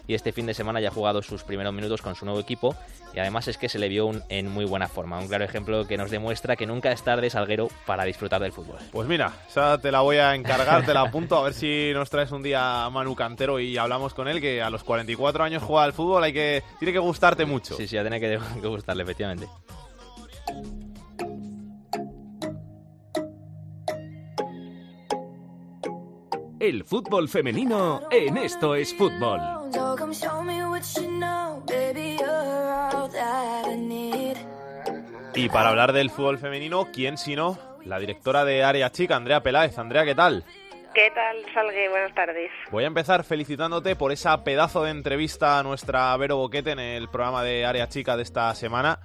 y 0.08 0.14
este 0.14 0.32
fin 0.32 0.46
de 0.46 0.54
semana 0.54 0.80
ya 0.80 0.88
ha 0.88 0.92
jugado 0.92 1.22
sus 1.22 1.42
primeros 1.42 1.74
minutos 1.74 2.02
con 2.02 2.14
su 2.14 2.24
nuevo 2.24 2.40
equipo 2.40 2.76
y 3.14 3.18
además 3.18 3.48
es 3.48 3.58
que 3.58 3.68
se 3.68 3.78
le 3.78 3.88
vio 3.88 4.10
en 4.28 4.48
muy 4.48 4.64
buena 4.64 4.88
forma. 4.88 5.18
Un 5.18 5.28
claro 5.28 5.44
ejemplo 5.44 5.86
que 5.86 5.96
nos 5.96 6.10
demuestra 6.10 6.56
que 6.56 6.66
nunca 6.66 6.92
es 6.92 7.02
tarde 7.02 7.30
Salguero 7.30 7.68
para 7.86 8.04
disfrutar 8.04 8.40
del 8.40 8.52
fútbol. 8.52 8.78
Pues 8.92 9.08
mira, 9.08 9.32
esa 9.48 9.78
te 9.78 9.90
la 9.90 10.00
voy 10.00 10.18
a 10.18 10.34
encargar, 10.34 10.84
te 10.84 10.94
la 10.94 11.00
apunto 11.02 11.36
a 11.36 11.42
ver 11.42 11.54
si 11.54 11.90
nos 11.92 12.10
traes 12.10 12.30
un 12.30 12.42
día 12.42 12.84
a 12.84 12.90
Manu 12.90 13.14
Cantero 13.14 13.58
y 13.58 13.76
hablamos 13.78 14.14
con 14.14 14.28
él 14.28 14.40
que 14.40 14.62
a 14.62 14.70
los 14.70 14.84
44 14.84 15.42
años 15.42 15.62
juega 15.62 15.84
al 15.84 15.92
fútbol, 15.92 16.22
hay 16.22 16.32
que 16.32 16.62
tiene 16.78 16.92
que 16.92 16.98
gustarte 16.98 17.44
mucho. 17.44 17.76
Sí, 17.76 17.88
sí, 17.88 17.96
ya 17.96 18.02
tiene 18.02 18.20
que, 18.20 18.38
que 18.60 18.68
gustarle 18.68 19.02
efectivamente. 19.02 19.48
El 26.58 26.84
fútbol 26.84 27.28
femenino 27.28 28.00
en 28.10 28.38
esto 28.38 28.74
es 28.74 28.94
fútbol. 28.94 29.40
Y 35.34 35.48
para 35.50 35.68
hablar 35.68 35.92
del 35.92 36.08
fútbol 36.08 36.38
femenino, 36.38 36.88
¿quién 36.94 37.18
sino 37.18 37.58
la 37.84 37.98
directora 37.98 38.46
de 38.46 38.64
Área 38.64 38.90
Chica, 38.90 39.16
Andrea 39.16 39.42
Peláez? 39.42 39.78
Andrea, 39.78 40.06
¿qué 40.06 40.14
tal? 40.14 40.44
¿Qué 40.94 41.10
tal, 41.14 41.36
Salgue? 41.52 41.90
Buenas 41.90 42.14
tardes. 42.14 42.50
Voy 42.70 42.84
a 42.84 42.86
empezar 42.86 43.22
felicitándote 43.22 43.94
por 43.94 44.10
esa 44.10 44.42
pedazo 44.42 44.82
de 44.84 44.92
entrevista 44.92 45.58
a 45.58 45.62
nuestra 45.62 46.16
Vero 46.16 46.38
Boquete 46.38 46.70
en 46.70 46.78
el 46.78 47.10
programa 47.10 47.42
de 47.42 47.66
Área 47.66 47.90
Chica 47.90 48.16
de 48.16 48.22
esta 48.22 48.54
semana, 48.54 49.00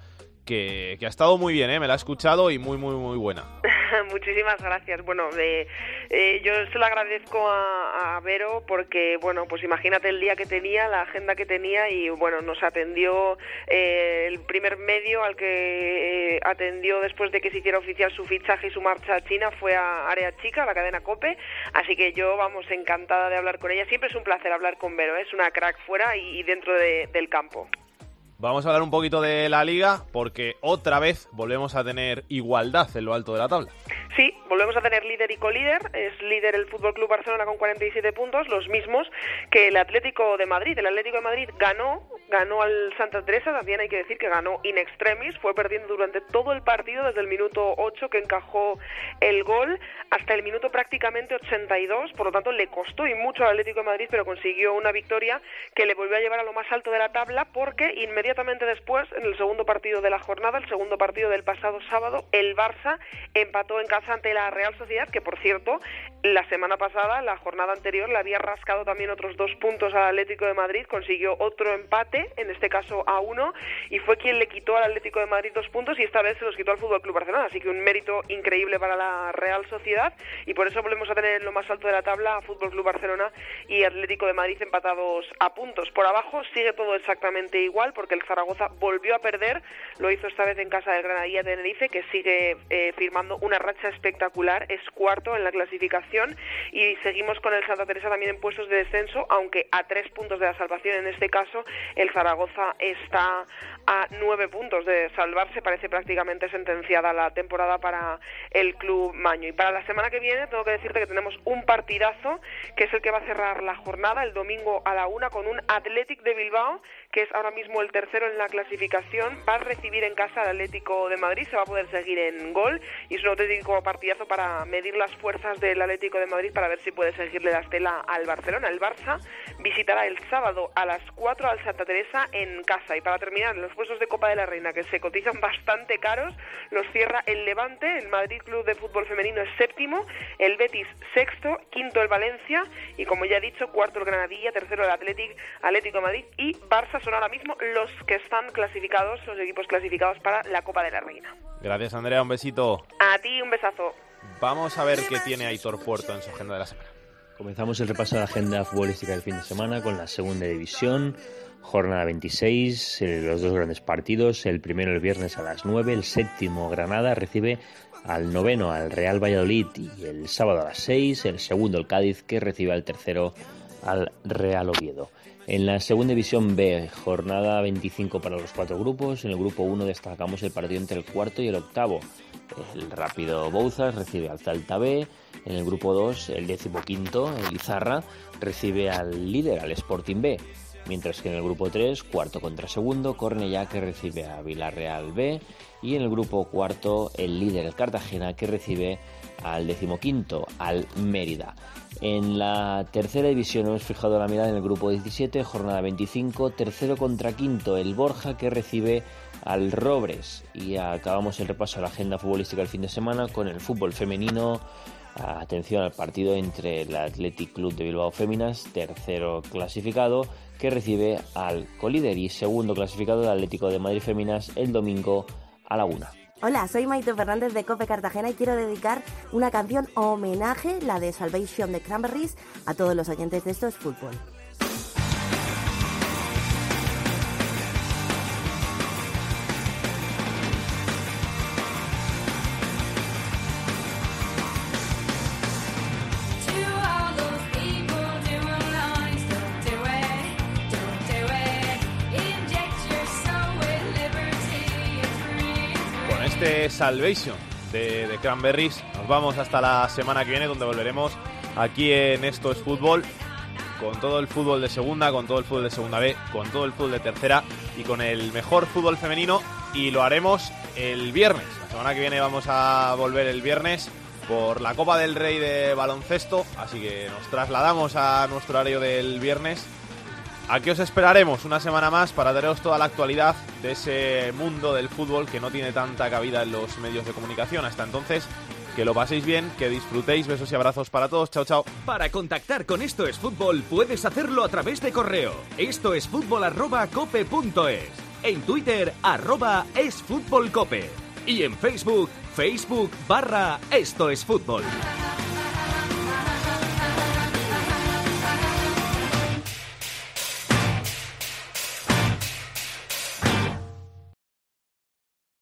que, 0.46 0.96
que 0.98 1.04
ha 1.04 1.10
estado 1.10 1.36
muy 1.36 1.52
bien, 1.52 1.68
¿eh? 1.68 1.78
me 1.78 1.86
la 1.86 1.92
he 1.92 1.96
escuchado 1.96 2.50
y 2.50 2.58
muy, 2.58 2.78
muy, 2.78 2.94
muy 2.94 3.18
buena. 3.18 3.44
Muchísimas 4.10 4.60
gracias. 4.60 5.02
Bueno, 5.04 5.30
eh, 5.38 6.40
yo 6.44 6.52
se 6.66 6.78
lo 6.78 6.84
agradezco 6.84 7.48
a, 7.48 8.20
Vero 8.22 8.62
porque, 8.68 9.16
bueno, 9.20 9.46
pues 9.46 9.64
imagínate 9.64 10.08
el 10.08 10.20
día 10.20 10.36
que 10.36 10.46
tenía, 10.46 10.86
la 10.86 11.02
agenda 11.02 11.34
que 11.34 11.44
tenía 11.44 11.88
y, 11.90 12.08
bueno, 12.08 12.40
nos 12.40 12.62
atendió 12.62 13.36
eh, 13.66 14.26
el 14.28 14.40
primer 14.40 14.76
medio 14.76 15.24
al 15.24 15.34
que 15.34 16.36
eh, 16.36 16.40
atendió 16.44 17.00
después 17.00 17.32
de 17.32 17.40
que 17.40 17.50
se 17.50 17.58
hiciera 17.58 17.78
oficial 17.78 18.12
su 18.12 18.24
fichaje 18.24 18.68
y 18.68 18.70
su 18.70 18.80
marcha 18.80 19.16
a 19.16 19.24
China 19.24 19.50
fue 19.58 19.74
a 19.74 20.08
Área 20.08 20.36
Chica, 20.36 20.64
la 20.64 20.74
cadena 20.74 21.00
COPE. 21.00 21.36
Así 21.72 21.96
que 21.96 22.12
yo, 22.12 22.36
vamos, 22.36 22.64
encantada 22.70 23.28
de 23.28 23.36
hablar 23.36 23.58
con 23.58 23.72
ella. 23.72 23.86
Siempre 23.86 24.08
es 24.08 24.14
un 24.14 24.22
placer 24.22 24.52
hablar 24.52 24.78
con 24.78 24.96
Vero, 24.96 25.16
es 25.16 25.32
una 25.32 25.50
crack 25.50 25.78
fuera 25.84 26.16
y, 26.16 26.42
dentro 26.44 26.74
del 26.74 27.28
campo. 27.28 27.68
Vamos 28.42 28.66
a 28.66 28.70
hablar 28.70 28.82
un 28.82 28.90
poquito 28.90 29.20
de 29.20 29.48
la 29.48 29.64
liga 29.64 30.02
porque 30.10 30.56
otra 30.62 30.98
vez 30.98 31.28
volvemos 31.30 31.76
a 31.76 31.84
tener 31.84 32.24
igualdad 32.28 32.88
en 32.96 33.04
lo 33.04 33.14
alto 33.14 33.34
de 33.34 33.38
la 33.38 33.46
tabla. 33.46 33.70
Sí, 34.16 34.34
volvemos 34.48 34.76
a 34.76 34.80
tener 34.80 35.04
líder 35.04 35.30
y 35.30 35.36
colíder. 35.36 35.80
Es 35.92 36.20
líder 36.20 36.56
el 36.56 36.66
Fútbol 36.66 36.92
Club 36.92 37.08
Barcelona 37.08 37.44
con 37.44 37.56
47 37.56 38.12
puntos, 38.12 38.48
los 38.48 38.68
mismos 38.68 39.06
que 39.48 39.68
el 39.68 39.76
Atlético 39.76 40.36
de 40.38 40.46
Madrid. 40.46 40.76
El 40.76 40.88
Atlético 40.88 41.18
de 41.18 41.22
Madrid 41.22 41.48
ganó, 41.56 42.02
ganó 42.32 42.62
al 42.62 42.94
Santa 42.96 43.22
Teresa, 43.22 43.52
también 43.52 43.78
hay 43.80 43.90
que 43.90 43.98
decir 43.98 44.16
que 44.16 44.28
ganó 44.28 44.58
in 44.62 44.78
extremis, 44.78 45.38
fue 45.38 45.54
perdiendo 45.54 45.88
durante 45.88 46.22
todo 46.22 46.52
el 46.52 46.62
partido 46.62 47.04
desde 47.04 47.20
el 47.20 47.26
minuto 47.26 47.74
8 47.76 48.08
que 48.08 48.18
encajó 48.18 48.78
el 49.20 49.44
gol 49.44 49.78
hasta 50.10 50.32
el 50.32 50.42
minuto 50.42 50.70
prácticamente 50.70 51.34
82, 51.34 52.12
por 52.14 52.26
lo 52.26 52.32
tanto 52.32 52.50
le 52.50 52.68
costó 52.68 53.06
y 53.06 53.14
mucho 53.14 53.44
al 53.44 53.50
Atlético 53.50 53.80
de 53.80 53.86
Madrid, 53.86 54.08
pero 54.10 54.24
consiguió 54.24 54.72
una 54.72 54.92
victoria 54.92 55.42
que 55.74 55.84
le 55.84 55.94
volvió 55.94 56.16
a 56.16 56.20
llevar 56.20 56.40
a 56.40 56.42
lo 56.42 56.54
más 56.54 56.66
alto 56.72 56.90
de 56.90 56.98
la 56.98 57.12
tabla 57.12 57.44
porque 57.52 57.92
inmediatamente 57.96 58.64
después, 58.64 59.06
en 59.12 59.24
el 59.24 59.36
segundo 59.36 59.66
partido 59.66 60.00
de 60.00 60.08
la 60.08 60.18
jornada, 60.18 60.56
el 60.56 60.68
segundo 60.68 60.96
partido 60.96 61.28
del 61.28 61.44
pasado 61.44 61.80
sábado, 61.90 62.24
el 62.32 62.56
Barça 62.56 62.98
empató 63.34 63.78
en 63.78 63.86
casa 63.86 64.14
ante 64.14 64.32
la 64.32 64.50
Real 64.50 64.74
Sociedad, 64.78 65.08
que 65.10 65.20
por 65.20 65.38
cierto, 65.40 65.80
la 66.22 66.48
semana 66.48 66.78
pasada, 66.78 67.20
la 67.20 67.36
jornada 67.36 67.74
anterior, 67.74 68.08
le 68.08 68.16
había 68.16 68.38
rascado 68.38 68.84
también 68.84 69.10
otros 69.10 69.36
dos 69.36 69.54
puntos 69.56 69.92
al 69.92 70.04
Atlético 70.04 70.46
de 70.46 70.54
Madrid, 70.54 70.86
consiguió 70.86 71.36
otro 71.38 71.72
empate, 71.74 72.21
en 72.36 72.50
este 72.50 72.68
caso 72.68 73.04
a 73.06 73.20
uno, 73.20 73.52
y 73.90 73.98
fue 74.00 74.16
quien 74.16 74.38
le 74.38 74.48
quitó 74.48 74.76
al 74.76 74.84
Atlético 74.84 75.20
de 75.20 75.26
Madrid 75.26 75.52
dos 75.54 75.68
puntos 75.68 75.98
y 75.98 76.02
esta 76.02 76.22
vez 76.22 76.38
se 76.38 76.44
los 76.44 76.56
quitó 76.56 76.72
al 76.72 76.78
Fútbol 76.78 77.02
Club 77.02 77.14
Barcelona, 77.14 77.44
así 77.44 77.60
que 77.60 77.68
un 77.68 77.80
mérito 77.80 78.22
increíble 78.28 78.78
para 78.78 78.96
la 78.96 79.32
Real 79.32 79.64
Sociedad 79.68 80.12
y 80.46 80.54
por 80.54 80.66
eso 80.66 80.82
volvemos 80.82 81.08
a 81.10 81.14
tener 81.14 81.40
en 81.40 81.44
lo 81.44 81.52
más 81.52 81.68
alto 81.70 81.86
de 81.86 81.92
la 81.92 82.02
tabla 82.02 82.36
a 82.36 82.42
Fútbol 82.42 82.70
Club 82.70 82.84
Barcelona 82.84 83.30
y 83.68 83.84
Atlético 83.84 84.26
de 84.26 84.32
Madrid 84.32 84.60
empatados 84.60 85.26
a 85.40 85.54
puntos. 85.54 85.90
Por 85.90 86.06
abajo 86.06 86.42
sigue 86.54 86.72
todo 86.72 86.94
exactamente 86.94 87.60
igual 87.60 87.92
porque 87.92 88.14
el 88.14 88.22
Zaragoza 88.22 88.68
volvió 88.78 89.14
a 89.14 89.18
perder, 89.18 89.62
lo 89.98 90.10
hizo 90.10 90.26
esta 90.26 90.44
vez 90.44 90.58
en 90.58 90.68
casa 90.68 90.92
del 90.92 91.02
Granadilla 91.02 91.44
Tenerife, 91.44 91.88
que 91.88 92.02
sigue 92.04 92.56
eh, 92.70 92.92
firmando 92.96 93.38
una 93.38 93.58
racha 93.58 93.88
espectacular, 93.88 94.66
es 94.68 94.80
cuarto 94.90 95.36
en 95.36 95.44
la 95.44 95.52
clasificación 95.52 96.36
y 96.72 96.96
seguimos 97.02 97.38
con 97.40 97.54
el 97.54 97.64
Santa 97.66 97.86
Teresa 97.86 98.08
también 98.08 98.34
en 98.34 98.40
puestos 98.40 98.68
de 98.68 98.76
descenso, 98.76 99.26
aunque 99.28 99.68
a 99.72 99.84
tres 99.84 100.08
puntos 100.10 100.38
de 100.40 100.46
la 100.46 100.54
salvación 100.54 100.96
en 100.96 101.06
este 101.08 101.28
caso, 101.28 101.64
Zaragoza 102.10 102.74
está 102.78 103.44
a 103.86 104.06
nueve 104.10 104.48
puntos 104.48 104.84
de 104.84 105.10
salvarse, 105.16 105.62
parece 105.62 105.88
prácticamente 105.88 106.48
sentenciada 106.50 107.12
la 107.12 107.32
temporada 107.32 107.78
para 107.78 108.18
el 108.50 108.74
club 108.76 109.12
Maño. 109.14 109.48
Y 109.48 109.52
para 109.52 109.70
la 109.70 109.84
semana 109.86 110.10
que 110.10 110.20
viene 110.20 110.46
tengo 110.46 110.64
que 110.64 110.72
decirte 110.72 111.00
que 111.00 111.06
tenemos 111.06 111.38
un 111.44 111.64
partidazo 111.64 112.40
que 112.76 112.84
es 112.84 112.92
el 112.92 113.02
que 113.02 113.10
va 113.10 113.18
a 113.18 113.26
cerrar 113.26 113.62
la 113.62 113.76
jornada 113.76 114.22
el 114.22 114.32
domingo 114.32 114.82
a 114.84 114.94
la 114.94 115.06
una 115.06 115.30
con 115.30 115.46
un 115.46 115.60
Athletic 115.68 116.22
de 116.22 116.34
Bilbao 116.34 116.82
que 117.12 117.22
es 117.22 117.32
ahora 117.34 117.50
mismo 117.50 117.82
el 117.82 117.92
tercero 117.92 118.26
en 118.26 118.38
la 118.38 118.48
clasificación, 118.48 119.38
va 119.46 119.56
a 119.56 119.58
recibir 119.58 120.02
en 120.02 120.14
casa 120.14 120.40
al 120.40 120.48
Atlético 120.48 121.10
de 121.10 121.18
Madrid, 121.18 121.46
se 121.48 121.56
va 121.56 121.62
a 121.62 121.66
poder 121.66 121.86
seguir 121.90 122.18
en 122.18 122.54
gol 122.54 122.80
y 123.10 123.16
es 123.16 123.22
un 123.22 123.28
auténtico 123.28 123.82
partidazo 123.82 124.26
para 124.26 124.64
medir 124.64 124.96
las 124.96 125.14
fuerzas 125.16 125.60
del 125.60 125.80
Atlético 125.82 126.18
de 126.18 126.26
Madrid 126.26 126.52
para 126.54 126.68
ver 126.68 126.80
si 126.80 126.90
puede 126.90 127.12
seguirle 127.12 127.52
la 127.52 127.60
estela 127.60 128.00
al 128.08 128.24
Barcelona. 128.24 128.68
El 128.68 128.80
Barça 128.80 129.20
visitará 129.58 130.06
el 130.06 130.18
sábado 130.30 130.70
a 130.74 130.86
las 130.86 131.02
4 131.12 131.50
al 131.50 131.62
Santa 131.62 131.84
Teresa 131.84 132.28
en 132.32 132.62
casa 132.64 132.96
y 132.96 133.02
para 133.02 133.18
terminar 133.18 133.56
los 133.56 133.74
puestos 133.74 134.00
de 134.00 134.06
Copa 134.06 134.30
de 134.30 134.36
la 134.36 134.46
Reina 134.46 134.72
que 134.72 134.84
se 134.84 134.98
cotizan 134.98 135.38
bastante 135.38 135.98
caros, 135.98 136.34
los 136.70 136.86
cierra 136.92 137.22
el 137.26 137.44
Levante, 137.44 137.98
el 137.98 138.08
Madrid 138.08 138.40
Club 138.42 138.64
de 138.64 138.74
Fútbol 138.74 139.04
Femenino 139.04 139.42
es 139.42 139.50
séptimo, 139.58 140.06
el 140.38 140.56
Betis 140.56 140.86
sexto, 141.12 141.60
quinto 141.70 142.00
el 142.00 142.08
Valencia 142.08 142.64
y 142.96 143.04
como 143.04 143.26
ya 143.26 143.36
he 143.36 143.40
dicho, 143.42 143.70
cuarto 143.70 143.98
el 143.98 144.06
Granadilla, 144.06 144.50
tercero 144.50 144.84
el 144.84 144.90
Atlético, 144.90 145.34
Atlético 145.60 145.98
de 145.98 146.02
Madrid 146.02 146.24
y 146.38 146.54
Barça 146.54 147.01
son 147.02 147.14
ahora 147.14 147.28
mismo 147.28 147.56
los 147.74 147.90
que 148.06 148.16
están 148.16 148.50
clasificados, 148.52 149.20
los 149.26 149.38
equipos 149.38 149.66
clasificados 149.66 150.18
para 150.20 150.42
la 150.44 150.62
Copa 150.62 150.82
de 150.82 150.90
la 150.90 151.00
Reina. 151.00 151.36
Gracias, 151.60 151.94
Andrea. 151.94 152.22
Un 152.22 152.28
besito. 152.28 152.84
A 152.98 153.18
ti, 153.18 153.40
un 153.40 153.50
besazo. 153.50 153.94
Vamos 154.40 154.78
a 154.78 154.84
ver 154.84 155.00
qué 155.08 155.18
tiene 155.20 155.46
Aitor 155.46 155.84
Puerto 155.84 156.14
en 156.14 156.22
su 156.22 156.30
agenda 156.30 156.54
de 156.54 156.60
la 156.60 156.66
semana. 156.66 156.88
Comenzamos 157.38 157.80
el 157.80 157.88
repaso 157.88 158.14
de 158.14 158.20
la 158.20 158.26
agenda 158.26 158.64
futbolística 158.64 159.12
del 159.12 159.22
fin 159.22 159.36
de 159.36 159.42
semana 159.42 159.82
con 159.82 159.96
la 159.96 160.06
segunda 160.06 160.46
división. 160.46 161.16
Jornada 161.60 162.04
26, 162.04 163.02
eh, 163.02 163.20
los 163.22 163.40
dos 163.40 163.52
grandes 163.52 163.80
partidos. 163.80 164.46
El 164.46 164.60
primero 164.60 164.92
el 164.92 165.00
viernes 165.00 165.38
a 165.38 165.42
las 165.42 165.64
9, 165.64 165.92
el 165.92 166.04
séptimo 166.04 166.68
Granada 166.68 167.14
recibe 167.14 167.58
al 168.04 168.32
noveno 168.32 168.72
al 168.72 168.90
Real 168.90 169.22
Valladolid 169.22 169.66
y 169.76 170.04
el 170.04 170.28
sábado 170.28 170.62
a 170.62 170.64
las 170.64 170.78
6, 170.78 171.24
el 171.24 171.38
segundo 171.38 171.78
el 171.78 171.86
Cádiz 171.86 172.22
que 172.22 172.40
recibe 172.40 172.72
al 172.72 172.84
tercero 172.84 173.32
al 173.82 174.12
Real 174.24 174.68
Oviedo. 174.70 175.10
En 175.46 175.66
la 175.66 175.80
segunda 175.80 176.12
división 176.12 176.54
B, 176.54 176.88
jornada 177.04 177.60
25 177.62 178.20
para 178.20 178.36
los 178.36 178.52
cuatro 178.52 178.78
grupos. 178.78 179.24
En 179.24 179.32
el 179.32 179.36
grupo 179.36 179.64
1 179.64 179.84
destacamos 179.84 180.42
el 180.44 180.52
partido 180.52 180.80
entre 180.80 180.98
el 180.98 181.04
cuarto 181.04 181.42
y 181.42 181.48
el 181.48 181.56
octavo. 181.56 181.98
El 182.74 182.90
Rápido 182.90 183.50
Bouzas 183.50 183.94
recibe 183.94 184.28
al 184.28 184.38
Zalta 184.38 184.78
B. 184.78 185.06
En 185.44 185.56
el 185.56 185.64
grupo 185.64 185.94
2, 185.94 186.30
el 186.30 186.46
decimoquinto, 186.46 187.34
el 187.36 187.56
Izarra, 187.56 188.04
recibe 188.40 188.88
al 188.90 189.32
líder, 189.32 189.60
al 189.60 189.72
Sporting 189.72 190.22
B. 190.22 190.36
Mientras 190.86 191.20
que 191.22 191.28
en 191.30 191.36
el 191.36 191.42
grupo 191.42 191.70
3, 191.70 192.02
cuarto 192.04 192.40
contra 192.40 192.68
segundo, 192.68 193.16
Cornellá 193.16 193.66
que 193.66 193.80
recibe 193.80 194.24
a 194.24 194.42
Villarreal 194.42 195.12
B. 195.12 195.40
Y 195.80 195.96
en 195.96 196.02
el 196.02 196.10
grupo 196.10 196.44
cuarto, 196.44 197.10
el 197.16 197.40
líder, 197.40 197.66
el 197.66 197.74
Cartagena, 197.74 198.34
que 198.34 198.46
recibe 198.46 198.98
al 199.42 199.66
decimoquinto, 199.66 200.46
al 200.58 200.86
Mérida. 200.96 201.54
En 202.00 202.38
la 202.38 202.84
tercera 202.90 203.28
división 203.28 203.66
hemos 203.66 203.84
fijado 203.84 204.18
la 204.18 204.26
mirada 204.26 204.48
en 204.48 204.56
el 204.56 204.62
grupo 204.62 204.90
17, 204.90 205.44
jornada 205.44 205.80
25, 205.80 206.50
tercero 206.50 206.96
contra 206.96 207.32
quinto, 207.32 207.76
el 207.76 207.94
Borja 207.94 208.36
que 208.36 208.50
recibe 208.50 209.02
al 209.44 209.70
Robres. 209.70 210.44
Y 210.54 210.76
acabamos 210.76 211.38
el 211.40 211.48
repaso 211.48 211.78
a 211.78 211.82
la 211.82 211.88
agenda 211.88 212.18
futbolística 212.18 212.62
del 212.62 212.68
fin 212.68 212.82
de 212.82 212.88
semana 212.88 213.28
con 213.28 213.48
el 213.48 213.60
fútbol 213.60 213.92
femenino. 213.92 214.60
Atención 215.14 215.82
al 215.82 215.92
partido 215.92 216.34
entre 216.34 216.82
el 216.82 216.96
Athletic 216.96 217.52
Club 217.52 217.74
de 217.74 217.84
Bilbao 217.84 218.10
Féminas, 218.10 218.64
tercero 218.72 219.42
clasificado, 219.42 220.26
que 220.58 220.70
recibe 220.70 221.20
al 221.34 221.66
colíder 221.78 222.16
y 222.16 222.30
segundo 222.30 222.74
clasificado 222.74 223.20
del 223.20 223.30
Atlético 223.30 223.68
de 223.68 223.78
Madrid 223.78 224.00
Féminas 224.00 224.52
el 224.56 224.72
domingo 224.72 225.26
a 225.68 225.76
la 225.76 225.84
una. 225.84 226.21
Hola, 226.44 226.66
soy 226.66 226.88
Maite 226.88 227.14
Fernández 227.14 227.54
de 227.54 227.62
Cope 227.62 227.86
Cartagena 227.86 228.28
y 228.28 228.34
quiero 228.34 228.56
dedicar 228.56 229.04
una 229.30 229.52
canción 229.52 229.88
homenaje, 229.94 230.82
la 230.82 230.98
de 230.98 231.12
Salvation 231.12 231.70
de 231.70 231.80
Cranberries, 231.80 232.36
a 232.66 232.74
todos 232.74 232.96
los 232.96 233.08
oyentes 233.08 233.44
de 233.44 233.52
Esto 233.52 233.68
es 233.68 233.76
Fútbol. 233.76 234.10
Salvation 256.72 257.36
de, 257.70 258.08
de 258.08 258.18
Cranberries 258.18 258.82
nos 258.96 259.06
vamos 259.06 259.38
hasta 259.38 259.60
la 259.60 259.88
semana 259.88 260.24
que 260.24 260.30
viene 260.30 260.46
donde 260.46 260.64
volveremos 260.64 261.12
aquí 261.54 261.92
en 261.92 262.24
Esto 262.24 262.50
es 262.50 262.58
Fútbol 262.58 263.04
con 263.78 264.00
todo 264.00 264.20
el 264.20 264.28
fútbol 264.28 264.60
de 264.60 264.68
segunda, 264.68 265.10
con 265.10 265.26
todo 265.26 265.38
el 265.38 265.44
fútbol 265.44 265.64
de 265.64 265.70
segunda 265.70 265.98
B, 265.98 266.16
con 266.32 266.48
todo 266.50 266.64
el 266.64 266.72
fútbol 266.72 266.92
de 266.92 267.00
tercera 267.00 267.42
y 267.76 267.82
con 267.82 268.00
el 268.00 268.32
mejor 268.32 268.66
fútbol 268.66 268.96
femenino 268.96 269.42
y 269.74 269.90
lo 269.90 270.02
haremos 270.02 270.52
el 270.76 271.12
viernes. 271.12 271.44
La 271.62 271.68
semana 271.68 271.94
que 271.94 272.00
viene 272.00 272.20
vamos 272.20 272.44
a 272.48 272.94
volver 272.96 273.26
el 273.26 273.42
viernes 273.42 273.90
por 274.28 274.60
la 274.60 274.74
Copa 274.74 274.98
del 274.98 275.14
Rey 275.16 275.38
de 275.38 275.74
baloncesto, 275.74 276.46
así 276.58 276.80
que 276.80 277.08
nos 277.10 277.28
trasladamos 277.28 277.96
a 277.96 278.26
nuestro 278.28 278.58
horario 278.58 278.78
del 278.78 279.18
viernes. 279.18 279.66
Aquí 280.48 280.70
os 280.70 280.78
esperaremos 280.80 281.44
una 281.44 281.60
semana 281.60 281.90
más 281.90 282.12
para 282.12 282.32
daros 282.32 282.60
toda 282.60 282.76
la 282.78 282.86
actualidad 282.86 283.34
de 283.62 283.72
ese 283.72 284.32
mundo 284.32 284.74
del 284.74 284.88
fútbol 284.88 285.26
que 285.26 285.40
no 285.40 285.50
tiene 285.50 285.72
tanta 285.72 286.10
cabida 286.10 286.42
en 286.42 286.52
los 286.52 286.78
medios 286.78 287.06
de 287.06 287.12
comunicación. 287.12 287.64
Hasta 287.64 287.84
entonces, 287.84 288.26
que 288.76 288.84
lo 288.84 288.92
paséis 288.92 289.24
bien, 289.24 289.50
que 289.58 289.68
disfrutéis, 289.68 290.26
besos 290.26 290.50
y 290.52 290.54
abrazos 290.54 290.90
para 290.90 291.08
todos. 291.08 291.30
Chao, 291.30 291.44
chao. 291.44 291.64
Para 291.86 292.10
contactar 292.10 292.66
con 292.66 292.82
Esto 292.82 293.06
es 293.06 293.18
Fútbol 293.18 293.62
puedes 293.62 294.04
hacerlo 294.04 294.44
a 294.44 294.48
través 294.48 294.80
de 294.80 294.92
correo. 294.92 295.32
Esto 295.56 295.94
es 295.94 296.08
fútbol 296.08 296.44
arroba 296.44 296.86
cope 296.88 297.24
punto 297.24 297.68
es. 297.68 297.88
En 298.22 298.42
Twitter 298.42 298.92
arroba 299.02 299.66
es 299.74 300.02
fútbol 300.02 300.50
cope. 300.50 300.90
Y 301.24 301.44
en 301.44 301.56
Facebook, 301.56 302.10
Facebook 302.34 302.90
barra 303.06 303.58
Esto 303.70 304.10
es 304.10 304.24
Fútbol. 304.24 304.64